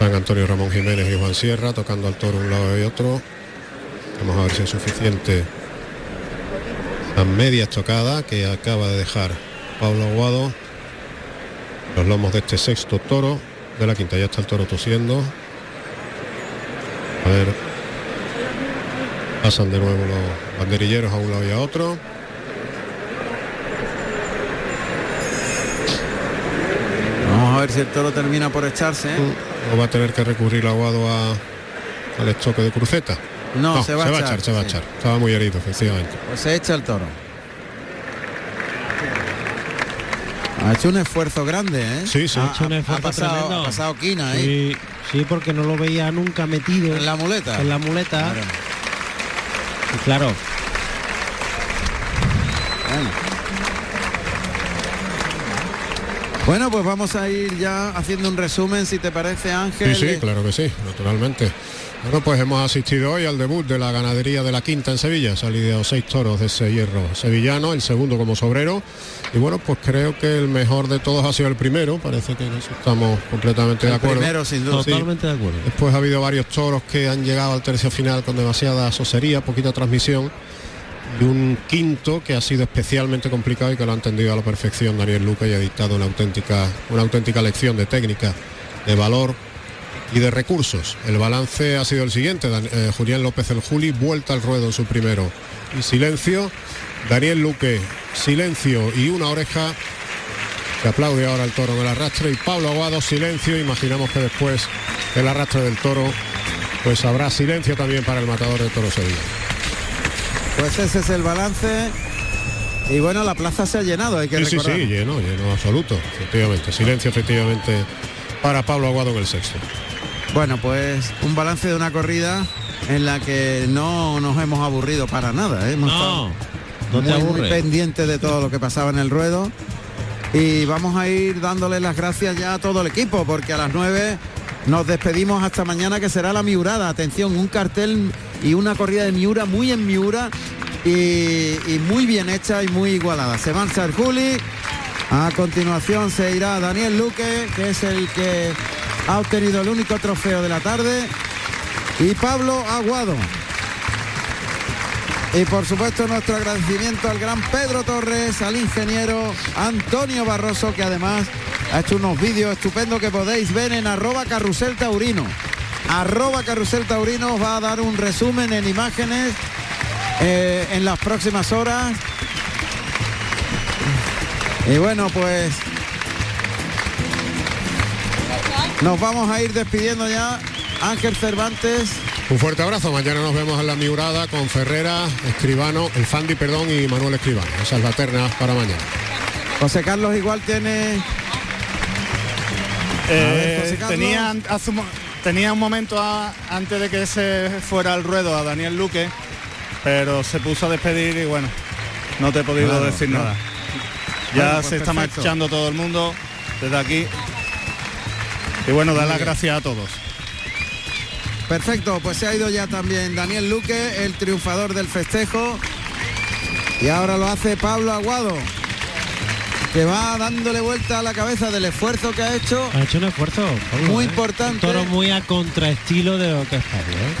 Van 0.00 0.14
Antonio 0.14 0.46
Ramón 0.46 0.70
Jiménez 0.70 1.06
y 1.12 1.18
Juan 1.18 1.34
Sierra 1.34 1.72
tocando 1.74 2.08
al 2.08 2.14
toro 2.14 2.38
un 2.38 2.50
lado 2.50 2.78
y 2.78 2.82
otro. 2.82 3.20
Vamos 4.20 4.36
a 4.38 4.42
ver 4.44 4.52
si 4.52 4.62
es 4.62 4.70
suficiente 4.70 5.44
la 7.16 7.24
media 7.24 7.68
chocada 7.68 8.22
que 8.22 8.46
acaba 8.46 8.88
de 8.88 8.96
dejar 8.98 9.30
Pablo 9.80 10.04
Aguado. 10.04 10.52
Los 11.96 12.06
lomos 12.06 12.32
de 12.32 12.38
este 12.38 12.56
sexto 12.56 12.98
toro 12.98 13.38
de 13.78 13.86
la 13.86 13.94
quinta. 13.94 14.16
Ya 14.16 14.24
está 14.24 14.40
el 14.40 14.46
toro 14.46 14.64
tosiendo. 14.64 15.22
Ver. 17.28 17.46
Pasan 19.42 19.70
de 19.70 19.78
nuevo 19.78 19.98
los 19.98 20.58
banderilleros 20.58 21.12
a 21.12 21.16
un 21.16 21.30
lado 21.30 21.44
y 21.46 21.50
a 21.50 21.58
otro. 21.58 21.96
Vamos 27.30 27.56
a 27.56 27.60
ver 27.60 27.70
si 27.70 27.80
el 27.80 27.86
toro 27.88 28.12
termina 28.12 28.50
por 28.50 28.64
echarse. 28.64 29.08
¿eh? 29.08 29.18
O 29.74 29.76
va 29.76 29.84
a 29.84 29.90
tener 29.90 30.12
que 30.12 30.22
recurrir 30.22 30.66
Aguado 30.66 31.08
a, 31.08 31.30
al 32.20 32.28
estoque 32.28 32.62
de 32.62 32.70
cruceta. 32.70 33.16
No, 33.60 33.82
se 33.82 33.94
va 33.94 34.04
a 34.04 34.08
echar, 34.08 34.22
echar, 34.22 34.40
se 34.40 34.52
va 34.52 34.60
a 34.60 34.62
echar. 34.62 34.82
Estaba 34.96 35.18
muy 35.18 35.32
herido, 35.32 35.58
efectivamente. 35.58 36.12
Pues 36.28 36.40
se 36.40 36.54
echa 36.54 36.74
el 36.74 36.82
toro. 36.82 37.04
Ha 40.64 40.72
hecho 40.74 40.88
un 40.90 40.96
esfuerzo 40.98 41.44
grande, 41.44 41.82
¿eh? 41.82 42.02
Sí, 42.06 42.28
sí. 42.28 42.38
Ha, 42.38 42.44
Ha 42.48 42.52
hecho 42.54 42.66
un 42.66 42.72
ha- 42.72 42.76
ha 42.76 42.78
esfuerzo 42.80 43.02
pasado, 43.02 43.60
ha 43.62 43.64
pasado 43.64 43.94
quina 43.96 44.30
ahí. 44.30 44.72
Sí, 45.10 45.18
sí, 45.18 45.26
porque 45.28 45.52
no 45.52 45.64
lo 45.64 45.76
veía 45.76 46.10
nunca 46.12 46.46
metido 46.46 46.96
En 46.96 47.04
la 47.04 47.16
muleta. 47.16 47.60
en 47.60 47.68
la 47.68 47.78
muleta. 47.78 48.18
Claro. 48.32 48.40
Y 49.94 49.98
claro, 50.04 50.32
Bueno. 52.88 53.10
Bueno, 56.46 56.70
pues 56.72 56.84
vamos 56.84 57.14
a 57.14 57.28
ir 57.28 57.56
ya 57.56 57.90
haciendo 57.90 58.28
un 58.28 58.36
resumen, 58.36 58.84
si 58.84 58.98
te 58.98 59.10
parece, 59.12 59.52
Ángel. 59.52 59.94
Sí, 59.96 60.08
sí, 60.14 60.16
claro 60.20 60.42
que 60.42 60.52
sí, 60.52 60.70
naturalmente. 60.84 61.50
Bueno, 62.02 62.20
pues 62.20 62.40
hemos 62.40 62.60
asistido 62.60 63.12
hoy 63.12 63.26
al 63.26 63.38
debut 63.38 63.64
de 63.64 63.78
la 63.78 63.92
ganadería 63.92 64.42
de 64.42 64.50
la 64.50 64.60
Quinta 64.60 64.90
en 64.90 64.98
Sevilla. 64.98 65.36
Se 65.36 65.46
han 65.46 65.52
lidiado 65.52 65.84
seis 65.84 66.04
toros 66.04 66.40
de 66.40 66.46
ese 66.46 66.72
hierro 66.72 67.14
sevillano, 67.14 67.72
el 67.72 67.80
segundo 67.80 68.18
como 68.18 68.34
sobrero. 68.34 68.82
Y 69.32 69.38
bueno, 69.38 69.58
pues 69.58 69.78
creo 69.84 70.18
que 70.18 70.36
el 70.38 70.48
mejor 70.48 70.88
de 70.88 70.98
todos 70.98 71.24
ha 71.24 71.32
sido 71.32 71.48
el 71.48 71.54
primero. 71.54 71.98
Parece 71.98 72.34
que 72.34 72.44
en 72.44 72.54
eso 72.54 72.70
estamos 72.76 73.20
completamente 73.30 73.86
de 73.86 73.92
El 73.92 73.96
acuerdo. 73.98 74.18
primero, 74.18 74.44
sin 74.44 74.64
duda. 74.64 74.82
Sí. 74.82 74.90
totalmente 74.90 75.28
de 75.28 75.32
acuerdo. 75.34 75.58
Después 75.64 75.94
ha 75.94 75.98
habido 75.98 76.20
varios 76.20 76.46
toros 76.46 76.82
que 76.90 77.08
han 77.08 77.24
llegado 77.24 77.52
al 77.52 77.62
tercio 77.62 77.88
final 77.88 78.24
con 78.24 78.36
demasiada 78.36 78.90
sosería, 78.90 79.40
poquita 79.40 79.72
transmisión. 79.72 80.32
Y 81.20 81.24
un 81.24 81.56
quinto 81.68 82.20
que 82.24 82.34
ha 82.34 82.40
sido 82.40 82.64
especialmente 82.64 83.30
complicado 83.30 83.70
y 83.72 83.76
que 83.76 83.86
lo 83.86 83.92
ha 83.92 83.94
entendido 83.94 84.32
a 84.32 84.36
la 84.36 84.42
perfección 84.42 84.98
Daniel 84.98 85.24
Luca 85.24 85.46
y 85.46 85.52
ha 85.52 85.58
dictado 85.58 85.94
una 85.94 86.06
auténtica, 86.06 86.66
una 86.90 87.02
auténtica 87.02 87.40
lección 87.42 87.76
de 87.76 87.86
técnica, 87.86 88.32
de 88.86 88.94
valor 88.96 89.34
y 90.14 90.18
de 90.20 90.30
recursos. 90.30 90.96
El 91.06 91.18
balance 91.18 91.76
ha 91.76 91.84
sido 91.84 92.04
el 92.04 92.10
siguiente. 92.10 92.48
Dan- 92.48 92.68
eh, 92.72 92.90
Julián 92.96 93.22
López 93.22 93.50
el 93.50 93.60
Juli, 93.60 93.90
vuelta 93.92 94.32
al 94.34 94.42
ruedo 94.42 94.66
en 94.66 94.72
su 94.72 94.84
primero. 94.84 95.30
Y 95.78 95.82
silencio. 95.82 96.50
Daniel 97.08 97.40
Luque, 97.40 97.80
silencio 98.14 98.92
y 98.96 99.08
una 99.08 99.28
oreja. 99.28 99.72
Se 100.82 100.88
aplaude 100.88 101.26
ahora 101.26 101.44
el 101.44 101.52
toro 101.52 101.74
del 101.76 101.86
arrastre 101.86 102.30
y 102.30 102.36
Pablo 102.36 102.70
Aguado, 102.70 103.00
silencio. 103.00 103.58
Imaginamos 103.58 104.10
que 104.10 104.20
después 104.20 104.66
del 105.14 105.28
arrastre 105.28 105.62
del 105.62 105.76
toro, 105.76 106.04
pues 106.84 107.04
habrá 107.04 107.30
silencio 107.30 107.76
también 107.76 108.04
para 108.04 108.20
el 108.20 108.26
matador 108.26 108.60
de 108.60 108.68
Toro 108.70 108.90
Sevilla. 108.90 109.16
Pues 110.58 110.78
ese 110.78 110.98
es 111.00 111.10
el 111.10 111.22
balance. 111.22 111.88
Y 112.90 112.98
bueno, 112.98 113.22
la 113.24 113.34
plaza 113.34 113.64
se 113.64 113.78
ha 113.78 113.82
llenado, 113.82 114.18
hay 114.18 114.28
que 114.28 114.44
Sí, 114.44 114.58
sí, 114.58 114.58
sí, 114.64 114.86
lleno, 114.86 115.20
lleno 115.20 115.52
absoluto, 115.52 115.94
efectivamente. 116.14 116.72
Silencio 116.72 117.10
efectivamente 117.10 117.72
para 118.42 118.62
Pablo 118.62 118.88
Aguado 118.88 119.10
en 119.12 119.18
el 119.18 119.26
sexto. 119.26 119.56
Bueno, 120.34 120.56
pues 120.60 121.12
un 121.22 121.34
balance 121.34 121.68
de 121.68 121.74
una 121.74 121.90
corrida 121.90 122.44
en 122.88 123.04
la 123.04 123.20
que 123.20 123.66
no 123.68 124.18
nos 124.20 124.36
hemos 124.42 124.60
aburrido 124.60 125.06
para 125.06 125.32
nada. 125.32 125.68
¿eh? 125.68 125.74
Hemos 125.74 125.90
No, 125.92 126.28
estado 126.28 126.30
no 126.92 127.02
te 127.02 127.24
muy, 127.24 127.48
pendientes 127.48 128.08
de 128.08 128.18
todo 128.18 128.40
lo 128.40 128.50
que 128.50 128.58
pasaba 128.58 128.90
en 128.90 128.98
el 128.98 129.10
ruedo. 129.10 129.50
Y 130.32 130.64
vamos 130.64 130.96
a 130.96 131.08
ir 131.08 131.40
dándole 131.40 131.80
las 131.80 131.94
gracias 131.96 132.36
ya 132.38 132.54
a 132.54 132.58
todo 132.58 132.80
el 132.80 132.86
equipo, 132.86 133.24
porque 133.26 133.52
a 133.52 133.58
las 133.58 133.74
9 133.74 134.16
nos 134.66 134.86
despedimos 134.86 135.42
hasta 135.42 135.64
mañana, 135.66 136.00
que 136.00 136.08
será 136.08 136.32
la 136.32 136.42
Miurada. 136.42 136.88
Atención, 136.88 137.36
un 137.36 137.48
cartel 137.48 138.10
y 138.42 138.54
una 138.54 138.74
corrida 138.74 139.04
de 139.04 139.12
Miura 139.12 139.44
muy 139.44 139.70
en 139.70 139.86
Miura 139.86 140.30
y, 140.86 140.90
y 141.66 141.78
muy 141.88 142.06
bien 142.06 142.30
hecha 142.30 142.62
y 142.62 142.68
muy 142.68 142.92
igualada. 142.92 143.36
Se 143.36 143.52
marcha 143.52 143.84
el 143.84 143.92
Juli. 143.92 144.38
A 145.10 145.30
continuación 145.36 146.10
se 146.10 146.34
irá 146.34 146.58
Daniel 146.58 146.96
Luque, 146.96 147.46
que 147.54 147.68
es 147.70 147.82
el 147.82 148.08
que 148.08 148.52
ha 149.08 149.18
obtenido 149.18 149.60
el 149.60 149.68
único 149.68 149.98
trofeo 149.98 150.42
de 150.42 150.48
la 150.48 150.60
tarde. 150.60 151.08
Y 151.98 152.14
Pablo 152.14 152.64
Aguado. 152.68 153.16
Y 155.34 155.44
por 155.46 155.64
supuesto 155.64 156.06
nuestro 156.06 156.36
agradecimiento 156.36 157.08
al 157.08 157.18
gran 157.18 157.40
Pedro 157.50 157.84
Torres, 157.84 158.42
al 158.42 158.56
ingeniero 158.56 159.34
Antonio 159.56 160.24
Barroso, 160.26 160.74
que 160.74 160.82
además 160.82 161.26
ha 161.72 161.80
hecho 161.80 161.96
unos 161.96 162.20
vídeos 162.20 162.52
estupendos 162.52 163.00
que 163.00 163.10
podéis 163.10 163.52
ver 163.52 163.72
en 163.72 163.86
arroba 163.86 164.26
carrusel 164.26 164.76
taurino. 164.76 165.26
Arroba 165.88 166.42
carrusel 166.42 166.86
taurino 166.86 167.38
va 167.38 167.56
a 167.56 167.60
dar 167.60 167.80
un 167.80 167.96
resumen 167.96 168.52
en 168.52 168.68
imágenes 168.68 169.32
eh, 170.20 170.68
en 170.72 170.84
las 170.84 170.98
próximas 170.98 171.50
horas. 171.52 171.94
Y 174.66 174.76
bueno, 174.76 175.08
pues 175.10 175.54
nos 178.82 178.98
vamos 179.00 179.30
a 179.30 179.42
ir 179.42 179.52
despidiendo 179.52 180.08
ya. 180.08 180.38
Ángel 180.80 181.14
Cervantes, 181.14 181.90
Un 182.28 182.38
fuerte 182.40 182.62
abrazo, 182.62 182.90
mañana 182.90 183.20
nos 183.20 183.34
vemos 183.34 183.60
en 183.60 183.66
la 183.68 183.76
Miurada 183.76 184.26
con 184.26 184.48
Ferrera, 184.48 185.06
Escribano, 185.28 185.88
el 185.94 186.04
Fandi, 186.06 186.34
perdón, 186.34 186.68
y 186.70 186.88
Manuel 186.88 187.14
Escribano. 187.14 187.46
Esa 187.62 187.76
es 187.76 187.84
la 187.84 187.92
terna 187.92 188.26
para 188.38 188.54
mañana. 188.54 188.78
José 189.60 189.82
Carlos 189.84 190.16
igual 190.16 190.40
tiene 190.40 190.94
Eh, 193.08 193.10
ver, 193.10 193.60
José 193.60 193.76
Carlos. 193.76 193.90
tenía, 193.90 194.34
hace 194.48 194.70
un 194.70 194.76
mo- 194.76 194.84
tenía 195.22 195.52
un 195.52 195.58
momento 195.58 196.00
a- 196.00 196.32
antes 196.50 196.80
de 196.80 196.88
que 196.90 197.06
se 197.06 197.50
fuera 197.60 197.94
al 197.94 198.02
ruedo 198.02 198.36
a 198.36 198.42
Daniel 198.42 198.76
Luque, 198.76 199.08
pero 199.84 200.24
se 200.24 200.40
puso 200.40 200.66
a 200.66 200.70
despedir 200.70 201.16
y 201.18 201.24
bueno, 201.26 201.46
no 202.18 202.32
te 202.32 202.40
he 202.40 202.44
podido 202.44 202.70
Claro, 202.70 202.84
decir 202.86 203.08
claro. 203.08 203.24
nada. 203.24 203.36
Ya 204.34 204.34
Bueno, 204.34 204.52
pues 204.54 204.66
se 204.66 204.76
está 204.78 204.92
marchando 204.92 205.48
todo 205.48 205.68
el 205.68 205.74
mundo 205.74 206.12
desde 206.60 206.76
aquí. 206.78 207.06
Y 208.66 208.70
bueno, 208.72 208.94
dar 208.94 209.04
Muy 209.04 209.12
las 209.12 209.20
gracias 209.20 209.58
a 209.58 209.60
todos. 209.60 209.90
Perfecto, 211.48 212.00
pues 212.02 212.16
se 212.16 212.26
ha 212.28 212.34
ido 212.34 212.48
ya 212.48 212.66
también 212.66 213.14
Daniel 213.14 213.50
Luque, 213.50 214.04
el 214.04 214.14
triunfador 214.14 214.74
del 214.74 214.86
festejo. 214.86 215.58
Y 216.80 216.88
ahora 216.88 217.16
lo 217.16 217.26
hace 217.28 217.56
Pablo 217.56 217.92
Aguado, 217.92 218.34
que 219.72 219.84
va 219.84 220.16
dándole 220.18 220.60
vuelta 220.60 221.00
a 221.00 221.02
la 221.02 221.12
cabeza 221.12 221.50
del 221.50 221.64
esfuerzo 221.66 222.12
que 222.12 222.22
ha 222.22 222.34
hecho. 222.34 222.70
Ha 222.74 222.82
hecho 222.82 222.98
un 222.98 223.04
esfuerzo. 223.04 223.44
Pablo, 223.70 223.86
Muy 223.92 224.04
¿eh? 224.04 224.08
importante. 224.08 224.66
Un 224.66 224.72
toro 224.72 224.84
muy 224.86 225.10
a 225.10 225.20
contraestilo 225.20 226.16
de 226.18 226.30
lo 226.32 226.48
que 226.48 226.56
es 226.56 226.64
Pablo, 226.64 226.94
¿eh? 226.96 227.14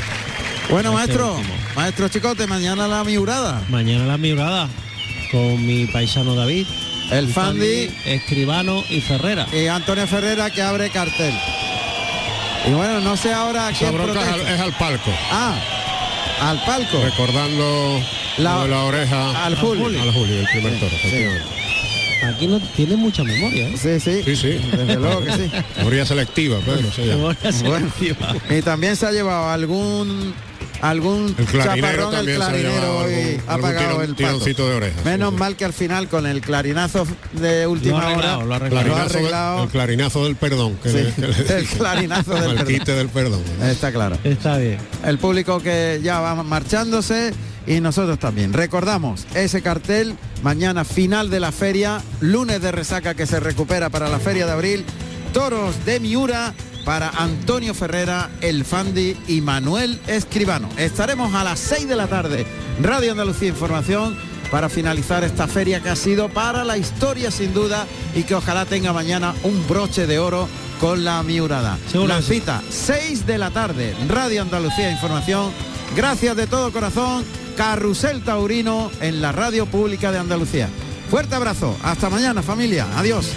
Bueno, 0.70 0.90
Este 0.90 0.96
maestro, 0.96 1.34
último. 1.34 1.54
maestro 1.76 2.08
Chicote, 2.08 2.46
mañana 2.46 2.88
la 2.88 3.04
miurada. 3.04 3.62
Mañana 3.68 4.06
la 4.06 4.16
miurada 4.16 4.68
con 5.30 5.64
mi 5.66 5.86
paisano 5.86 6.34
David. 6.34 6.66
El 7.12 7.28
Fandi. 7.28 7.90
Escribano 8.06 8.82
y 8.88 9.00
Ferrera. 9.00 9.46
Y 9.52 9.66
Antonio 9.66 10.06
Ferrera 10.06 10.50
que 10.50 10.62
abre 10.62 10.90
cartel. 10.90 11.34
Y 12.66 12.70
bueno, 12.70 13.00
no 13.00 13.16
sé 13.16 13.32
ahora 13.32 13.70
Esa 13.70 13.78
quién 13.78 13.94
bronca 13.94 14.20
es 14.22 14.26
al, 14.28 14.34
protege. 14.34 14.54
es 14.54 14.60
al 14.60 14.72
palco, 14.74 15.10
Ah, 15.30 15.54
al 16.40 16.64
palco. 16.64 17.02
recordando 17.02 18.00
La- 18.38 18.58
oreja 18.84 19.44
al 19.44 19.56
Juli. 19.56 19.98
al 19.98 20.12
Juli, 20.12 20.32
el 20.38 20.46
primer 20.46 20.78
toro, 20.80 20.92
sí. 21.02 21.26
Aquí 22.24 22.46
no 22.46 22.60
tiene 22.60 22.94
mucha 22.96 23.24
memoria, 23.24 23.66
¿eh? 23.68 23.74
Sí, 23.76 23.98
sí. 23.98 24.22
Sí, 24.24 24.36
sí. 24.36 24.60
Desde 24.76 24.94
luego 24.94 25.24
que 25.24 25.32
sí. 25.32 25.50
Memoria 25.78 26.06
selectiva, 26.06 26.58
llama. 26.60 26.76
Memoria 26.96 27.36
Bueno. 27.64 27.90
selectiva. 27.90 28.34
Y 28.48 28.62
también 28.62 28.94
se 28.94 29.06
ha 29.06 29.10
llevado 29.10 29.50
algún 29.50 30.32
algún 30.82 31.34
El 31.38 31.44
clarinero 31.46 31.86
chaparrón 32.02 32.08
el 32.08 32.16
también 32.16 32.36
se 32.38 32.42
ha 32.42 32.48
clarinero 32.48 33.10
y 33.10 33.40
ha 33.46 33.58
pagado 33.58 34.02
el 34.02 34.10
pato. 34.10 34.14
tironcito 34.14 34.68
de 34.68 34.74
oreja, 34.74 34.96
Menos 35.04 35.30
sí. 35.32 35.36
mal 35.38 35.56
que 35.56 35.64
al 35.64 35.72
final 35.72 36.08
con 36.08 36.26
el 36.26 36.40
clarinazo 36.42 37.06
de 37.32 37.66
última 37.66 37.98
Lo 37.98 38.04
ha 38.04 38.10
arreglado, 38.10 38.38
hora 38.38 38.46
lo 38.46 38.52
ha 38.52 38.56
arreglado. 38.56 38.88
lo 38.88 38.96
arreglado. 38.96 39.62
el 39.64 39.68
clarinazo 39.70 40.24
del 40.24 40.36
perdón. 40.36 40.76
Que 40.82 40.90
Sí, 40.90 40.96
le- 40.98 41.12
que 41.14 41.20
le 41.52 41.58
el 41.58 41.66
clarinazo 41.66 42.32
perdón. 42.32 42.56
del 42.66 43.08
perdón. 43.08 43.42
Está 43.62 43.90
claro. 43.92 44.18
Está 44.24 44.58
bien. 44.58 44.78
El 45.04 45.18
público 45.18 45.60
que 45.60 46.00
ya 46.02 46.20
va 46.20 46.42
marchándose 46.42 47.32
y 47.66 47.80
nosotros 47.80 48.18
también. 48.18 48.52
Recordamos 48.52 49.24
ese 49.34 49.62
cartel 49.62 50.16
mañana 50.42 50.84
final 50.84 51.30
de 51.30 51.38
la 51.38 51.52
feria, 51.52 52.02
lunes 52.20 52.60
de 52.60 52.72
resaca 52.72 53.14
que 53.14 53.24
se 53.26 53.38
recupera 53.38 53.88
para 53.88 54.08
la 54.08 54.18
feria 54.18 54.46
de 54.46 54.52
abril, 54.52 54.84
toros 55.32 55.84
de 55.84 56.00
Miura 56.00 56.54
para 56.84 57.10
Antonio 57.10 57.74
Ferrera, 57.74 58.30
El 58.40 58.64
Fandi 58.64 59.16
y 59.28 59.40
Manuel 59.40 60.00
Escribano. 60.06 60.68
Estaremos 60.76 61.34
a 61.34 61.44
las 61.44 61.58
6 61.60 61.88
de 61.88 61.96
la 61.96 62.06
tarde, 62.06 62.46
Radio 62.80 63.12
Andalucía 63.12 63.48
Información, 63.48 64.16
para 64.50 64.68
finalizar 64.68 65.24
esta 65.24 65.48
feria 65.48 65.82
que 65.82 65.88
ha 65.88 65.96
sido 65.96 66.28
para 66.28 66.64
la 66.64 66.76
historia 66.76 67.30
sin 67.30 67.54
duda 67.54 67.86
y 68.14 68.24
que 68.24 68.34
ojalá 68.34 68.66
tenga 68.66 68.92
mañana 68.92 69.34
un 69.44 69.66
broche 69.66 70.06
de 70.06 70.18
oro 70.18 70.48
con 70.80 71.04
la 71.04 71.22
Miurada. 71.22 71.78
Seguro 71.90 72.08
La 72.08 72.22
cita 72.22 72.62
6 72.68 73.26
de 73.26 73.38
la 73.38 73.50
tarde, 73.50 73.94
Radio 74.08 74.42
Andalucía 74.42 74.90
Información. 74.90 75.50
Gracias 75.96 76.36
de 76.36 76.46
todo 76.46 76.72
corazón, 76.72 77.24
Carrusel 77.56 78.22
Taurino 78.22 78.90
en 79.00 79.22
la 79.22 79.32
Radio 79.32 79.66
Pública 79.66 80.12
de 80.12 80.18
Andalucía. 80.18 80.68
Fuerte 81.10 81.34
abrazo, 81.34 81.76
hasta 81.82 82.10
mañana 82.10 82.42
familia, 82.42 82.86
adiós. 82.96 83.28